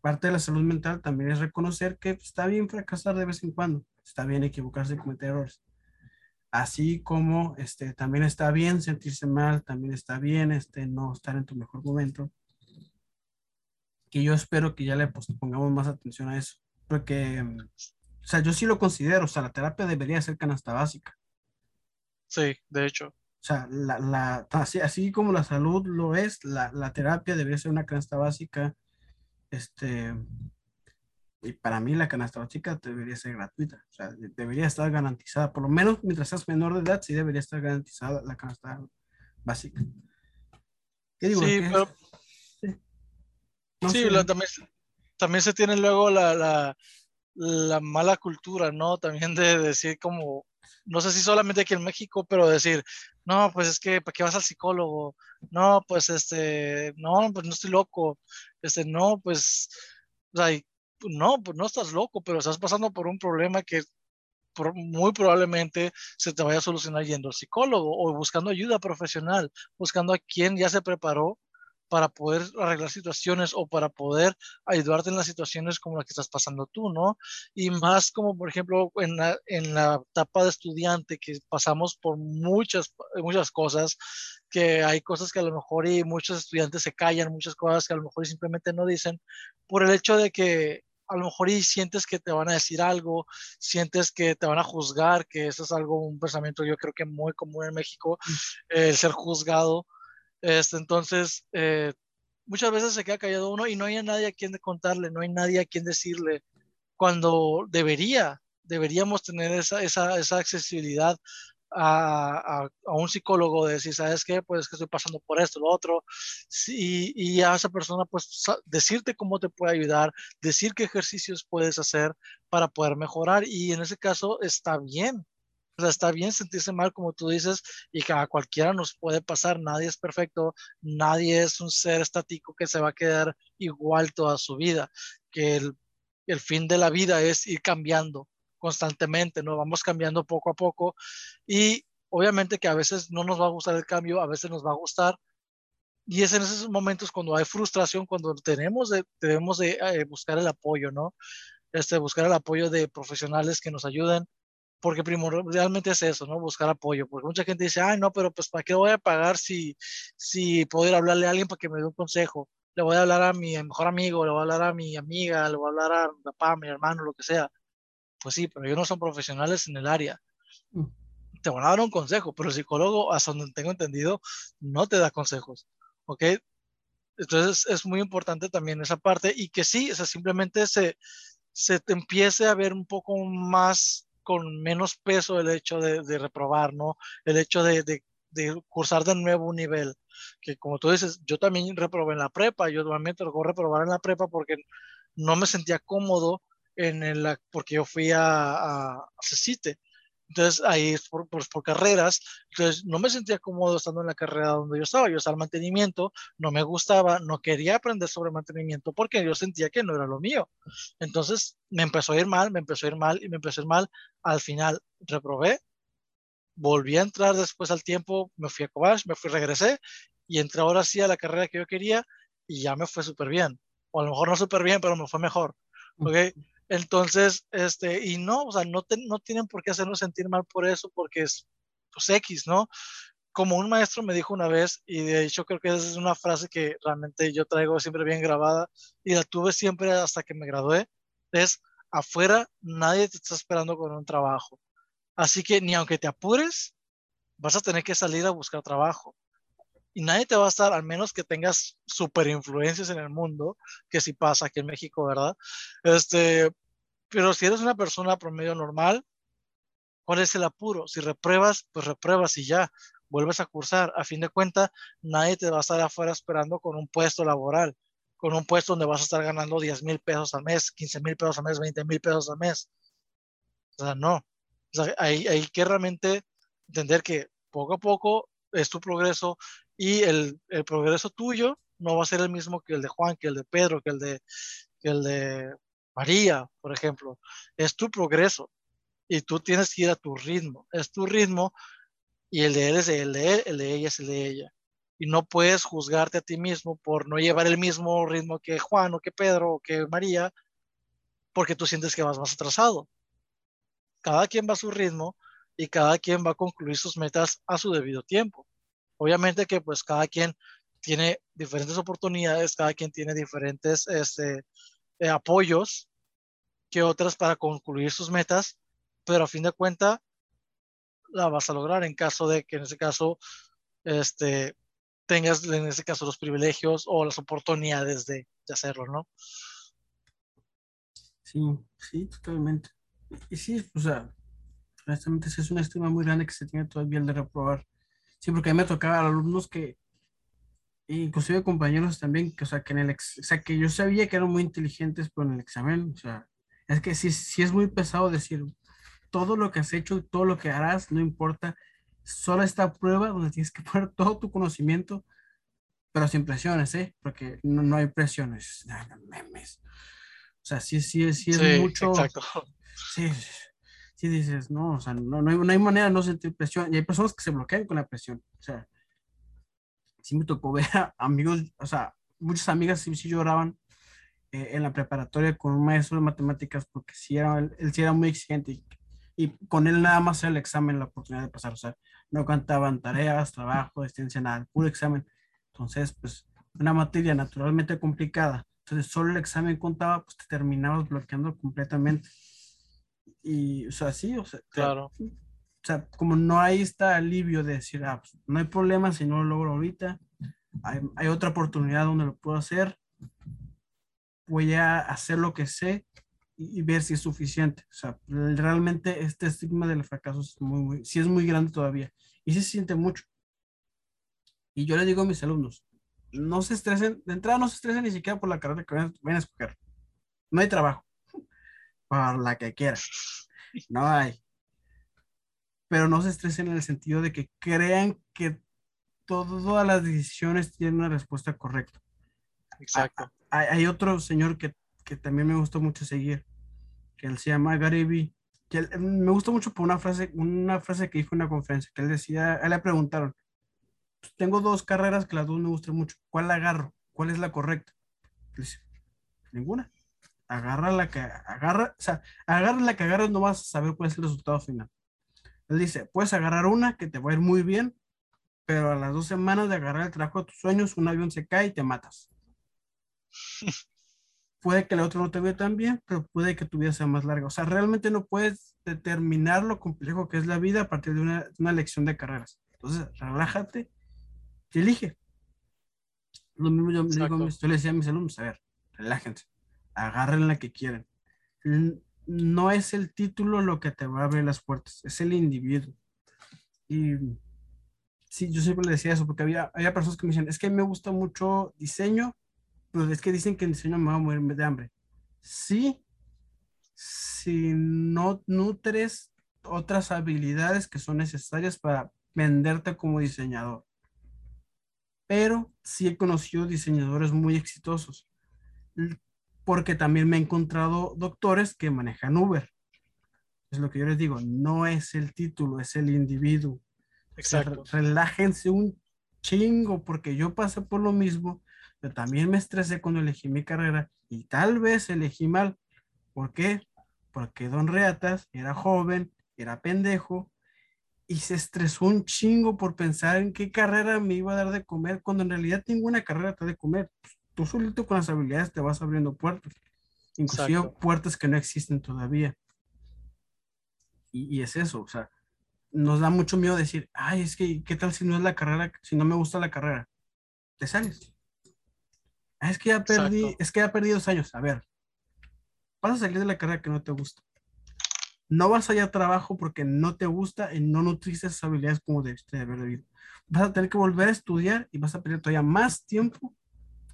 [0.00, 3.52] parte de la salud mental también es reconocer que está bien fracasar de vez en
[3.52, 5.62] cuando, está bien equivocarse y cometer errores.
[6.50, 11.44] Así como este, también está bien sentirse mal, también está bien este, no estar en
[11.44, 12.30] tu mejor momento.
[14.10, 16.56] Que yo espero que ya le pues, pongamos más atención a eso.
[16.86, 21.17] Porque, o sea, yo sí lo considero, o sea, la terapia debería ser canasta básica.
[22.28, 23.08] Sí, de hecho.
[23.08, 27.58] O sea, la, la, así, así como la salud lo es, la, la terapia debería
[27.58, 28.74] ser una canasta básica
[29.50, 30.14] este,
[31.42, 35.62] y para mí la canasta básica debería ser gratuita, o sea, debería estar garantizada, por
[35.62, 38.80] lo menos mientras seas menor de edad, sí debería estar garantizada la canasta
[39.44, 39.80] básica.
[41.18, 41.42] ¿Qué digo?
[41.42, 41.88] Sí, pero...
[43.88, 44.48] sí, también,
[45.16, 46.76] también, se tiene luego la, la,
[47.34, 48.98] la, mala cultura, ¿no?
[48.98, 50.44] También de decir como,
[50.84, 52.82] no sé si solamente aquí en México, pero decir,
[53.24, 55.16] no, pues es que, ¿para qué vas al psicólogo?
[55.50, 58.18] No, pues este, no, pues no estoy loco.
[58.62, 59.68] Este, no, pues,
[60.34, 60.58] o sea,
[61.08, 63.82] no, pues no estás loco, pero estás pasando por un problema que
[64.74, 70.12] muy probablemente se te vaya a solucionar yendo al psicólogo o buscando ayuda profesional, buscando
[70.12, 71.38] a quien ya se preparó
[71.88, 74.34] para poder arreglar situaciones o para poder
[74.66, 77.18] ayudarte en las situaciones como la que estás pasando tú, ¿no?
[77.54, 82.16] Y más como, por ejemplo, en la, en la etapa de estudiante que pasamos por
[82.16, 83.96] muchas, muchas cosas,
[84.50, 87.94] que hay cosas que a lo mejor y muchos estudiantes se callan, muchas cosas que
[87.94, 89.20] a lo mejor simplemente no dicen,
[89.66, 92.82] por el hecho de que a lo mejor y sientes que te van a decir
[92.82, 93.26] algo,
[93.58, 97.06] sientes que te van a juzgar, que eso es algo, un pensamiento yo creo que
[97.06, 98.32] muy común en México, mm.
[98.68, 99.86] el ser juzgado
[100.40, 101.92] este, entonces, eh,
[102.46, 105.28] muchas veces se queda callado uno y no hay nadie a quien contarle, no hay
[105.28, 106.42] nadie a quien decirle,
[106.96, 111.16] cuando debería, deberíamos tener esa, accesibilidad
[111.70, 114.42] a, a, un psicólogo de decir, ¿sabes qué?
[114.42, 116.04] Pues que estoy pasando por esto, lo otro,
[116.66, 122.12] y a esa persona, pues decirte cómo te puede ayudar, decir qué ejercicios puedes hacer
[122.48, 125.26] para poder mejorar, y en ese caso está bien,
[125.78, 129.22] o sea, está bien sentirse mal, como tú dices, y que a cualquiera nos puede
[129.22, 129.60] pasar.
[129.60, 134.38] Nadie es perfecto, nadie es un ser estático que se va a quedar igual toda
[134.38, 134.90] su vida.
[135.30, 135.76] Que el,
[136.26, 139.56] el fin de la vida es ir cambiando constantemente, ¿no?
[139.56, 140.96] Vamos cambiando poco a poco
[141.46, 144.64] y obviamente que a veces no nos va a gustar el cambio, a veces nos
[144.64, 145.16] va a gustar.
[146.06, 150.38] Y es en esos momentos cuando hay frustración, cuando tenemos de, debemos de eh, buscar
[150.38, 151.14] el apoyo, ¿no?
[151.72, 154.26] Este, buscar el apoyo de profesionales que nos ayuden,
[154.80, 156.38] porque primordialmente es eso, ¿no?
[156.38, 159.36] Buscar apoyo, porque mucha gente dice, ay, no, pero pues ¿para qué voy a pagar
[159.36, 159.76] si,
[160.16, 162.48] si puedo ir a hablarle a alguien para que me dé un consejo?
[162.74, 165.48] Le voy a hablar a mi mejor amigo, le voy a hablar a mi amiga,
[165.48, 167.50] le voy a hablar a mi papá, a mi hermano, lo que sea.
[168.20, 170.20] Pues sí, pero ellos no son profesionales en el área.
[170.70, 170.86] Mm.
[171.42, 174.20] Te van a dar un consejo, pero el psicólogo, hasta donde tengo entendido,
[174.60, 175.66] no te da consejos.
[176.04, 176.24] ¿Ok?
[177.16, 180.96] Entonces es muy importante también esa parte y que sí, o sea, simplemente se,
[181.52, 186.18] se te empiece a ver un poco más con menos peso el hecho de, de
[186.18, 186.98] reprobar, ¿no?
[187.24, 189.94] El hecho de, de, de, cursar de nuevo un nivel.
[190.42, 193.88] Que como tú dices, yo también reprobé en la prepa, yo también tocó reprobar en
[193.88, 194.56] la prepa porque
[195.16, 196.42] no me sentía cómodo
[196.76, 199.78] en el, porque yo fui a, a, a CECITE.
[200.28, 204.50] Entonces ahí por, por, por, carreras, entonces no me sentía cómodo estando en la carrera
[204.50, 208.92] donde yo estaba, yo estaba en mantenimiento, no me gustaba, no quería aprender sobre mantenimiento
[208.92, 210.48] porque yo sentía que no era lo mío.
[211.00, 213.64] Entonces me empezó a ir mal, me empezó a ir mal y me empezó a
[213.64, 213.88] ir mal.
[214.22, 215.60] Al final reprobé,
[216.54, 219.78] volví a entrar después al tiempo, me fui a Cobach, me fui, regresé
[220.26, 222.04] y entré ahora sí a la carrera que yo quería
[222.46, 223.58] y ya me fue súper bien.
[223.90, 225.54] O a lo mejor no súper bien, pero me fue mejor.
[225.98, 226.14] ¿Ok?
[226.68, 230.44] Entonces, este, y no, o sea, no, te, no tienen por qué hacernos sentir mal
[230.44, 231.46] por eso, porque es,
[231.92, 232.68] pues, X, ¿no?
[233.32, 236.14] Como un maestro me dijo una vez, y de hecho creo que esa es una
[236.14, 238.68] frase que realmente yo traigo siempre bien grabada,
[239.04, 240.88] y la tuve siempre hasta que me gradué,
[241.32, 244.60] es, afuera nadie te está esperando con un trabajo.
[245.16, 246.74] Así que ni aunque te apures,
[247.38, 249.16] vas a tener que salir a buscar trabajo
[249.94, 253.56] y nadie te va a estar, al menos que tengas super influencias en el mundo,
[253.88, 255.36] que sí pasa aquí en México, ¿verdad?
[255.82, 256.50] Este,
[257.08, 259.04] pero si eres una persona promedio normal,
[260.04, 260.86] ¿cuál es el apuro?
[260.86, 262.70] Si repruebas, pues repruebas y ya,
[263.08, 263.92] vuelves a cursar.
[263.96, 264.70] A fin de cuentas,
[265.02, 267.76] nadie te va a estar afuera esperando con un puesto laboral,
[268.16, 271.16] con un puesto donde vas a estar ganando 10 mil pesos al mes, 15 mil
[271.16, 272.70] pesos al mes, 20 mil pesos al mes.
[273.78, 274.16] O sea, no.
[274.16, 274.24] O
[274.72, 276.22] sea, hay, hay que realmente
[276.68, 279.38] entender que poco a poco es tu progreso
[279.76, 283.16] y el, el, progreso tuyo no va a ser el mismo que el de Juan,
[283.16, 284.20] que el de Pedro, que el de,
[284.80, 285.54] que el de
[285.94, 287.18] María, por ejemplo.
[287.56, 288.50] Es tu progreso
[289.08, 290.66] y tú tienes que ir a tu ritmo.
[290.72, 291.52] Es tu ritmo
[292.30, 294.52] y el de él es el de él, el de ella es el de ella.
[294.98, 298.94] Y no puedes juzgarte a ti mismo por no llevar el mismo ritmo que Juan
[298.94, 300.32] o que Pedro o que María
[301.32, 302.88] porque tú sientes que vas más atrasado.
[304.00, 305.16] Cada quien va a su ritmo
[305.58, 308.46] y cada quien va a concluir sus metas a su debido tiempo.
[308.96, 310.32] Obviamente que pues cada quien
[310.80, 314.44] tiene diferentes oportunidades, cada quien tiene diferentes este,
[315.00, 315.88] eh, apoyos
[316.70, 318.56] que otras para concluir sus metas,
[319.04, 319.98] pero a fin de cuentas
[321.08, 323.18] la vas a lograr en caso de que en ese caso
[323.82, 324.56] este,
[325.06, 329.08] tengas en ese caso los privilegios o las oportunidades de, de hacerlo, ¿no?
[331.24, 331.40] Sí,
[331.78, 332.70] sí, totalmente.
[333.28, 334.14] Y sí, o sea,
[334.88, 337.66] honestamente es una estima muy grande que se tiene todavía el de reprobar.
[338.18, 339.76] Sí, porque a mí me tocaba alumnos que,
[340.88, 344.08] inclusive compañeros también, que, o sea, que en el, ex, o sea, que yo sabía
[344.08, 346.26] que eran muy inteligentes, pero en el examen, o sea,
[346.66, 348.42] es que sí, sí es muy pesado decir,
[349.10, 351.54] todo lo que has hecho, todo lo que harás, no importa,
[352.02, 355.04] solo esta prueba donde tienes que poner todo tu conocimiento,
[355.92, 356.94] pero sin presiones, ¿eh?
[357.00, 359.60] Porque no, no hay presiones, no, no, memes.
[360.42, 361.88] O sea, sí, sí, sí es Sí, mucho.
[361.88, 362.22] exacto.
[362.94, 363.10] Sí,
[363.98, 366.72] sí dices, no, o sea, no, no, hay, no hay manera de no sentir presión.
[366.72, 368.22] Y hay personas que se bloquean con la presión.
[368.38, 368.64] O sea,
[370.00, 373.58] sí me tocó ver a amigos, o sea, muchas amigas sí, sí lloraban
[374.30, 377.82] eh, en la preparatoria con un maestro de matemáticas porque sí era, él, él sí
[377.82, 378.64] era muy exigente y,
[379.16, 381.52] y, con él nada más era el examen, la oportunidad de pasar.
[381.52, 381.74] O sea,
[382.12, 385.04] no cantaban tareas, trabajo, existencia, nada, puro examen.
[385.52, 388.46] Entonces, pues, una materia naturalmente complicada.
[388.64, 392.08] Entonces, solo el examen contaba, pues te terminabas bloqueando completamente
[393.22, 394.92] y, o sea, sí, o sea, claro.
[394.96, 395.10] Te, o
[395.64, 399.22] sea, como no hay este alivio de decir, ah, pues, no hay problema si no
[399.22, 400.00] lo logro ahorita,
[400.62, 402.78] hay, hay, otra oportunidad donde lo puedo hacer,
[404.26, 405.86] voy a hacer lo que sé
[406.36, 407.64] y, y, ver si es suficiente.
[407.70, 411.92] O sea, realmente este estigma del fracaso es muy, muy, sí es muy grande todavía
[412.24, 413.04] y sí se siente mucho.
[414.54, 415.64] Y yo le digo a mis alumnos,
[416.12, 418.94] no se estresen, de entrada no se estresen ni siquiera por la carrera que vayan
[419.06, 419.58] a escoger.
[420.30, 420.87] No hay trabajo
[421.88, 422.78] para la que quiera.
[423.68, 424.22] No hay.
[425.68, 428.40] Pero no se estresen en el sentido de que crean que
[429.06, 431.80] todas las decisiones tienen una respuesta correcta.
[432.60, 433.10] Exacto.
[433.30, 436.24] Hay, hay otro señor que, que, también me gustó mucho seguir,
[436.96, 438.14] que él se llama Gary Vee,
[438.48, 441.70] que él, me gustó mucho por una frase, una frase que dijo en una conferencia,
[441.74, 443.14] que él decía, a él le preguntaron,
[444.00, 446.74] pues tengo dos carreras que las dos me gustan mucho, ¿cuál la agarro?
[446.92, 447.72] ¿Cuál es la correcta?
[448.34, 448.60] Él dice,
[449.32, 449.70] ninguna
[450.28, 453.90] agarra la que agarra, o sea, agarra la que agarras, no vas a saber cuál
[453.90, 454.68] es el resultado final.
[455.48, 457.74] Él dice, puedes agarrar una que te va a ir muy bien,
[458.44, 461.26] pero a las dos semanas de agarrar el trabajo de tus sueños, un avión se
[461.26, 462.10] cae y te matas.
[464.40, 466.86] puede que el otro no te vea tan bien, pero puede que tu vida sea
[466.86, 467.26] más larga.
[467.26, 471.00] O sea, realmente no puedes determinar lo complejo que es la vida a partir de
[471.00, 472.40] una, una lección de carreras.
[472.52, 473.70] Entonces, relájate
[474.52, 474.96] y elige.
[476.36, 478.40] Lo mismo yo, digo, yo le decía a mis alumnos, a ver,
[478.72, 479.24] relájense,
[479.86, 480.86] agarren la que quieran.
[482.06, 485.74] No es el título lo que te va a abrir las puertas, es el individuo.
[486.68, 486.94] Y
[488.04, 490.50] sí, yo siempre le decía eso, porque había, había personas que me decían, es que
[490.50, 492.16] me gusta mucho diseño,
[492.70, 494.70] pero es que dicen que en diseño me va a morir de hambre.
[495.20, 495.82] Sí,
[496.74, 503.64] si no nutres otras habilidades que son necesarias para venderte como diseñador.
[505.06, 508.08] Pero sí he conocido diseñadores muy exitosos,
[509.48, 512.50] porque también me he encontrado doctores que manejan Uber.
[513.50, 516.60] Es lo que yo les digo, no es el título, es el individuo.
[517.16, 517.64] Exacto.
[517.72, 518.78] relájense un
[519.22, 521.42] chingo, porque yo pasé por lo mismo
[521.80, 525.56] pero también me estresé cuando elegí mi carrera y tal vez elegí mal.
[526.12, 526.60] ¿Por qué?
[527.10, 530.30] Porque Don Reatas era joven, era pendejo
[531.06, 534.62] y se estresó un chingo por pensar en qué carrera me iba a dar de
[534.62, 536.90] comer cuando en realidad ninguna carrera te da de comer.
[537.38, 539.54] Tú solito con las habilidades te vas abriendo puertas,
[540.16, 542.36] inclusive puertas que no existen todavía.
[544.10, 545.08] Y, y, es eso, o sea,
[545.70, 548.72] nos da mucho miedo decir, ay, es que, ¿qué tal si no es la carrera,
[548.82, 549.88] si no me gusta la carrera?
[550.56, 551.14] Te sales.
[552.40, 554.34] Ah, es que ya perdí, es que ya perdí dos años.
[554.34, 554.64] A ver,
[555.80, 557.22] vas a salir de la carrera que no te gusta.
[558.28, 562.02] No vas a hallar trabajo porque no te gusta y no nutriste esas habilidades como
[562.02, 562.82] debiste de haber debido.
[563.28, 566.34] Vas a tener que volver a estudiar y vas a perder todavía más tiempo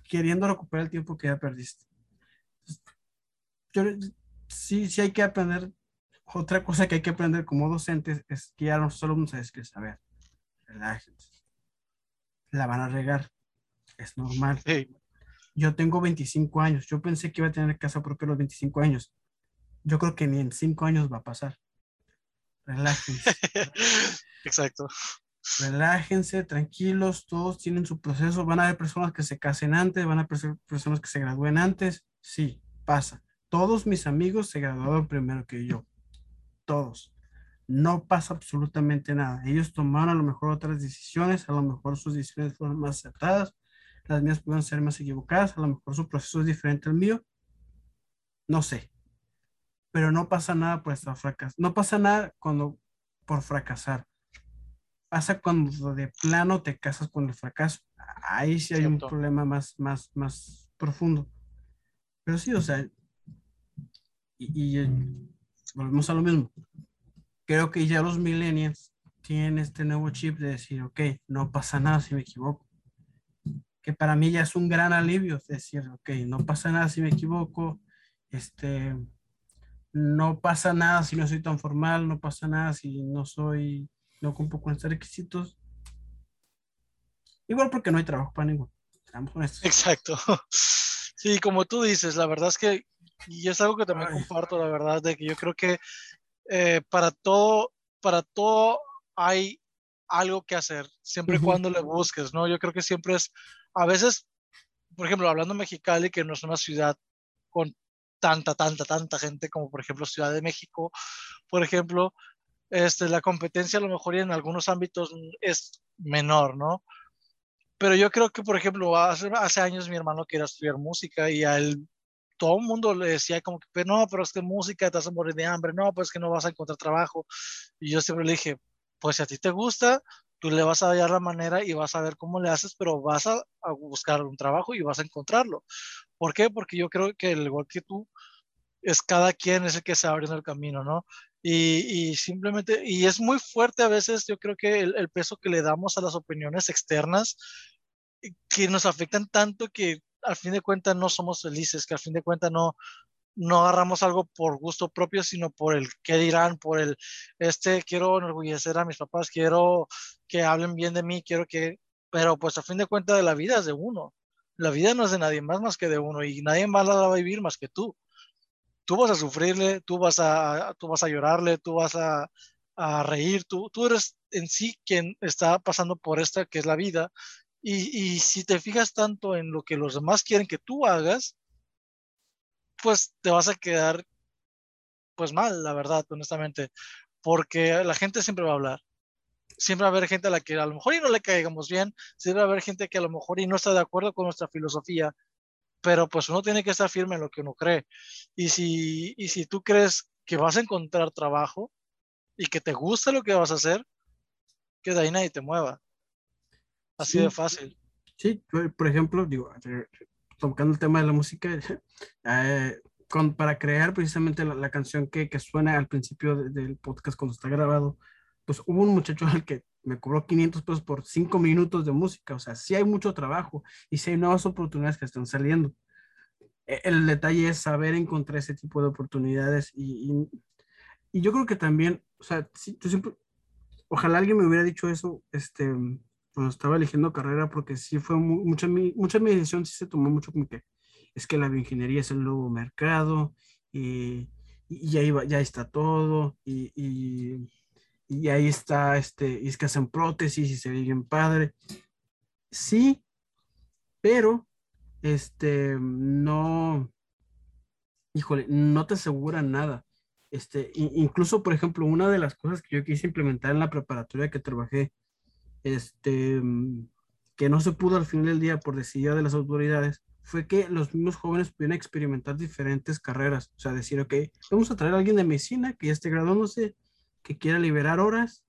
[0.09, 1.85] queriendo recuperar el tiempo que ya perdiste.
[3.73, 3.85] Yo,
[4.49, 5.73] sí, sí hay que aprender.
[6.27, 9.63] Otra cosa que hay que aprender como docentes es que ya los alumnos es que,
[9.75, 10.01] a ver,
[10.67, 11.29] relájense.
[12.51, 13.31] La van a regar.
[13.99, 14.61] Es normal.
[15.55, 16.87] Yo tengo 25 años.
[16.87, 19.13] Yo pensé que iba a tener casa propia a los 25 años.
[19.83, 21.59] Yo creo que ni en 5 años va a pasar.
[22.65, 23.31] Relájense.
[24.45, 24.89] Exacto.
[25.61, 28.45] Relájense, tranquilos, todos tienen su proceso.
[28.45, 31.59] Van a haber personas que se casen antes, van a haber personas que se gradúen
[31.59, 32.07] antes.
[32.21, 33.23] Sí, pasa.
[33.49, 35.87] Todos mis amigos se graduaron primero que yo.
[36.65, 37.15] Todos.
[37.67, 39.43] No pasa absolutamente nada.
[39.47, 43.55] Ellos tomaron a lo mejor otras decisiones, a lo mejor sus decisiones fueron más acertadas,
[44.07, 47.25] las mías pueden ser más equivocadas, a lo mejor su proceso es diferente al mío,
[48.47, 48.91] no sé,
[49.93, 52.79] pero no pasa nada por estar fracasado, no pasa nada cuando
[53.25, 54.07] por fracasar,
[55.15, 57.79] pasa cuando de plano te casas con el fracaso,
[58.25, 61.31] ahí sí hay un problema más, más, más profundo,
[62.25, 62.85] pero sí, o sea,
[64.37, 64.89] y, y
[65.73, 66.53] volvemos a lo mismo,
[67.45, 72.01] creo que ya los millennials tienen este nuevo chip de decir, ok, no pasa nada
[72.01, 72.67] si me equivoco.
[73.83, 77.11] Que para mí ya es un gran alivio, decir, ok, no pasa nada si me
[77.11, 77.81] equivoco,
[78.31, 78.97] este,
[79.93, 83.89] no pasa nada si no soy tan formal, no pasa nada si no soy,
[84.25, 85.57] no cumplo con estos requisitos.
[87.47, 88.73] Igual porque no hay trabajo para ninguno.
[89.65, 90.17] Exacto.
[91.17, 92.83] Sí, como tú dices, la verdad es que,
[93.29, 95.79] y es algo que también comparto, la verdad, de que yo creo que
[96.51, 97.73] eh, para todo,
[98.03, 98.79] para todo
[99.17, 99.59] hay
[100.07, 102.47] algo que hacer, siempre y cuando le busques, ¿no?
[102.47, 103.33] Yo creo que siempre es
[103.75, 104.27] a veces,
[104.95, 106.95] por ejemplo, hablando de Mexicali, que no es una ciudad
[107.49, 107.75] con
[108.21, 110.91] tanta, tanta, tanta gente como por ejemplo Ciudad de México,
[111.49, 112.13] por ejemplo,
[112.71, 116.83] este, la competencia a lo mejor en algunos ámbitos es menor, ¿no?
[117.79, 121.59] Pero yo creo que, por ejemplo, hace, años mi hermano quería estudiar música y a
[121.59, 121.89] él
[122.37, 125.11] todo el mundo le decía como que, no, pero es que música te vas a
[125.11, 127.27] morir de hambre, no, pues que no vas a encontrar trabajo.
[127.81, 128.57] Y yo siempre le dije,
[128.99, 130.03] pues si a ti te gusta,
[130.39, 133.01] tú le vas a hallar la manera y vas a ver cómo le haces, pero
[133.01, 133.43] vas a,
[133.79, 135.65] buscar un trabajo y vas a encontrarlo.
[136.19, 136.51] ¿Por qué?
[136.51, 138.09] Porque yo creo que el igual que tú,
[138.83, 141.07] es cada quien es el que se abre en el camino, ¿no?
[141.47, 145.51] Y, simplemente, y es muy fuerte a veces, yo creo que el, el, peso que
[145.51, 147.37] le damos a las opiniones externas,
[148.49, 152.15] que nos afectan tanto que al fin de cuentas no somos felices, que al fin
[152.15, 152.75] de cuentas no,
[153.37, 156.97] no agarramos algo por gusto propio, sino por el qué dirán, por el,
[157.39, 159.89] este, quiero enorgullecer a mis papás, quiero
[160.29, 161.79] que hablen bien de mí, quiero que,
[162.11, 164.15] pero pues a fin de cuentas la vida es de uno.
[164.57, 166.95] La vida no es de nadie más más que de uno y nadie más la
[166.95, 167.97] va a vivir más que tú.
[168.85, 172.27] Tú vas a sufrirle, tú vas a, tú vas a llorarle, tú vas a,
[172.77, 176.77] a reír, tú, tú eres en sí quien está pasando por esta que es la
[176.77, 177.11] vida.
[177.63, 181.37] Y, y si te fijas tanto en lo que los demás quieren que tú hagas,
[182.83, 184.05] pues te vas a quedar
[185.15, 186.71] pues mal, la verdad, honestamente,
[187.23, 188.81] porque la gente siempre va a hablar.
[189.57, 191.69] Siempre va a haber gente a la que a lo mejor y no le caigamos
[191.69, 194.13] bien, siempre va a haber gente que a lo mejor y no está de acuerdo
[194.13, 195.13] con nuestra filosofía,
[195.85, 197.87] pero pues uno tiene que estar firme en lo que uno cree.
[198.35, 201.71] Y si, y si tú crees que vas a encontrar trabajo
[202.39, 203.85] y que te gusta lo que vas a hacer,
[204.83, 205.83] que de ahí nadie te mueva.
[206.97, 207.77] Así de fácil.
[208.17, 208.43] Sí,
[208.77, 209.53] por ejemplo, digo,
[210.39, 211.51] tocando el tema de la música,
[212.25, 212.81] eh,
[213.11, 217.51] con, para crear precisamente la, canción que, que, suena al principio del podcast cuando está
[217.51, 217.99] grabado,
[218.47, 222.35] pues hubo un muchacho al que me cobró 500 pesos por 5 minutos de música,
[222.35, 225.75] o sea, sí hay mucho trabajo y sí hay nuevas oportunidades que están saliendo.
[226.67, 230.29] E, el detalle es saber encontrar ese tipo de oportunidades y,
[231.13, 233.15] y, yo creo que también, o sea, si, tú siempre,
[233.89, 235.73] ojalá alguien me hubiera dicho eso, este,
[236.33, 240.33] cuando estaba eligiendo carrera, porque sí fue mucha, mucha mi decisión, sí se tomó mucho
[240.33, 240.63] como que
[241.15, 243.35] es que la bioingeniería es el nuevo mercado
[243.73, 244.29] y,
[244.69, 247.49] y ahí ya está todo y,
[248.09, 251.55] y, ahí está, este, y es que hacen prótesis y se ve padre.
[252.51, 253.03] Sí,
[254.01, 254.47] pero
[255.03, 256.91] este, no,
[258.15, 259.85] híjole, no te asegura nada.
[260.31, 264.31] Este, incluso, por ejemplo, una de las cosas que yo quise implementar en la preparatoria
[264.31, 264.93] que trabajé,
[265.63, 266.43] este,
[267.37, 270.69] que no se pudo al final del día por decisión de las autoridades, fue que
[270.69, 273.53] los mismos jóvenes pudieran experimentar diferentes carreras.
[273.57, 274.15] O sea, decir, ok,
[274.51, 276.75] vamos a traer a alguien de medicina que ya esté graduándose,
[277.25, 278.45] que quiera liberar horas,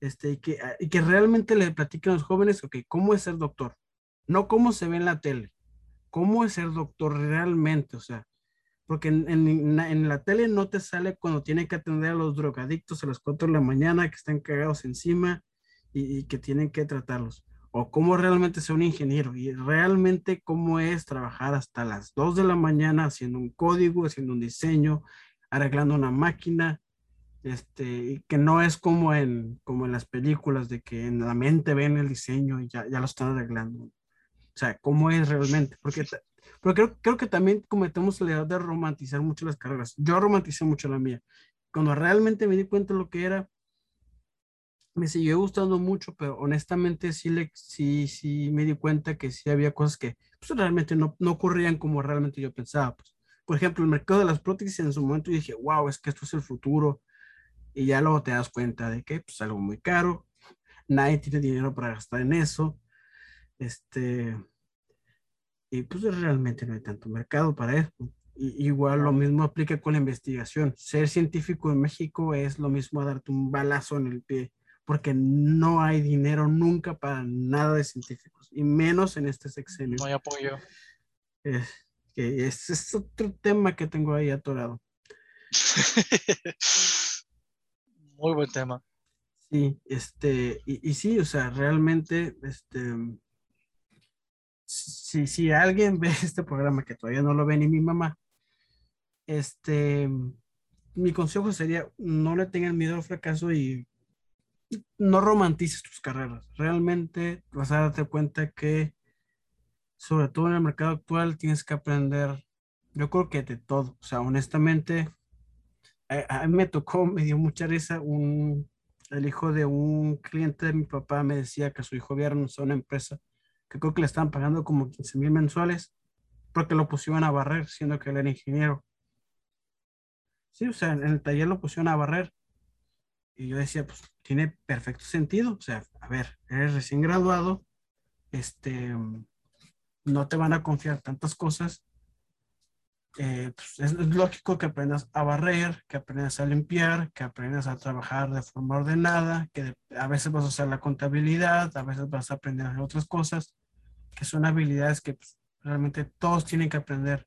[0.00, 3.36] este, y, que, y que realmente le platiquen a los jóvenes, ok, ¿cómo es ser
[3.36, 3.76] doctor?
[4.26, 5.52] No cómo se ve en la tele,
[6.10, 8.26] cómo es ser doctor realmente, o sea,
[8.86, 13.04] porque en, en, la tele no te sale cuando tiene que atender a los drogadictos
[13.04, 15.42] a las 4 de la mañana que están cagados encima
[15.92, 20.80] y, y que tienen que tratarlos o cómo realmente ser un ingeniero y realmente cómo
[20.80, 25.02] es trabajar hasta las 2 de la mañana haciendo un código, haciendo un diseño,
[25.50, 26.80] arreglando una máquina,
[27.42, 31.74] este, que no es como en, como en las películas de que en la mente
[31.74, 33.84] ven el diseño y ya, ya lo están arreglando.
[33.84, 33.92] O
[34.54, 36.04] sea, cómo es realmente, porque,
[36.60, 39.94] porque creo, creo que también cometemos la idea de romantizar mucho las carreras.
[39.96, 41.20] Yo romanticé mucho la mía.
[41.72, 43.48] Cuando realmente me di cuenta de lo que era,
[44.98, 49.48] me siguió gustando mucho, pero honestamente sí, le, sí, sí me di cuenta que sí
[49.48, 52.96] había cosas que pues, realmente no, no ocurrían como realmente yo pensaba.
[52.96, 53.16] Pues.
[53.44, 56.24] Por ejemplo, el mercado de las prótesis en su momento dije, wow, es que esto
[56.24, 57.00] es el futuro.
[57.78, 60.26] Y ya luego te das cuenta de que pues, es algo muy caro,
[60.88, 62.76] nadie tiene dinero para gastar en eso.
[63.56, 64.36] Este,
[65.70, 67.92] y pues realmente no hay tanto mercado para eso.
[68.34, 70.74] Y, igual lo mismo aplica con la investigación.
[70.76, 74.50] Ser científico en México es lo mismo a darte un balazo en el pie
[74.84, 79.98] porque no hay dinero nunca para nada de científicos, y menos en este sexenio.
[79.98, 80.56] No hay apoyo.
[81.44, 81.68] Es,
[82.14, 84.80] que ese es otro tema que tengo ahí atorado.
[88.18, 88.82] Muy buen tema.
[89.50, 92.80] Sí, este, y, y, sí, o sea, realmente, este,
[94.66, 98.18] si, si alguien ve este programa que todavía no lo ve ni mi mamá,
[99.28, 100.08] este,
[100.94, 103.86] mi consejo sería no le tengan miedo al fracaso y
[104.98, 106.44] no romantices tus carreras.
[106.56, 108.94] Realmente vas a darte cuenta que,
[109.96, 112.44] sobre todo en el mercado actual, tienes que aprender,
[112.94, 113.96] yo creo que de todo.
[114.00, 115.08] O sea, honestamente,
[116.08, 118.68] a, mí me tocó, me dio mucha risa, un,
[119.10, 122.64] el hijo de un cliente de mi papá me decía que su hijo había renunciado
[122.64, 123.18] a una empresa
[123.68, 125.94] que creo que le estaban pagando como 15 mil mensuales
[126.52, 128.84] porque lo pusieron a barrer, siendo que él era ingeniero.
[130.50, 132.32] Sí, o sea, en el taller lo pusieron a barrer.
[133.36, 135.52] Y yo decía, pues tiene perfecto sentido.
[135.52, 137.64] O sea, a ver, eres recién graduado,
[138.32, 138.96] este,
[140.04, 141.84] no te van a confiar tantas cosas.
[143.16, 147.76] Eh, pues es, lógico que aprendas a barrer, que aprendas a limpiar, que aprendas a
[147.76, 152.30] trabajar de forma ordenada, que a veces vas a usar la contabilidad, a veces vas
[152.30, 153.54] a aprender otras cosas,
[154.14, 157.26] que son habilidades que pues, realmente todos tienen que aprender.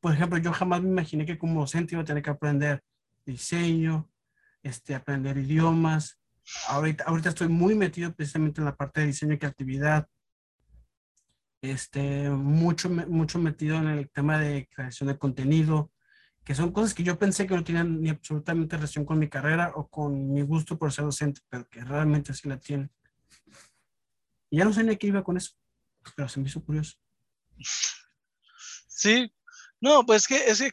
[0.00, 2.82] Por ejemplo, yo jamás me imaginé que como docente iba a tener que aprender
[3.24, 4.08] diseño,
[4.62, 6.18] este, aprender idiomas.
[6.68, 10.08] Ahorita, ahorita estoy muy metido precisamente en la parte de diseño y creatividad.
[11.60, 15.90] Este, mucho, mucho metido en el tema de creación de contenido,
[16.44, 19.72] que son cosas que yo pensé que no tenían ni absolutamente relación con mi carrera
[19.74, 22.90] o con mi gusto por ser docente, pero que realmente sí la tienen.
[24.50, 25.52] Y ya no sé ni qué iba con eso,
[26.16, 26.96] pero se me hizo curioso.
[28.86, 29.32] Sí,
[29.80, 30.72] no, pues que es que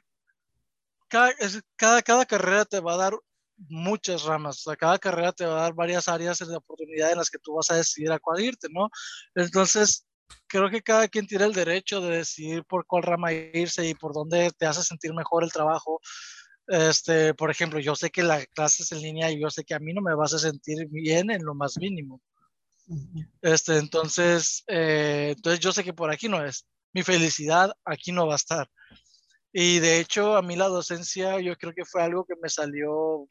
[1.09, 1.33] cada,
[1.75, 3.13] cada, cada carrera te va a dar
[3.57, 4.59] muchas ramas.
[4.59, 7.39] O sea, cada carrera te va a dar varias áreas de oportunidad en las que
[7.39, 8.89] tú vas a decidir a cuál irte, ¿no?
[9.33, 10.04] Entonces,
[10.47, 14.13] creo que cada quien tiene el derecho de decidir por cuál rama irse y por
[14.13, 15.99] dónde te hace sentir mejor el trabajo.
[16.67, 19.75] Este, por ejemplo, yo sé que la clase es en línea y yo sé que
[19.75, 22.21] a mí no me vas a sentir bien en lo más mínimo.
[23.41, 26.67] Este, entonces, eh, entonces yo sé que por aquí no es.
[26.93, 28.69] mi felicidad aquí no va a estar.
[29.51, 33.25] Y de hecho, a mí la docencia yo creo que fue algo que me salió,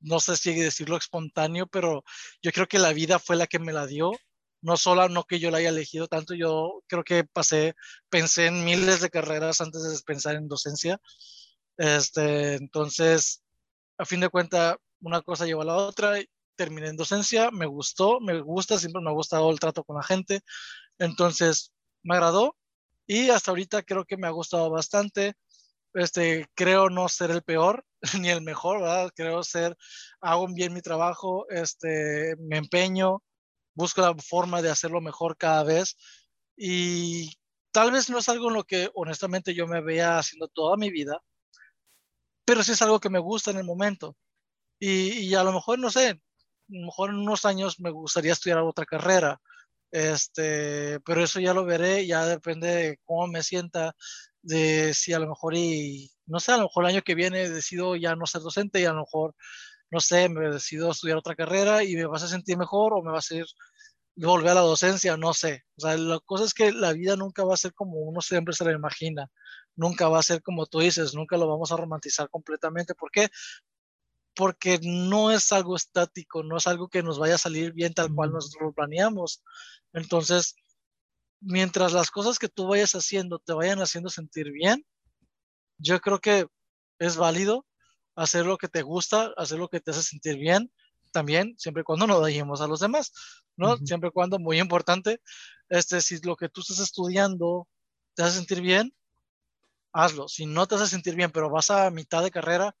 [0.00, 2.04] no sé si decirlo espontáneo, pero
[2.42, 4.12] yo creo que la vida fue la que me la dio.
[4.62, 7.74] No solo, no que yo la haya elegido tanto, yo creo que pasé,
[8.08, 11.00] pensé en miles de carreras antes de pensar en docencia.
[11.76, 13.42] Este, entonces,
[13.98, 16.14] a fin de cuentas, una cosa llevó a la otra,
[16.56, 20.02] terminé en docencia, me gustó, me gusta, siempre me ha gustado el trato con la
[20.02, 20.42] gente,
[20.98, 22.56] entonces me agradó
[23.06, 25.34] y hasta ahorita creo que me ha gustado bastante.
[25.94, 27.84] Este, creo no ser el peor
[28.20, 29.10] ni el mejor, ¿verdad?
[29.14, 29.76] Creo ser,
[30.20, 33.22] hago bien mi trabajo, este, me empeño,
[33.74, 35.96] busco la forma de hacerlo mejor cada vez
[36.56, 37.32] y
[37.72, 40.90] tal vez no es algo en lo que honestamente yo me vea haciendo toda mi
[40.90, 41.22] vida,
[42.44, 44.16] pero sí es algo que me gusta en el momento.
[44.78, 46.18] Y, a lo mejor, no sé, a
[46.68, 49.40] lo mejor en unos años me gustaría estudiar otra carrera,
[49.92, 53.94] este, pero eso ya lo veré, ya depende de cómo me sienta,
[54.42, 57.48] de si a lo mejor y, no sé, a lo mejor el año que viene
[57.48, 59.36] decido ya no ser docente y a lo mejor,
[59.92, 63.10] no sé, me decido estudiar otra carrera y me vas a sentir mejor o me
[63.10, 63.46] va a hacer
[64.16, 65.62] volver a la docencia, no sé.
[65.76, 68.54] O sea, la cosa es que la vida nunca va a ser como uno siempre
[68.54, 69.30] se la imagina
[69.76, 72.94] nunca va a ser como tú dices, nunca lo vamos a romantizar completamente.
[72.94, 73.28] ¿Por qué?
[74.34, 78.14] Porque no es algo estático, no es algo que nos vaya a salir bien tal
[78.14, 79.42] cual nosotros lo planeamos.
[79.92, 80.54] Entonces,
[81.40, 84.84] mientras las cosas que tú vayas haciendo te vayan haciendo sentir bien,
[85.78, 86.46] yo creo que
[86.98, 87.66] es válido
[88.14, 90.72] hacer lo que te gusta, hacer lo que te hace sentir bien,
[91.12, 93.12] también siempre y cuando no dañemos a los demás,
[93.56, 93.76] ¿no?
[93.78, 95.20] Siempre y cuando, muy importante,
[95.68, 97.68] este, si lo que tú estás estudiando
[98.14, 98.94] te hace sentir bien,
[99.92, 100.28] hazlo.
[100.28, 102.74] Si no te hace sentir bien, pero vas a mitad de carrera,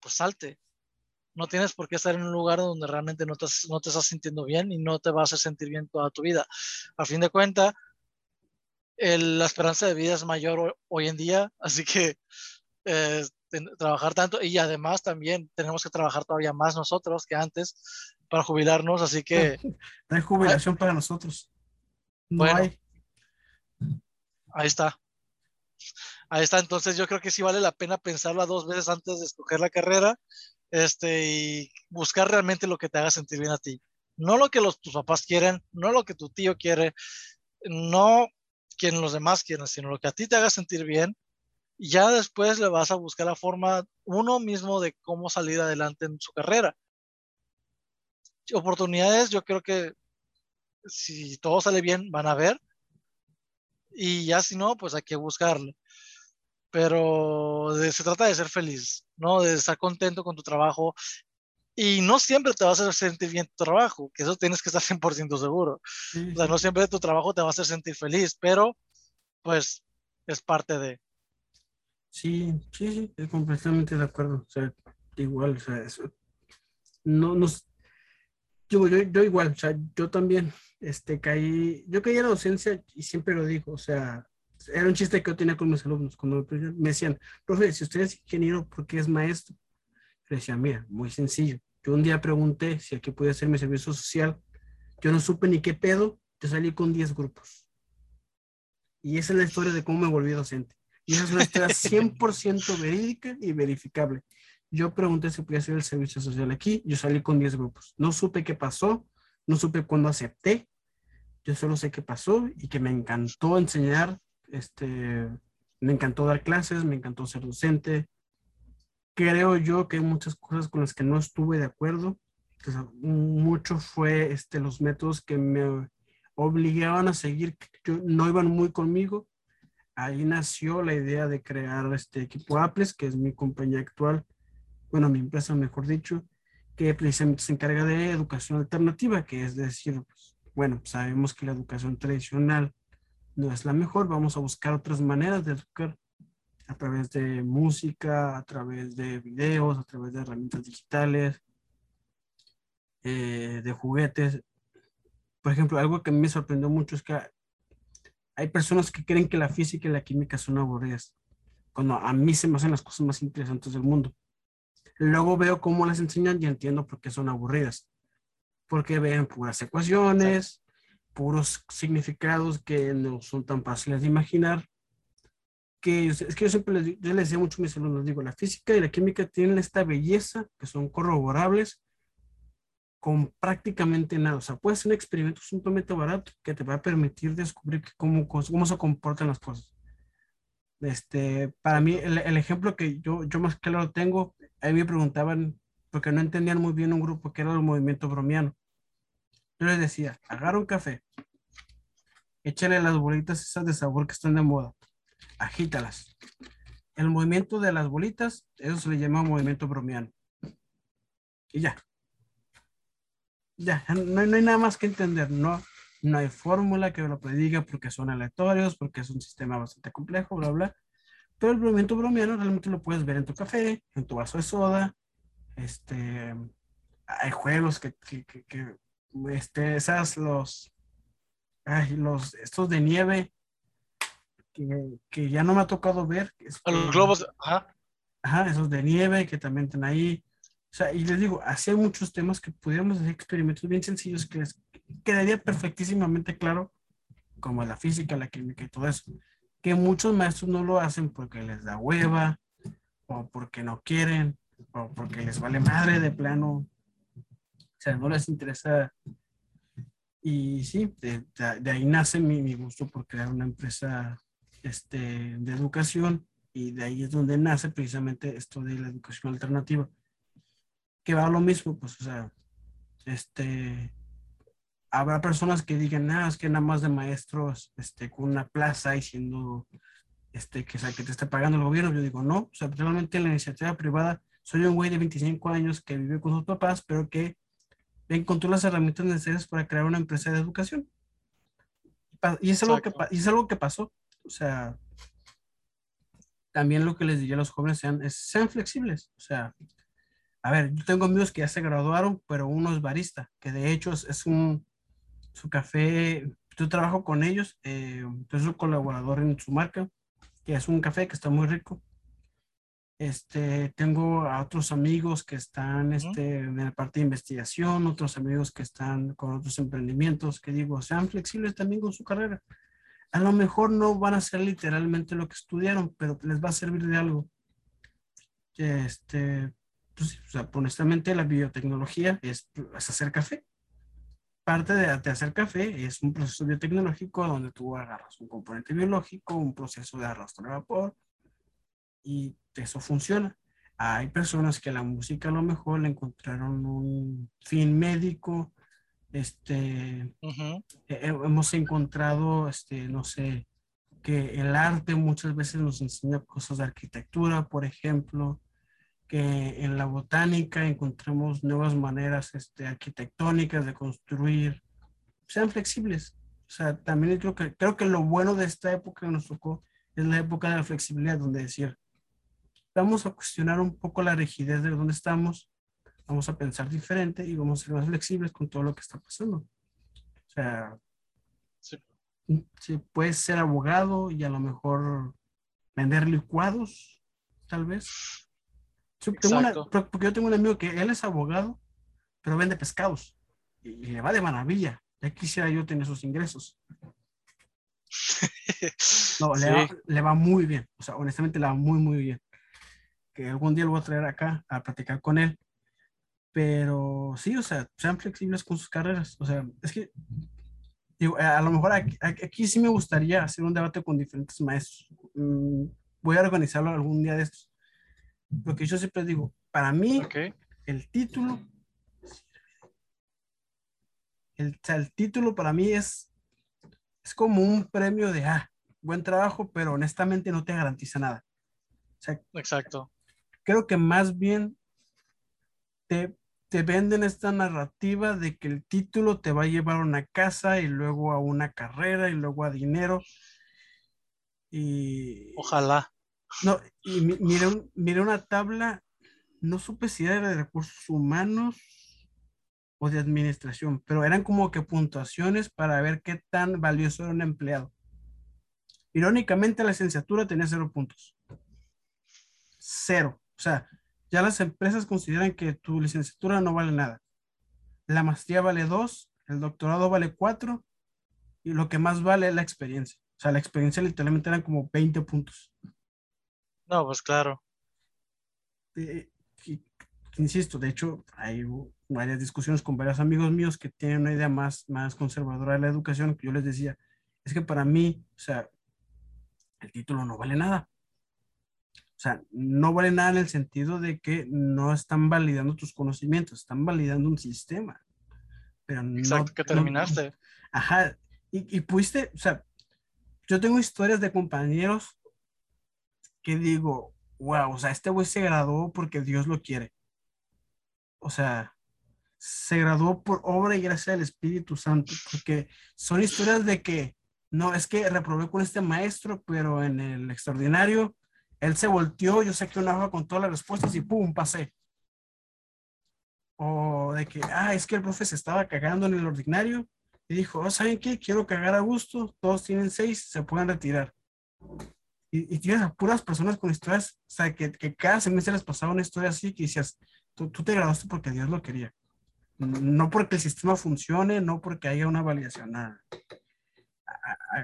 [0.00, 0.58] pues salte.
[1.34, 4.06] No tienes por qué estar en un lugar donde realmente no te, no te estás
[4.06, 6.46] sintiendo bien y no te vas a sentir bien toda tu vida.
[6.96, 7.74] A fin de cuentas,
[8.96, 12.16] la esperanza de vida es mayor hoy en día, así que
[12.86, 13.24] eh,
[13.78, 17.76] trabajar tanto y además también tenemos que trabajar todavía más nosotros que antes
[18.28, 19.58] para jubilarnos, así que...
[20.08, 21.50] No hay jubilación para nosotros.
[22.28, 22.78] No hay.
[24.52, 24.98] Ahí está.
[26.28, 29.26] Ahí está, entonces yo creo que sí vale la pena pensarla dos veces antes de
[29.26, 30.18] escoger la carrera
[30.70, 33.80] este, y buscar realmente lo que te haga sentir bien a ti.
[34.16, 36.94] No lo que los, tus papás quieren, no lo que tu tío quiere,
[37.64, 38.26] no
[38.76, 41.16] quien los demás quieren, sino lo que a ti te haga sentir bien.
[41.78, 46.18] Ya después le vas a buscar la forma uno mismo de cómo salir adelante en
[46.20, 46.76] su carrera.
[48.52, 49.92] Oportunidades, yo creo que
[50.84, 52.60] si todo sale bien, van a ver.
[53.90, 55.76] Y ya si no, pues hay que buscarle
[56.76, 59.40] pero se trata de ser feliz, ¿no?
[59.40, 60.94] De estar contento con tu trabajo.
[61.74, 64.68] Y no siempre te va a hacer sentir bien tu trabajo, que eso tienes que
[64.68, 65.80] estar 100% seguro.
[66.32, 68.76] O sea, no siempre tu trabajo te va a hacer sentir feliz, pero
[69.40, 69.82] pues
[70.26, 71.00] es parte de...
[72.16, 74.36] Sí, sí, sí, completamente de acuerdo.
[74.36, 74.72] O sea,
[75.16, 76.10] igual, o sea, eso,
[77.04, 77.68] no nos...
[78.70, 82.82] Yo, yo, yo igual, o sea, yo también este, caí, yo caí en la docencia
[82.94, 84.26] y siempre lo digo, o sea,
[84.72, 88.00] era un chiste que yo tenía con mis alumnos cuando me decían, profe, si usted
[88.00, 89.54] es ingeniero, ¿por qué es maestro?
[90.30, 91.58] Le decía, mira, muy sencillo.
[91.84, 94.40] Yo un día pregunté si aquí podía hacer mi servicio social.
[95.02, 96.18] Yo no supe ni qué pedo.
[96.40, 97.68] Yo salí con 10 grupos.
[99.02, 100.76] Y esa es la historia de cómo me volví docente.
[101.06, 104.22] Y es historia 100% verídica y verificable.
[104.70, 106.82] Yo pregunté si podía hacer el servicio social aquí.
[106.84, 107.94] Yo salí con 10 grupos.
[107.96, 109.06] No supe qué pasó.
[109.46, 110.68] No supe cuándo acepté.
[111.44, 114.18] Yo solo sé qué pasó y que me encantó enseñar
[114.48, 115.28] este,
[115.80, 118.06] me encantó dar clases, me encantó ser docente.
[119.14, 122.18] Creo yo que hay muchas cosas con las que no estuve de acuerdo.
[123.00, 125.88] mucho fue este, los métodos que me
[126.34, 129.26] obligaban a seguir, que no iban muy conmigo.
[129.96, 134.24] Ahí nació la idea de crear este equipo Apples, que es mi compañía actual,
[134.90, 136.22] bueno, mi empresa, mejor dicho,
[136.76, 141.52] que precisamente se encarga de educación alternativa, que es decir, pues, bueno, sabemos que la
[141.52, 142.74] educación tradicional
[143.34, 145.96] no es la mejor, vamos a buscar otras maneras de educar
[146.66, 151.42] a través de música, a través de videos, a través de herramientas digitales,
[153.02, 154.42] eh, de juguetes.
[155.40, 157.18] Por ejemplo, algo que me sorprendió mucho es que
[158.36, 161.14] hay personas que creen que la física y la química son aburridas,
[161.72, 164.14] cuando a mí se me hacen las cosas más interesantes del mundo.
[164.98, 167.88] Luego veo cómo las enseñan y entiendo por qué son aburridas.
[168.66, 170.62] Porque ven puras ecuaciones,
[171.12, 174.66] puros significados que no son tan fáciles de imaginar.
[175.80, 178.32] Que es que yo siempre les, yo les decía mucho a mis alumnos, digo, la
[178.32, 181.80] física y la química tienen esta belleza, que son corroborables,
[183.00, 184.36] con prácticamente nada.
[184.36, 188.26] O sea, puede ser un experimento simplemente barato que te va a permitir descubrir cómo,
[188.28, 189.70] cómo se comportan las cosas.
[190.80, 194.84] Este, para mí, el, el, ejemplo que yo, yo más claro tengo, a mí me
[194.84, 195.58] preguntaban,
[195.90, 198.54] porque no entendían muy bien un grupo que era el movimiento bromiano.
[199.58, 201.02] Yo les decía, agarra un café,
[202.44, 204.72] échale las bolitas esas de sabor que están de moda,
[205.38, 206.16] agítalas.
[206.94, 210.10] El movimiento de las bolitas, eso se le llama movimiento bromiano.
[211.52, 211.76] Y ya.
[213.56, 215.62] Ya, no, hay nada más que entender, no,
[216.02, 220.36] no hay fórmula que lo prediga porque son aleatorios, porque es un sistema bastante complejo,
[220.36, 220.76] bla, bla.
[221.38, 224.42] Pero el movimiento bromiano realmente lo puedes ver en tu café, en tu vaso de
[224.42, 224.94] soda.
[225.56, 226.34] Este,
[227.06, 228.76] hay juegos que, que, que,
[229.30, 230.72] este, esas, los,
[231.64, 233.32] ay, los, estos de nieve,
[234.52, 236.34] que, que, ya no me ha tocado ver.
[236.38, 237.74] Este, los globos, ajá.
[238.22, 240.24] Ajá, esos de nieve que también están ahí.
[240.76, 244.26] O sea, y les digo, así hay muchos temas que pudiéramos hacer experimentos bien sencillos
[244.26, 244.60] que les
[245.02, 246.70] quedaría perfectísimamente claro,
[247.40, 249.10] como la física, la química y todo eso.
[249.62, 252.38] Que muchos maestros no lo hacen porque les da hueva,
[253.06, 254.36] o porque no quieren,
[254.72, 256.66] o porque les vale madre de plano.
[257.16, 258.92] O sea, no les interesa.
[260.20, 261.24] Y sí, de,
[261.58, 264.20] de ahí nace mi, mi, gusto por crear una empresa
[264.62, 269.88] este, de educación y de ahí es donde nace precisamente esto de la educación alternativa.
[271.06, 272.30] Que va a lo mismo, pues, o sea,
[273.04, 273.94] este,
[274.90, 278.90] habrá personas que digan, nada, es que nada más de maestros, este, con una plaza
[278.90, 279.68] diciendo,
[280.32, 281.92] este, que, que te está pagando el gobierno.
[281.92, 285.48] Yo digo, no, o sea, realmente en la iniciativa privada soy un güey de 25
[285.48, 287.36] años que vive con sus papás, pero que
[288.08, 290.90] encontró las herramientas necesarias para crear una empresa de educación.
[292.40, 293.92] Y es algo, que, y es algo que pasó.
[294.24, 294.76] O sea,
[296.52, 299.12] también lo que les diría a los jóvenes sean, sean flexibles.
[299.16, 299.54] O sea,
[300.46, 303.72] a ver, yo tengo amigos que ya se graduaron, pero uno es barista, que de
[303.72, 304.64] hecho es, un,
[305.32, 309.88] su café, yo trabajo con ellos, eh, yo soy colaborador en su marca,
[310.44, 311.82] que es un café que está muy rico.
[312.96, 318.52] Este, tengo a otros amigos que están este, en la parte de investigación, otros amigos
[318.52, 322.40] que están con otros emprendimientos, que digo, sean flexibles también con su carrera.
[323.10, 326.52] A lo mejor no van a ser literalmente lo que estudiaron, pero les va a
[326.52, 327.28] servir de algo.
[328.56, 329.52] Este,
[329.96, 333.44] pues, o sea, honestamente la biotecnología es, es hacer café
[334.46, 339.52] parte de, hacer café es un proceso biotecnológico donde tú agarras un componente biológico, un
[339.52, 340.94] proceso de arrastre de vapor
[342.04, 343.36] y eso funciona.
[343.76, 348.52] Hay personas que la música a lo mejor le encontraron un fin médico.
[349.10, 350.14] Este,
[350.86, 353.48] hemos encontrado, este, no sé,
[354.00, 358.40] que el arte muchas veces nos enseña cosas de arquitectura, por ejemplo
[359.08, 364.62] que en la botánica encontremos nuevas maneras este, arquitectónicas de construir,
[365.28, 366.16] sean flexibles.
[366.48, 369.64] O sea, también creo que, creo que lo bueno de esta época que nos tocó
[369.94, 371.76] es la época de la flexibilidad, donde decir,
[372.74, 375.50] vamos a cuestionar un poco la rigidez de donde estamos,
[376.06, 378.98] vamos a pensar diferente y vamos a ser más flexibles con todo lo que está
[378.98, 379.38] pasando.
[379.38, 380.76] O sea,
[381.60, 381.78] sí.
[382.60, 385.14] sí puedes ser abogado y a lo mejor
[385.74, 387.02] vender licuados,
[387.48, 388.25] tal vez
[389.00, 391.60] porque yo tengo un amigo que él es abogado,
[392.22, 393.16] pero vende pescados
[393.62, 394.82] y, le va de maravilla.
[395.00, 396.58] Ya quisiera yo tener esos ingresos.
[399.18, 400.66] No, le, va, muy bien.
[400.78, 402.20] O sea, honestamente le va muy, muy bien.
[403.14, 405.38] Que algún día lo voy a traer acá a platicar con él.
[406.32, 409.16] Pero sí, o sea, sean flexibles con sus carreras.
[409.18, 409.90] O sea, es que
[410.98, 414.88] digo, a lo mejor aquí, aquí, sí me gustaría hacer un debate con diferentes maestros.
[415.14, 415.64] Mm,
[416.02, 417.50] voy a organizarlo algún día de estos
[418.30, 420.02] lo que yo siempre digo, para mí,
[420.66, 421.38] el título,
[424.36, 426.12] el, el, título para mí es,
[427.04, 431.24] es como un premio de, ah, buen trabajo, pero honestamente no te garantiza nada.
[432.34, 432.92] Exacto.
[433.42, 434.56] Creo que más bien
[435.88, 436.16] te,
[436.48, 440.60] te venden esta narrativa de que el título te va a llevar a una casa
[440.60, 443.02] y luego a una carrera y luego a dinero.
[444.50, 445.92] Y, Ojalá.
[446.42, 448.82] No, y miré, una tabla,
[449.40, 451.56] no supe si era de recursos humanos
[452.78, 457.22] o de administración, pero eran como que puntuaciones para ver qué tan valioso era un
[457.22, 457.72] empleado.
[458.92, 461.16] Irónicamente, la licenciatura tenía cero puntos.
[462.58, 463.20] Cero.
[463.38, 463.68] O sea,
[464.10, 467.02] ya las empresas consideran que tu licenciatura no vale nada.
[467.86, 470.64] La maestría vale dos, el doctorado vale cuatro,
[471.42, 472.98] y lo que más vale es la experiencia.
[472.98, 475.52] O sea, la experiencia literalmente eran como 20 puntos.
[476.66, 477.42] No, pues claro.
[480.18, 481.44] insisto, de hecho, hay
[481.88, 485.68] varias discusiones con varios amigos míos que tienen una idea más, más conservadora de la
[485.68, 486.76] educación, que yo les decía,
[487.24, 488.50] es que para mí, o sea,
[489.60, 490.68] el título no vale nada.
[491.74, 496.40] O sea, no vale nada en el sentido de que no están validando tus conocimientos,
[496.40, 497.80] están validando un sistema.
[498.66, 500.12] Pero Exacto, que terminaste.
[500.52, 500.98] ajá,
[501.30, 502.44] y, y pudiste, o sea,
[503.28, 504.98] yo tengo historias de compañeros
[506.26, 509.72] que digo, wow, o sea, este güey se graduó porque Dios lo quiere.
[510.98, 511.54] O sea,
[512.18, 515.46] se graduó por obra y gracia del Espíritu Santo, porque
[515.76, 516.96] son historias de que,
[517.30, 520.96] no, es que reprobé con este maestro, pero en el extraordinario,
[521.38, 524.12] él se volteó, yo saqué una hoja con todas las respuestas y ¡pum!
[524.12, 524.52] pasé.
[526.38, 529.68] O de que, ah, es que el profe se estaba cagando en el ordinario
[530.08, 530.98] y dijo, oh, ¿saben qué?
[530.98, 533.94] Quiero cagar a gusto, todos tienen seis, se pueden retirar.
[535.10, 538.72] Y, tienes a puras personas con historias, o sea, que, que cada semestre les pasaba
[538.72, 539.78] una historia así que decías,
[540.14, 541.72] tú, tú te graduaste porque Dios lo quería.
[542.38, 545.80] No porque el sistema funcione, no porque haya una validación, nada.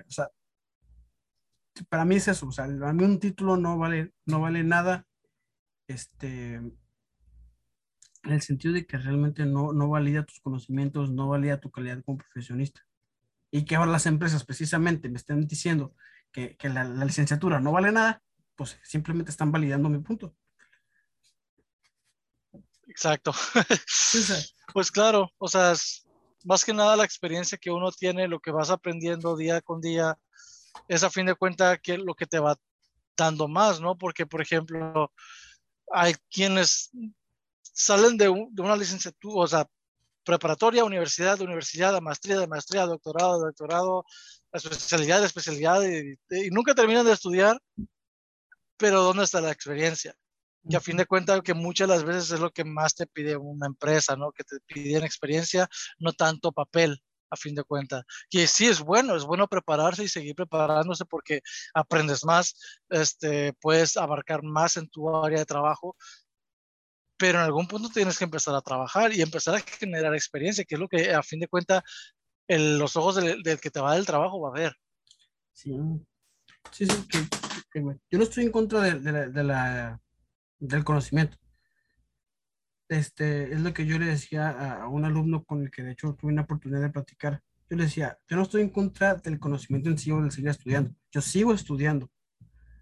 [0.06, 0.28] O sea,
[1.88, 5.06] para mí es eso, o sea, a mí un título no vale, no vale nada,
[5.86, 6.54] este,
[8.24, 12.02] en el sentido de que realmente no, no valida tus conocimientos, no valida tu calidad
[12.04, 12.82] como profesionista.
[13.50, 15.94] Y que ahora las empresas precisamente me estén diciendo
[16.32, 18.22] que, que la, la, licenciatura no vale nada,
[18.56, 20.34] pues simplemente están validando mi punto.
[22.88, 23.32] Exacto.
[24.74, 25.74] pues claro, o sea,
[26.44, 30.18] más que nada la experiencia que uno tiene, lo que vas aprendiendo día con día,
[30.88, 32.56] es a fin de cuentas que lo que te va
[33.16, 33.96] dando más, ¿no?
[33.96, 35.12] Porque, por ejemplo,
[35.92, 36.90] hay quienes
[37.62, 39.66] salen de, de una licenciatura, o sea,
[40.24, 43.44] preparatoria, universidad, de universidad, maestría, de maestría, doctorado, de
[44.52, 47.58] doctorado, especialidad, de especialidad, y, y, nunca terminan de estudiar,
[48.76, 50.14] pero ¿dónde está la experiencia?
[50.68, 53.06] Que a fin de cuentas, que muchas de las veces es lo que más te
[53.06, 54.32] pide una empresa, ¿no?
[54.32, 58.04] Que te piden experiencia, no tanto papel a fin de cuentas.
[58.30, 61.40] Que sí es bueno, es bueno prepararse y seguir preparándose porque
[61.74, 62.54] aprendes más,
[62.90, 65.96] este, puedes abarcar más en tu área de trabajo,
[67.16, 70.74] pero en algún punto tienes que empezar a trabajar y empezar a generar experiencia, que
[70.74, 71.82] es lo que a fin de cuentas
[72.48, 74.72] los ojos del, del, que te va del trabajo va a ver.
[75.52, 75.76] Sí,
[76.70, 77.28] sí, sí que,
[77.70, 77.80] que,
[78.10, 79.98] yo no estoy en contra de, de,
[80.58, 81.36] del conocimiento
[82.92, 84.50] este, es lo que yo le decía
[84.82, 87.42] a, un alumno con el que de hecho tuve una oportunidad de platicar.
[87.70, 90.50] Yo le decía, yo no estoy en contra del conocimiento en sí o del seguir
[90.50, 90.94] estudiando.
[91.10, 92.10] Yo sigo estudiando.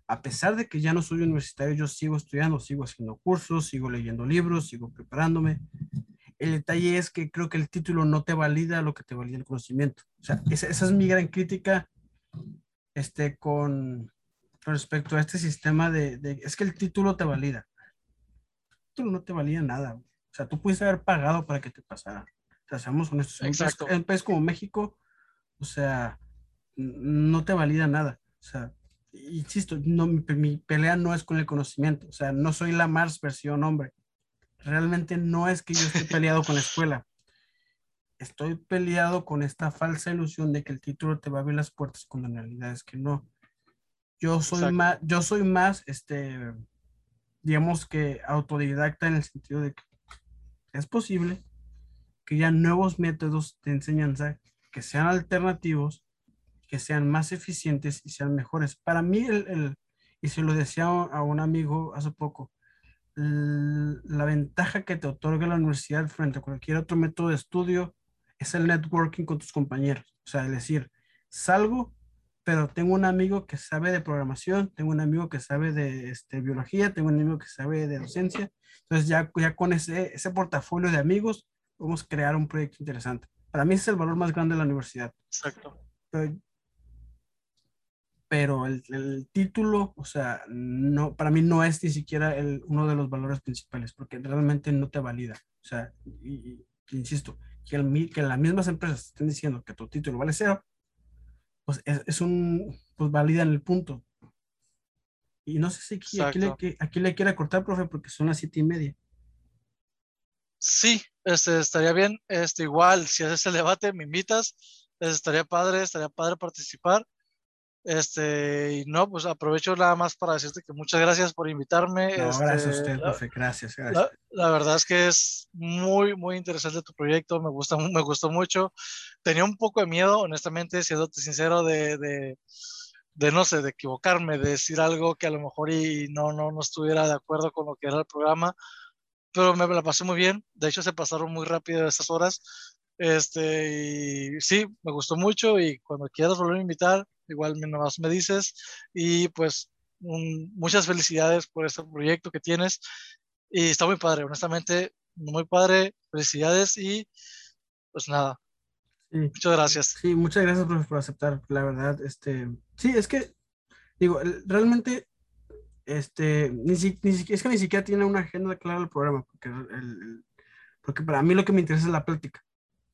[0.09, 3.89] A pesar de que ya no soy universitario, yo sigo estudiando, sigo haciendo cursos, sigo
[3.89, 5.61] leyendo libros, sigo preparándome.
[6.41, 9.39] El detalle es que creo que el título no te valida lo que te valida
[9.39, 10.03] el conocimiento.
[10.21, 11.89] O sea, esa, esa es mi gran crítica
[12.95, 14.11] este, con,
[14.63, 17.69] respecto a este sistema de, de, es que el título te valida
[19.05, 19.95] no te valía nada.
[19.95, 22.25] O sea, tú pudiste haber pagado para que te pasara.
[22.51, 23.43] O sea, seamos honestos.
[23.43, 23.89] Exacto.
[23.89, 24.99] En un país como México,
[25.59, 26.19] o sea,
[26.77, 28.21] no te valida nada.
[28.41, 28.73] O sea,
[29.13, 32.09] insisto, no, mi, mi, pelea no es con el conocimiento.
[32.09, 33.93] O sea, no soy la Mars versión hombre.
[34.65, 37.07] Realmente no es que yo esté peleado con la escuela.
[38.19, 41.71] Estoy peleado con esta falsa ilusión de que el título te va a abrir las
[41.71, 43.27] puertas cuando en realidad es que no.
[44.19, 44.75] Yo soy Exacto.
[44.77, 46.55] más, yo soy más, este,
[47.41, 49.83] digamos que autodidacta en el sentido de que
[50.75, 51.43] es posible
[52.27, 54.39] que ya nuevos métodos de enseñanza
[54.71, 56.05] que sean alternativos,
[56.69, 58.77] que sean más eficientes y sean mejores.
[58.77, 59.77] Para mí, el, el
[60.23, 62.53] y se lo decía a un amigo hace poco,
[64.05, 67.95] la ventaja que te otorga la universidad frente a cualquier otro método de estudio
[68.39, 70.17] es el networking con tus compañeros.
[70.25, 70.91] O sea, es decir,
[71.29, 71.95] salgo
[72.51, 76.41] pero tengo un amigo que sabe de programación, tengo un amigo que sabe de este,
[76.41, 78.51] biología, tengo un amigo que sabe de docencia.
[78.83, 83.29] Entonces ya, ya con ese, ese portafolio de amigos podemos crear un proyecto interesante.
[83.51, 85.13] Para mí ese es el valor más grande de la universidad.
[85.27, 85.79] Exacto.
[86.11, 86.37] Pero,
[88.31, 92.87] pero el, el, título, o sea, no, para mí no es ni siquiera el, uno
[92.87, 95.35] de los valores principales, porque realmente no te valida.
[95.35, 99.89] O sea, y, y, insisto, que, el, que las mismas empresas estén diciendo que tu
[99.89, 100.65] título vale cero,
[101.65, 104.05] pues es, es un, pues validan el punto.
[105.45, 108.39] Y no sé si aquí, aquí, le, aquí le quiera cortar, profe, porque son las
[108.39, 108.95] siete y media.
[110.59, 112.17] Sí, este, estaría bien.
[112.29, 114.55] Este, igual, si haces el debate, me invitas.
[115.01, 117.05] Este, estaría padre, estaría padre participar.
[117.83, 122.17] Este, y no, pues aprovecho nada más para decirte que muchas gracias por invitarme.
[122.17, 124.11] No, este, gracias a usted, profe, gracias, gracias.
[124.31, 128.31] La, la, verdad es que es muy, muy interesante tu proyecto, me gusta, me gustó
[128.31, 128.73] mucho.
[129.23, 132.39] Tenía un poco de miedo, honestamente, siéndote sincero, de, de,
[133.15, 136.53] de, no sé, de equivocarme, de decir algo que a lo mejor y no, no,
[136.53, 138.55] no estuviera de acuerdo con lo que era el programa,
[139.33, 140.45] pero me la pasé muy bien.
[140.53, 142.43] De hecho, se pasaron muy rápido esas horas.
[143.01, 148.11] Este, y sí, me gustó mucho y cuando quieras volver a invitar, igual nomás me
[148.11, 148.53] dices.
[148.93, 149.71] Y pues
[150.01, 152.79] muchas felicidades por este proyecto que tienes.
[153.49, 155.95] Y está muy padre, honestamente, muy padre.
[156.11, 157.09] Felicidades y
[157.91, 158.39] pues nada.
[159.11, 159.87] muchas gracias.
[159.99, 162.03] Sí, muchas gracias por, por, aceptar, la verdad.
[162.03, 163.35] Este, sí, es que,
[163.99, 165.09] digo, realmente,
[165.87, 170.23] este, ni, ni, es que ni siquiera tiene una agenda clara el programa, porque, el,
[170.83, 172.45] porque para mí lo que me interesa es la plática.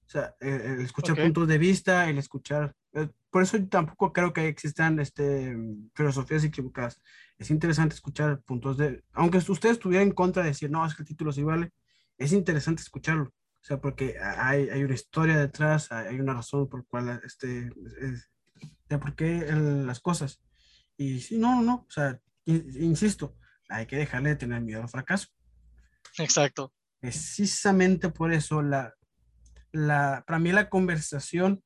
[0.06, 2.74] O sea, el, escuchar puntos de vista, el escuchar.
[2.92, 5.56] Eh, por eso yo tampoco creo que existan este,
[5.94, 7.00] filosofías equivocadas.
[7.38, 9.02] Es interesante escuchar puntos de.
[9.12, 11.72] Aunque usted estuviera en contra de decir, no, es que el título sí vale,
[12.18, 13.24] es interesante escucharlo.
[13.26, 17.72] O sea, porque hay, hay una historia detrás, hay una razón por cual, este,
[18.88, 20.40] de por qué las cosas.
[20.96, 21.74] Y sí, no, no, no.
[21.88, 23.36] O sea, insisto,
[23.68, 25.28] hay que dejarle de tener miedo al fracaso.
[26.18, 26.72] Exacto.
[27.00, 28.94] Precisamente por eso la,
[29.72, 31.62] la, para mí la conversación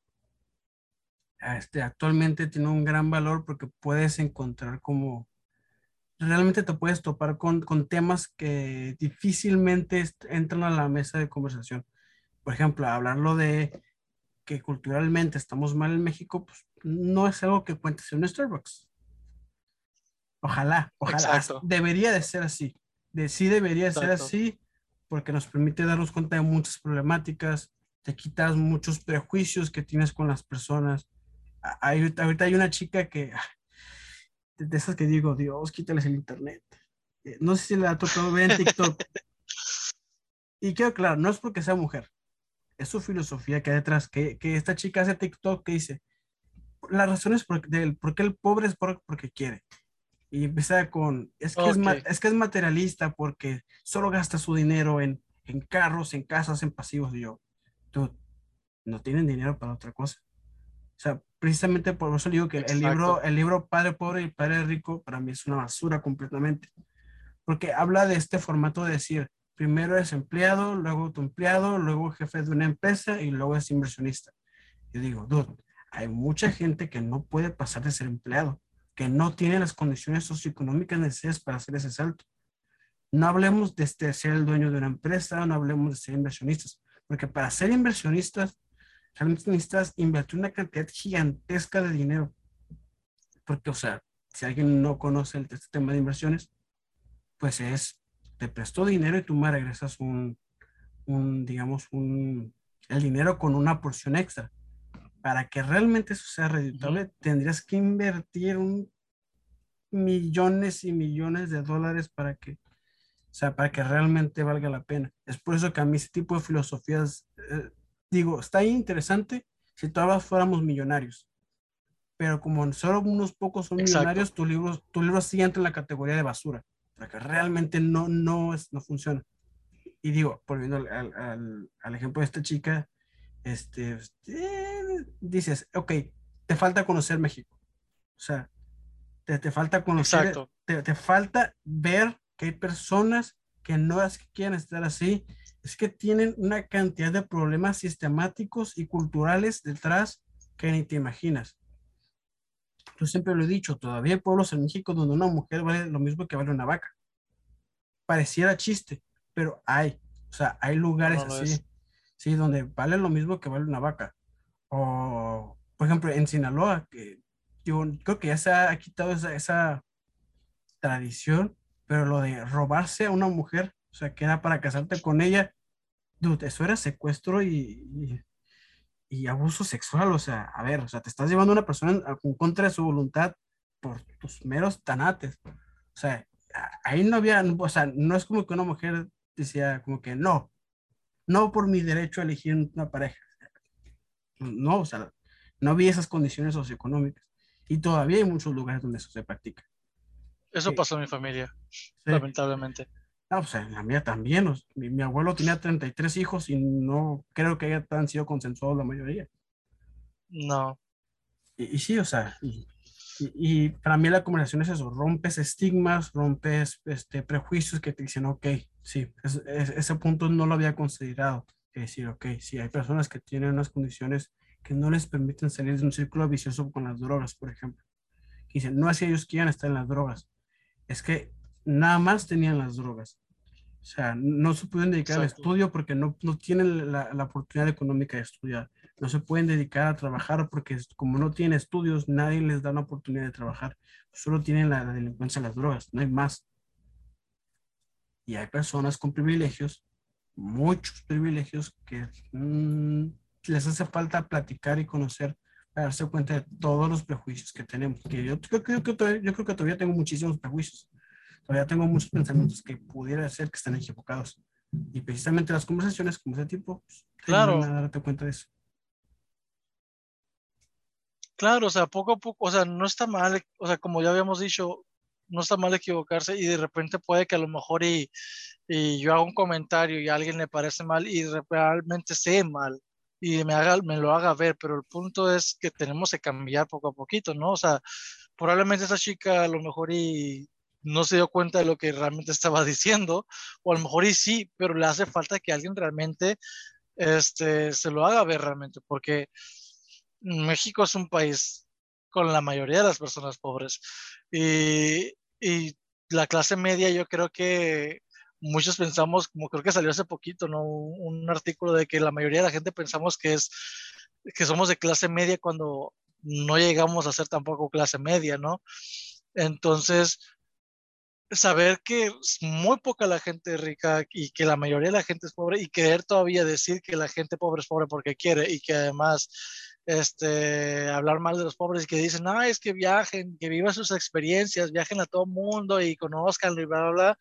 [1.40, 5.28] este, actualmente tiene un gran valor porque puedes encontrar como
[6.18, 11.86] realmente te puedes topar con, con temas que difícilmente entran a la mesa de conversación.
[12.42, 13.82] Por ejemplo, hablarlo de
[14.44, 18.88] que culturalmente estamos mal en México, pues no es algo que cuentes en un Starbucks.
[20.40, 21.42] Ojalá, ojalá.
[21.62, 22.76] Debería de ser así.
[23.12, 24.60] De, sí debería de ser así
[25.08, 27.72] porque nos permite darnos cuenta de muchas problemáticas,
[28.02, 31.08] te quitas muchos prejuicios que tienes con las personas.
[31.80, 33.42] Hay, ahorita hay una chica que, ah,
[34.58, 36.62] de esas que digo, Dios, quítales el internet.
[37.24, 39.02] Eh, no sé si le ha tocado ver en TikTok.
[40.60, 42.10] y quiero claro, no es porque sea mujer,
[42.78, 46.02] es su filosofía que hay detrás, que, que esta chica hace TikTok que dice,
[46.88, 49.62] la razón es porque, del, porque el pobre es porque quiere.
[50.30, 55.00] Y empieza con, es que, es, es, que es materialista porque solo gasta su dinero
[55.00, 57.12] en, en carros, en casas, en pasivos.
[57.14, 57.40] Y yo,
[58.84, 60.20] no tienen dinero para otra cosa.
[61.00, 64.64] O sea, precisamente por eso digo que el libro, el libro Padre Pobre y Padre
[64.64, 66.68] Rico para mí es una basura completamente.
[67.44, 72.42] Porque habla de este formato de decir, primero es empleado, luego tu empleado, luego jefe
[72.42, 74.32] de una empresa y luego es inversionista.
[74.92, 75.56] Yo digo, dude,
[75.90, 78.60] hay mucha gente que no puede pasar de ser empleado,
[78.94, 82.24] que no tiene las condiciones socioeconómicas necesarias para hacer ese salto.
[83.12, 86.79] No hablemos de este, ser el dueño de una empresa, no hablemos de ser inversionistas.
[87.10, 88.56] Porque para ser inversionistas,
[89.16, 92.32] realmente necesitas invertir una cantidad gigantesca de dinero.
[93.44, 94.00] Porque, o sea,
[94.32, 96.52] si alguien no conoce el, este tema de inversiones,
[97.36, 98.00] pues es,
[98.36, 100.38] te prestó dinero y tú me regresas un,
[101.04, 102.54] un, digamos, un,
[102.88, 104.52] el dinero con una porción extra.
[105.20, 108.88] Para que realmente eso sea redituable, tendrías que invertir un
[109.90, 112.60] millones y millones de dólares para que
[113.30, 115.12] o sea, para que realmente valga la pena.
[115.24, 117.70] Es por eso que a mí ese tipo de filosofías, eh,
[118.10, 121.28] digo, está interesante si todos fuéramos millonarios.
[122.16, 125.72] Pero como solo unos pocos son millonarios, tu libro, tu libro sí entra en la
[125.72, 126.64] categoría de basura,
[126.96, 129.22] porque realmente no, no, es, no funciona.
[130.02, 132.90] Y digo, volviendo al, al, al ejemplo de esta chica,
[133.44, 135.92] este, eh, dices, ok,
[136.46, 137.56] te falta conocer México.
[137.56, 138.50] O sea,
[139.24, 140.36] te, te falta conocer,
[140.66, 145.26] te, te, falta ver que hay personas que no es que quieren estar así,
[145.62, 150.24] es que tienen una cantidad de problemas sistemáticos y culturales detrás
[150.56, 151.58] que ni te imaginas.
[152.98, 155.98] Yo siempre lo he dicho, todavía hay pueblos en México donde una mujer vale lo
[155.98, 156.88] mismo que vale una vaca.
[158.06, 159.02] Pareciera chiste,
[159.34, 161.62] pero hay, o sea, hay lugares así,
[162.16, 164.14] sí, donde vale lo mismo que vale una vaca.
[164.68, 167.20] O, por ejemplo, en Sinaloa, que
[167.66, 169.84] yo creo que ya se ha quitado esa, esa
[170.80, 171.54] tradición
[171.90, 175.56] pero lo de robarse a una mujer, o sea, que era para casarte con ella,
[176.20, 178.22] dude, eso era secuestro y,
[179.08, 182.00] y, abuso sexual, o sea, a ver, o sea, te estás llevando a una persona
[182.22, 183.34] en, contra de su voluntad
[183.80, 185.36] por tus meros tanates.
[185.44, 186.24] O sea,
[186.84, 190.52] ahí no había, o sea, no es como que una mujer decía como que no,
[191.26, 193.18] no por mi derecho a elegir una pareja.
[194.38, 195.12] No, o sea,
[195.58, 197.26] no había esas condiciones socioeconómicas.
[197.66, 199.64] Y todavía hay muchos lugares donde eso se practica.
[200.52, 201.54] Eso pasó en mi familia,
[202.04, 202.88] lamentablemente.
[203.30, 204.52] No, pues en la mía también.
[204.74, 209.28] mi, abuelo tenía 33 hijos y no creo que hayan sido consensuados la mayoría.
[210.28, 210.78] No.
[211.56, 212.36] Y, sí, o sea,
[213.34, 218.26] y, para mí la conversación es eso, rompes estigmas, rompes este, prejuicios que te dicen,
[218.26, 218.46] ok,
[218.82, 219.12] sí,
[219.46, 221.46] ese punto no lo había considerado.
[221.72, 224.32] Es decir, ok, sí, hay personas que tienen unas condiciones
[224.64, 227.84] que no les permiten salir de un círculo vicioso con las drogas, por ejemplo.
[228.52, 230.28] Dicen, no es que ellos quieran estar en las drogas,
[230.90, 231.32] es que
[231.64, 233.16] nada más tenían las drogas.
[233.80, 237.68] O sea, no se pueden dedicar al estudio porque no, no tienen la, la, oportunidad
[237.68, 238.68] económica de estudiar.
[238.98, 242.80] No se pueden dedicar a trabajar porque como no tienen estudios, nadie les da la
[242.80, 243.78] oportunidad de trabajar.
[244.12, 246.44] Solo tienen la, delincuencia de las drogas, no hay más.
[248.26, 249.84] Y hay personas con privilegios,
[250.34, 253.12] muchos privilegios, que mm,
[253.44, 255.36] les hace falta platicar y conocer
[255.72, 258.00] para darse cuenta de todos los prejuicios que tenemos.
[258.08, 260.88] Que yo, creo, que, yo creo que todavía tengo muchísimos prejuicios.
[261.46, 264.40] Todavía tengo muchos pensamientos que pudiera ser que están equivocados.
[264.92, 267.62] Y precisamente las conversaciones como ese tipo, pues, claro.
[267.62, 268.46] a darte cuenta de eso.
[271.36, 274.10] Claro, o sea, poco a poco, o sea, no está mal, o sea, como ya
[274.10, 274.84] habíamos dicho,
[275.28, 278.10] no está mal equivocarse y de repente puede que a lo mejor y,
[278.68, 282.78] y yo hago un comentario y a alguien le parece mal y realmente sé mal
[283.20, 286.66] y me, haga, me lo haga ver, pero el punto es que tenemos que cambiar
[286.66, 287.52] poco a poquito, ¿no?
[287.52, 287.80] O sea,
[288.36, 290.48] probablemente esa chica a lo mejor y
[290.82, 293.26] no se dio cuenta de lo que realmente estaba diciendo,
[293.62, 296.36] o a lo mejor y sí, pero le hace falta que alguien realmente
[296.96, 299.28] este, se lo haga ver realmente, porque
[300.20, 301.66] México es un país
[302.10, 303.80] con la mayoría de las personas pobres
[304.30, 305.76] y, y
[306.10, 308.00] la clase media yo creo que
[308.40, 310.62] muchos pensamos, como creo que salió hace poquito, ¿no?
[310.62, 313.50] Un, artículo de que la mayoría de la gente pensamos que es
[314.34, 318.62] que somos de clase media cuando no llegamos a ser tampoco clase media, ¿no?
[319.34, 320.18] Entonces,
[321.30, 325.26] saber que es muy poca la gente rica y que la mayoría de la gente
[325.26, 328.60] es pobre y querer todavía decir que la gente pobre es pobre porque quiere y
[328.60, 329.28] que además
[329.90, 333.74] este, hablar mal de los pobres y que dicen, no, es que viajen, que vivan
[333.74, 337.18] sus experiencias, viajen a todo mundo y conozcan y bla, bla, bla.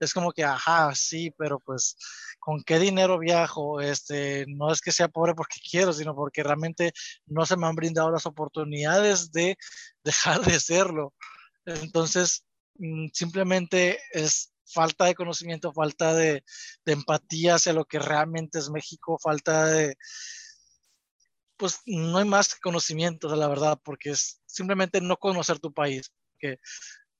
[0.00, 1.96] Es como que, ajá, sí, pero pues,
[2.40, 3.80] ¿con qué dinero viajo?
[3.80, 6.92] Este, no es que sea pobre porque quiero, sino porque realmente
[7.26, 9.56] no se me han brindado las oportunidades de
[10.04, 11.14] dejar de serlo.
[11.64, 16.42] Entonces, mm, simplemente es falta de conocimiento, falta de,
[16.84, 19.96] de empatía hacia lo que realmente es México, falta de,
[21.60, 26.10] pues no hay más conocimiento de la verdad, porque es simplemente no conocer tu país.
[26.38, 26.58] Que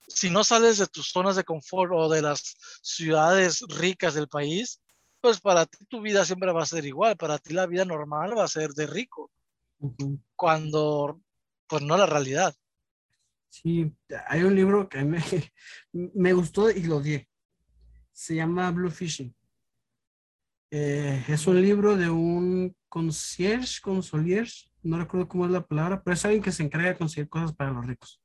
[0.09, 4.81] si no sales de tus zonas de confort o de las ciudades ricas del país,
[5.21, 8.37] pues para ti tu vida siempre va a ser igual, para ti la vida normal
[8.37, 9.31] va a ser de rico,
[10.35, 11.21] cuando
[11.69, 12.57] pues no la realidad.
[13.51, 13.95] Sí,
[14.27, 15.23] hay un libro que me,
[15.93, 17.23] me gustó y lo di.
[18.11, 19.35] Se llama Blue Fishing.
[20.71, 26.15] Eh, es un libro de un concierge, consoliers, no recuerdo cómo es la palabra, pero
[26.15, 28.23] es alguien que se encarga de conseguir cosas para los ricos.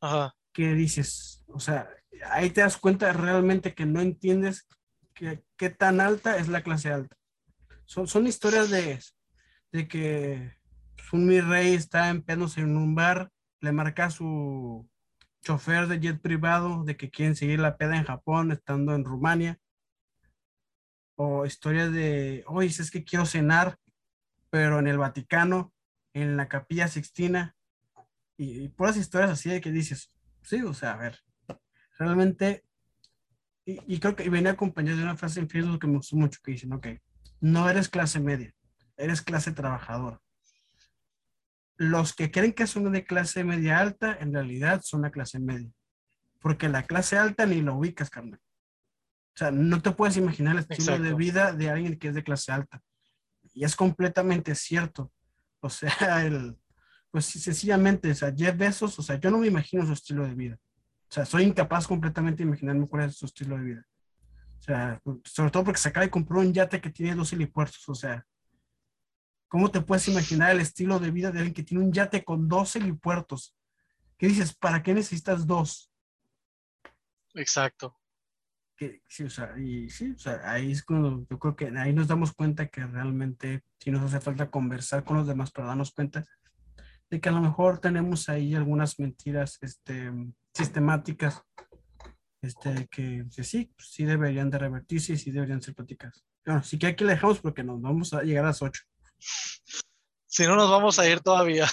[0.00, 0.34] Ajá.
[0.52, 1.44] ¿Qué dices?
[1.48, 1.88] O sea,
[2.30, 4.66] ahí te das cuenta realmente que no entiendes
[5.14, 7.16] qué tan alta es la clase alta.
[7.84, 8.98] Son, son historias de,
[9.72, 10.52] de que
[10.96, 14.88] pues, un mi rey está en en un bar, le marca a su
[15.42, 19.60] chofer de jet privado de que quieren seguir la peda en Japón estando en Rumania
[21.16, 23.78] o historias de, oye, es que quiero cenar,
[24.50, 25.72] pero en el Vaticano,
[26.12, 27.54] en la Capilla Sixtina,
[28.36, 30.12] y, por las historias así de que dices,
[30.42, 31.18] sí, o sea, a ver,
[31.98, 32.64] realmente,
[33.64, 36.52] y, creo que venía acompañado de una frase en Facebook que me gustó mucho, que
[36.52, 36.86] dicen, ok,
[37.40, 38.54] no eres clase media,
[38.96, 40.20] eres clase trabajadora.
[41.78, 45.70] Los que creen que son de clase media alta, en realidad son la clase media.
[46.40, 48.40] Porque la clase alta ni lo ubicas, carnal.
[49.36, 52.24] O sea, no te puedes imaginar el estilo de vida de alguien que es de
[52.24, 52.80] clase alta.
[53.52, 55.12] Y es completamente cierto.
[55.60, 55.90] O sea,
[56.24, 56.56] el,
[57.10, 60.34] pues sencillamente, o sea, Jeff Bezos, o sea, yo no me imagino su estilo de
[60.34, 60.58] vida.
[61.10, 63.86] O sea, soy incapaz completamente de imaginarme cuál es su estilo de vida.
[64.58, 67.86] O sea, sobre todo porque se acaba de comprar un yate que tiene dos helipuertos.
[67.90, 68.26] O sea,
[69.48, 72.48] ¿cómo te puedes imaginar el estilo de vida de alguien que tiene un yate con
[72.48, 73.54] dos helipuertos?
[74.16, 74.54] ¿Qué dices?
[74.54, 75.92] ¿Para qué necesitas dos?
[77.34, 77.94] Exacto
[78.76, 81.92] que sí, o sea, y sí, o sea, ahí es cuando yo creo que ahí
[81.92, 85.92] nos damos cuenta que realmente sí nos hace falta conversar con los demás para darnos
[85.92, 86.24] cuenta
[87.10, 90.12] de que a lo mejor tenemos ahí algunas mentiras este,
[90.52, 91.42] sistemáticas
[92.42, 96.24] este, que, sí, pues, sí deberían de revertirse y sí deberían ser platicadas.
[96.44, 98.82] Bueno, sí que aquí le dejamos porque nos vamos a llegar a las 8.
[100.26, 101.66] Si no, nos vamos a ir todavía.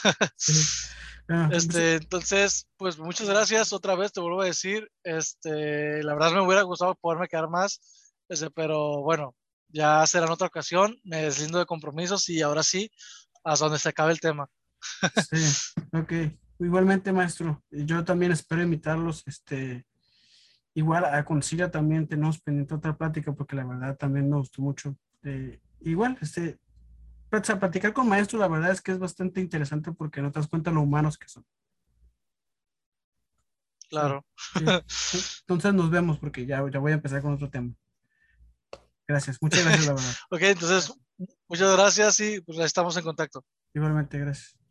[1.36, 4.88] Ah, este, entonces, pues muchas gracias otra vez, te vuelvo a decir.
[5.04, 7.82] Este, la verdad me hubiera gustado poderme quedar más,
[8.30, 9.36] este, pero bueno,
[9.68, 10.96] ya será en otra ocasión.
[11.04, 12.92] Me deslindo de compromisos y ahora sí,
[13.44, 14.48] hasta donde se acabe el tema.
[15.32, 16.14] Sí, ok.
[16.60, 19.24] Igualmente, maestro, yo también espero invitarlos.
[19.26, 19.88] Este,
[20.76, 24.96] igual a Concilia también tenemos pendiente otra plática porque la verdad también me gustó mucho.
[25.24, 26.60] Eh, igual, este,
[27.42, 30.48] sea, platicar con maestros, la verdad es que es bastante interesante porque no te das
[30.48, 31.46] cuenta lo humanos que son.
[33.90, 34.26] Claro.
[35.42, 37.74] Entonces nos vemos porque ya, ya voy a empezar con otro tema.
[39.08, 40.16] Gracias, muchas gracias, la verdad.
[40.30, 40.94] ok, entonces,
[41.48, 43.44] muchas gracias y pues estamos en contacto.
[43.74, 44.63] Igualmente, gracias.